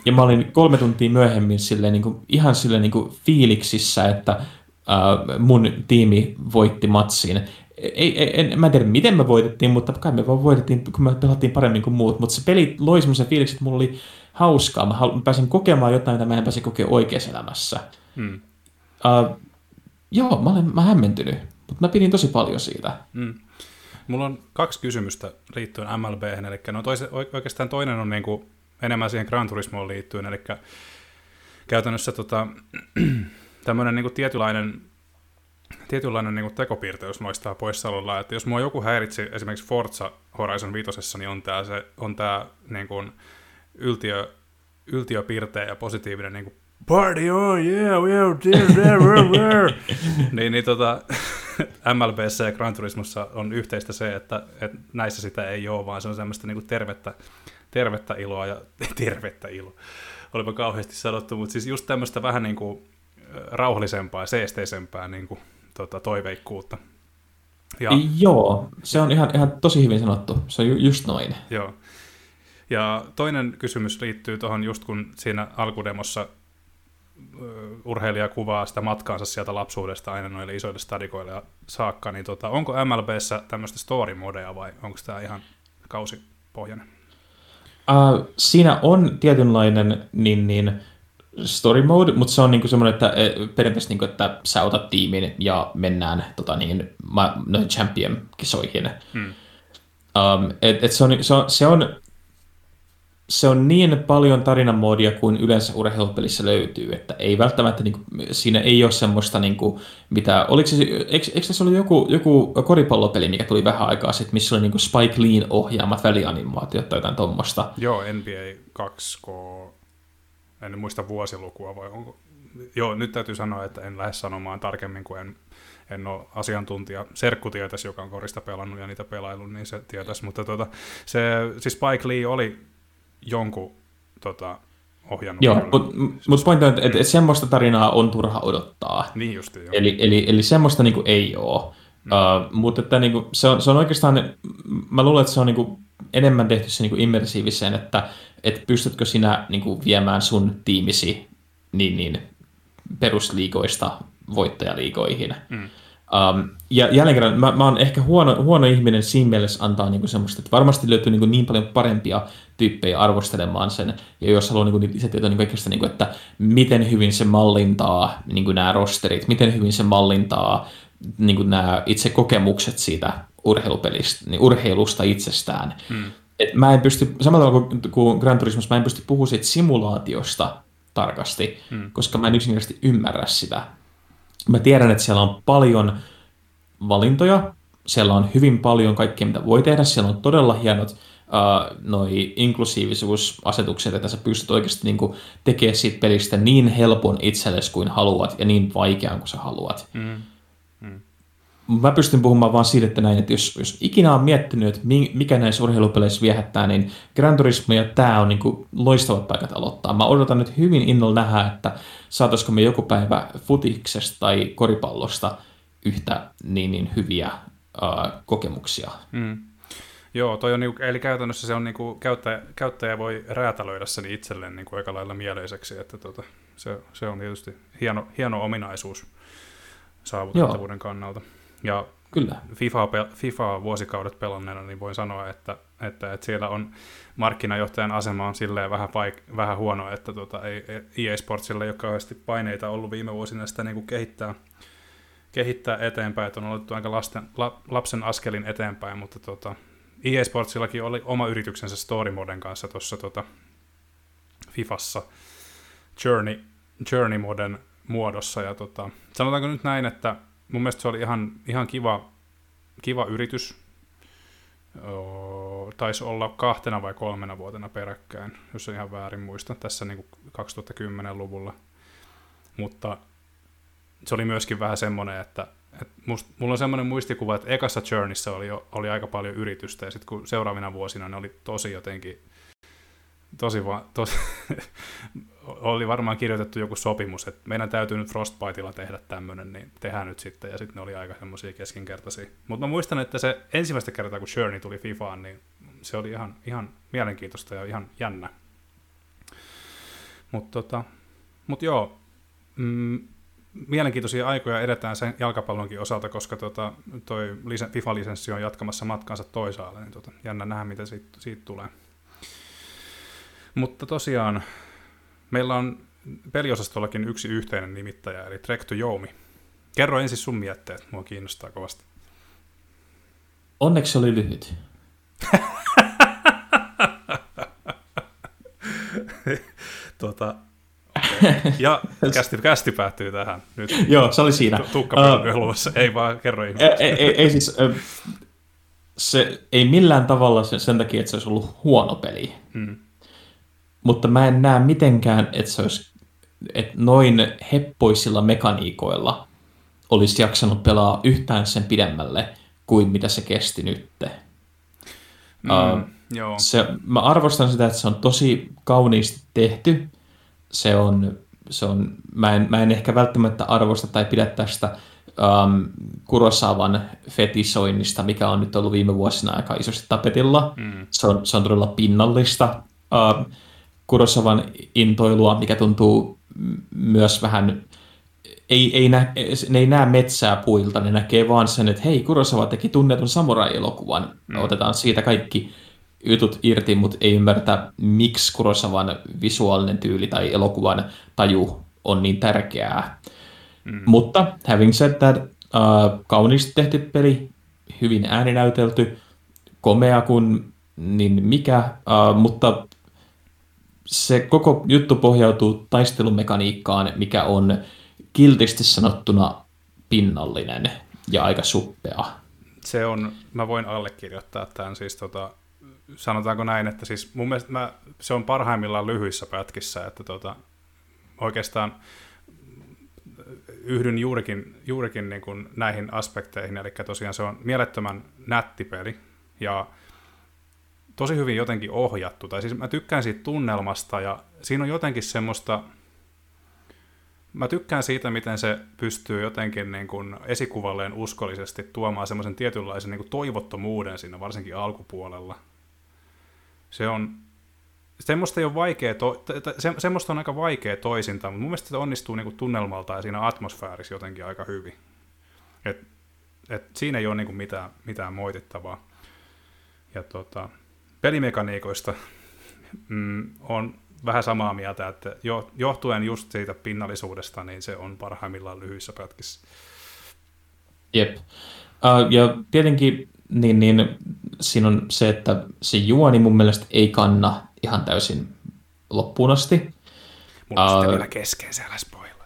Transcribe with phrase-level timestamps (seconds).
[0.05, 4.41] Ja mä olin kolme tuntia myöhemmin silleen, niin kuin, ihan silleen niin kuin fiiliksissä, että
[4.41, 7.41] uh, mun tiimi voitti matsin.
[7.77, 11.05] Ei, ei, en, mä en tiedä, miten me voitettiin, mutta kai me vaan voitettiin, kun
[11.05, 12.21] me pelattiin paremmin kuin muut.
[12.21, 13.99] Mutta se peli loi semmoisen fiiliksen, että mulla oli
[14.33, 14.87] hauskaa.
[14.87, 17.81] Mä, mä pääsin kokemaan jotain, mitä mä en pääsin kokemaan oikeassa elämässä.
[18.17, 18.41] Hmm.
[19.05, 19.37] Uh,
[20.11, 21.35] joo, mä olen mä hämmentynyt,
[21.69, 22.97] mutta mä pidin tosi paljon siitä.
[23.15, 23.35] Hmm.
[24.09, 28.51] Mulla on kaksi kysymystä liittyen MLB, eli no toise, oikeastaan toinen on niin kuin
[28.83, 30.41] enemmän siihen Gran Turismoon liittyen, eli
[31.67, 32.47] käytännössä tota,
[33.65, 34.81] tämmöinen niin tietynlainen,
[35.89, 41.29] tietynlainen niin tekopiirteys loistaa poissaololla, että jos mua joku häiritsi esimerkiksi Forza Horizon 5, niin
[41.29, 43.13] on tämä, se, on tämä niin kuin
[43.75, 44.35] yltiö,
[44.87, 46.57] yltiöpiirteä ja positiivinen niin kuin,
[46.87, 49.75] party on, yeah, we are there, there, there, there.
[50.33, 51.03] niin, niin tota,
[51.95, 56.09] MLBC ja Gran Turismossa on yhteistä se, että, että näissä sitä ei ole, vaan se
[56.09, 57.15] on semmoista niin kuin tervettä,
[57.71, 58.61] tervettä iloa ja
[59.05, 59.73] tervettä iloa.
[60.33, 62.89] Olipa kauheasti sanottu, mutta siis just tämmöistä vähän niin kuin
[63.47, 65.41] rauhallisempaa ja seesteisempää niin kuin,
[65.75, 66.79] tota, toiveikkuutta.
[67.81, 70.39] Ja, Joo, se on ihan, ihan tosi hyvin sanottu.
[70.49, 71.35] Se on ju, just noin.
[71.51, 71.75] Joo.
[72.71, 76.29] Ja toinen kysymys liittyy tuohon just kun siinä alkudemossa
[77.85, 83.43] urheilija kuvaa sitä matkaansa sieltä lapsuudesta aina noille isoille stadikoille saakka, niin tota, onko MLBssä
[83.49, 85.41] tämmöistä story modea vai onko tämä ihan
[85.89, 86.87] kausipohjainen?
[87.91, 90.81] Uh, siinä on tietynlainen niin, niin,
[91.45, 95.35] story mode, mutta se on niinku semmoinen, että e, periaatteessa niinku, että sä otat tiimin
[95.39, 97.35] ja mennään tota, niin, ma,
[97.69, 98.91] champion-kisoihin.
[99.13, 99.25] Hmm.
[99.25, 101.97] Um, et, et se, on, se, on, se on
[103.29, 108.61] se on niin paljon tarinamoodia kuin yleensä urheilupelissä löytyy, että ei välttämättä, niin kuin, siinä
[108.61, 109.81] ei ole semmoista, niin kuin,
[110.11, 114.35] mitä, oliko se, eikö, eikö tässä ollut joku, joku koripallopeli, mikä tuli vähän aikaa sitten,
[114.35, 117.71] missä oli niin kuin Spike Leen ohjaamat välianimaatiot tai jotain tuommoista?
[117.77, 119.31] Joo, NBA 2K,
[120.63, 122.17] en muista vuosilukua vai onko,
[122.77, 125.37] joo, nyt täytyy sanoa, että en lähde sanomaan tarkemmin, kun en
[125.91, 127.07] en ole asiantuntija.
[127.15, 130.25] Serkku tietäisi, joka on korista pelannut ja niitä pelaillut, niin se tietäisi.
[130.25, 130.67] Mutta tuota,
[131.07, 131.21] se,
[131.59, 132.59] siis Spike Lee oli
[133.27, 133.73] jonkun
[134.21, 134.59] tota,
[135.11, 135.45] ohjannut.
[135.45, 135.97] Joo, mutta
[136.29, 139.07] mut pointti on, että, että semmoista tarinaa on turha odottaa.
[139.15, 139.69] Niin justi, joo.
[139.73, 141.75] Eli, eli, eli semmoista niinku ei ole.
[142.05, 142.13] Mm.
[142.13, 144.35] Uh, mutta että niinku, se, on, se on oikeastaan,
[144.91, 145.79] mä luulen, että se on niinku
[146.13, 148.09] enemmän tehty se niinku immersiiviseen, että
[148.45, 151.29] et pystytkö sinä niinku viemään sun tiimisi
[151.73, 152.23] niin, niin
[153.01, 153.91] perusliikoista
[154.35, 155.35] voittajaliikoihin.
[155.49, 155.69] Mm.
[156.13, 160.07] Um, ja jälleen kerran, mä, mä oon ehkä huono, huono ihminen siinä mielessä antaa niinku
[160.07, 162.23] semmoista, että varmasti löytyy niinku niin paljon parempia
[162.57, 167.25] tyyppejä arvostelemaan sen, ja jos haluaa niinku lisätietoa niinku kaikesta, niinku, että miten hyvin se
[167.25, 170.69] mallintaa niinku nämä rosterit, miten hyvin se mallintaa
[171.19, 173.13] niinku nämä itse kokemukset siitä
[173.45, 175.75] urheilupelistä, niin urheilusta itsestään.
[175.89, 176.05] Hmm.
[176.39, 179.47] Et mä en pysty, samalla tavalla kuin, kuin Gran Turismossa, mä en pysty puhumaan siitä
[179.47, 180.57] simulaatiosta
[180.95, 181.91] tarkasti, hmm.
[181.93, 183.78] koska mä en yksinkertaisesti ymmärrä sitä
[184.49, 185.93] Mä tiedän, että siellä on paljon
[186.89, 187.55] valintoja,
[187.87, 193.95] siellä on hyvin paljon kaikkea, mitä voi tehdä, siellä on todella hienot uh, noi inklusiivisuusasetukset,
[193.95, 195.15] että sä pystyt oikeasti niin kuin,
[195.45, 199.89] tekemään siitä pelistä niin helpon itsellesi kuin haluat ja niin vaikean kuin sä haluat.
[199.93, 200.17] Mm.
[201.81, 205.39] Mä pystyn puhumaan vaan siitä, että näin, että jos, jos ikinä on miettinyt, että mikä
[205.39, 209.93] näissä urheilupeleissä viehättää, niin Gran Turismo ja tämä on niin kuin loistavat paikat aloittaa.
[209.93, 211.73] Mä odotan nyt hyvin innolla nähdä, että
[212.09, 215.39] saataisiko me joku päivä futiksesta tai koripallosta
[215.85, 217.31] yhtä niin, niin hyviä
[217.83, 218.91] uh, kokemuksia.
[219.13, 219.39] Mm.
[220.15, 224.57] Joo, toi on niinku, eli käytännössä se on niinku, käyttäjä, käyttäjä voi räätälöidä sen itselleen
[224.57, 226.23] niinku aika lailla mieleiseksi, että tota,
[226.57, 229.07] se, se on tietysti hieno, hieno ominaisuus
[230.05, 230.79] saavutettavuuden Joo.
[230.79, 231.21] kannalta.
[231.63, 232.37] Ja Kyllä.
[232.55, 236.71] FIFA, FIFA vuosikaudet pelanneena, niin voin sanoa, että, että, että siellä on
[237.17, 240.65] markkinajohtajan asema on silleen vähän, vaik- vähän huono, että tota, ei,
[240.97, 244.35] EA Sportsilla ei ole kauheasti paineita ollut viime vuosina sitä niin kuin kehittää,
[245.33, 249.55] kehittää eteenpäin, että on ollut aika lasten, la, lapsen askelin eteenpäin, mutta tota,
[250.05, 253.25] EA Sportsillakin oli oma yrityksensä Story Moden kanssa tuossa tota,
[254.51, 255.03] Fifassa
[256.05, 256.41] Journey,
[256.93, 257.59] Journey Moden
[257.89, 260.17] muodossa, ja tota, sanotaanko nyt näin, että
[260.53, 262.09] mun mielestä se oli ihan, ihan kiva,
[262.83, 263.55] kiva yritys.
[265.77, 270.33] Taisi olla kahtena vai kolmena vuotena peräkkäin, jos en ihan väärin muista, tässä niin kuin
[270.39, 271.55] 2010-luvulla.
[272.57, 272.99] Mutta
[274.07, 278.33] se oli myöskin vähän semmoinen, että, että must, mulla on semmoinen muistikuva, että ekassa Journeyssä
[278.33, 282.19] oli, oli aika paljon yritystä, ja sitten kun seuraavina vuosina ne oli tosi jotenkin
[283.37, 284.19] tosi, va- tosi
[285.45, 290.19] oli varmaan kirjoitettu joku sopimus, että meidän täytyy nyt Frostbiteilla tehdä tämmöinen, niin tehdään nyt
[290.19, 292.27] sitten, ja sitten ne oli aika semmoisia keskinkertaisia.
[292.49, 295.41] Mutta mä muistan, että se ensimmäistä kertaa, kun Journey tuli FIFAan, niin
[295.83, 298.31] se oli ihan, ihan mielenkiintoista ja ihan jännä.
[300.33, 300.85] Mutta tota,
[301.47, 301.99] mut joo,
[302.57, 303.09] mm,
[303.67, 306.73] mielenkiintoisia aikoja edetään sen jalkapallonkin osalta, koska tota,
[307.05, 307.37] toi
[307.73, 311.67] FIFA-lisenssi on jatkamassa matkansa toisaalle, niin tota, jännä nähdä, mitä siitä, siitä tulee.
[313.55, 314.43] Mutta tosiaan,
[315.31, 315.79] meillä on
[316.33, 319.09] peliosastollakin yksi yhteinen nimittäjä, eli Trek to Joumi.
[319.77, 321.85] Kerro ensin sun mietteet, mua kiinnostaa kovasti.
[323.61, 324.55] Onneksi oli lyhyt.
[329.99, 330.35] tota,
[331.59, 331.81] Ja
[332.15, 333.75] kästi, kästi päättyy tähän nyt.
[333.89, 334.59] Joo, se oli siinä.
[334.73, 336.45] Tukkapölkyä uh, ei vaan kerro.
[336.45, 337.57] Ei, ei, ei siis,
[338.99, 342.33] se ei millään tavalla sen, sen takia, että se olisi ollut huono peli.
[342.55, 342.77] Hmm.
[343.83, 345.89] Mutta mä en näe mitenkään, että se olisi
[346.55, 349.29] että noin heppoisilla mekaniikoilla
[349.91, 352.29] olisi jaksanut pelaa yhtään sen pidemmälle
[352.67, 354.11] kuin mitä se kesti nytte.
[355.43, 355.81] Mm, uh,
[356.11, 356.35] joo.
[356.39, 359.89] Se, mä arvostan sitä, että se on tosi kauniisti tehty.
[360.53, 361.19] Se on,
[361.51, 364.77] se on mä, en, mä en ehkä välttämättä arvosta tai pidä tästä
[365.45, 365.69] um,
[366.05, 370.53] Kurosavan fetisoinnista, mikä on nyt ollut viime vuosina aika isosti tapetilla.
[370.57, 370.87] Mm.
[370.91, 372.63] Se, on, se on todella pinnallista.
[372.93, 373.27] Uh,
[373.89, 374.45] Kurosavan
[374.75, 376.19] intoilua, mikä tuntuu
[376.75, 377.63] myös vähän
[378.51, 379.13] ei, ei nä,
[379.49, 384.13] ne ei näe metsää puilta, ne näkee vaan sen, että hei, Kurosawa teki tunnetun samurai-elokuvan,
[384.27, 384.37] mm.
[384.37, 385.53] otetaan siitä kaikki
[386.05, 390.85] jutut irti, mutta ei ymmärtä, miksi Kurosawan visuaalinen tyyli tai elokuvan
[391.17, 393.01] taju on niin tärkeää.
[393.65, 393.83] Mm.
[393.87, 397.29] Mutta having said that, uh, kauniisti tehty peli,
[397.81, 398.99] hyvin ääninäytelty,
[399.61, 402.67] komea kuin niin mikä, uh, mutta
[403.89, 407.59] se koko juttu pohjautuu taistelumekaniikkaan, mikä on
[408.13, 409.45] kiltisti sanottuna
[409.89, 410.71] pinnallinen
[411.11, 412.05] ja aika suppea.
[412.65, 414.77] Se on, mä voin allekirjoittaa tämän.
[414.77, 415.31] Siis tota,
[415.97, 420.37] sanotaanko näin, että siis mun mielestä mä, se on parhaimmillaan lyhyissä pätkissä, että tota,
[421.21, 421.75] oikeastaan
[423.65, 428.99] yhdyn juurikin, juurikin niin kuin näihin aspekteihin, eli tosiaan se on mielettömän nätti peli,
[429.41, 429.67] ja
[430.99, 435.63] tosi hyvin jotenkin ohjattu, tai siis mä tykkään siitä tunnelmasta, ja siinä on jotenkin semmoista,
[437.33, 442.99] mä tykkään siitä, miten se pystyy jotenkin niin kuin esikuvalleen uskollisesti tuomaan semmoisen tietynlaisen niin
[442.99, 445.39] kuin toivottomuuden siinä, varsinkin alkupuolella.
[446.71, 447.15] Se on,
[448.01, 449.25] semmoista ei ole vaikea, to,
[449.59, 453.03] se, semmoista on aika vaikea toisinta, mutta mun mielestä se onnistuu niin kuin tunnelmalta ja
[453.03, 454.75] siinä atmosfäärissä jotenkin aika hyvin.
[455.65, 455.87] Et,
[456.49, 458.89] et siinä ei ole niin kuin mitään, mitään moitittavaa.
[459.95, 460.49] Ja tota,
[461.01, 461.95] pelimekaniikoista
[462.89, 468.61] mm, on vähän samaa mieltä, että jo, johtuen just siitä pinnallisuudesta, niin se on parhaimmillaan
[468.61, 469.41] lyhyissä pätkissä.
[470.93, 471.17] Jep.
[471.17, 473.97] Uh, ja tietenkin niin, niin,
[474.41, 478.29] siinä on se, että se juoni mun mielestä ei kanna ihan täysin
[478.91, 479.71] loppuun asti.
[480.49, 482.25] Mulla on uh, vielä kesken se, älä spoilla.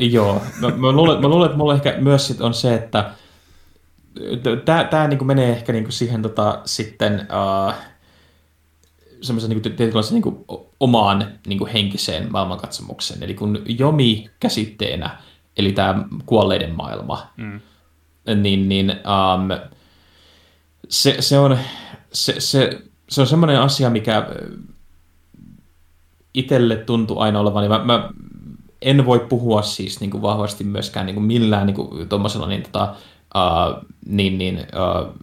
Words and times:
Joo, 0.00 0.42
mä, 0.60 0.68
mä, 0.68 0.92
luulen, 0.92 1.20
mä 1.20 1.28
luulen, 1.28 1.46
että 1.46 1.58
mulla 1.58 1.74
ehkä 1.74 1.96
myös 2.00 2.26
sit 2.26 2.40
on 2.40 2.54
se, 2.54 2.74
että 2.74 3.10
tämä 4.64 5.08
niinku 5.08 5.24
menee 5.24 5.52
ehkä 5.52 5.72
niinku 5.72 5.92
siihen 5.92 6.22
tota, 6.22 6.62
sitten 6.64 7.14
uh, 7.14 7.74
semmoisen 9.22 9.50
niinku, 9.50 9.68
tietynlaisen 9.68 10.14
niinku, 10.14 10.44
omaan 10.80 11.26
niinku, 11.46 11.68
henkiseen 11.72 12.32
maailmankatsomukseen. 12.32 13.22
Eli 13.22 13.34
kun 13.34 13.62
Jomi 13.78 14.30
käsitteenä, 14.40 15.18
eli 15.56 15.72
tämä 15.72 16.04
kuolleiden 16.26 16.74
maailma, 16.74 17.26
mm. 17.36 17.60
niin, 18.42 18.68
niin 18.68 18.90
um, 18.90 19.70
se, 20.88 21.16
se, 21.20 21.38
on, 21.38 21.58
se, 22.12 22.34
se, 22.40 22.82
se 23.08 23.20
on 23.20 23.26
semmoinen 23.26 23.60
asia, 23.60 23.90
mikä 23.90 24.28
itselle 26.34 26.76
tuntuu 26.76 27.18
aina 27.18 27.40
olevan, 27.40 27.62
niin 27.62 27.70
mä, 27.70 27.84
mä 27.84 28.10
en 28.82 29.06
voi 29.06 29.26
puhua 29.28 29.62
siis 29.62 30.00
niin 30.00 30.10
kuin 30.10 30.22
vahvasti 30.22 30.64
myöskään 30.64 31.06
niin 31.06 31.14
kuin 31.14 31.24
millään 31.24 31.66
niin 31.66 31.74
kuin, 31.74 32.08
niin, 32.48 32.62
tota, 32.62 32.94
uh, 33.34 33.84
niin, 34.06 34.38
niin 34.38 34.58
uh, 34.58 35.14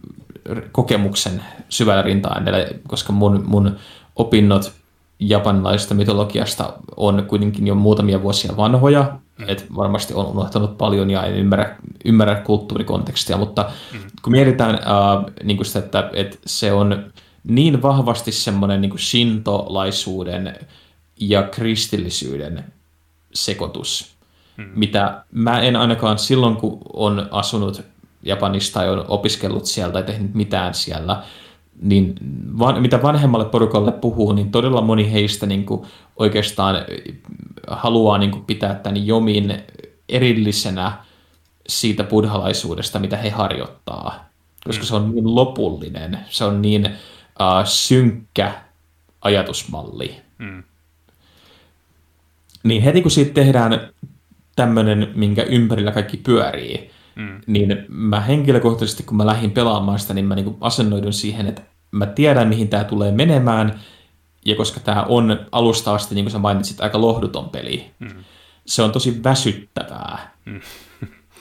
kokemuksen 0.72 1.42
syvällä 1.68 2.02
rinta 2.02 2.42
koska 2.88 3.12
mun, 3.12 3.44
mun 3.46 3.76
opinnot 4.16 4.72
japanilaisesta 5.20 5.94
mytologiasta 5.94 6.72
on 6.96 7.24
kuitenkin 7.28 7.66
jo 7.66 7.74
muutamia 7.74 8.22
vuosia 8.22 8.56
vanhoja, 8.56 9.18
mm. 9.38 9.44
että 9.48 9.64
varmasti 9.76 10.14
on 10.14 10.26
unohtanut 10.26 10.78
paljon 10.78 11.10
ja 11.10 11.24
en 11.24 11.34
ymmärrä, 11.34 11.76
ymmärrä 12.04 12.34
kulttuurikontekstia, 12.34 13.36
mutta 13.36 13.70
mm. 13.92 13.98
kun 14.22 14.30
mietitään 14.32 14.74
uh, 14.74 15.30
niin 15.42 15.56
kuin 15.56 15.66
sitä, 15.66 15.78
että, 15.78 16.10
että 16.12 16.36
se 16.46 16.72
on 16.72 17.12
niin 17.44 17.82
vahvasti 17.82 18.32
semmoinen 18.32 18.80
niin 18.80 18.90
kuin 18.90 19.00
shintolaisuuden 19.00 20.58
ja 21.20 21.42
kristillisyyden 21.42 22.64
sekoitus, 23.34 24.16
mm. 24.56 24.70
mitä 24.74 25.24
mä 25.32 25.60
en 25.60 25.76
ainakaan 25.76 26.18
silloin, 26.18 26.56
kun 26.56 26.78
on 26.92 27.28
asunut 27.30 27.82
Japanista 28.22 28.80
tai 28.80 28.88
on 28.90 29.04
opiskellut 29.08 29.66
sieltä 29.66 29.92
tai 29.92 30.02
tehnyt 30.02 30.34
mitään 30.34 30.74
siellä, 30.74 31.22
niin 31.82 32.14
van, 32.58 32.82
mitä 32.82 33.02
vanhemmalle 33.02 33.44
porukalle 33.44 33.92
puhuu, 33.92 34.32
niin 34.32 34.50
todella 34.50 34.80
moni 34.80 35.12
heistä 35.12 35.46
niin 35.46 35.66
kuin 35.66 35.86
oikeastaan 36.16 36.76
haluaa 37.66 38.18
niin 38.18 38.30
kuin 38.30 38.44
pitää 38.44 38.74
tämän 38.74 39.06
jomin 39.06 39.62
erillisenä 40.08 40.92
siitä 41.68 42.04
buddhalaisuudesta, 42.04 42.98
mitä 42.98 43.16
he 43.16 43.30
harjoittaa. 43.30 44.30
Koska 44.64 44.84
se 44.84 44.96
on 44.96 45.14
niin 45.14 45.34
lopullinen, 45.34 46.18
se 46.30 46.44
on 46.44 46.62
niin 46.62 46.86
uh, 46.86 47.64
synkkä 47.64 48.54
ajatusmalli. 49.22 50.16
Mm. 50.38 50.62
Niin 52.62 52.82
heti 52.82 53.02
kun 53.02 53.10
siitä 53.10 53.34
tehdään 53.34 53.90
tämmöinen, 54.56 55.12
minkä 55.14 55.42
ympärillä 55.42 55.92
kaikki 55.92 56.16
pyörii, 56.16 56.90
Mm. 57.16 57.40
Niin 57.46 57.84
mä 57.88 58.20
henkilökohtaisesti, 58.20 59.02
kun 59.02 59.16
mä 59.16 59.26
lähdin 59.26 59.50
pelaamaan 59.50 59.98
sitä, 59.98 60.14
niin 60.14 60.24
mä 60.24 60.34
niin 60.34 60.56
asennoidun 60.60 61.12
siihen, 61.12 61.46
että 61.46 61.62
mä 61.90 62.06
tiedän, 62.06 62.48
mihin 62.48 62.68
tämä 62.68 62.84
tulee 62.84 63.12
menemään, 63.12 63.80
ja 64.44 64.56
koska 64.56 64.80
tämä 64.80 65.02
on 65.02 65.40
alusta 65.52 65.94
asti, 65.94 66.14
niin 66.14 66.24
kuin 66.24 66.32
sä 66.32 66.38
mainitsit, 66.38 66.80
aika 66.80 67.00
lohduton 67.00 67.48
peli, 67.48 67.90
mm. 67.98 68.08
se 68.66 68.82
on 68.82 68.92
tosi 68.92 69.20
väsyttävää. 69.24 70.34
Mm. 70.44 70.60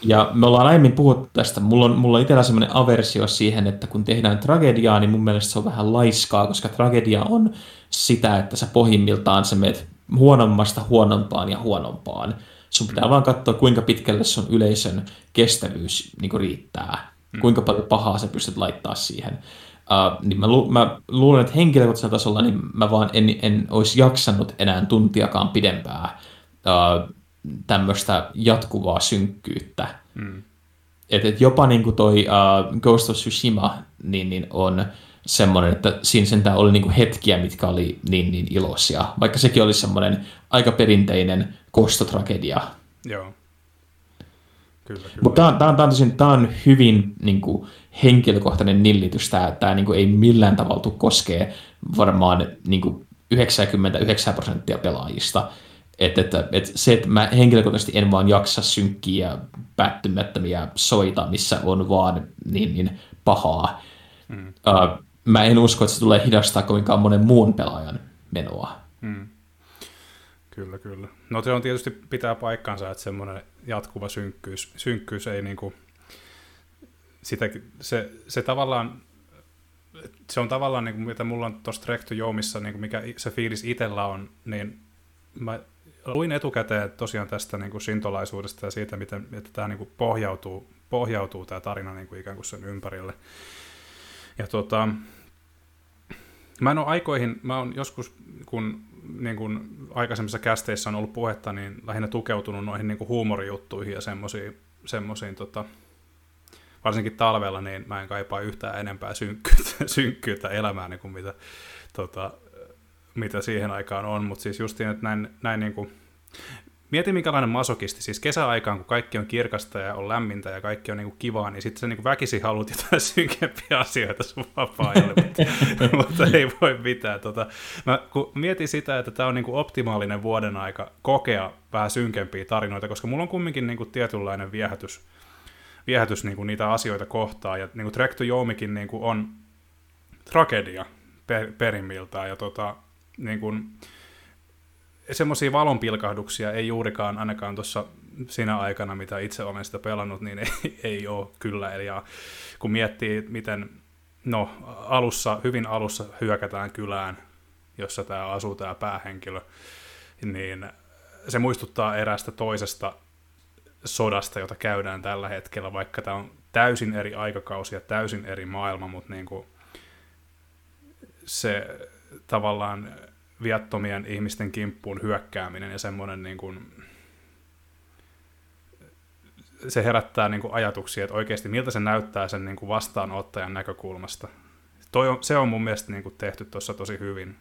ja 0.04 0.32
me 0.34 0.48
ollaan 0.48 0.68
aiemmin 0.68 0.92
puhuttu 0.92 1.30
tästä, 1.34 1.60
mulla 1.60 1.86
on, 1.86 1.98
mulla 1.98 2.18
on 2.18 2.22
itsellä 2.22 2.44
sellainen 2.44 2.76
aversio 2.76 3.28
siihen, 3.28 3.68
että 3.68 3.88
kun 3.88 4.04
tehdään 4.04 4.38
tragediaa, 4.38 5.00
niin 5.00 5.10
mun 5.10 5.24
mielestä 5.24 5.52
se 5.52 5.60
on 5.60 5.66
vähän 5.66 5.94
laiskaa, 5.94 6.48
koska 6.48 6.70
tragedia 6.70 7.24
on 7.24 7.54
sitä, 7.90 8.38
että 8.38 8.56
sä 8.56 8.68
pohjimmiltaan 8.74 9.46
sä 9.46 9.56
meet 9.56 9.88
huonommasta 10.16 10.82
huonompaan 10.90 11.50
ja 11.50 11.60
huonompaan. 11.60 12.36
Sun 12.70 12.88
pitää 12.88 13.10
vaan 13.10 13.24
katsoa, 13.24 13.54
kuinka 13.54 13.82
pitkälle 13.82 14.24
sun 14.24 14.46
yleisön 14.50 15.06
kestävyys 15.34 16.12
niin 16.22 16.40
riittää. 16.40 17.12
Mm. 17.32 17.40
Kuinka 17.40 17.62
paljon 17.62 17.86
pahaa 17.86 18.18
sä 18.18 18.28
pystyt 18.28 18.58
laittaa 18.58 18.96
siihen. 18.96 19.40
Uh, 19.92 20.26
niin 20.26 20.40
mä, 20.40 20.48
lu- 20.48 20.72
mä 20.72 20.98
luulen, 21.08 21.42
että 21.42 21.54
henkilökohtaisella 21.56 22.12
tasolla 22.12 22.42
niin 22.42 22.60
mä 22.74 22.92
vaan 22.92 23.10
en, 23.14 23.36
en 23.42 23.68
olisi 23.70 24.00
jaksanut 24.00 24.56
enää 24.60 24.86
tuntiakaan 24.86 25.50
pidempää 25.50 26.20
uh, 26.54 27.16
tämmöistä 27.68 28.30
jatkuvaa 28.34 29.00
synkkyyttä. 29.00 29.88
Mm. 30.16 30.44
Et, 31.10 31.26
et 31.26 31.42
jopa 31.42 31.68
niin 31.68 31.84
kuin 31.84 31.96
toi 31.96 32.28
uh, 32.28 32.80
Ghost 32.80 33.10
of 33.10 33.16
Tsushima 33.16 33.78
niin, 34.04 34.30
niin 34.30 34.48
on 34.50 34.86
semmoinen, 35.26 35.72
että 35.72 36.00
siinä 36.04 36.28
sentään 36.28 36.58
oli 36.58 36.72
niinku 36.72 36.92
hetkiä, 36.98 37.38
mitkä 37.38 37.68
oli 37.68 38.00
niin, 38.10 38.32
niin 38.32 38.48
iloisia, 38.50 39.06
vaikka 39.20 39.38
sekin 39.38 39.64
oli 39.64 39.74
semmoinen 39.74 40.26
aika 40.50 40.72
perinteinen 40.72 41.54
kostotragedia. 41.72 42.62
Joo. 43.06 43.34
Kyllä, 44.86 45.02
kyllä. 45.02 45.22
Mutta 45.22 45.42
tämä, 45.42 45.58
tämä, 45.58 45.74
tämä, 45.74 45.90
on, 46.04 46.12
tämä 46.12 46.32
on 46.32 46.50
hyvin 46.66 47.14
niin 47.22 47.42
kuin, 47.42 47.68
henkilökohtainen 48.04 48.84
nillitys. 48.84 49.30
Tämä, 49.30 49.52
tämä 49.52 49.76
niin 49.76 49.86
kuin, 49.86 50.00
ei 50.00 50.06
millään 50.06 50.56
tavalla 50.56 50.82
tule 50.82 50.94
koskee 50.98 51.54
varmaan 51.98 52.48
niin 52.68 52.82
kuin, 52.82 53.08
99 53.32 54.34
prosenttia 54.34 54.78
pelaajista. 54.78 55.52
Et, 56.00 56.18
et, 56.18 56.32
et 56.52 56.72
se, 56.76 56.94
että 56.94 57.08
mä 57.08 57.30
henkilökohtaisesti 57.38 57.92
en 57.96 58.12
vaan 58.12 58.30
jaksa 58.30 58.62
synkkiä 58.62 59.38
päättymättömiä 59.76 60.68
soita, 60.76 61.28
missä 61.30 61.60
on 61.64 61.90
vaan 61.90 62.28
niin, 62.52 62.74
niin 62.74 63.00
pahaa. 63.26 63.82
Mm. 64.28 64.48
Uh, 64.48 65.06
mä 65.30 65.44
en 65.44 65.58
usko, 65.58 65.84
että 65.86 65.94
se 65.94 66.00
tulee 66.00 66.26
hidastaa 66.26 66.64
kovinkaan 66.64 67.00
monen 67.00 67.26
muun 67.26 67.54
pelaajan 67.54 68.00
menoa. 68.32 68.80
Mm. 69.02 69.28
Kyllä, 70.52 70.78
kyllä. 70.78 71.08
No 71.30 71.42
se 71.42 71.52
on 71.52 71.62
tietysti 71.62 71.90
pitää 71.90 72.36
paikkansa, 72.36 72.92
että 72.92 73.04
semmoinen 73.04 73.42
jatkuva 73.68 74.10
synkkyys, 74.10 74.74
synkkyys 74.78 75.28
ei 75.28 75.42
niinku, 75.42 75.74
sitä, 77.22 77.50
se, 77.82 78.10
se 78.28 78.42
tavallaan, 78.42 79.02
se 80.30 80.40
on 80.40 80.48
tavallaan, 80.48 80.86
niin 80.86 80.96
kuin, 80.96 81.08
mitä 81.08 81.24
mulla 81.24 81.46
on 81.46 81.60
tuossa 81.64 81.82
Trek 81.82 82.04
to 82.04 82.14
Joomissa, 82.14 82.60
niin 82.60 82.74
kuin 82.74 82.82
mikä 82.82 83.04
se 83.18 83.32
fiilis 83.32 83.64
itsellä 83.64 84.06
on, 84.06 84.30
niin 84.46 84.80
mä 85.40 85.60
luin 86.06 86.32
etukäteen 86.32 86.92
tosiaan 86.92 87.28
tästä 87.28 87.58
niin 87.58 87.72
kuin 87.72 87.82
sintolaisuudesta 87.82 88.66
ja 88.66 88.72
siitä, 88.72 88.98
miten 88.98 89.28
että 89.32 89.50
tämä 89.54 89.68
niin 89.68 89.78
kuin 89.78 89.92
pohjautuu, 89.98 90.70
pohjautuu 90.90 91.46
tämä 91.46 91.62
tarina 91.62 91.94
niin 91.94 92.08
kuin 92.08 92.22
ikään 92.22 92.36
kuin 92.36 92.46
sen 92.46 92.64
ympärille. 92.64 93.14
Ja 94.38 94.48
tota, 94.48 94.88
mä 96.62 96.72
en 96.72 96.78
ole 96.78 96.88
aikoihin, 96.88 97.40
mä 97.44 97.58
oon 97.58 97.76
joskus, 97.76 98.16
kun 98.46 98.82
niin 99.20 99.36
kuin 99.36 99.70
aikaisemmissa 99.94 100.40
kästeissä 100.40 100.90
on 100.90 100.96
ollut 100.96 101.14
puhetta, 101.14 101.54
niin 101.54 101.82
lähinnä 101.88 102.08
tukeutunut 102.08 102.66
noihin 102.66 102.88
niin 102.88 103.08
huumorijuttuihin 103.08 103.94
ja 103.94 104.02
semmoisiin, 104.02 104.58
semmoisiin 104.86 105.36
tota, 105.36 105.66
varsinkin 106.84 107.18
talvella, 107.18 107.62
niin 107.62 107.86
mä 107.88 108.02
en 108.02 108.08
kaipaa 108.08 108.40
yhtään 108.40 108.80
enempää 108.80 109.14
synkkyyttä, 109.14 109.88
synkkyyttä 109.96 110.50
elämään 110.50 110.90
niin 110.90 111.00
kuin 111.00 111.14
mitä, 111.14 111.34
tota, 111.94 112.32
mitä 113.16 113.42
siihen 113.42 113.72
aikaan 113.72 114.06
on, 114.06 114.26
mutta 114.26 114.42
siis 114.42 114.60
justiin, 114.60 114.90
että 114.90 115.04
näin, 115.04 115.30
näin 115.44 115.60
niin 115.60 115.74
kuin, 115.74 115.94
Mieti 116.92 117.14
minkälainen 117.14 117.50
masokisti, 117.50 118.02
siis 118.02 118.20
kesäaikaan, 118.20 118.78
kun 118.78 118.86
kaikki 118.86 119.18
on 119.18 119.26
kirkasta 119.26 119.80
ja 119.80 119.96
on 119.96 120.10
lämmintä 120.10 120.50
ja 120.50 120.62
kaikki 120.62 120.92
on 120.92 120.98
niin 120.98 121.10
kuin 121.10 121.20
kivaa, 121.20 121.50
niin 121.50 121.62
sitten 121.62 121.80
sä 121.80 121.88
niin 121.88 122.04
väkisi 122.04 122.40
haluat 122.40 122.70
jotain 122.70 123.02
synkempiä 123.16 123.80
asioita 123.80 124.24
sun 124.24 124.46
vapaa-ajalle, 124.58 125.14
mutta, 125.24 125.98
mutta, 125.98 126.38
ei 126.38 126.52
voi 126.62 126.78
mitään. 126.78 127.20
Tota, 127.20 127.48
mä 127.86 128.00
kun 128.12 128.32
mietin 128.36 128.68
sitä, 128.68 129.00
että 129.00 129.12
tämä 129.12 129.30
on 129.30 129.36
niin 129.36 129.46
kuin 129.46 129.58
optimaalinen 129.58 130.24
vuoden 130.24 130.58
aika 130.58 130.92
kokea 131.02 131.52
vähän 131.74 131.90
synkempiä 131.90 132.46
tarinoita, 132.46 132.88
koska 132.88 133.08
mulla 133.08 133.24
on 133.24 133.30
kumminkin 133.30 133.68
niin 133.68 133.78
kuin 133.78 133.92
tietynlainen 133.92 134.52
viehätys, 134.52 135.02
viehätys 135.88 136.24
niin 136.24 136.36
kuin 136.36 136.48
niitä 136.48 136.72
asioita 136.72 137.06
kohtaan, 137.06 137.60
ja 137.60 137.70
niin 137.74 137.86
kuin 137.86 137.94
Trek 137.94 138.16
to 138.16 138.24
Joumikin 138.24 138.74
niin 138.74 138.88
kuin 138.88 139.04
on 139.04 139.30
tragedia 140.32 140.86
per, 141.28 141.52
perimmiltään, 141.58 142.30
ja 142.30 142.36
tota, 142.36 142.76
niin 143.18 143.40
kuin, 143.40 143.70
semmoisia 145.12 145.52
valonpilkahduksia 145.52 146.52
ei 146.52 146.68
juurikaan 146.68 147.18
ainakaan 147.18 147.56
tuossa 147.56 147.86
siinä 148.28 148.58
aikana, 148.58 148.96
mitä 148.96 149.20
itse 149.20 149.44
olen 149.44 149.66
sitä 149.66 149.80
pelannut, 149.80 150.22
niin 150.22 150.40
ei, 150.64 150.80
ei 150.84 151.08
ole 151.08 151.28
kyllä. 151.40 151.74
Eli 151.74 151.86
ja 151.86 152.04
kun 152.60 152.72
miettii, 152.72 153.26
miten 153.30 153.70
no, 154.26 154.50
alussa, 154.66 155.42
hyvin 155.44 155.68
alussa 155.68 156.06
hyökätään 156.22 156.72
kylään, 156.72 157.18
jossa 157.78 158.04
tämä 158.04 158.28
asuu 158.28 158.56
tämä 158.56 158.76
päähenkilö, 158.76 159.42
niin 160.22 160.66
se 161.28 161.40
muistuttaa 161.40 161.98
erästä 161.98 162.32
toisesta 162.32 162.94
sodasta, 163.86 164.40
jota 164.40 164.56
käydään 164.56 165.02
tällä 165.02 165.30
hetkellä, 165.30 165.74
vaikka 165.74 166.02
tämä 166.02 166.18
on 166.18 166.32
täysin 166.52 166.94
eri 166.94 167.16
aikakausi 167.16 167.76
ja 167.76 167.82
täysin 167.82 168.26
eri 168.26 168.46
maailma, 168.46 168.88
mutta 168.88 169.14
niin 169.14 169.26
kuin 169.26 169.46
se 171.26 171.68
tavallaan 172.28 172.96
viattomien 173.44 174.06
ihmisten 174.06 174.52
kimppuun 174.52 175.02
hyökkääminen 175.02 175.72
ja 175.72 175.80
semmoinen 175.80 176.24
niin 176.24 176.38
kuin, 176.38 176.74
se 179.68 179.84
herättää 179.84 180.30
niin 180.30 180.42
kuin 180.42 180.54
ajatuksia, 180.54 181.04
että 181.04 181.16
oikeasti 181.16 181.50
miltä 181.50 181.72
se 181.72 181.80
näyttää 181.80 182.28
sen 182.28 182.46
niin 182.46 182.56
kuin 182.56 182.70
vastaanottajan 182.70 183.54
näkökulmasta. 183.54 184.28
Toi 184.92 185.10
on, 185.10 185.24
se 185.24 185.38
on 185.38 185.48
mun 185.48 185.64
mielestä 185.64 185.92
niin 185.92 186.04
kuin 186.04 186.16
tehty 186.18 186.46
tuossa 186.46 186.74
tosi 186.74 187.00
hyvin. 187.00 187.38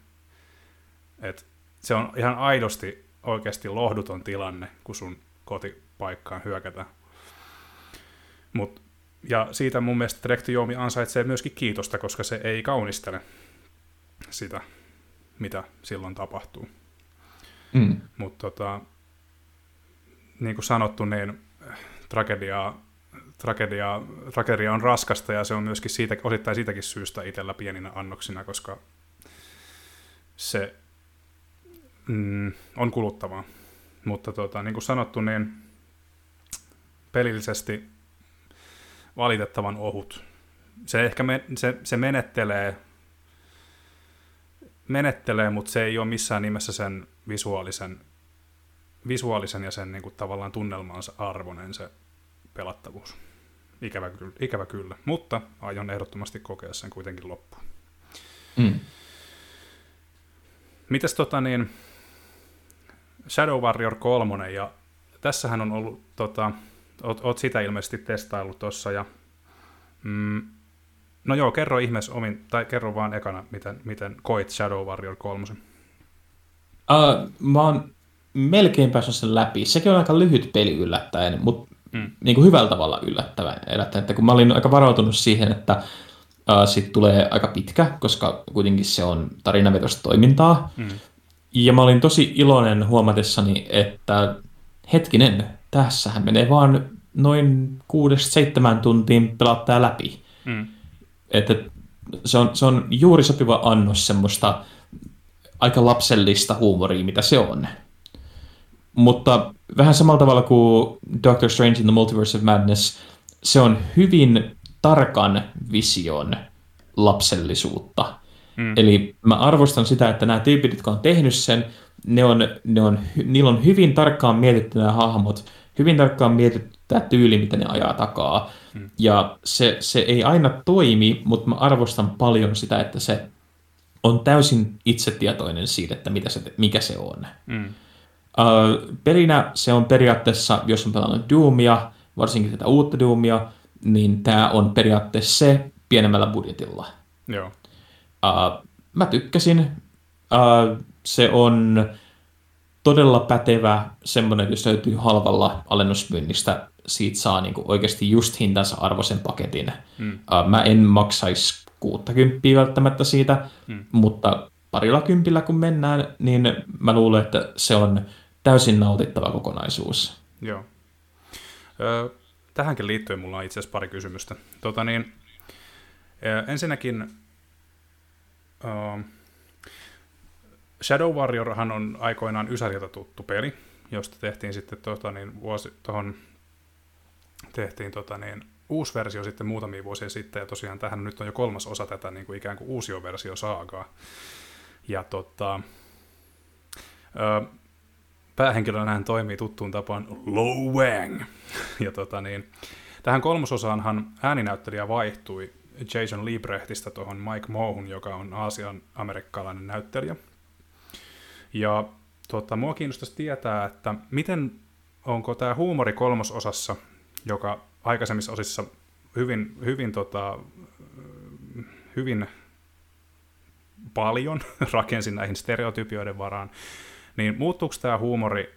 Et 1.21 1.45
se 1.79 1.95
on 1.95 2.13
ihan 2.15 2.37
aidosti 2.37 3.05
oikeasti 3.23 3.69
lohduton 3.69 4.23
tilanne, 4.23 4.67
kun 4.83 4.95
sun 4.95 5.17
kotipaikkaan 5.45 6.41
hyökätään. 6.45 6.87
Mut, 8.53 8.81
ja 9.29 9.47
siitä 9.51 9.81
mun 9.81 9.97
mielestä 9.97 10.23
Direkti 10.23 10.53
Joomi 10.53 10.75
ansaitsee 10.75 11.23
myöskin 11.23 11.51
kiitosta, 11.55 11.97
koska 11.97 12.23
se 12.23 12.41
ei 12.43 12.63
kaunistele 12.63 13.21
sitä 14.29 14.61
mitä 15.39 15.63
silloin 15.83 16.15
tapahtuu. 16.15 16.69
Mm. 17.73 18.01
Mutta 18.17 18.37
tota, 18.49 18.81
niin 20.39 20.55
kuin 20.55 20.65
sanottu, 20.65 21.05
niin 21.05 21.39
tragediaa, 22.09 22.81
tragedia, 23.37 24.01
tragedia 24.33 24.73
on 24.73 24.81
raskasta 24.81 25.33
ja 25.33 25.43
se 25.43 25.53
on 25.53 25.63
myöskin 25.63 25.91
siitä, 25.91 26.17
osittain 26.23 26.55
siitäkin 26.55 26.83
syystä 26.83 27.23
itsellä 27.23 27.53
pieninä 27.53 27.91
annoksina, 27.95 28.43
koska 28.43 28.77
se 30.35 30.75
mm, 32.07 32.51
on 32.77 32.91
kuluttavaa. 32.91 33.43
Mutta 34.05 34.33
tota, 34.33 34.63
niin 34.63 34.73
kuin 34.73 34.83
sanottu, 34.83 35.21
niin 35.21 35.53
pelillisesti 37.11 37.83
valitettavan 39.17 39.77
ohut. 39.77 40.23
Se 40.85 41.05
ehkä 41.05 41.23
me, 41.23 41.43
se, 41.55 41.77
se 41.83 41.97
menettelee 41.97 42.75
menettelee, 44.89 45.49
mutta 45.49 45.71
se 45.71 45.83
ei 45.83 45.97
ole 45.97 46.07
missään 46.07 46.41
nimessä 46.41 46.71
sen 46.71 47.07
visuaalisen, 47.27 47.99
visuaalisen 49.07 49.63
ja 49.63 49.71
sen 49.71 49.91
niin 49.91 50.01
kuin, 50.01 50.15
tavallaan 50.15 50.51
tunnelmansa 50.51 51.13
arvoinen 51.17 51.73
se 51.73 51.89
pelattavuus. 52.53 53.17
Ikävä, 53.81 54.11
ikävä 54.39 54.65
kyllä, 54.65 54.95
mutta 55.05 55.41
aion 55.61 55.89
ehdottomasti 55.89 56.39
kokea 56.39 56.73
sen 56.73 56.89
kuitenkin 56.89 57.27
loppuun. 57.27 57.63
Mm. 58.57 58.79
Mites 60.89 61.13
tota 61.13 61.41
niin, 61.41 61.69
Shadow 63.29 63.61
Warrior 63.61 63.95
3, 63.95 64.51
ja 64.51 64.71
tässähän 65.21 65.61
on 65.61 65.71
ollut, 65.71 66.15
tota, 66.15 66.51
oot, 67.03 67.19
oot 67.23 67.37
sitä 67.37 67.61
ilmeisesti 67.61 67.97
testaillut 67.97 68.59
tuossa, 68.59 68.91
ja 68.91 69.05
mm, 70.03 70.47
No 71.29 71.35
joo, 71.35 71.51
kerro 71.51 71.79
ihmeessä 71.79 72.13
omin, 72.13 72.45
tai 72.49 72.65
kerro 72.65 72.95
vaan 72.95 73.13
ekana, 73.13 73.43
miten, 73.51 73.81
miten 73.83 74.15
koit 74.21 74.49
Shadow 74.49 74.87
Warrior 74.87 75.15
3. 75.15 75.43
Uh, 75.43 77.31
mä 77.39 77.61
oon 77.61 77.89
melkein 78.33 78.91
päässyt 78.91 79.15
sen 79.15 79.35
läpi. 79.35 79.65
Sekin 79.65 79.91
on 79.91 79.97
aika 79.97 80.19
lyhyt 80.19 80.49
peli 80.53 80.77
yllättäen, 80.77 81.39
mutta 81.41 81.75
mm. 81.91 82.11
niin 82.23 82.35
kuin 82.35 82.47
hyvällä 82.47 82.69
tavalla 82.69 82.99
yllättävän. 83.01 83.55
yllättäen. 83.73 84.01
Että 84.01 84.13
kun 84.13 84.25
mä 84.25 84.31
olin 84.31 84.51
aika 84.51 84.71
varautunut 84.71 85.15
siihen, 85.15 85.51
että 85.51 85.83
uh, 86.51 86.67
sit 86.67 86.91
tulee 86.91 87.27
aika 87.31 87.47
pitkä, 87.47 87.91
koska 87.99 88.43
kuitenkin 88.53 88.85
se 88.85 89.03
on 89.03 89.29
tarinavetosta 89.43 90.03
toimintaa. 90.03 90.71
Mm. 90.77 90.87
Ja 91.53 91.73
mä 91.73 91.81
olin 91.81 92.01
tosi 92.01 92.33
iloinen 92.35 92.87
huomatessani, 92.87 93.67
että 93.69 94.35
hetkinen, 94.93 95.45
tässähän 95.71 96.25
menee 96.25 96.49
vaan 96.49 96.85
noin 97.13 97.79
6-7 98.77 98.79
tuntiin 98.81 99.37
pelattaa 99.37 99.81
läpi. 99.81 100.21
Mm 100.45 100.67
että 101.31 101.55
se 102.25 102.37
on, 102.37 102.49
se 102.53 102.65
on 102.65 102.87
juuri 102.91 103.23
sopiva 103.23 103.59
annos 103.63 104.07
semmoista 104.07 104.63
aika 105.59 105.85
lapsellista 105.85 106.53
huumoria, 106.53 107.05
mitä 107.05 107.21
se 107.21 107.39
on. 107.39 107.67
Mutta 108.93 109.53
vähän 109.77 109.93
samalla 109.93 110.19
tavalla 110.19 110.41
kuin 110.41 110.97
Doctor 111.23 111.49
Strange 111.49 111.79
in 111.79 111.83
the 111.83 111.91
Multiverse 111.91 112.37
of 112.37 112.43
Madness, 112.43 112.99
se 113.43 113.61
on 113.61 113.77
hyvin 113.97 114.55
tarkan 114.81 115.43
vision 115.71 116.35
lapsellisuutta. 116.97 118.13
Mm. 118.57 118.73
Eli 118.77 119.15
mä 119.25 119.35
arvostan 119.35 119.85
sitä, 119.85 120.09
että 120.09 120.25
nämä 120.25 120.39
tyypit, 120.39 120.71
jotka 120.71 120.91
on 120.91 120.99
tehnyt 120.99 121.35
sen, 121.35 121.65
ne 122.05 122.23
on, 122.23 122.47
ne 122.63 122.81
on, 122.81 122.99
niillä 123.25 123.49
on 123.49 123.65
hyvin 123.65 123.93
tarkkaan 123.93 124.35
mietitty 124.35 124.79
nämä 124.79 124.91
hahmot, 124.91 125.45
hyvin 125.79 125.97
tarkkaan 125.97 126.31
mietitty 126.31 126.79
tämä 126.87 127.01
tyyli, 127.01 127.37
mitä 127.37 127.57
ne 127.57 127.65
ajaa 127.67 127.93
takaa. 127.93 128.51
Mm. 128.73 128.89
Ja 128.99 129.37
se, 129.43 129.77
se 129.79 129.99
ei 129.99 130.23
aina 130.23 130.61
toimi, 130.65 131.21
mutta 131.25 131.49
mä 131.49 131.55
arvostan 131.55 132.09
paljon 132.09 132.55
sitä, 132.55 132.79
että 132.79 132.99
se 132.99 133.29
on 134.03 134.19
täysin 134.19 134.79
itsetietoinen 134.85 135.67
siitä, 135.67 135.95
että 135.95 136.09
mitä 136.09 136.29
se, 136.29 136.53
mikä 136.57 136.81
se 136.81 136.97
on. 136.97 137.27
Mm. 137.45 137.65
Uh, 137.65 138.97
pelinä 139.03 139.51
se 139.53 139.73
on 139.73 139.85
periaatteessa, 139.85 140.63
jos 140.65 140.85
on 140.85 140.91
pelannut 140.93 141.29
Doomia, 141.29 141.91
varsinkin 142.17 142.51
tätä 142.51 142.65
uutta 142.67 142.99
Doomia, 142.99 143.47
niin 143.83 144.23
tämä 144.23 144.49
on 144.49 144.73
periaatteessa 144.73 145.37
se 145.37 145.71
pienemmällä 145.89 146.27
budjetilla. 146.27 146.87
Joo. 147.27 147.47
Uh, 147.47 148.65
mä 148.93 149.05
tykkäsin. 149.05 149.59
Uh, 149.59 150.77
se 151.05 151.29
on 151.29 151.85
todella 152.83 153.19
pätevä 153.19 153.89
semmoinen, 154.05 154.49
jos 154.49 154.65
löytyy 154.65 154.95
halvalla 154.95 155.63
alennusmyynnistä, 155.69 156.67
siitä 156.89 157.19
saa 157.19 157.41
niin 157.41 157.53
oikeasti 157.57 158.11
just 158.11 158.39
hintansa 158.39 158.77
arvoisen 158.79 159.19
paketin. 159.19 159.71
Mm. 159.97 160.13
Uh, 160.13 160.49
mä 160.49 160.63
en 160.63 160.77
maksaisi 160.77 161.65
60 161.79 162.39
välttämättä 162.55 163.03
siitä, 163.03 163.45
mm. 163.67 163.85
mutta 163.91 164.51
parilla 164.71 165.01
kympillä 165.01 165.41
kun 165.41 165.55
mennään, 165.55 166.07
niin 166.19 166.55
mä 166.79 166.93
luulen, 166.93 167.23
että 167.23 167.53
se 167.55 167.75
on 167.75 168.01
täysin 168.43 168.79
nautittava 168.79 169.31
kokonaisuus. 169.31 170.21
Joo. 170.41 170.65
Ö, 171.79 172.09
tähänkin 172.53 172.87
liittyen 172.87 173.19
mulla 173.19 173.37
on 173.37 173.43
itse 173.43 173.59
asiassa 173.59 173.71
pari 173.71 173.87
kysymystä. 173.87 174.35
Tota 174.61 174.83
niin, 174.83 175.13
ensinnäkin 176.47 177.07
ö, 178.63 179.03
Shadow 180.83 181.15
Warriorhan 181.15 181.71
on 181.71 181.97
aikoinaan 181.99 182.51
Ysäriltä 182.51 182.87
tuttu 182.87 183.23
peli, 183.23 183.53
josta 183.91 184.17
tehtiin 184.21 184.53
sitten 184.53 184.79
tota 184.81 185.11
niin, 185.11 185.41
vuosi, 185.41 185.73
tohon, 185.83 186.15
tehtiin 187.53 187.91
tota 187.91 188.17
niin, 188.17 188.43
uusi 188.69 188.93
versio 188.93 189.23
sitten 189.23 189.47
muutamia 189.47 189.83
vuosia 189.83 190.09
sitten, 190.09 190.39
ja 190.39 190.45
tosiaan 190.45 190.79
tähän 190.79 191.03
nyt 191.03 191.21
on 191.21 191.27
jo 191.27 191.33
kolmas 191.33 191.67
osa 191.67 191.85
tätä 191.85 192.11
niin 192.11 192.25
kuin 192.25 192.37
ikään 192.37 192.57
kuin 192.57 192.69
uusioversio 192.69 193.35
saagaa. 193.35 193.93
Ja 194.87 195.03
tota, 195.03 195.59
ö, 197.15 197.47
päähenkilönä 198.35 198.91
hän 198.91 199.03
toimii 199.03 199.37
tuttuun 199.37 199.71
tapaan 199.71 200.07
Lo 200.25 200.71
Wang. 200.73 201.21
Ja 201.85 201.91
tota 201.91 202.21
niin, 202.21 202.51
tähän 203.03 203.21
kolmososaanhan 203.21 204.07
ääninäyttelijä 204.23 204.87
vaihtui 204.87 205.53
Jason 205.93 206.25
Liebrechtistä 206.25 206.91
tuohon 206.91 207.17
Mike 207.17 207.47
Mohun, 207.47 207.87
joka 207.87 208.15
on 208.15 208.33
Aasian 208.33 208.81
amerikkalainen 208.95 209.67
näyttelijä. 209.67 210.15
Ja 211.53 211.83
tota, 212.27 212.55
mua 212.55 212.73
kiinnostaisi 212.73 213.15
tietää, 213.15 213.65
että 213.65 213.95
miten 214.11 214.51
onko 215.05 215.35
tämä 215.35 215.55
huumori 215.55 215.93
kolmososassa, 215.93 216.75
joka 217.25 217.59
aikaisemmissa 217.83 218.31
osissa 218.31 218.63
hyvin, 219.15 219.57
hyvin, 219.65 219.91
tota, 219.91 220.39
hyvin 221.95 222.27
paljon 223.93 224.39
rakensi 224.73 225.11
näihin 225.11 225.35
stereotypioiden 225.35 226.17
varaan, 226.17 226.51
niin 227.17 227.35
muuttuuko 227.37 227.75
tämä 227.81 227.97
huumori 227.97 228.55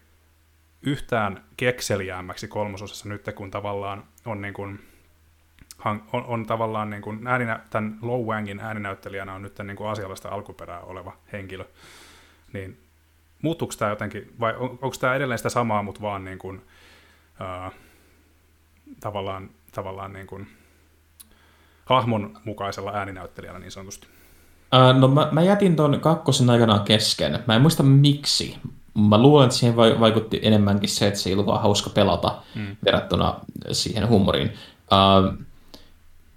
yhtään 0.82 1.44
kekseliäämmäksi 1.56 2.48
kolmososassa 2.48 3.08
nyt, 3.08 3.26
kun 3.34 3.50
tavallaan 3.50 4.04
on 4.26 4.42
niin 4.42 4.54
kuin, 4.54 4.80
on, 5.84 6.02
on 6.12 6.46
tavallaan 6.46 6.90
niin 6.90 7.02
kuin 7.02 7.26
ääninä, 7.26 7.60
tämän 7.70 7.98
Low 8.02 8.26
Wangin 8.26 8.60
ääninäyttelijänä 8.60 9.34
on 9.34 9.42
nyt 9.42 9.58
niin 9.58 9.76
kuin 9.76 9.90
asiallista 9.90 10.28
alkuperää 10.28 10.80
oleva 10.80 11.16
henkilö, 11.32 11.64
niin 12.52 12.78
muuttuuko 13.42 13.74
tämä 13.78 13.90
jotenkin, 13.90 14.32
vai 14.40 14.54
on, 14.56 14.70
onko 14.70 14.96
tämä 15.00 15.14
edelleen 15.14 15.38
sitä 15.38 15.48
samaa, 15.48 15.82
mutta 15.82 16.00
vaan 16.00 16.24
niin 16.24 16.38
kuin, 16.38 16.62
ää, 17.40 17.70
tavallaan, 19.00 19.50
tavallaan 19.72 20.12
niin 20.12 20.26
kuin, 20.26 20.46
hahmon 21.84 22.38
mukaisella 22.44 22.92
ääninäyttelijällä 22.94 23.58
niin 23.60 23.70
sanotusti? 23.70 24.06
Uh, 24.06 25.00
no 25.00 25.08
mä, 25.08 25.28
mä 25.32 25.42
jätin 25.42 25.76
ton 25.76 26.00
kakkosen 26.00 26.50
aikanaan 26.50 26.84
kesken. 26.84 27.38
Mä 27.46 27.54
en 27.54 27.62
muista 27.62 27.82
miksi. 27.82 28.56
Mä 28.94 29.22
luulen, 29.22 29.44
että 29.44 29.56
siihen 29.56 29.76
vaikutti 29.76 30.40
enemmänkin 30.42 30.88
se, 30.88 31.06
että 31.06 31.20
se 31.20 31.30
ei 31.30 31.34
ollut 31.34 31.46
vaan 31.46 31.62
hauska 31.62 31.90
pelata 31.90 32.42
mm. 32.54 32.76
verrattuna 32.84 33.34
siihen 33.72 34.08
huumoriin. 34.08 34.52
Uh, 34.92 35.38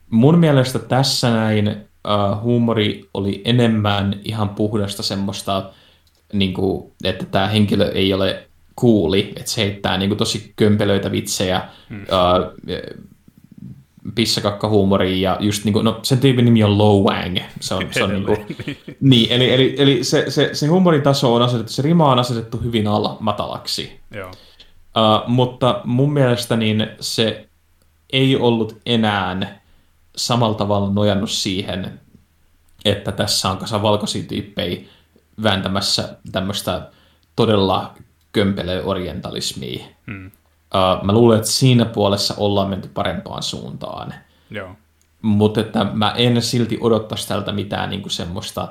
mun 0.10 0.40
mielestä 0.40 0.80
tässä 0.80 1.30
näin 1.30 1.68
uh, 1.68 2.42
huumori 2.42 3.10
oli 3.14 3.42
enemmän 3.46 4.20
ihan 4.24 4.50
puhdasta 4.50 5.04
semmoista, 5.04 5.70
niin 6.34 6.54
kuin, 6.54 6.92
että 7.04 7.26
tämä 7.26 7.48
henkilö 7.48 7.92
ei 7.92 8.14
ole 8.14 8.48
kuuli, 8.76 9.34
että 9.36 9.52
se 9.52 9.62
heittää 9.62 9.98
niin 9.98 10.10
kuin, 10.10 10.18
tosi 10.18 10.54
kömpelöitä 10.56 11.12
vitsejä, 11.12 11.62
mm. 11.90 12.02
uh, 12.02 12.76
pissakakkahuumoriin 14.16 15.22
ja 15.22 15.38
just 15.40 15.64
niinku, 15.64 15.82
no 15.82 16.00
sen 16.04 16.20
tyypin 16.20 16.46
nimi 16.46 16.64
on 16.64 16.78
Low 16.78 17.04
Wang. 17.04 17.38
Se 17.60 17.74
on, 17.74 17.88
se 17.92 18.04
on 18.04 18.10
niinku, 18.14 18.38
niin, 19.02 19.32
eli, 19.32 19.54
eli, 19.54 19.76
eli 19.78 20.04
se, 20.04 20.26
se, 20.32 20.50
se 20.54 20.68
huumorin 20.68 21.02
taso 21.02 21.36
on 21.36 21.42
asetettu, 21.42 21.74
se 21.74 21.82
rima 21.82 22.12
on 22.12 22.20
asetettu 22.20 22.58
hyvin 22.58 22.88
alla 22.88 23.18
matalaksi. 23.20 24.00
Joo. 24.12 24.30
Uh, 24.30 25.28
mutta 25.28 25.82
mun 25.84 26.14
mielestä 26.14 26.56
niin 26.56 26.88
se 27.00 27.48
ei 28.14 28.36
ollut 28.36 28.78
enää 28.86 29.60
samalla 30.16 30.56
tavalla 30.56 30.94
nojannut 30.94 31.32
siihen, 31.32 32.00
että 32.86 33.12
tässä 33.12 33.50
on 33.50 33.58
kasa 33.58 33.82
valkoisia 33.82 34.24
tyyppejä 34.24 34.82
vääntämässä 35.44 36.18
tämmöistä 36.32 36.90
todella 37.36 37.94
kömpelöä 38.36 38.84
orientalismia. 38.84 39.86
Hmm. 40.08 40.26
Uh, 40.26 41.06
mä 41.06 41.12
luulen, 41.12 41.38
että 41.38 41.52
siinä 41.52 41.86
puolessa 41.86 42.34
ollaan 42.38 42.70
menty 42.70 42.88
parempaan 42.94 43.44
suuntaan. 43.44 44.14
Joo. 44.50 44.70
Mutta 45.22 45.62
että 45.62 45.84
mä 45.84 46.14
en 46.18 46.42
silti 46.42 46.78
odottaisi 46.82 47.28
tältä 47.28 47.52
mitään 47.52 47.90
niinku 47.90 48.10
semmoista 48.10 48.68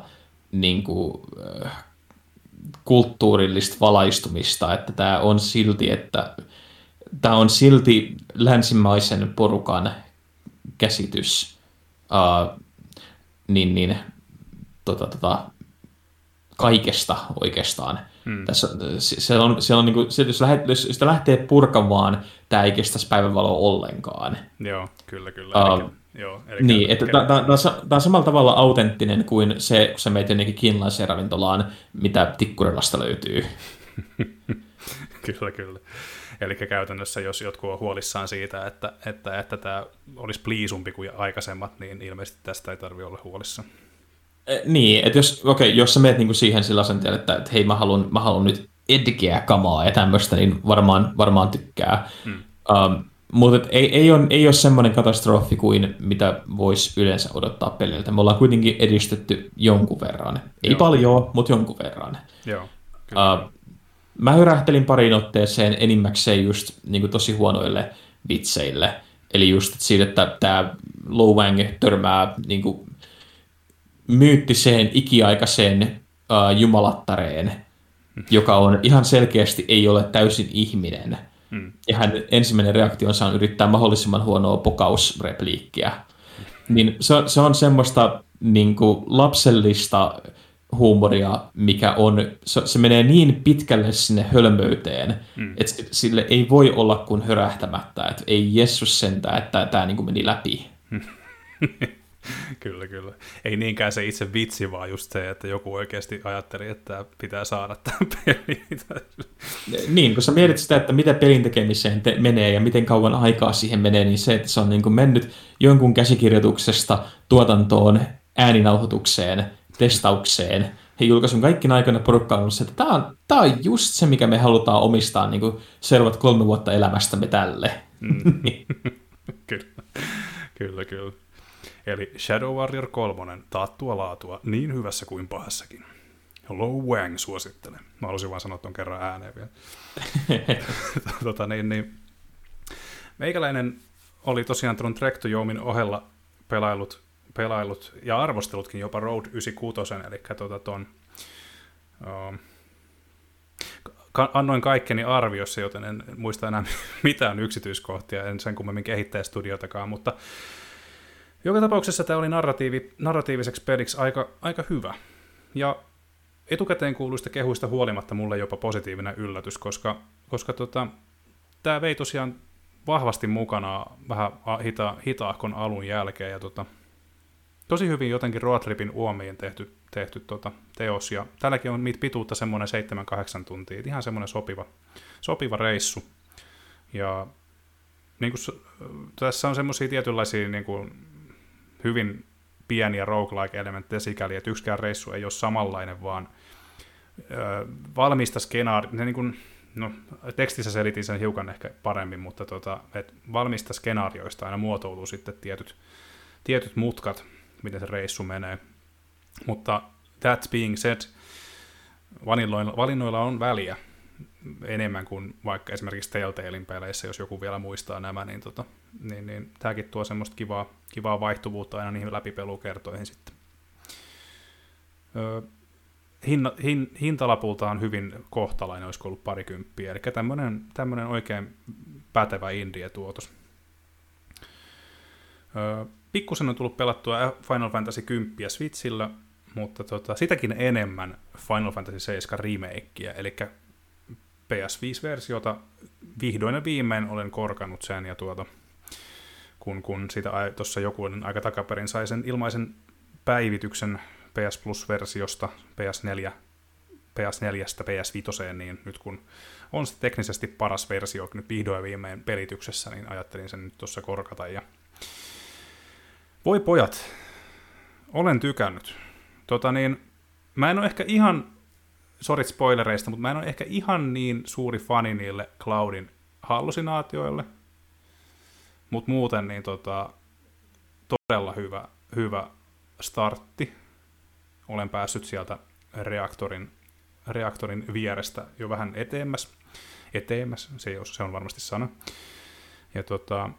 niinku, 0.53 1.05
uh, 1.07 1.69
kulttuurillista 2.85 3.77
valaistumista, 3.81 4.75
että 4.75 4.93
tämä 4.93 5.19
on 5.19 5.41
silti, 5.41 5.91
että 5.91 6.37
tämä 7.21 7.37
on 7.37 7.51
silti 7.51 8.17
länsimaisen 8.35 9.33
porukan 9.37 9.91
käsitys 10.79 11.59
uh, 12.11 12.61
niin, 13.49 13.99
tota, 14.85 15.07
tota, 15.07 15.51
kaikesta 16.57 17.17
oikeastaan. 17.41 17.99
Hmm. 18.25 18.45
Tässä, 18.45 18.69
se 18.99 19.39
on, 19.39 19.63
se 19.63 19.75
on 19.75 19.85
niin 19.85 19.95
kuin, 19.95 20.11
se, 20.11 20.23
jos, 20.23 20.43
jos 20.67 20.83
sitä 20.83 21.07
lähtee 21.07 21.37
purkamaan, 21.37 22.23
tämä 22.49 22.63
ei 22.63 22.73
kestäisi 22.73 23.09
päivänvaloa 23.09 23.59
ollenkaan. 23.59 24.39
Joo, 24.61 24.89
kyllä, 25.07 25.33
kyllä. 25.33 25.75
Uh, 25.75 25.91
joo, 26.15 26.43
eli 26.49 26.63
niin, 26.63 26.91
että 26.91 27.07
tämä 27.07 27.95
on 27.95 28.01
samalla 28.01 28.25
tavalla 28.25 28.53
autenttinen 28.53 29.25
kuin 29.25 29.55
se, 29.59 29.89
kun 29.91 30.01
sä 30.01 30.11
meet 30.11 30.29
jonnekin 30.29 30.55
kiinalaiseen 30.55 31.09
ravintolaan, 31.09 31.67
mitä 31.93 32.35
Tikkurilasta 32.39 32.99
löytyy. 32.99 33.45
kyllä, 35.27 35.51
kyllä. 35.51 35.79
Eli 36.41 36.55
käytännössä, 36.55 37.21
jos 37.21 37.41
jotkut 37.41 37.71
on 37.71 37.79
huolissaan 37.79 38.29
siitä, 38.29 38.67
että, 38.67 38.93
että, 39.07 39.39
että 39.39 39.57
tämä 39.57 39.87
olisi 40.17 40.41
pliisumpi 40.41 40.93
kuin 40.93 41.11
aikaisemmat, 41.17 41.81
niin 41.81 42.03
ilmeisesti 42.03 42.39
tästä 42.43 42.71
ei 42.71 42.77
tarvitse 42.77 43.05
olla 43.05 43.21
huolissaan. 43.25 43.69
Niin, 44.65 45.07
että 45.07 45.19
jos, 45.19 45.43
okay, 45.45 45.69
jos 45.69 45.95
sä 45.95 46.01
meet 46.01 46.19
niinku 46.19 46.35
siihen 46.35 46.65
sillä 46.65 46.81
asenteella, 46.81 47.19
että, 47.19 47.37
että 47.37 47.51
hei 47.53 47.65
mä 47.65 47.75
haluan, 47.75 48.09
mä 48.11 48.21
haluan 48.21 48.45
nyt 48.45 48.69
edgeä 48.89 49.41
kamaa 49.41 49.85
ja 49.85 49.91
tämmöistä, 49.91 50.37
niin 50.37 50.61
varmaan, 50.67 51.15
varmaan 51.19 51.49
tykkää. 51.49 52.09
Hmm. 52.25 52.43
Um, 52.71 53.05
mutta 53.33 53.69
ei, 53.71 53.95
ei, 53.95 54.13
ole, 54.13 54.27
ei 54.31 54.47
ole 54.47 54.53
semmoinen 54.53 54.93
katastrofi 54.93 55.57
kuin 55.57 55.95
mitä 55.99 56.41
voisi 56.57 57.01
yleensä 57.01 57.31
odottaa 57.35 57.71
peliltä. 57.71 58.11
Me 58.11 58.21
ollaan 58.21 58.39
kuitenkin 58.39 58.77
edistetty 58.79 59.51
jonkun 59.57 60.01
verran. 60.01 60.41
Ei 60.63 60.71
Joo. 60.71 60.79
paljon, 60.79 61.31
mutta 61.35 61.53
jonkun 61.53 61.77
verran. 61.83 62.19
Joo, 62.47 62.63
uh, 62.63 63.51
mä 64.19 64.33
hyrähtelin 64.33 64.85
pariin 64.85 65.15
otteeseen 65.15 65.77
enimmäkseen 65.81 66.45
just 66.45 66.71
niin 66.87 67.11
tosi 67.11 67.33
huonoille 67.33 67.91
vitseille. 68.29 68.95
Eli 69.35 69.49
just 69.49 69.75
siitä, 69.79 70.05
että 70.05 70.37
tämä 70.41 70.75
Low 71.09 71.37
Wang 71.37 71.61
törmää 71.81 72.35
niin 72.47 72.63
kuin, 72.63 72.81
myyttiseen 74.09 74.91
ikiaikaiseen 74.95 75.83
uh, 75.83 76.59
jumalattareen, 76.59 77.53
joka 78.31 78.57
on 78.57 78.81
ihan 78.83 79.05
selkeästi 79.05 79.65
ei 79.69 79.89
ole 79.89 80.03
täysin 80.03 80.49
ihminen. 80.53 81.19
Hmm. 81.51 81.73
Ja 81.89 81.97
hän 81.97 82.13
ensimmäinen 82.31 82.75
reaktionsa 82.75 83.27
on 83.27 83.35
yrittää 83.35 83.67
mahdollisimman 83.67 84.25
huonoa 84.25 84.57
pokausrepliikkiä. 84.57 85.93
Niin 86.69 86.97
se, 87.01 87.15
se 87.27 87.41
on 87.41 87.55
semmoista 87.55 88.25
niin 88.41 88.77
kuin, 88.77 89.05
lapsellista 89.07 90.23
huumoria, 90.73 91.45
mikä 91.55 91.93
on, 91.93 92.31
se, 92.47 92.67
se 92.67 92.79
menee 92.79 93.03
niin 93.03 93.41
pitkälle 93.45 93.93
sinne 93.93 94.23
hölmöyteen, 94.23 95.15
hmm. 95.37 95.55
että 95.57 95.83
sille 95.91 96.27
ei 96.31 96.47
voi 96.51 96.71
olla 96.71 96.97
kuin 96.97 97.23
hörähtämättä, 97.23 98.05
että 98.05 98.23
ei 98.27 98.55
Jessus 98.55 99.01
sentään, 99.01 99.39
että 99.39 99.67
tämä 99.67 99.87
niin 99.87 99.97
kuin 99.97 100.07
meni 100.07 100.27
läpi. 100.27 100.67
kyllä, 102.61 102.87
kyllä. 102.87 103.13
Ei 103.45 103.57
niinkään 103.57 103.93
se 103.93 104.07
itse 104.07 104.33
vitsi, 104.33 104.71
vaan 104.71 104.91
just 104.91 105.13
se, 105.13 105.31
että 105.31 105.49
joku 105.49 105.75
oikeasti 105.75 106.21
ajatteli, 106.25 106.69
että 106.69 107.05
pitää 107.21 107.45
saada 107.45 107.77
tämä 107.77 107.99
peli. 108.25 108.63
niin, 109.89 110.15
kun 110.15 110.23
sä 110.23 110.33
mietit 110.33 110.59
sitä, 110.59 110.77
että 110.77 110.93
mitä 110.93 111.15
pelin 111.15 111.43
tekemiseen 111.43 112.01
te- 112.01 112.21
menee 112.21 112.53
ja 112.53 112.61
miten 112.61 112.87
kauan 112.87 113.15
aikaa 113.15 113.53
siihen 113.53 113.81
menee, 113.81 114.05
niin 114.05 114.19
se, 114.19 114.35
että 114.35 114.49
se 114.49 114.61
on 114.61 114.69
niin 114.69 114.83
kuin 114.83 114.93
mennyt 114.93 115.31
jonkun 115.61 115.95
käsikirjoituksesta 115.95 117.05
tuotantoon, 117.29 118.01
ääninauhoitukseen, 118.37 119.45
testaukseen, 119.79 120.71
he 121.01 121.05
julkaisun 121.05 121.41
kaikki 121.41 121.69
aikana 121.69 121.99
porukka 121.99 122.37
on 122.37 122.51
että 122.61 122.73
tämä 122.77 122.91
on, 122.91 123.17
tämä 123.29 123.41
on 123.41 123.65
just 123.65 123.95
se, 123.95 124.07
mikä 124.07 124.27
me 124.27 124.39
halutaan 124.39 124.83
omistaa 124.83 125.31
niin 125.31 125.41
kuin 125.41 125.57
seuraavat 125.81 126.17
kolme 126.17 126.47
vuotta 126.47 126.73
elämästämme 126.73 127.27
tälle. 127.27 127.71
Mm. 128.01 128.23
kyllä, 129.47 129.65
kyllä, 130.55 130.85
kyllä. 130.85 131.24
Eli 131.87 132.13
Shadow 132.19 132.57
Warrior 132.57 132.87
3, 132.87 133.39
taattua 133.51 133.97
laatua, 133.97 134.41
niin 134.43 134.75
hyvässä 134.75 135.07
kuin 135.07 135.29
pahassakin. 135.29 135.85
Low 136.49 136.85
Wang 136.85 137.19
suosittelen. 137.19 137.81
Mä 138.01 138.07
halusin 138.07 138.31
vaan 138.31 138.41
sanoa 138.41 138.59
ton 138.59 138.73
kerran 138.73 139.03
ääneen 139.03 139.33
vielä. 139.35 139.49
tota, 141.25 141.47
niin, 141.47 141.69
niin. 141.69 141.95
Meikäläinen 143.19 143.79
oli 144.23 144.45
tosiaan 144.45 144.77
tuon 144.77 144.95
Trek 144.95 145.19
to 145.19 145.29
Joumin 145.29 145.61
ohella 145.61 146.07
pelailut, 146.49 147.03
pelailut 147.35 147.93
ja 148.03 148.23
arvostelutkin 148.23 148.81
jopa 148.81 149.01
Road 149.01 149.27
96, 149.27 149.95
eli 150.07 150.37
tota 150.37 150.59
ton, 150.59 150.87
uh, 152.01 152.39
annoin 154.35 154.61
kaikkeni 154.61 155.05
arviossa, 155.05 155.61
joten 155.61 155.85
en 155.85 156.03
muista 156.17 156.49
enää 156.49 156.65
mitään 157.03 157.41
yksityiskohtia, 157.41 158.27
en 158.27 158.41
sen 158.41 158.55
kummemmin 158.55 158.85
kehittäjästudiotakaan, 158.85 159.89
mutta 159.89 160.13
joka 161.45 161.61
tapauksessa 161.61 162.05
tämä 162.05 162.19
oli 162.19 162.29
narratiivi, 162.29 162.93
narratiiviseksi 162.99 163.65
peliksi 163.65 163.97
aika, 163.99 164.29
aika 164.43 164.65
hyvä. 164.71 164.95
Ja 165.55 165.77
etukäteen 166.47 166.95
kuuluista 166.95 167.31
kehuista 167.31 167.67
huolimatta 167.67 168.15
mulle 168.15 168.39
jopa 168.39 168.57
positiivinen 168.57 169.15
yllätys, 169.15 169.59
koska, 169.59 170.01
koska 170.29 170.53
tota, 170.53 170.87
tämä 171.63 171.81
vei 171.81 171.95
tosiaan 171.95 172.35
vahvasti 172.87 173.27
mukana 173.27 173.87
vähän 174.09 174.33
hita, 174.65 174.97
hitaahkon 175.07 175.55
alun 175.55 175.87
jälkeen, 175.87 176.31
ja 176.31 176.41
tota, 176.41 176.67
tosi 177.69 177.89
hyvin 177.89 178.11
jotenkin 178.11 178.43
roadtripin 178.43 178.91
uomiin 178.91 179.37
tehty, 179.37 179.75
tehty 179.91 180.21
tota 180.21 180.53
teos, 180.77 181.13
ja 181.13 181.27
tälläkin 181.39 181.71
on 181.71 181.85
niitä 181.85 181.99
pituutta 181.99 182.35
semmoinen 182.35 182.69
7-8 183.41 183.45
tuntia, 183.45 183.83
ihan 183.87 184.03
semmoinen 184.03 184.29
sopiva, 184.29 184.67
sopiva 185.21 185.57
reissu. 185.57 186.05
Ja 186.93 187.27
niin 188.21 188.33
kuin, 188.33 188.61
tässä 189.19 189.49
on 189.49 189.55
semmoisia 189.55 189.89
tietynlaisia 189.89 190.49
niin 190.49 190.65
kuin, 190.65 190.93
hyvin 191.85 192.25
pieniä 192.69 193.05
roguelike-elementtejä 193.05 194.01
sikäli, 194.01 194.37
että 194.37 194.51
yksikään 194.51 194.79
reissu 194.79 195.13
ei 195.13 195.25
ole 195.25 195.31
samanlainen, 195.31 196.03
vaan 196.03 196.29
ö, 197.31 197.67
valmista 197.97 198.41
skenaaria, 198.41 199.05
niin 199.05 199.15
kuin, 199.15 199.41
no, 199.75 199.93
tekstissä 200.37 200.71
selitin 200.71 201.05
sen 201.05 201.21
hiukan 201.21 201.49
ehkä 201.49 201.71
paremmin, 201.83 202.21
mutta 202.21 202.45
tota, 202.45 202.81
et 202.95 203.15
valmista 203.33 203.73
skenaarioista 203.73 204.45
aina 204.45 204.57
muotoutuu 204.57 205.07
sitten 205.07 205.35
tietyt, 205.41 205.77
tietyt 206.45 206.77
mutkat, 206.77 207.25
miten 207.63 207.81
se 207.81 207.87
reissu 207.87 208.23
menee. 208.23 208.59
Mutta 209.47 209.83
that 210.21 210.47
being 210.51 210.77
said, 210.77 211.01
valinnoilla, 212.27 212.77
valinnoilla 212.77 213.21
on 213.21 213.41
väliä 213.41 213.77
enemmän 214.65 215.05
kuin 215.05 215.37
vaikka 215.45 215.73
esimerkiksi 215.73 216.11
Telltalein 216.11 216.67
peleissä, 216.67 217.07
jos 217.07 217.19
joku 217.19 217.41
vielä 217.41 217.59
muistaa 217.59 218.01
nämä, 218.01 218.25
niin, 218.25 218.41
tota, 218.41 218.65
niin, 219.01 219.27
niin 219.27 219.51
tämäkin 219.59 219.89
tuo 219.89 220.05
semmoista 220.05 220.37
kivaa, 220.37 220.67
kivaa 220.93 221.21
vaihtuvuutta 221.21 221.79
aina 221.79 221.91
niihin 221.91 222.13
läpipelukertoihin 222.13 223.07
sitten. 223.07 223.35
Öö, 225.17 225.43
hinna, 226.27 226.53
hin, 226.63 226.91
hintalapultaan 227.01 227.81
hyvin 227.81 228.15
kohtalainen, 228.31 228.87
olisiko 228.87 229.09
ollut 229.09 229.25
parikymppiä, 229.25 229.91
eli 229.91 230.01
tämmöinen, 230.01 230.65
tämmöinen 230.75 231.07
oikein 231.07 231.57
pätevä 232.13 232.51
indie-tuotos. 232.51 233.33
Öö, 235.57 235.85
pikkusen 236.13 236.49
on 236.49 236.55
tullut 236.55 236.77
pelattua 236.77 237.37
Final 237.43 237.71
Fantasy 237.71 238.03
10 238.03 238.51
Switchillä, 238.51 239.11
mutta 239.55 239.85
tota, 239.85 240.15
sitäkin 240.15 240.55
enemmän 240.59 241.19
Final 241.39 241.73
Fantasy 241.73 242.01
7 242.01 242.39
remakeä, 242.39 243.13
eli 243.13 243.37
PS5-versiota 244.53 245.57
vihdoin 246.21 246.55
ja 246.55 246.65
viimein 246.65 247.09
olen 247.09 247.31
korkannut 247.31 247.83
sen, 247.83 248.07
ja 248.07 248.15
tuota, 248.15 248.47
kun, 249.61 249.83
kun 249.83 250.11
sitä 250.11 250.31
tuossa 250.57 250.81
joku 250.81 251.03
aika 251.23 251.41
takaperin 251.41 251.89
sai 251.89 252.07
sen 252.07 252.23
ilmaisen 252.27 252.75
päivityksen 253.25 254.01
PS 254.35 254.59
Plus-versiosta 254.59 255.49
PS4, 255.81 256.31
PS4 257.21 257.85
PS5, 257.85 258.53
niin 258.53 258.81
nyt 258.85 258.99
kun 258.99 259.23
on 259.73 259.87
se 259.87 259.95
teknisesti 260.01 260.47
paras 260.47 260.91
versio 260.91 261.31
nyt 261.35 261.49
vihdoin 261.49 261.83
viimein 261.83 262.23
pelityksessä, 262.23 262.91
niin 262.91 263.09
ajattelin 263.09 263.49
sen 263.49 263.65
nyt 263.65 263.79
tuossa 263.79 264.03
korkata. 264.03 264.49
Ja... 264.49 264.63
Voi 266.45 266.61
pojat, 266.61 267.11
olen 268.13 268.41
tykännyt. 268.41 268.95
Tota 269.47 269.73
niin, 269.73 270.01
mä 270.55 270.71
en 270.71 270.79
ole 270.79 270.87
ehkä 270.87 271.05
ihan, 271.07 271.53
sorit 272.25 272.47
spoilereista, 272.47 273.11
mutta 273.11 273.21
mä 273.21 273.31
en 273.31 273.37
ole 273.37 273.47
ehkä 273.47 273.65
ihan 273.69 274.13
niin 274.13 274.43
suuri 274.45 274.79
fani 274.79 275.15
niille 275.15 275.51
Cloudin 275.61 276.11
hallusinaatioille, 276.43 277.45
mutta 278.91 279.11
muuten 279.11 279.49
niin 279.49 279.63
tota, 279.63 280.11
todella 281.09 281.53
hyvä, 281.53 281.89
hyvä 282.17 282.51
startti 283.01 283.73
olen 284.69 284.89
päässyt 284.89 285.25
sieltä 285.25 285.59
reaktorin, 285.95 286.71
reaktorin 287.27 287.85
vierestä 287.93 288.47
jo 288.59 288.69
vähän 288.69 288.93
eteemmäs. 288.95 289.53
Eteemmäs, 290.15 290.71
se, 290.77 291.01
se 291.05 291.23
on 291.23 291.33
varmasti 291.33 291.61
sana. 291.61 291.89
Ja 292.95 293.03
tota, 293.03 293.51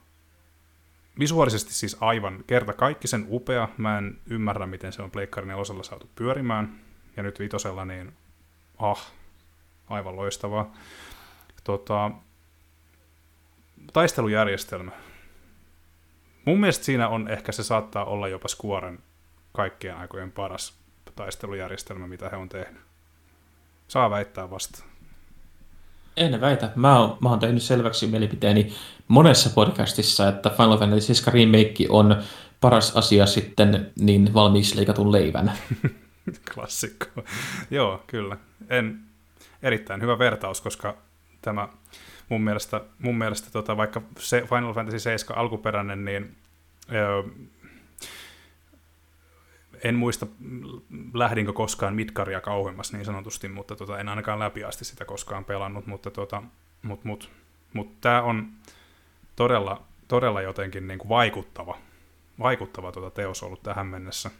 visuaalisesti 1.20 1.74
siis 1.74 1.98
aivan 2.02 2.44
kerta 2.48 2.74
kaikki 2.74 3.08
sen 3.08 3.26
upea. 3.30 3.70
Mä 3.78 3.98
en 3.98 4.18
ymmärrä, 4.30 4.66
miten 4.66 4.94
se 4.94 5.02
on 5.02 5.12
Pleikkarin 5.12 5.56
osalla 5.56 5.84
saatu 5.84 6.10
pyörimään. 6.16 6.80
Ja 7.18 7.24
nyt 7.24 7.40
vitosella, 7.40 7.86
niin 7.86 8.14
ah, 8.78 9.12
aivan 9.88 10.16
loistavaa. 10.16 10.74
Tota, 11.64 12.12
taistelujärjestelmä. 13.94 14.92
Mun 16.46 16.60
mielestä 16.60 16.86
siinä 16.86 17.08
on 17.10 17.28
ehkä 17.28 17.52
se 17.52 17.64
saattaa 17.64 18.06
olla 18.06 18.28
jopa 18.28 18.48
Squaren 18.48 19.00
kaikkien 19.54 19.98
aikojen 19.98 20.32
paras 20.32 20.74
taistelujärjestelmä, 21.16 22.08
mitä 22.08 22.30
he 22.30 22.38
on 22.38 22.50
tehnyt. 22.50 22.82
Saa 23.88 24.10
väittää 24.10 24.50
vasta. 24.50 24.84
En 26.18 26.42
väitä. 26.42 26.72
Mä 26.76 27.00
oon, 27.00 27.18
mä 27.22 27.30
oon 27.30 27.40
tehnyt 27.40 27.64
selväksi 27.64 28.08
mielipiteeni 28.08 28.74
monessa 29.08 29.50
podcastissa, 29.50 30.28
että 30.28 30.50
Final 30.50 30.78
Fantasy 30.78 31.02
7 31.02 31.34
Remake 31.34 31.86
on 31.90 32.24
paras 32.62 32.98
asia 32.98 33.26
sitten 33.26 33.92
niin 34.00 34.34
valmiiksi 34.34 34.78
leikatun 34.78 35.12
leivän. 35.12 35.52
Klassikko. 36.54 37.06
Joo, 37.72 38.04
kyllä. 38.08 38.38
En, 38.70 39.00
erittäin 39.64 40.02
hyvä 40.02 40.20
vertaus, 40.20 40.62
koska 40.62 40.98
tämä 41.42 41.68
mun 42.30 42.42
mielestä, 42.42 42.82
mun 43.00 43.18
mielestä 43.18 43.52
tota, 43.52 43.78
vaikka 43.78 44.02
se 44.20 44.42
Final 44.42 44.74
Fantasy 44.74 45.00
7 45.00 45.38
alkuperäinen, 45.38 46.06
niin 46.06 46.36
öö, 46.92 47.24
en 49.84 49.96
muista, 49.96 50.28
lähdinkö 51.14 51.54
koskaan 51.54 51.96
Midgaria 51.96 52.42
kauemmas 52.42 52.94
niin 52.94 53.06
sanotusti, 53.06 53.48
mutta 53.48 53.76
tota, 53.76 54.00
en 54.00 54.10
ainakaan 54.10 54.40
läpi 54.40 54.64
asti 54.64 54.86
sitä 54.86 55.06
koskaan 55.06 55.46
pelannut, 55.46 55.88
mutta 55.88 56.12
tota, 56.12 56.44
mut, 56.82 57.04
mut, 57.04 57.30
mut 57.74 58.02
tämä 58.02 58.22
on 58.22 58.50
todella, 59.36 59.84
todella 60.08 60.42
jotenkin 60.42 60.88
niin 60.88 61.00
kuin 61.00 61.10
vaikuttava, 61.10 61.78
vaikuttava 62.40 62.92
tota 62.92 63.12
teos 63.12 63.44
ollut 63.44 63.64
tähän 63.64 63.88
mennessä. 63.88 64.32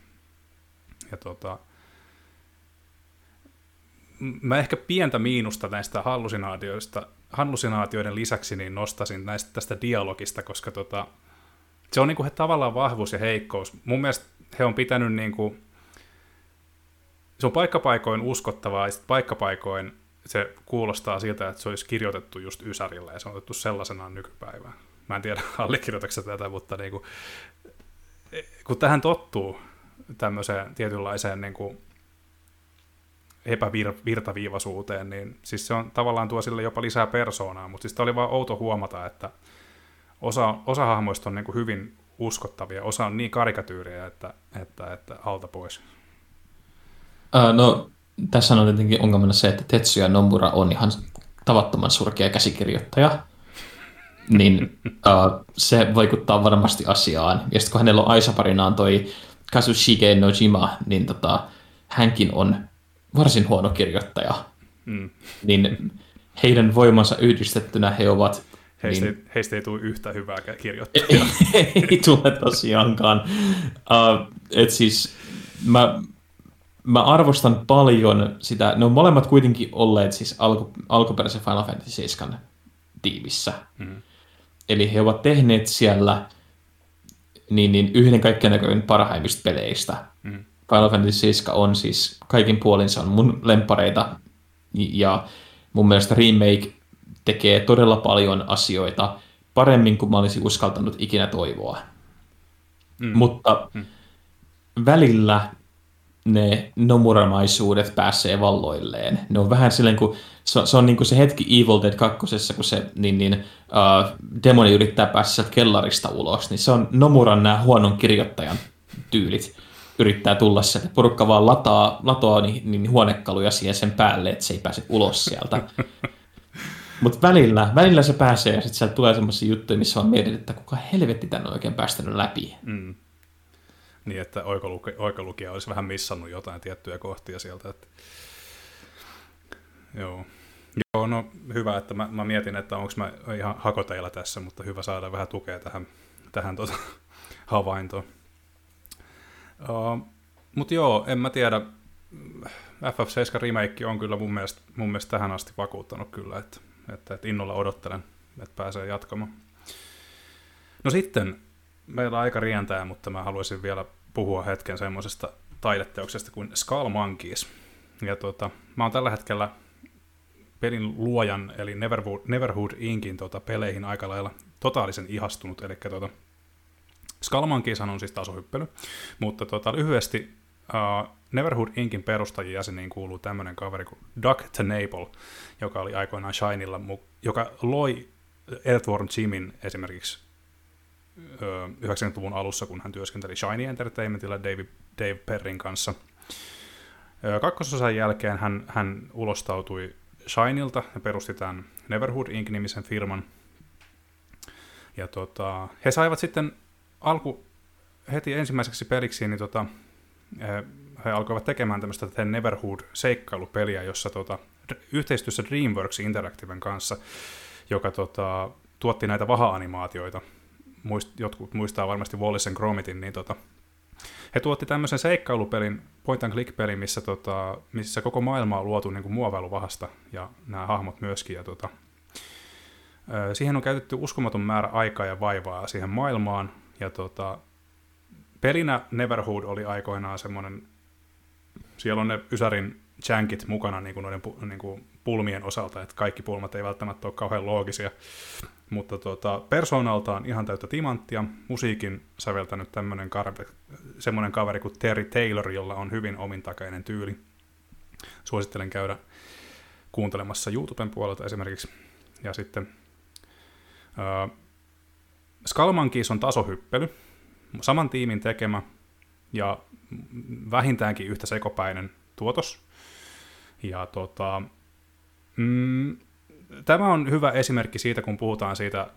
Ja 1.12 1.18
tota, 1.18 1.60
mä 4.20 4.58
ehkä 4.58 4.78
pientä 4.78 5.20
miinusta 5.20 5.68
näistä 5.68 6.02
hallusinaatioista, 6.02 7.08
hallusinaatioiden 7.30 8.16
lisäksi 8.16 8.56
niin 8.56 8.76
nostasin 8.76 9.26
näistä 9.26 9.50
tästä 9.54 9.78
dialogista, 9.82 10.44
koska 10.44 10.72
tota, 10.72 11.08
se 11.92 12.02
on 12.02 12.08
niin 12.08 12.16
kuin 12.16 12.24
he 12.24 12.30
tavallaan 12.30 12.74
vahvuus 12.74 13.14
ja 13.14 13.20
heikkous. 13.20 13.74
Mun 13.86 14.02
mielestä 14.02 14.26
he 14.60 14.66
on 14.66 14.74
pitänyt 14.74 15.14
niin 15.14 15.32
kuin, 15.32 15.64
se 17.40 17.46
on 17.46 17.52
paikkapaikoin 17.52 18.22
uskottavaa, 18.22 18.88
ja 18.88 18.94
paikkapaikoin 19.08 19.94
se 20.26 20.54
kuulostaa 20.66 21.20
siltä, 21.20 21.50
että 21.50 21.62
se 21.62 21.70
olisi 21.70 21.86
kirjoitettu 21.86 22.40
just 22.40 22.62
Ysärillä, 22.62 23.12
ja 23.12 23.20
se 23.20 23.30
on 23.30 23.36
otettu 23.36 23.54
sellaisenaan 23.54 24.14
nykypäivään. 24.14 24.74
Mä 25.10 25.16
en 25.16 25.22
tiedä, 25.22 25.42
allekirjoitatko 25.58 26.22
tätä, 26.22 26.50
mutta 26.50 26.78
niin 26.78 26.92
kuin, 26.92 27.04
kun 28.64 28.78
tähän 28.78 29.02
tottuu 29.02 29.60
tämmöiseen 30.18 30.76
tietynlaiseen 30.76 31.42
niin 31.42 31.54
kuin 31.54 31.78
epävirtaviivaisuuteen, 33.46 35.10
niin 35.10 35.40
siis 35.44 35.68
se 35.68 35.74
on 35.74 35.92
tavallaan 35.92 36.28
tuo 36.28 36.42
sille 36.42 36.64
jopa 36.64 36.82
lisää 36.82 37.08
persoonaa, 37.08 37.68
mutta 37.68 37.88
siis 37.88 38.00
oli 38.00 38.16
vaan 38.16 38.30
outo 38.30 38.58
huomata, 38.58 39.06
että 39.06 39.30
osa, 40.22 40.56
osa 40.66 40.86
hahmoista 40.86 41.30
on 41.30 41.36
niin 41.36 41.46
kuin 41.46 41.56
hyvin 41.56 41.98
uskottavia. 42.20 42.84
Osa 42.84 43.06
on 43.06 43.18
niin 43.18 43.32
karikatyyriä, 43.32 44.06
että, 44.06 44.34
että, 44.62 44.94
että 44.94 45.16
alta 45.26 45.48
pois. 45.48 45.82
Uh, 47.36 47.54
no, 47.54 47.90
tässä 48.32 48.56
on 48.56 48.66
tietenkin 48.68 49.02
ongelmana 49.02 49.34
se, 49.34 49.48
että 49.48 49.64
Tetsuya 49.68 50.08
Nomura 50.08 50.50
on 50.50 50.72
ihan 50.72 50.92
tavattoman 51.46 51.92
surkea 51.92 52.30
käsikirjoittaja, 52.30 53.20
niin 54.38 54.80
uh, 54.86 55.46
se 55.58 55.92
vaikuttaa 55.96 56.44
varmasti 56.44 56.84
asiaan. 56.88 57.42
Ja 57.52 57.60
sitten 57.60 57.72
kun 57.72 57.82
hänellä 57.82 58.02
on 58.02 58.12
Aisaparinaan 58.12 58.76
toi 58.76 59.06
Kazushige 59.54 60.16
Nojima, 60.16 60.70
niin 60.86 61.06
tota, 61.06 61.44
hänkin 61.88 62.30
on 62.34 62.56
varsin 63.16 63.48
huono 63.50 63.70
kirjoittaja. 63.70 64.46
Mm. 64.86 65.10
Niin 65.44 65.92
heidän 66.44 66.76
voimansa 66.76 67.18
yhdistettynä 67.18 67.92
he 67.92 68.10
ovat 68.10 68.44
Heistä, 68.84 69.06
niin... 69.06 69.18
ei, 69.18 69.32
heistä 69.36 69.56
ei 69.56 69.62
tule 69.62 69.82
yhtä 69.82 70.12
hyvää 70.12 70.38
kirjoittajaa. 70.62 71.28
ei, 71.54 71.72
ei 71.92 72.02
tule 72.06 72.32
tosiaankaan. 72.32 73.24
Uh, 73.76 74.36
et 74.52 74.70
siis 74.70 75.16
mä, 75.66 76.00
mä 76.84 77.04
arvostan 77.04 77.64
paljon 77.68 78.36
sitä, 78.40 78.74
ne 78.78 78.86
on 78.86 78.92
molemmat 78.92 79.28
kuitenkin 79.28 79.70
olleet 79.72 80.12
siis 80.12 80.36
alku, 80.40 80.72
alkuperäisen 80.90 81.42
Final 81.42 81.64
Fantasy 81.64 81.92
7 81.92 82.40
tiimissä. 83.02 83.54
Mm. 83.78 84.02
Eli 84.70 84.94
he 84.94 85.02
ovat 85.02 85.22
tehneet 85.22 85.68
siellä 85.68 86.26
niin, 87.50 87.72
niin 87.72 87.92
yhden 87.94 88.22
kaikkien 88.22 88.52
näköinen 88.52 88.82
parhaimmista 88.82 89.42
peleistä. 89.44 90.06
Final 90.70 90.90
Fantasy 90.90 91.20
7 91.20 91.56
on 91.56 91.76
siis 91.76 92.20
kaikin 92.28 92.58
puolin 92.58 92.90
se 92.90 93.00
on 93.00 93.08
mun 93.08 93.40
lempareita 93.44 94.16
ja 94.74 95.28
mun 95.74 95.88
mielestä 95.88 96.16
remake 96.16 96.74
tekee 97.26 97.60
todella 97.60 97.98
paljon 97.98 98.44
asioita 98.48 99.20
paremmin 99.54 99.98
kuin 99.98 100.12
mä 100.12 100.18
olisin 100.18 100.46
uskaltanut 100.46 100.96
ikinä 101.00 101.28
toivoa. 101.28 101.78
Mm. 103.00 103.18
Mutta 103.18 103.70
mm. 103.74 103.86
välillä 104.86 105.50
ne 106.26 106.72
nomuramaisuudet 106.76 107.96
pääsee 107.96 108.40
valloilleen. 108.40 109.20
Ne 109.30 109.40
on 109.40 109.50
vähän 109.50 109.72
silleen, 109.72 109.96
kun 109.96 110.16
se, 110.44 110.66
se 110.66 110.78
on 110.78 110.86
niin 110.86 110.98
kuin 110.98 111.08
se 111.08 111.18
hetki 111.18 111.44
Evil 111.44 111.82
Dead 111.82 111.96
2, 111.96 112.18
kun 112.56 112.64
se 112.66 112.92
niin, 112.96 113.18
niin, 113.18 113.34
uh, 113.34 114.18
demoni 114.44 114.74
yrittää 114.74 115.06
päästä 115.06 115.36
sieltä 115.36 115.52
kellarista 115.52 116.10
ulos, 116.10 116.50
niin 116.50 116.58
se 116.58 116.72
on 116.72 116.88
Nomuran 116.92 117.44
nämä 117.44 117.62
huonon 117.62 117.98
kirjoittajan 117.98 118.58
tyylit 119.12 119.56
yrittää 120.00 120.36
tulla 120.36 120.62
sieltä. 120.62 120.90
Porukka 120.94 121.28
vaan 121.28 121.46
lataa, 121.46 122.00
latoa 122.04 122.42
niin, 122.42 122.72
niin 122.72 122.92
huonekaluja 122.92 123.52
siihen 123.52 123.76
sen 123.76 123.92
päälle, 123.92 124.30
että 124.30 124.44
se 124.44 124.54
ei 124.54 124.60
pääse 124.60 124.84
ulos 124.90 125.26
sieltä. 125.26 125.62
Mutta 127.02 127.28
välillä, 127.28 127.72
välillä 127.76 128.02
se 128.02 128.14
pääsee 128.14 128.56
ja 128.56 128.62
sitten 128.62 128.78
sieltä 128.78 128.96
tulee 128.96 129.14
semmoisia 129.14 129.50
juttuja, 129.50 129.80
missä 129.80 130.00
on 130.00 130.10
mietit, 130.10 130.34
että 130.34 130.54
kuka 130.54 130.76
helvetti 130.76 131.28
tänne 131.28 131.48
on 131.48 131.54
oikein 131.54 131.74
päästänyt 131.74 132.16
läpi. 132.16 132.56
Mm. 132.64 132.96
Niin, 134.06 134.22
että 134.22 134.44
oikolukija 134.98 135.52
olisi 135.52 135.70
vähän 135.70 135.86
missannut 135.86 136.30
jotain 136.30 136.62
tiettyjä 136.62 136.98
kohtia 136.98 137.40
sieltä. 137.40 137.70
Että... 137.70 137.88
Joo. 139.94 140.26
Joo, 140.94 141.08
no 141.08 141.26
hyvä, 141.54 141.78
että 141.78 141.94
mä, 141.94 142.08
mä 142.12 142.26
mietin, 142.26 142.56
että 142.56 142.78
onko 142.78 142.94
mä 142.98 143.12
ihan 143.38 143.56
hakoteilla 143.58 144.10
tässä, 144.10 144.40
mutta 144.40 144.64
hyvä 144.64 144.82
saada 144.82 145.12
vähän 145.12 145.28
tukea 145.28 145.60
tähän, 145.60 145.88
tähän 146.32 146.56
tota, 146.56 146.74
havaintoon. 147.46 148.04
Uh, 149.62 150.08
mutta 150.56 150.74
joo, 150.74 151.06
en 151.08 151.20
mä 151.20 151.30
tiedä. 151.30 151.62
FF7 152.84 153.42
remake 153.42 153.86
on 153.86 154.00
kyllä 154.00 154.16
mun 154.16 154.34
mielestä, 154.34 154.62
mun 154.76 154.88
mielestä 154.88 155.10
tähän 155.10 155.32
asti 155.32 155.54
vakuuttanut 155.58 156.10
kyllä, 156.10 156.40
että, 156.40 156.60
että, 156.94 157.14
että 157.14 157.28
innolla 157.28 157.54
odottelen, 157.54 158.04
että 158.42 158.56
pääsee 158.56 158.86
jatkamaan. 158.86 159.34
No 160.84 160.92
sitten, 160.92 161.40
meillä 161.88 162.20
aika 162.20 162.40
rientää, 162.40 162.86
mutta 162.86 163.10
mä 163.10 163.24
haluaisin 163.24 163.62
vielä 163.62 163.86
puhua 164.14 164.44
hetken 164.44 164.78
semmoisesta 164.78 165.30
taideteoksesta 165.62 166.32
kuin 166.32 166.52
Skull 166.54 166.90
Monkeys. 166.90 167.48
Ja 168.02 168.16
tota, 168.16 168.50
mä 168.76 168.84
oon 168.84 168.92
tällä 168.92 169.10
hetkellä 169.10 169.50
pelin 170.60 170.96
luojan, 170.98 171.54
eli 171.58 171.76
Neverwood, 171.76 172.22
Neverhood 172.28 172.72
Inkin 172.78 173.18
tota, 173.18 173.40
peleihin 173.40 173.86
aika 173.86 174.10
lailla 174.10 174.32
totaalisen 174.60 175.06
ihastunut, 175.10 175.62
eli 175.62 175.76
tota, 175.76 176.10
Skull 177.26 177.46
Monkeys 177.46 177.82
on 177.82 178.00
siis 178.00 178.12
tasohyppely, 178.12 178.68
mutta 179.20 179.46
tota, 179.46 179.76
lyhyesti 179.76 180.30
uh, 180.74 181.10
Neverhood 181.32 181.68
Inkin 181.76 182.04
perustajien 182.04 182.54
jäseniin 182.54 182.90
kuuluu 182.90 183.20
tämmöinen 183.20 183.56
kaveri 183.56 183.86
kuin 183.86 184.00
Doug 184.22 184.42
Tenable, 184.58 185.08
joka 185.62 185.82
oli 185.82 185.96
aikoinaan 185.96 186.34
Shinilla, 186.34 186.82
joka 187.22 187.52
loi 187.62 188.08
Earthworm 188.66 189.08
Jimin 189.18 189.54
esimerkiksi 189.64 190.20
90-luvun 191.82 192.34
alussa, 192.34 192.66
kun 192.66 192.82
hän 192.82 192.92
työskenteli 192.92 193.36
Shiny 193.36 193.64
Entertainmentilla 193.64 194.44
Dave, 194.44 194.66
Dave 194.98 195.16
Perrin 195.16 195.58
kanssa. 195.58 195.94
Kakkososan 197.42 197.96
jälkeen 197.96 198.38
hän, 198.38 198.64
hän 198.68 199.10
ulostautui 199.14 199.96
Shinilta 200.28 200.84
ja 200.96 201.02
perusti 201.02 201.34
tämän 201.34 201.66
Neverhood 201.90 202.28
Inc-nimisen 202.28 202.84
firman. 202.84 203.24
Ja 204.98 205.08
tota, 205.08 205.68
he 205.86 205.92
saivat 205.92 206.20
sitten 206.20 206.52
alku 207.06 207.46
heti 208.12 208.34
ensimmäiseksi 208.34 208.86
peliksi, 208.86 209.28
niin 209.28 209.40
tota, 209.40 209.66
he 211.06 211.12
alkoivat 211.12 211.46
tekemään 211.46 211.82
tämmöistä 211.82 212.08
The 212.08 212.26
Neverhood-seikkailupeliä, 212.26 213.84
jossa 213.84 214.10
tota, 214.10 214.40
yhteistyössä 214.92 215.44
DreamWorks 215.44 216.00
Interactiven 216.00 216.60
kanssa, 216.60 216.98
joka 217.70 217.92
tota, 217.92 218.50
tuotti 218.80 219.08
näitä 219.08 219.28
vaha-animaatioita, 219.28 220.22
muist, 220.84 221.20
jotkut 221.20 221.54
muistaa 221.54 221.88
varmasti 221.88 222.18
Wallace 222.18 222.50
and 222.50 222.58
Gromitin, 222.58 223.02
niin 223.02 223.14
tota, 223.14 223.36
he 224.36 224.40
tuotti 224.40 224.66
tämmöisen 224.66 225.00
seikkailupelin, 225.00 225.82
point 226.04 226.24
and 226.24 226.34
click 226.34 226.56
pelin, 226.56 226.80
missä, 226.80 227.02
tota, 227.02 227.58
missä 227.74 228.02
koko 228.02 228.22
maailma 228.22 228.60
on 228.60 228.66
luotu 228.66 228.90
niin 228.90 229.12
muovailuvahasta 229.12 229.88
ja 230.12 230.30
nämä 230.48 230.66
hahmot 230.66 231.02
myöskin. 231.02 231.36
Ja 231.36 231.44
tota, 231.44 231.70
siihen 233.34 233.56
on 233.56 233.62
käytetty 233.62 233.98
uskomaton 234.00 234.42
määrä 234.42 234.68
aikaa 234.68 235.06
ja 235.06 235.20
vaivaa 235.20 235.68
siihen 235.68 235.90
maailmaan. 235.90 236.52
Ja 236.80 236.90
tota, 236.90 237.38
pelinä 238.42 238.82
Neverhood 238.92 239.44
oli 239.44 239.66
aikoinaan 239.66 240.20
semmoinen, 240.20 240.68
siellä 241.78 242.02
on 242.02 242.08
ne 242.08 242.20
Ysärin 242.32 242.82
jankit 243.10 243.48
mukana 243.48 243.82
niin 243.82 243.94
kuin 243.94 244.04
noiden 244.04 244.22
niin 244.50 244.60
kuin 244.60 244.88
pulmien 245.04 245.44
osalta, 245.44 245.82
että 245.82 245.96
kaikki 245.96 246.24
pulmat 246.24 246.56
ei 246.56 246.64
välttämättä 246.64 247.08
ole 247.08 247.14
kauhean 247.16 247.46
loogisia. 247.46 247.92
Mutta 248.70 248.98
tuota, 248.98 249.40
persoonaltaan 249.50 250.26
ihan 250.26 250.46
täyttä 250.46 250.68
timanttia. 250.68 251.24
Musiikin 251.48 252.06
säveltänyt 252.20 252.72
tämmöinen 252.72 253.10
kaveri, 253.10 253.46
semmoinen 254.00 254.32
kaveri 254.32 254.60
kuin 254.60 254.80
Terry 254.80 255.04
Taylor, 255.04 255.52
jolla 255.52 255.76
on 255.76 255.92
hyvin 255.92 256.18
omintakainen 256.18 256.84
tyyli. 256.84 257.20
Suosittelen 258.24 258.70
käydä 258.70 258.98
kuuntelemassa 259.92 260.52
YouTuben 260.52 260.90
puolelta 260.90 261.26
esimerkiksi. 261.26 261.70
Ja 262.24 262.34
sitten 262.34 262.70
Skalmankiis 265.46 266.12
on 266.12 266.20
tasohyppely, 266.20 266.94
saman 267.62 267.90
tiimin 267.90 268.20
tekemä 268.20 268.62
ja 269.34 269.58
vähintäänkin 270.52 271.08
yhtä 271.08 271.28
sekopäinen 271.28 271.92
tuotos. 272.16 272.62
Ja 273.64 273.86
tota, 273.86 274.42
mm, 275.36 275.98
tämä 276.66 276.94
on 276.94 277.12
hyvä 277.12 277.32
esimerkki 277.32 277.80
siitä, 277.80 278.02
kun 278.02 278.18
puhutaan 278.18 278.56
siitä 278.56 278.88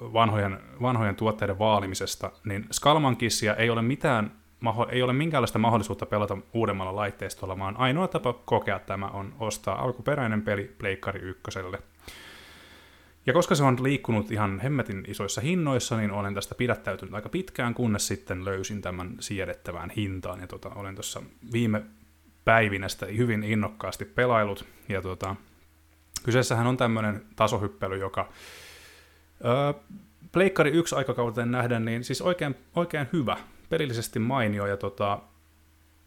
vanhojen, 0.00 0.60
vanhojen 0.82 1.16
tuotteiden 1.16 1.58
vaalimisesta, 1.58 2.30
niin 2.44 2.66
Skalmankissia 2.70 3.56
ei 3.56 3.70
ole 3.70 3.82
mitään 3.82 4.42
ei 4.90 5.02
ole 5.02 5.12
minkäänlaista 5.12 5.58
mahdollisuutta 5.58 6.06
pelata 6.06 6.38
uudemmalla 6.52 6.96
laitteistolla, 6.96 7.58
vaan 7.58 7.76
ainoa 7.76 8.08
tapa 8.08 8.32
kokea 8.32 8.78
tämä 8.78 9.06
on 9.06 9.34
ostaa 9.40 9.82
alkuperäinen 9.82 10.42
peli 10.42 10.74
Pleikkari 10.78 11.20
ykköselle. 11.20 11.78
Ja 13.26 13.32
koska 13.32 13.54
se 13.54 13.62
on 13.62 13.82
liikkunut 13.82 14.30
ihan 14.30 14.60
hemmetin 14.60 15.04
isoissa 15.08 15.40
hinnoissa, 15.40 15.96
niin 15.96 16.10
olen 16.10 16.34
tästä 16.34 16.54
pidättäytynyt 16.54 17.14
aika 17.14 17.28
pitkään, 17.28 17.74
kunnes 17.74 18.06
sitten 18.06 18.44
löysin 18.44 18.82
tämän 18.82 19.16
siedettävään 19.20 19.90
hintaan. 19.90 20.40
Ja 20.40 20.46
tota, 20.46 20.68
olen 20.68 20.94
tuossa 20.94 21.22
viime 21.52 21.82
päivinä 22.44 22.88
sitä 22.88 23.06
hyvin 23.06 23.42
innokkaasti 23.44 24.04
pelailut. 24.04 24.64
Ja 24.88 25.02
tota, 25.02 25.36
Kyseessähän 26.22 26.66
on 26.66 26.76
tämmöinen 26.76 27.26
tasohyppely, 27.36 27.98
joka 27.98 28.28
öö, 29.44 29.72
Pleikkari 30.32 30.70
1 30.70 30.94
aikakauteen 30.94 31.50
nähden, 31.50 31.84
niin 31.84 32.04
siis 32.04 32.22
oikein, 32.22 32.54
oikein 32.76 33.08
hyvä, 33.12 33.36
pelillisesti 33.68 34.18
mainio, 34.18 34.66
ja 34.66 34.76
tota, 34.76 35.18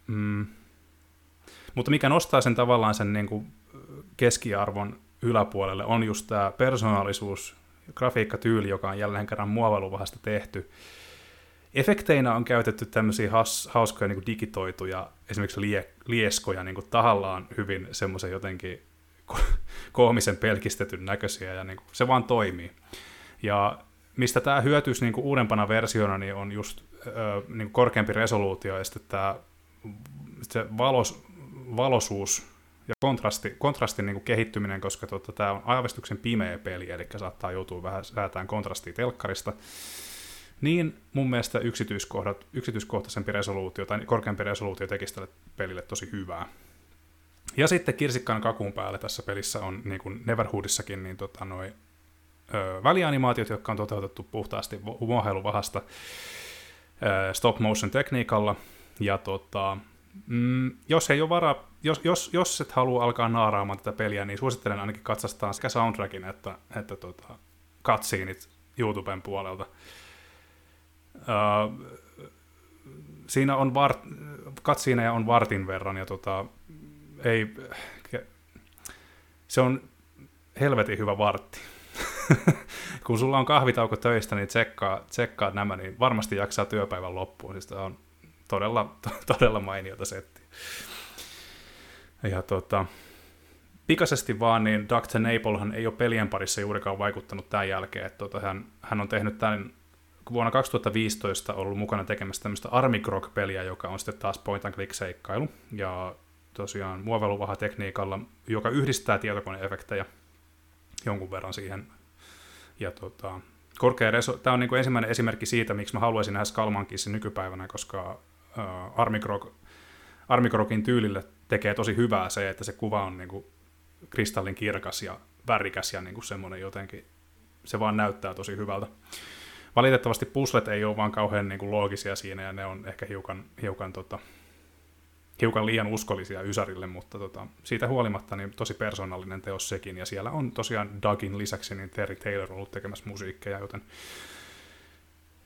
mm, 0.07 0.45
mutta 1.75 1.91
mikä 1.91 2.09
nostaa 2.09 2.41
sen 2.41 2.55
tavallaan 2.55 2.95
sen 2.95 3.13
niin 3.13 3.27
kuin 3.27 3.53
keskiarvon 4.17 4.99
yläpuolelle 5.25 5.85
on 5.85 6.03
just 6.03 6.27
tämä 6.27 6.51
persoonallisuus, 6.57 7.55
grafiikkatyyli, 7.95 8.69
joka 8.69 8.89
on 8.89 8.99
jälleen 8.99 9.27
kerran 9.27 9.49
muovailuvahasta 9.49 10.19
tehty. 10.21 10.69
Efekteinä 11.73 12.35
on 12.35 12.45
käytetty 12.45 12.85
tämmöisiä 12.85 13.31
has, 13.31 13.69
hauskoja 13.71 14.07
niin 14.07 14.15
kuin 14.15 14.25
digitoituja, 14.25 15.09
esimerkiksi 15.29 15.61
lie, 15.61 15.89
lieskoja 16.05 16.63
niin 16.63 16.75
kuin 16.75 16.87
tahallaan 16.89 17.47
hyvin 17.57 17.87
semmoisen 17.91 18.31
jotenkin 18.31 18.81
koomisen 19.91 20.37
pelkistetyn 20.37 21.05
näköisiä, 21.05 21.53
ja 21.53 21.63
niin 21.63 21.77
kuin, 21.77 21.87
se 21.91 22.07
vaan 22.07 22.23
toimii. 22.23 22.71
Ja 23.43 23.79
mistä 24.17 24.41
tämä 24.41 24.61
hyötyisi 24.61 25.05
niin 25.05 25.13
kuin 25.13 25.25
uudempana 25.25 25.67
versiona, 25.67 26.17
niin 26.17 26.35
on 26.35 26.51
just 26.51 26.81
ö, 27.07 27.11
niin 27.47 27.67
kuin 27.67 27.71
korkeampi 27.71 28.13
resoluutio, 28.13 28.77
ja 28.77 28.83
sitten 28.83 29.01
tämä 29.07 29.35
se 30.41 30.65
valos, 30.77 31.23
valosuus 31.77 32.54
ja 32.87 32.93
kontrasti, 32.99 33.55
kontrastin 33.59 34.05
niin 34.05 34.13
kuin 34.13 34.23
kehittyminen, 34.23 34.81
koska 34.81 35.07
tota, 35.07 35.31
tämä 35.31 35.51
on 35.51 35.61
aavistuksen 35.65 36.17
pimeä 36.17 36.57
peli, 36.57 36.91
eli 36.91 37.07
saattaa 37.17 37.51
joutua 37.51 37.83
vähän 37.83 38.05
säätään 38.05 38.47
kontrastia 38.47 38.93
telkkarista, 38.93 39.53
niin 40.61 40.97
mun 41.13 41.29
mielestä 41.29 41.59
yksityiskohdat, 41.59 42.45
yksityiskohtaisempi 42.53 43.31
resoluutio 43.31 43.85
tai 43.85 44.05
korkeampi 44.05 44.43
resoluutio 44.43 44.87
tekisi 44.87 45.13
tälle 45.13 45.29
pelille 45.57 45.81
tosi 45.81 46.09
hyvää. 46.11 46.47
Ja 47.57 47.67
sitten 47.67 47.95
kirsikkaan 47.95 48.41
kakun 48.41 48.73
päälle 48.73 48.97
tässä 48.97 49.23
pelissä 49.23 49.59
on, 49.59 49.81
niin 49.85 49.99
kuin 49.99 50.21
Neverhoodissakin, 50.25 51.03
niin 51.03 51.17
tota, 51.17 51.45
noi, 51.45 51.73
ö, 52.53 52.83
välianimaatiot, 52.83 53.49
jotka 53.49 53.71
on 53.71 53.77
toteutettu 53.77 54.23
puhtaasti 54.23 54.85
vuoheiluvahasta 54.85 55.81
stop 57.33 57.59
motion 57.59 57.91
tekniikalla. 57.91 58.55
Ja 58.99 59.17
tota, 59.17 59.77
mm, 60.27 60.71
jos 60.89 61.09
ei 61.09 61.21
ole 61.21 61.29
varaa, 61.29 61.71
jos, 61.83 62.01
jos, 62.03 62.29
jos 62.33 62.61
et 62.61 62.71
halua 62.71 63.03
alkaa 63.03 63.29
naaraamaan 63.29 63.77
tätä 63.77 63.91
peliä, 63.91 64.25
niin 64.25 64.37
suosittelen 64.37 64.79
ainakin 64.79 65.03
katsastaa 65.03 65.53
sekä 65.53 65.69
soundtrackin 65.69 66.23
että, 66.23 66.57
että 66.75 66.95
tota, 66.95 67.37
cutsceneit 67.83 68.49
YouTuben 68.77 69.21
puolelta. 69.21 69.65
Uh, 71.15 71.85
siinä 73.27 73.55
on 73.55 73.73
var, 73.73 73.93
cutsceneja 74.63 75.13
on 75.13 75.27
vartin 75.27 75.67
verran 75.67 75.97
ja 75.97 76.05
tota, 76.05 76.45
ei, 77.23 77.55
se 79.47 79.61
on 79.61 79.81
helvetin 80.59 80.97
hyvä 80.97 81.17
vartti. 81.17 81.59
Kun 83.05 83.19
sulla 83.19 83.37
on 83.37 83.45
kahvitauko 83.45 83.97
töistä, 83.97 84.35
niin 84.35 84.47
tsekkaa, 84.47 84.99
tsekkaa 85.09 85.51
nämä, 85.51 85.75
niin 85.75 85.99
varmasti 85.99 86.35
jaksaa 86.35 86.65
työpäivän 86.65 87.15
loppuun. 87.15 87.53
Siis 87.53 87.71
on 87.71 87.97
todella, 88.47 88.95
todella 89.37 89.59
mainiota 89.59 90.05
settiä. 90.05 90.45
Ja 92.23 92.41
tota, 92.41 92.85
pikaisesti 93.87 94.39
vaan, 94.39 94.63
niin 94.63 94.89
Dr. 94.89 95.19
Naplehan 95.19 95.75
ei 95.75 95.87
ole 95.87 95.95
pelien 95.95 96.27
parissa 96.27 96.61
juurikaan 96.61 96.99
vaikuttanut 96.99 97.49
tämän 97.49 97.69
jälkeen. 97.69 98.05
Että 98.05 98.17
tota, 98.17 98.39
hän, 98.39 98.65
hän 98.81 99.01
on 99.01 99.07
tehnyt 99.07 99.37
tämän 99.37 99.73
vuonna 100.33 100.51
2015 100.51 101.53
ollut 101.53 101.77
mukana 101.77 102.03
tekemässä 102.03 102.43
tämmöistä 102.43 102.69
Army 102.69 102.99
Grog-peliä, 102.99 103.63
joka 103.63 103.87
on 103.87 103.99
sitten 103.99 104.17
taas 104.17 104.37
point 104.37 104.65
and 104.65 104.73
click 104.73 104.93
seikkailu. 104.93 105.47
Ja 105.71 106.15
tosiaan 106.53 106.99
muoveluvaha 106.99 107.55
tekniikalla, 107.55 108.19
joka 108.47 108.69
yhdistää 108.69 109.17
tietokoneefektejä 109.17 110.05
jonkun 111.05 111.31
verran 111.31 111.53
siihen. 111.53 111.87
Ja 112.79 112.91
tota, 112.91 113.39
korkea 113.77 114.11
reso- 114.11 114.37
Tämä 114.37 114.53
on 114.53 114.59
niin 114.59 114.69
kuin 114.69 114.77
ensimmäinen 114.77 115.11
esimerkki 115.11 115.45
siitä, 115.45 115.73
miksi 115.73 115.93
mä 115.93 115.99
haluaisin 115.99 116.33
nähdä 116.33 116.45
Skalmankissa 116.45 117.09
nykypäivänä, 117.09 117.67
koska 117.67 118.19
Grogin 120.49 120.83
tyylille 120.83 121.23
tekee 121.47 121.73
tosi 121.73 121.95
hyvää 121.95 122.29
se, 122.29 122.49
että 122.49 122.63
se 122.63 122.73
kuva 122.73 123.03
on 123.03 123.17
niin 123.17 123.29
kuin 123.29 123.45
kristallin 124.09 124.55
kirkas 124.55 125.03
ja 125.03 125.19
värikäs 125.47 125.93
ja 125.93 126.01
niin 126.01 126.13
kuin 126.13 126.25
semmoinen 126.25 126.61
jotenkin, 126.61 127.05
se 127.65 127.79
vaan 127.79 127.97
näyttää 127.97 128.33
tosi 128.33 128.57
hyvältä. 128.57 128.87
Valitettavasti 129.75 130.25
puslet 130.25 130.67
ei 130.67 130.83
ole 130.83 130.97
vaan 130.97 131.11
kauhean 131.11 131.47
niin 131.47 131.59
kuin 131.59 131.71
loogisia 131.71 132.15
siinä 132.15 132.43
ja 132.43 132.53
ne 132.53 132.65
on 132.65 132.87
ehkä 132.87 133.05
hiukan, 133.05 133.45
hiukan, 133.61 133.93
tota, 133.93 134.19
hiukan 135.41 135.65
liian 135.65 135.87
uskollisia 135.87 136.41
Ysärille, 136.41 136.87
mutta 136.87 137.19
tota, 137.19 137.47
siitä 137.63 137.87
huolimatta 137.87 138.35
niin 138.35 138.53
tosi 138.53 138.73
persoonallinen 138.73 139.41
teos 139.41 139.69
sekin. 139.69 139.97
Ja 139.97 140.05
siellä 140.05 140.31
on 140.31 140.51
tosiaan 140.51 141.01
Dougin 141.01 141.37
lisäksi 141.37 141.75
niin 141.75 141.89
Terry 141.89 142.15
Taylor 142.15 142.53
ollut 142.53 142.71
tekemässä 142.71 143.05
musiikkeja, 143.07 143.59
joten 143.59 143.81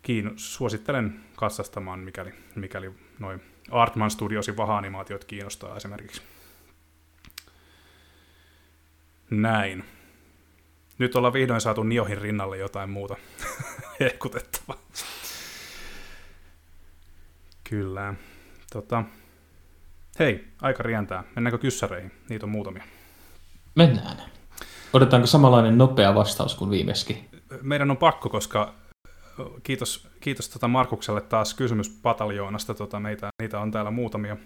kiin- 0.03 0.33
suosittelen 0.35 1.19
katsastamaan, 1.35 1.99
mikäli, 1.99 2.33
mikäli 2.55 2.91
noin 3.19 3.41
Artman 3.71 4.11
Studiosin 4.11 4.57
vaha-animaatiot 4.57 5.25
kiinnostaa 5.25 5.77
esimerkiksi. 5.77 6.21
Näin. 9.29 9.85
Nyt 10.97 11.15
ollaan 11.15 11.33
vihdoin 11.33 11.61
saatu 11.61 11.83
Niohin 11.83 12.21
rinnalle 12.21 12.57
jotain 12.57 12.89
muuta 12.89 13.15
hehkutettavaa. 13.99 14.79
Kyllä. 17.69 18.13
Tota. 18.73 19.03
Hei, 20.19 20.47
aika 20.61 20.83
rientää. 20.83 21.23
Mennäänkö 21.35 21.57
kyssäreihin? 21.57 22.11
Niitä 22.29 22.45
on 22.45 22.49
muutamia. 22.49 22.83
Mennään. 23.75 24.17
Odotetaanko 24.93 25.27
samanlainen 25.27 25.77
nopea 25.77 26.15
vastaus 26.15 26.55
kuin 26.55 26.71
viimeksi? 26.71 27.29
Meidän 27.61 27.91
on 27.91 27.97
pakko, 27.97 28.29
koska 28.29 28.73
kiitos, 29.63 30.07
kiitos 30.19 30.49
tota 30.49 30.67
Markukselle 30.67 31.21
taas 31.21 31.53
kysymys 31.53 31.89
pataljoonasta. 31.89 32.73
Tota, 32.73 32.99
meitä, 32.99 33.29
niitä 33.41 33.59
on 33.59 33.71
täällä 33.71 33.91
muutamia. 33.91 34.37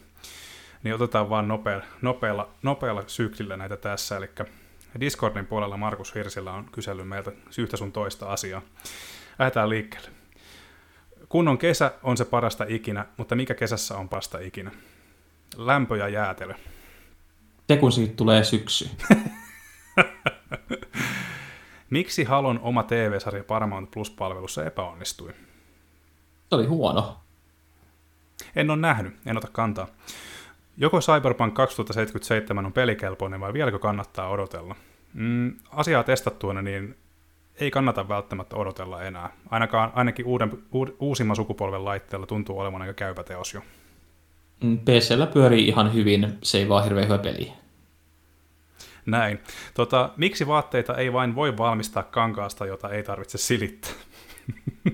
Niin 0.84 0.96
otetaan 0.96 1.30
vaan 1.30 1.48
nopealla, 1.48 1.86
nopealla, 2.02 2.50
nopealla 2.62 3.04
syklillä 3.08 3.58
näitä 3.58 3.78
tässä. 3.78 4.18
Eli 4.18 4.30
Discordin 5.00 5.46
puolella 5.46 5.78
Markus 5.78 6.16
Hirsillä 6.16 6.52
on 6.52 6.66
kysellyt 6.72 7.08
meiltä 7.08 7.32
yhtä 7.58 7.78
sun 7.78 7.92
toista 7.92 8.26
asiaa. 8.26 8.62
Lähdetään 9.40 9.70
liikkeelle. 9.70 10.10
Kunnon 11.30 11.58
kesä 11.58 11.92
on 12.04 12.18
se 12.18 12.26
parasta 12.26 12.66
ikinä, 12.68 13.06
mutta 13.18 13.36
mikä 13.36 13.54
kesässä 13.54 13.98
on 13.98 14.10
parasta 14.10 14.40
ikinä? 14.40 14.72
Lämpö 15.58 15.98
ja 15.98 16.10
jäätelö. 16.10 16.54
Se 17.68 17.78
kun 17.78 17.92
siitä 17.92 18.16
tulee 18.16 18.44
syksy. 18.44 18.90
Miksi 21.94 22.24
Halon 22.24 22.60
oma 22.64 22.84
TV-sarja 22.84 23.44
Paramount 23.44 23.92
Plus-palvelussa 23.92 24.66
epäonnistui? 24.66 25.32
Se 26.50 26.56
oli 26.56 26.66
huono. 26.66 27.18
En 28.56 28.70
ole 28.70 28.80
nähnyt, 28.80 29.14
en 29.26 29.38
ota 29.38 29.48
kantaa. 29.52 29.88
Joko 30.78 31.00
Cyberpunk 31.00 31.54
2077 31.54 32.66
on 32.66 32.74
pelikelpoinen 32.74 33.40
vai 33.40 33.54
vieläkö 33.54 33.80
kannattaa 33.80 34.30
odotella? 34.30 34.76
Mm, 35.14 35.56
asiaa 35.70 36.04
testattuina 36.04 36.62
niin 36.62 36.96
ei 37.60 37.72
kannata 37.72 38.08
välttämättä 38.08 38.56
odotella 38.56 39.04
enää. 39.04 39.30
Ainakaan, 39.50 39.92
ainakin 39.96 40.26
uuden, 40.26 40.52
uud, 40.72 40.88
uusimman 41.00 41.36
sukupolven 41.36 41.86
laitteella 41.86 42.28
tuntuu 42.28 42.60
olevan 42.60 42.82
aika 42.82 42.94
käypä 42.94 43.24
teos 43.24 43.54
jo. 43.54 43.62
Mm, 44.64 44.78
PCllä 44.78 45.28
pyörii 45.28 45.68
ihan 45.68 45.94
hyvin, 45.94 46.38
se 46.44 46.58
ei 46.58 46.70
vaan 46.70 46.84
hirveän 46.84 47.08
hyvä 47.08 47.18
peli. 47.18 47.63
Näin. 49.06 49.40
Tota, 49.74 50.10
miksi 50.18 50.48
vaatteita 50.48 50.98
ei 50.98 51.14
vain 51.14 51.36
voi 51.36 51.58
valmistaa 51.58 52.04
kankaasta, 52.04 52.66
jota 52.66 52.90
ei 52.90 53.04
tarvitse 53.04 53.38
silittää? 53.38 53.92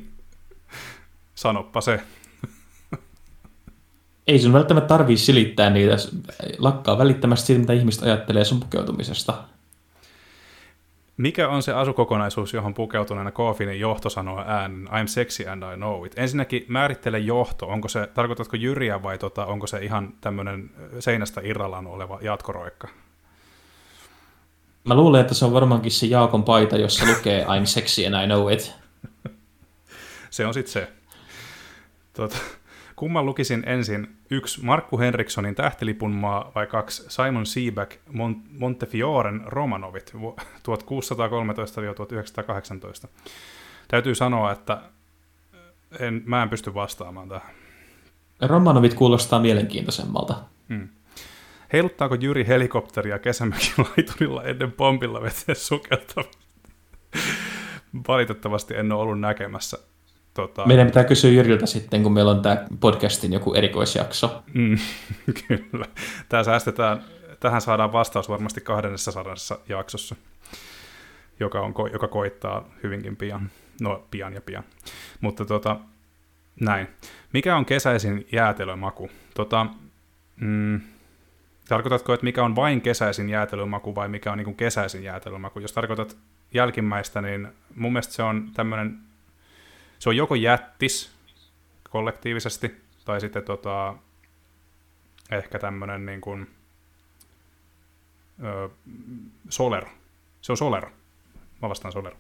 Sanoppa 1.36 1.82
se. 1.82 2.00
ei 4.28 4.40
sun 4.40 4.54
välttämättä 4.54 4.88
tarvii 4.88 5.18
silittää 5.18 5.70
niitä. 5.70 5.96
Lakkaa 6.58 6.98
välittämästä 6.98 7.48
siitä, 7.48 7.60
mitä 7.60 7.74
ihmiset 7.74 8.04
ajattelee 8.04 8.46
sun 8.46 8.60
pukeutumisesta. 8.60 9.44
Mikä 11.20 11.50
on 11.50 11.64
se 11.64 11.74
asukokonaisuus, 11.74 12.54
johon 12.54 12.74
pukeutuneena 12.74 13.32
Koofinin 13.32 13.80
johto 13.80 14.10
sanoo 14.10 14.44
äänen 14.48 14.88
I'm 14.88 15.08
sexy 15.08 15.48
and 15.48 15.64
I 15.74 15.76
know 15.76 16.06
it? 16.06 16.14
Ensinnäkin 16.20 16.66
määrittele 16.68 17.20
johto. 17.20 17.68
Onko 17.68 17.88
se, 17.88 18.08
tarkoitatko 18.14 18.56
jyriä 18.56 19.04
vai 19.04 19.18
tota, 19.18 19.46
onko 19.46 19.68
se 19.68 19.80
ihan 19.80 20.14
tämmöinen 20.22 20.72
seinästä 21.00 21.42
irrallaan 21.44 21.88
oleva 21.88 22.20
jatkoroikka? 22.22 22.88
Mä 24.84 24.96
luulen, 24.96 25.22
että 25.22 25.34
se 25.34 25.46
on 25.46 25.54
varmaankin 25.54 25.92
se 25.92 26.06
Jaakon 26.06 26.44
paita, 26.44 26.78
jossa 26.78 27.06
lukee 27.06 27.46
I'm 27.46 27.66
sexy 27.66 28.06
and 28.06 28.24
I 28.24 28.26
know 28.26 28.52
it. 28.52 28.76
se 30.30 30.46
on 30.46 30.54
sitten 30.54 30.74
se. 30.74 30.92
Tota, 32.14 32.38
kumman 32.96 33.26
lukisin 33.26 33.64
ensin? 33.66 34.16
Yksi 34.30 34.66
Markku 34.66 35.00
Henrikssonin 35.00 35.56
Tähtilipun 35.56 36.12
maa 36.12 36.52
vai 36.56 36.68
kaksi 36.68 37.06
Simon 37.08 37.46
Seaback 37.46 37.92
Mont- 38.10 38.48
Montefioren 38.60 39.42
Romanovit 39.46 40.14
1613-1918? 40.14 40.18
Täytyy 43.88 44.16
sanoa, 44.16 44.52
että 44.52 44.82
en, 46.00 46.22
mä 46.26 46.44
en 46.44 46.50
pysty 46.50 46.74
vastaamaan 46.74 47.30
tähän. 47.30 47.52
Romanovit 48.42 48.94
kuulostaa 48.94 49.40
mielenkiintoisemmalta. 49.40 50.36
Heiluttaako 51.74 52.16
Jyri 52.16 52.48
helikopteria 52.48 53.20
kesämökin 53.20 53.74
laiturilla 53.90 54.44
ennen 54.44 54.72
pompilla 54.72 55.22
veteen 55.22 55.56
sukeltamista? 55.56 56.38
Valitettavasti 58.08 58.76
en 58.76 58.92
ole 58.92 59.02
ollut 59.02 59.20
näkemässä 59.20 59.78
Tota... 60.34 60.66
Meidän 60.66 60.88
pitää 60.88 61.04
kysyä 61.04 61.32
Jyriltä 61.32 61.66
sitten, 61.66 62.04
kun 62.04 62.14
meillä 62.14 62.32
on 62.32 62.42
tämä 62.42 62.66
podcastin 62.80 63.34
joku 63.34 63.54
erikoisjakso. 63.54 64.44
Mm, 64.54 64.78
kyllä. 65.48 65.86
Tämä 66.30 66.44
säästetään, 66.44 67.04
tähän 67.40 67.62
saadaan 67.62 67.92
vastaus 67.92 68.30
varmasti 68.30 68.62
200 68.62 69.24
jaksossa, 69.70 70.16
joka, 71.40 71.62
on, 71.62 71.74
joka 71.94 72.08
koittaa 72.08 72.70
hyvinkin 72.84 73.16
pian. 73.16 73.52
No, 73.82 74.08
pian 74.12 74.34
ja 74.34 74.42
pian. 74.42 74.64
Mutta 75.22 75.46
tota, 75.46 75.80
näin. 76.62 76.88
Mikä 77.34 77.56
on 77.56 77.66
kesäisin 77.66 78.28
jäätelömaku? 78.32 79.10
Tota, 79.34 79.66
mm, 80.36 80.82
tarkoitatko, 81.70 82.14
että 82.14 82.24
mikä 82.24 82.44
on 82.44 82.56
vain 82.56 82.82
kesäisin 82.82 83.30
jäätelömaku 83.30 83.96
vai 83.96 84.08
mikä 84.08 84.32
on 84.32 84.38
niin 84.38 84.56
kesäisin 84.56 85.04
jäätelömaku? 85.04 85.60
Jos 85.60 85.74
tarkoitat 85.74 86.18
jälkimmäistä, 86.54 87.22
niin 87.22 87.48
mun 87.76 87.94
mielestä 87.94 88.14
se 88.14 88.24
on 88.24 88.50
tämmöinen 88.54 89.00
se 90.00 90.10
on 90.10 90.18
joko 90.18 90.36
jättis 90.36 91.12
kollektiivisesti, 91.90 92.82
tai 93.06 93.22
sitten 93.22 93.44
tota, 93.44 93.96
ehkä 95.32 95.60
tämmöinen 95.60 96.06
niin 96.06 96.22
kuin, 96.22 96.48
ö, 98.44 98.70
Solero. 99.50 99.90
Se 100.42 100.52
on 100.52 100.58
Solero. 100.58 100.90
Mä 101.62 101.70
vastaan 101.70 101.92
Solero. 101.92 102.18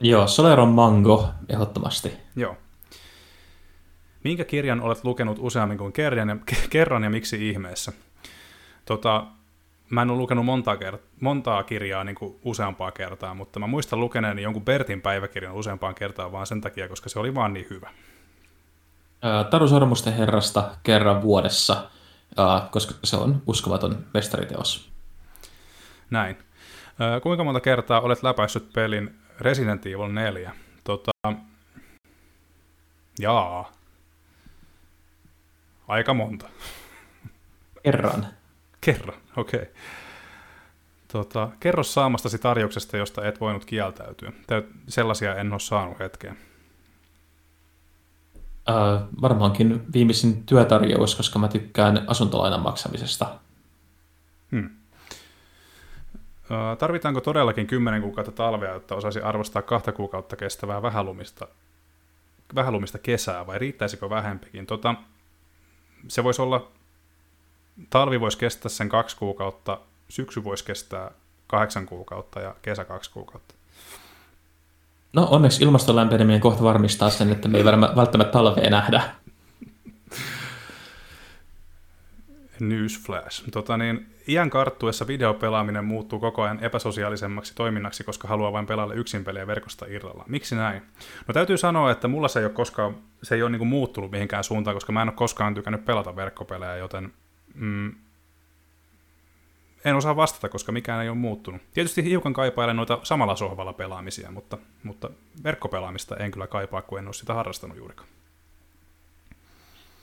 Joo, 0.00 0.26
Solero 0.26 0.66
Mango, 0.66 1.30
ehdottomasti. 1.48 2.12
Joo. 2.36 2.56
Minkä 4.24 4.44
kirjan 4.44 4.80
olet 4.80 5.04
lukenut 5.04 5.38
useammin 5.40 5.78
kuin 5.78 5.92
kerran 5.92 6.28
ja, 6.28 6.36
kerran 6.70 7.04
ja 7.04 7.10
miksi 7.10 7.48
ihmeessä? 7.48 7.92
Tota, 8.86 9.26
mä 9.90 10.02
en 10.02 10.10
ole 10.10 10.18
lukenut 10.18 10.44
montaa, 10.44 10.74
kert- 10.74 11.02
montaa 11.20 11.62
kirjaa 11.62 12.04
niin 12.04 12.14
kuin 12.14 12.40
useampaa 12.44 12.90
kertaa, 12.90 13.34
mutta 13.34 13.58
mä 13.58 13.66
muistan 13.66 14.00
lukeneeni 14.00 14.42
jonkun 14.42 14.64
Bertin 14.64 15.02
päiväkirjan 15.02 15.54
useampaan 15.54 15.94
kertaan 15.94 16.32
vaan 16.32 16.46
sen 16.46 16.60
takia, 16.60 16.88
koska 16.88 17.08
se 17.08 17.18
oli 17.18 17.34
vaan 17.34 17.52
niin 17.52 17.66
hyvä. 17.70 17.90
Taru 19.50 19.68
Sormusten 19.68 20.12
herrasta 20.12 20.76
kerran 20.82 21.22
vuodessa, 21.22 21.90
koska 22.70 22.94
se 23.04 23.16
on 23.16 23.42
uskomaton 23.46 24.06
mestariteos. 24.14 24.90
Näin. 26.10 26.38
Kuinka 27.22 27.44
monta 27.44 27.60
kertaa 27.60 28.00
olet 28.00 28.22
läpäissyt 28.22 28.72
pelin 28.72 29.18
Resident 29.40 29.86
Evil 29.86 30.08
4? 30.08 30.52
Tota, 30.84 31.10
jaa. 33.18 33.72
Aika 35.88 36.14
monta. 36.14 36.48
Kerran. 37.82 38.26
Kerran, 38.80 39.20
okei. 39.36 39.60
Okay. 39.60 39.74
Tota, 41.12 41.48
kerro 41.60 41.82
saamastasi 41.82 42.38
tarjouksesta, 42.38 42.96
josta 42.96 43.26
et 43.26 43.40
voinut 43.40 43.64
kieltäytyä. 43.64 44.32
Sellaisia 44.88 45.34
en 45.34 45.52
ole 45.52 45.60
saanut 45.60 45.98
hetkeen. 45.98 46.36
Äh, 48.68 49.02
varmaankin 49.22 49.92
viimeisin 49.92 50.46
työtarjous, 50.46 51.14
koska 51.14 51.38
mä 51.38 51.48
tykkään 51.48 52.04
asuntolainan 52.06 52.60
maksamisesta. 52.60 53.38
Hmm. 54.50 54.70
Äh, 56.50 56.78
tarvitaanko 56.78 57.20
todellakin 57.20 57.66
10 57.66 58.02
kuukautta 58.02 58.32
talvea, 58.32 58.72
jotta 58.72 58.94
osaisi 58.94 59.20
arvostaa 59.20 59.62
kahta 59.62 59.92
kuukautta 59.92 60.36
kestävää 60.36 60.82
vähälumista, 60.82 61.48
vähälumista 62.54 62.98
kesää, 62.98 63.46
vai 63.46 63.58
riittäisikö 63.58 64.10
vähempikin? 64.10 64.66
Tota, 64.66 64.94
se 66.08 66.24
voisi 66.24 66.42
olla, 66.42 66.70
talvi 67.90 68.20
voisi 68.20 68.38
kestää 68.38 68.68
sen 68.68 68.88
kaksi 68.88 69.16
kuukautta, 69.16 69.78
syksy 70.08 70.44
voisi 70.44 70.64
kestää 70.64 71.10
kahdeksan 71.46 71.86
kuukautta 71.86 72.40
ja 72.40 72.54
kesä 72.62 72.84
kaksi 72.84 73.10
kuukautta. 73.10 73.54
No 75.12 75.28
onneksi 75.30 75.64
ilmaston 75.64 75.96
lämpeneminen 75.96 76.40
kohta 76.40 76.62
varmistaa 76.62 77.10
sen, 77.10 77.32
että 77.32 77.48
me 77.48 77.58
ei 77.58 77.64
välttämättä 77.64 78.32
talvea 78.32 78.70
nähdä. 78.70 79.02
Newsflash. 82.60 83.50
Tota 83.50 83.76
niin, 83.76 84.06
iän 84.28 84.50
karttuessa 84.50 85.06
videopelaaminen 85.06 85.84
muuttuu 85.84 86.18
koko 86.18 86.42
ajan 86.42 86.64
epäsosiaalisemmaksi 86.64 87.54
toiminnaksi, 87.54 88.04
koska 88.04 88.28
haluaa 88.28 88.52
vain 88.52 88.66
pelailla 88.66 88.94
yksin 88.94 89.24
pelejä 89.24 89.46
verkosta 89.46 89.86
irralla. 89.88 90.24
Miksi 90.26 90.54
näin? 90.54 90.82
No 91.28 91.34
täytyy 91.34 91.56
sanoa, 91.56 91.90
että 91.90 92.08
mulla 92.08 92.28
se 92.28 92.38
ei 92.38 92.44
ole 92.44 92.52
koskaan, 92.52 92.96
se 93.22 93.34
ei 93.34 93.42
ole 93.42 93.50
niinku 93.50 93.64
muuttunut 93.64 94.10
mihinkään 94.10 94.44
suuntaan, 94.44 94.76
koska 94.76 94.92
mä 94.92 95.02
en 95.02 95.08
ole 95.08 95.16
koskaan 95.16 95.54
tykännyt 95.54 95.84
pelata 95.84 96.16
verkkopelejä, 96.16 96.76
joten 96.76 97.12
mm, 97.56 97.94
en 99.84 99.96
osaa 99.96 100.16
vastata, 100.16 100.48
koska 100.48 100.72
mikään 100.72 101.02
ei 101.02 101.08
ole 101.08 101.16
muuttunut. 101.16 101.62
Tietysti 101.74 102.04
hiukan 102.04 102.32
kaipailen 102.32 102.76
noita 102.76 102.98
samalla 103.02 103.36
sohvalla 103.36 103.72
pelaamisia, 103.72 104.30
mutta, 104.30 104.58
mutta 104.82 105.10
verkkopelaamista 105.44 106.16
en 106.16 106.30
kyllä 106.30 106.46
kaipaa, 106.46 106.82
kun 106.82 106.98
en 106.98 107.06
ole 107.06 107.14
sitä 107.14 107.34
harrastanut 107.34 107.76
juurikaan. 107.76 108.08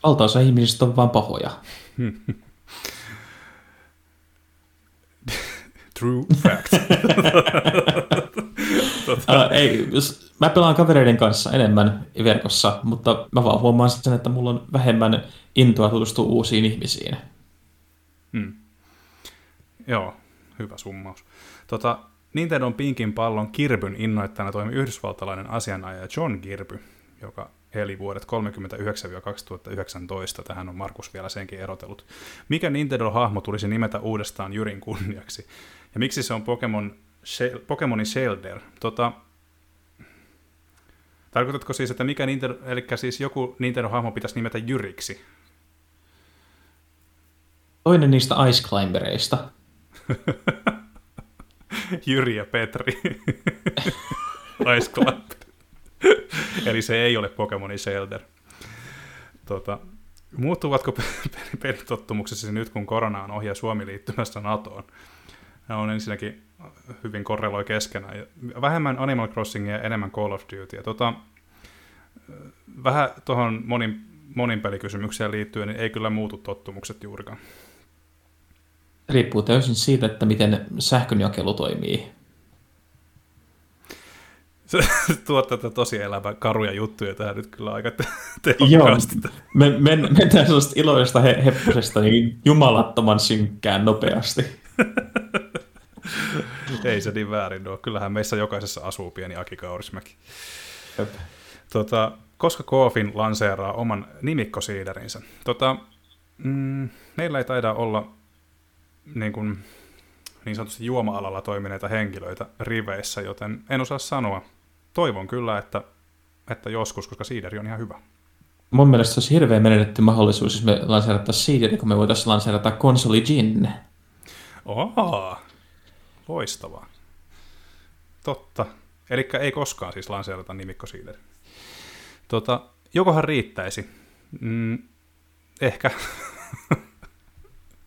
Valtaosa 0.04 0.40
ihmisistä 0.40 0.86
on 0.86 0.96
vaan 0.96 1.10
pahoja. 1.10 1.52
True 6.00 6.24
fact. 6.36 6.74
tota. 9.06 9.46
uh, 9.46 9.52
ei, 9.52 9.88
jos 9.92 10.32
mä 10.40 10.50
pelaan 10.50 10.76
kavereiden 10.76 11.18
kanssa 11.18 11.52
enemmän 11.52 12.08
verkossa, 12.24 12.80
mutta 12.84 13.28
mä 13.32 13.44
vaan 13.44 13.60
huomaan 13.60 13.90
sen, 13.90 14.14
että 14.14 14.30
mulla 14.30 14.50
on 14.50 14.66
vähemmän 14.74 15.24
intoa 15.56 15.90
tutustua 15.90 16.26
uusiin 16.26 16.66
ihmisiin. 16.66 17.18
Hmm. 18.34 18.54
Joo, 19.88 20.18
hyvä 20.60 20.78
summaus. 20.78 21.26
Tota, 21.68 22.00
Nintendon 22.34 22.74
Pinkin 22.74 23.14
pallon 23.14 23.52
Kirbyn 23.52 23.96
innoittajana 23.96 24.52
toimi 24.52 24.74
yhdysvaltalainen 24.74 25.50
asianajaja 25.50 26.08
John 26.18 26.40
Kirby, 26.40 26.80
joka 27.22 27.50
eli 27.74 28.00
vuodet 28.00 28.24
1939-2019. 28.24 28.28
Tähän 30.44 30.70
on 30.70 30.76
Markus 30.76 31.14
vielä 31.14 31.30
senkin 31.30 31.60
erotellut. 31.60 32.06
Mikä 32.50 32.70
Nintendo-hahmo 32.70 33.42
tulisi 33.42 33.68
nimetä 33.68 34.00
uudestaan 34.00 34.54
Jyrin 34.54 34.80
kunniaksi? 34.80 35.48
Ja 35.94 36.00
miksi 36.00 36.24
se 36.24 36.34
on 36.34 36.44
Pokemon, 36.44 36.96
Pokemonin 37.68 38.06
Shelder? 38.06 38.60
Tota, 38.80 39.12
tarkoitatko 41.32 41.74
siis, 41.74 41.92
että 41.92 42.04
mikä 42.04 42.26
Nintendo, 42.26 42.58
eli 42.66 42.86
siis 42.96 43.20
joku 43.20 43.56
Nintendo-hahmo 43.60 44.12
pitäisi 44.12 44.36
nimetä 44.36 44.58
Jyriksi? 44.58 45.22
Toinen 47.84 48.12
niistä 48.12 48.36
Ice 48.50 48.68
Climbereista. 48.68 49.38
Jyri 52.06 52.36
ja 52.36 52.46
Petri. 52.46 53.02
Ice 54.78 54.92
Climber. 54.92 55.38
Eli 56.66 56.82
se 56.82 57.04
ei 57.04 57.18
ole 57.18 57.30
Pokemonin 57.30 57.80
Shelter. 57.80 58.22
Tota, 59.46 59.80
muuttuvatko 60.38 60.94
pelitottumuksesi 61.62 62.52
nyt, 62.52 62.70
kun 62.70 62.86
korona 62.86 63.24
on 63.24 63.32
ohi 63.32 63.48
ja 63.48 63.56
Suomi 63.56 63.86
liittymässä 63.86 64.40
NATOon? 64.40 64.84
Nämä 65.68 65.82
on 65.82 65.90
ensinnäkin 65.90 66.44
hyvin 67.04 67.24
korreloi 67.24 67.64
keskenään. 67.64 68.28
Vähemmän 68.62 69.00
Animal 69.00 69.28
Crossingia 69.28 69.74
ja 69.74 69.82
enemmän 69.82 70.12
Call 70.12 70.32
of 70.32 70.44
Dutyä. 70.52 70.84
Tota, 70.84 71.14
vähän 72.84 73.10
tuohon 73.26 73.62
monin, 73.66 74.06
monin 74.36 74.62
pelikysymykseen 74.62 75.32
liittyen, 75.32 75.68
niin 75.68 75.80
ei 75.80 75.90
kyllä 75.90 76.10
muutu 76.10 76.38
tottumukset 76.38 77.04
juurikaan. 77.04 77.38
Riippuu 79.10 79.42
täysin 79.42 79.76
siitä, 79.76 80.06
että 80.06 80.26
miten 80.26 80.66
sähkönjakelu 80.80 81.54
toimii. 81.54 82.12
Se 84.66 84.80
tuo 85.28 85.42
tätä 85.42 85.70
tosi 85.70 86.02
elämä 86.02 86.34
karuja 86.34 86.72
juttuja 86.72 87.16
tähän 87.16 87.36
nyt 87.36 87.48
kyllä 87.48 87.74
aika 87.74 87.92
tehokkaasti. 88.42 89.16
Joo, 89.24 89.34
me, 89.54 89.70
men, 89.70 90.10
mennään 90.18 90.46
sellaista 90.46 90.74
iloista 90.76 91.22
he, 91.22 91.42
heppusesta 91.46 92.02
niin 92.02 92.40
jumalattoman 92.46 93.20
synkkään 93.20 93.86
nopeasti. 93.86 94.46
Ei 96.84 97.02
se 97.02 97.12
niin 97.12 97.32
väärin 97.32 97.68
ole. 97.68 97.78
Kyllähän 97.78 98.12
meissä 98.12 98.36
jokaisessa 98.36 98.82
asuu 98.82 99.12
pieni 99.12 99.36
Aki 99.36 99.56
Kaurismäki. 99.56 100.16
Tota, 101.74 102.12
koska 102.38 102.64
Koofin 102.64 103.12
lanseeraa 103.14 103.74
oman 103.74 104.08
nimikkosiiderinsä? 104.22 105.22
Tota, 105.44 105.76
mm, 106.38 106.90
meillä 107.18 107.38
ei 107.38 107.44
taida 107.44 107.74
olla 107.74 108.14
niin, 109.16 109.34
kuin, 109.34 109.60
niin 110.46 110.56
sanotusti 110.56 110.86
juoma-alalla 110.86 111.42
toimineita 111.42 111.88
henkilöitä 111.88 112.46
riveissä, 112.60 113.22
joten 113.22 113.64
en 113.70 113.82
osaa 113.82 114.00
sanoa. 114.00 114.42
Toivon 114.94 115.28
kyllä, 115.28 115.58
että, 115.58 115.82
että 116.52 116.70
joskus, 116.70 117.08
koska 117.08 117.24
siideri 117.24 117.60
on 117.60 117.66
ihan 117.66 117.80
hyvä. 117.80 118.00
Mun 118.72 118.88
mielestä 118.90 119.14
se 119.14 119.20
olisi 119.20 119.34
hirveän 119.34 119.64
menetetty 119.64 120.02
mahdollisuus, 120.02 120.54
jos 120.54 120.64
me 120.64 120.80
lanseerattaisiin 120.86 121.46
siideri, 121.46 121.78
kun 121.78 121.88
me 121.88 121.98
voitaisiin 121.98 122.30
lanseerata 122.30 122.72
konsoli 122.72 123.22
Gin. 123.22 123.70
Oha, 124.66 125.42
loistavaa. 126.28 126.88
Totta. 128.24 128.66
Eli 129.10 129.30
ei 129.40 129.52
koskaan 129.52 129.94
siis 129.94 130.10
lanseerata 130.10 130.54
nimikkosiideri. 130.54 131.18
Tota, 132.28 132.66
jokohan 132.94 133.24
riittäisi? 133.24 133.90
Mm, 134.42 134.78
ehkä. 135.62 135.92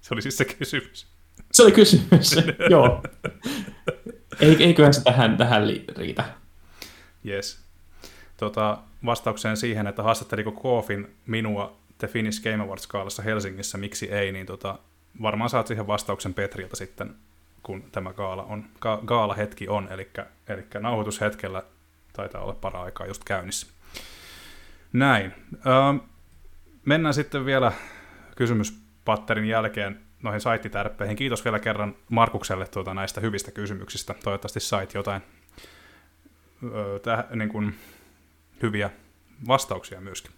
Se 0.07 0.15
oli 0.15 0.23
siis 0.23 0.37
se 0.37 0.45
kysymys. 0.45 1.07
Se 1.53 1.63
oli 1.63 1.73
kysymys, 1.73 2.37
joo. 2.71 3.03
Eiköhän 4.41 4.95
se 4.95 5.03
tähän, 5.03 5.37
tähän 5.37 5.63
riitä. 5.97 6.25
Yes. 7.27 7.65
Tota, 8.37 8.79
vastaukseen 9.05 9.57
siihen, 9.57 9.87
että 9.87 10.03
haastatteliko 10.03 10.53
Koofin 10.53 11.17
minua 11.27 11.77
The 11.99 12.09
Finnish 12.09 12.43
Game 12.43 12.63
Awards 12.63 12.87
kaalassa 12.87 13.23
Helsingissä, 13.23 13.79
miksi 13.79 14.13
ei, 14.13 14.33
niin 14.33 14.47
tota, 14.47 14.79
varmaan 15.23 15.51
saat 15.51 15.67
siihen 15.67 15.87
vastauksen 15.87 16.35
Petriltä 16.35 16.77
sitten, 16.77 17.15
kun 17.63 17.83
tämä 17.93 18.13
gaala, 18.13 18.43
on, 18.43 18.65
ga, 18.81 19.01
gaala 19.05 19.35
hetki 19.35 19.69
on, 19.69 19.89
eli, 19.93 20.11
eli 20.49 20.63
nauhoitushetkellä 20.81 21.63
taitaa 22.13 22.43
olla 22.43 22.55
para 22.55 22.83
aikaa 22.83 23.07
just 23.07 23.25
käynnissä. 23.25 23.67
Näin. 24.93 25.35
Öö, 25.55 26.09
mennään 26.85 27.15
sitten 27.15 27.45
vielä 27.45 27.73
kysymyspatterin 29.07 29.49
jälkeen 29.49 30.01
noihin 30.23 30.41
saittitärppeihin. 30.41 31.17
Kiitos 31.17 31.45
vielä 31.45 31.59
kerran 31.59 31.97
Markukselle 32.11 32.67
tuota 32.67 32.95
näistä 32.95 33.21
hyvistä 33.21 33.51
kysymyksistä. 33.51 34.15
Toivottavasti 34.25 34.61
sait 34.61 34.95
jotain 34.95 35.23
öö, 36.75 36.99
täh, 36.99 37.25
niin 37.35 37.49
kuin, 37.49 37.75
hyviä 38.63 38.91
vastauksia 39.49 40.01
myöskin. 40.01 40.33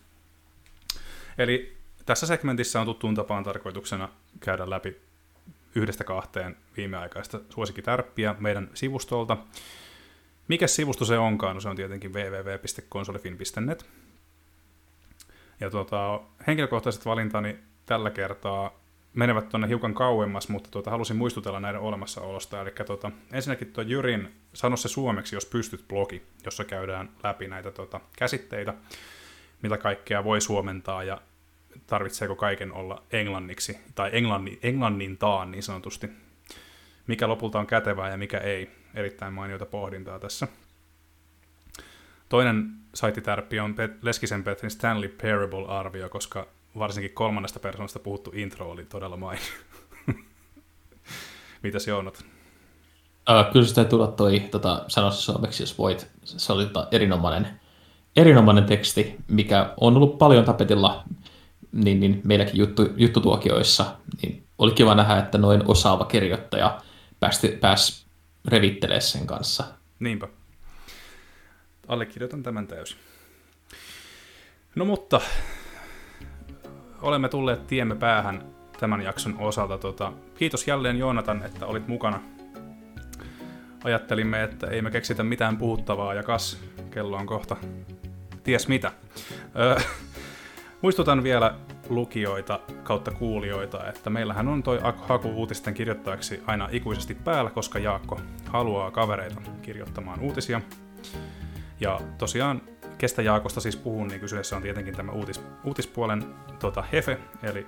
Eli 1.39 1.77
tässä 2.07 2.27
segmentissä 2.27 2.81
on 2.81 2.87
tuttuun 2.87 3.15
tapaan 3.15 3.45
tarkoituksena 3.45 4.09
käydä 4.41 4.71
läpi 4.71 4.97
yhdestä 5.75 6.05
kahteen 6.05 6.57
viimeaikaista 6.77 7.41
suosikkitärppiä 7.51 8.35
meidän 8.39 8.71
sivustolta. 8.75 9.37
Mikä 10.49 10.67
sivusto 10.67 11.05
se 11.05 11.19
onkaan? 11.19 11.57
No 11.57 11.61
se 11.61 11.69
on 11.69 11.77
tietenkin 11.77 12.13
www.konsolifin.net. 12.13 13.87
Ja 15.61 15.71
tota, 15.71 16.21
henkilökohtaiset 16.47 17.05
valintani 17.05 17.68
tällä 17.89 18.11
kertaa 18.11 18.81
menevät 19.15 19.49
tuonne 19.49 19.69
hiukan 19.69 19.95
kauemmas, 19.95 20.49
mutta 20.49 20.71
tuota, 20.71 20.91
halusin 20.91 21.17
muistutella 21.17 21.61
näiden 21.61 21.81
olemassaolosta. 21.81 22.61
Eli 22.61 22.71
tuota, 22.87 23.11
ensinnäkin 23.33 23.73
tuo 23.73 23.85
Jyrin 23.85 24.33
Sano 24.53 24.77
se 24.77 24.89
suomeksi, 24.89 25.37
jos 25.37 25.47
pystyt 25.47 25.89
blogi, 25.89 26.23
jossa 26.45 26.65
käydään 26.65 27.11
läpi 27.23 27.49
näitä 27.49 27.71
tuota, 27.71 28.01
käsitteitä, 28.17 28.75
mitä 29.63 29.79
kaikkea 29.79 30.25
voi 30.25 30.41
suomentaa 30.41 31.03
ja 31.03 31.21
tarvitseeko 31.87 32.37
kaiken 32.37 32.73
olla 32.73 33.03
englanniksi 33.13 33.79
tai 33.95 34.11
englannin, 34.13 34.59
englannintaan 34.63 35.51
niin 35.51 35.63
sanotusti. 35.63 36.09
Mikä 37.07 37.29
lopulta 37.29 37.59
on 37.59 37.67
kätevää 37.67 38.11
ja 38.11 38.17
mikä 38.17 38.39
ei. 38.39 38.71
Erittäin 38.95 39.33
mainioita 39.33 39.67
pohdintaa 39.67 40.19
tässä. 40.19 40.49
Toinen 42.29 42.71
saittitärppi 42.95 43.61
on 43.61 43.75
Leskisen 44.03 44.45
Petrin 44.45 44.71
Stanley 44.71 45.09
Parable-arvio, 45.09 46.09
koska 46.09 46.47
varsinkin 46.79 47.15
kolmannesta 47.15 47.61
persoonasta 47.61 47.99
puhuttu 47.99 48.33
intro 48.35 48.71
oli 48.71 48.85
todella 48.85 49.17
mainio. 49.17 49.45
Mitäs 51.63 51.87
Joonat? 51.87 52.25
Uh, 53.31 53.53
kyllä 53.53 53.67
sitä 53.67 53.85
tulla 53.85 54.07
toi 54.07 54.41
tota, 54.41 54.85
sanoa 54.89 55.11
suomeksi, 55.11 55.63
jos 55.63 55.79
voit. 55.79 56.11
Se 56.25 56.53
oli 56.53 56.67
tota, 56.67 56.89
erinomainen, 56.91 57.61
erinomainen 58.17 58.65
teksti, 58.65 59.17
mikä 59.29 59.75
on 59.81 59.97
ollut 59.97 60.19
paljon 60.19 60.45
tapetilla 60.45 61.05
niin, 61.73 62.01
niin 62.01 62.21
meilläkin 62.25 62.57
juttu, 62.57 62.89
juttutuokioissa. 62.97 63.97
Niin 64.23 64.47
oli 64.59 64.73
kiva 64.73 64.95
nähdä, 64.95 65.19
että 65.19 65.39
noin 65.39 65.63
osaava 65.67 66.05
kirjoittaja 66.05 66.81
pääsi, 67.21 67.49
pääsi 67.49 68.07
revittelemään 68.45 69.03
sen 69.03 69.27
kanssa. 69.27 69.65
Niinpä. 70.01 70.29
Allekirjoitan 71.89 72.43
tämän 72.43 72.67
täysin. 72.67 72.99
No 74.75 74.85
mutta, 74.85 75.21
olemme 77.03 77.29
tulleet 77.29 77.67
tiemme 77.67 77.95
päähän 77.95 78.43
tämän 78.81 79.01
jakson 79.01 79.37
osalta. 79.39 79.79
Tota, 79.79 80.13
kiitos 80.35 80.69
jälleen 80.69 80.99
Joonatan, 80.99 81.43
että 81.43 81.67
olit 81.67 81.89
mukana. 81.89 82.21
Ajattelimme, 83.85 84.43
että 84.43 84.67
ei 84.67 84.83
me 84.83 84.91
keksitä 84.91 85.23
mitään 85.23 85.57
puhuttavaa 85.57 86.15
ja 86.15 86.23
kas, 86.23 86.59
kello 86.91 87.17
on 87.17 87.27
kohta 87.27 87.57
ties 88.49 88.69
mitä. 88.69 88.93
Öö, 89.59 89.77
muistutan 90.83 91.23
vielä 91.23 91.55
lukijoita 91.89 92.61
kautta 92.83 93.11
kuulijoita, 93.11 93.89
että 93.89 94.11
meillähän 94.11 94.49
on 94.49 94.63
toi 94.63 94.81
haku 95.09 95.29
uutisten 95.29 95.75
kirjoittajaksi 95.75 96.43
aina 96.47 96.69
ikuisesti 96.73 97.15
päällä, 97.15 97.51
koska 97.51 97.79
Jaakko 97.79 98.21
haluaa 98.47 98.91
kavereita 98.91 99.41
kirjoittamaan 99.63 100.21
uutisia. 100.21 100.61
Ja 101.81 102.01
tosiaan 102.19 102.63
kestä 102.99 103.23
Jaakosta 103.23 103.61
siis 103.61 103.77
puhun, 103.77 104.09
niin 104.09 104.21
kyseessä 104.21 104.57
on 104.57 104.63
tietenkin 104.63 104.97
tämä 104.97 105.13
uutis, 105.13 105.43
uutispuolen 105.65 106.25
tota, 106.59 106.83
hefe, 106.93 107.19
eli 107.43 107.67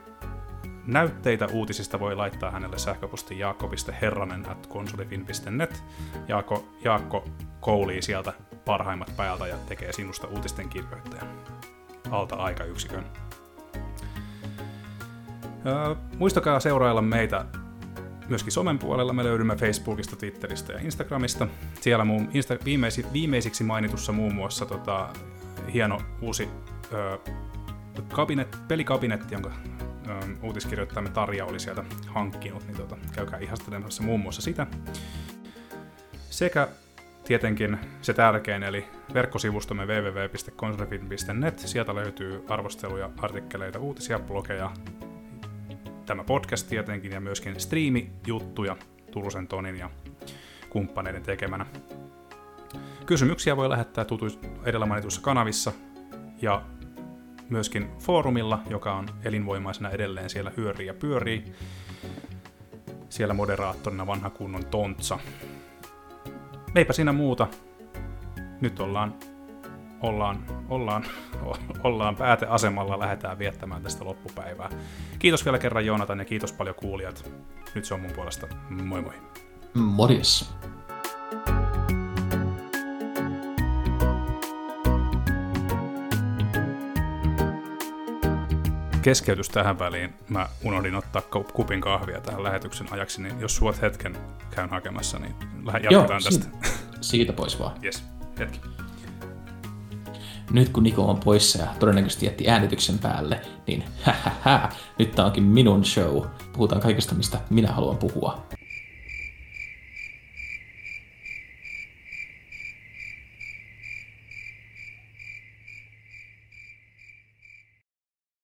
näytteitä 0.87 1.47
uutisista 1.53 2.01
voi 2.01 2.17
laittaa 2.17 2.51
hänelle 2.51 2.79
sähköposti 2.79 3.39
jaakko.herranen 3.39 4.51
at 4.51 4.67
konsolifin.net. 4.67 5.85
Jaakko, 6.29 6.69
Jaakko 6.85 7.29
koulii 7.61 8.03
sieltä 8.03 8.33
parhaimmat 8.65 9.13
päältä 9.17 9.47
ja 9.47 9.57
tekee 9.69 9.93
sinusta 9.93 10.27
uutisten 10.27 10.69
kirjoittajan 10.69 11.29
alta 12.11 12.37
aikayksikön. 12.37 13.05
Öö, 15.67 15.95
muistakaa 16.19 16.61
seurailla 16.61 17.03
meitä 17.03 17.45
myöskin 18.31 18.53
somen 18.53 18.79
puolella. 18.79 19.13
Me 19.13 19.25
löydymme 19.25 19.57
Facebookista, 19.57 20.17
Twitteristä 20.17 20.73
ja 20.73 20.81
Instagramista. 20.81 21.47
Siellä 21.81 22.05
muun, 22.05 22.29
Insta, 22.35 22.57
viimeisi, 22.65 23.07
viimeisiksi 23.13 23.65
mainitussa 23.65 24.13
muun 24.13 24.35
muassa 24.35 24.67
tota, 24.67 25.09
hieno 25.73 26.01
uusi 26.21 26.49
ö, 26.93 27.19
kabinet, 28.13 28.57
pelikabinetti, 28.69 29.35
jonka 29.35 29.53
ö, 30.09 30.13
uutiskirjoittajamme 30.43 31.11
Tarja 31.11 31.47
oli 31.47 31.61
sieltä 31.61 31.85
hankkinut, 32.07 32.67
niin 32.67 32.77
tota, 32.77 32.97
käykää 33.13 33.39
ihastelemassa 33.39 34.03
muun 34.03 34.21
muassa 34.21 34.43
sitä. 34.43 34.67
Sekä 36.31 36.69
tietenkin 37.25 37.79
se 38.03 38.13
tärkein, 38.13 38.63
eli 38.63 38.85
verkkosivustomme 39.15 39.87
www.konsolifilm.net. 39.87 41.59
Sieltä 41.59 41.95
löytyy 41.95 42.45
arvosteluja, 42.49 43.11
artikkeleita, 43.19 43.79
uutisia, 43.79 44.19
blogeja, 44.19 44.71
tämä 46.11 46.25
podcast 46.25 46.69
tietenkin 46.69 47.13
ja 47.13 47.21
myöskin 47.21 47.61
striimijuttuja 47.61 48.77
Turusen 49.11 49.49
Tonin 49.49 49.77
ja 49.77 49.91
kumppaneiden 50.71 51.23
tekemänä. 51.23 51.67
Kysymyksiä 53.07 53.57
voi 53.57 53.69
lähettää 53.69 54.05
tutu- 54.05 54.41
edellä 54.65 54.87
mainituissa 54.87 55.21
kanavissa 55.21 55.73
ja 56.43 56.63
myöskin 57.49 57.89
foorumilla, 57.99 58.63
joka 58.71 58.95
on 58.95 59.09
elinvoimaisena 59.25 59.91
edelleen 59.91 60.31
siellä 60.31 60.53
hyörii 60.57 60.87
ja 60.87 60.95
pyörii. 60.95 61.53
Siellä 63.09 63.35
moderaattorina 63.35 64.07
vanha 64.07 64.31
kunnon 64.31 64.67
tontsa. 64.67 65.19
Meipä 66.75 66.93
siinä 66.93 67.13
muuta. 67.13 67.47
Nyt 68.61 68.81
ollaan 68.81 69.15
ollaan, 70.03 70.45
ollaan, 70.69 71.05
ollaan 71.85 72.17
pääteasemalla, 72.17 72.99
lähdetään 72.99 73.39
viettämään 73.39 73.83
tästä 73.83 74.05
loppupäivää. 74.05 74.71
Kiitos 75.19 75.45
vielä 75.45 75.59
kerran 75.59 75.87
Joonatan 75.87 76.19
ja 76.19 76.25
kiitos 76.25 76.53
paljon 76.53 76.75
kuulijat. 76.75 77.31
Nyt 77.75 77.85
se 77.85 77.95
on 77.95 78.01
mun 78.01 78.13
puolesta. 78.13 78.47
Moi 78.71 79.03
moi. 79.03 79.15
Morjes. 79.75 80.55
Keskeytys 89.03 89.49
tähän 89.49 89.79
väliin. 89.79 90.15
Mä 90.29 90.47
unohdin 90.65 90.95
ottaa 90.95 91.23
kupin 91.53 91.81
kahvia 91.81 92.21
tähän 92.21 92.43
lähetyksen 92.43 92.87
ajaksi, 92.91 93.23
niin 93.23 93.41
jos 93.41 93.57
suot 93.57 93.83
hetken 93.83 94.17
käyn 94.51 94.71
hakemassa, 94.71 95.19
niin 95.19 95.35
jatketaan 95.65 95.93
Joo, 95.93 96.07
tästä. 96.07 96.31
Siitä, 96.31 96.59
siitä 97.01 97.33
pois 97.33 97.59
vaan. 97.59 97.77
Yes, 97.85 98.05
hetki 98.39 98.61
nyt 100.53 100.69
kun 100.69 100.83
Niko 100.83 101.05
on 101.05 101.21
poissa 101.21 101.59
ja 101.59 101.67
todennäköisesti 101.79 102.27
jätti 102.27 102.49
äänityksen 102.49 102.99
päälle, 102.99 103.41
niin 103.67 103.85
hähähä, 104.03 104.69
nyt 104.99 105.13
tää 105.13 105.25
onkin 105.27 105.43
minun 105.43 105.85
show. 105.85 106.23
Puhutaan 106.53 106.81
kaikesta, 106.81 107.15
mistä 107.15 107.41
minä 107.51 107.73
haluan 107.73 107.97
puhua. 107.97 108.47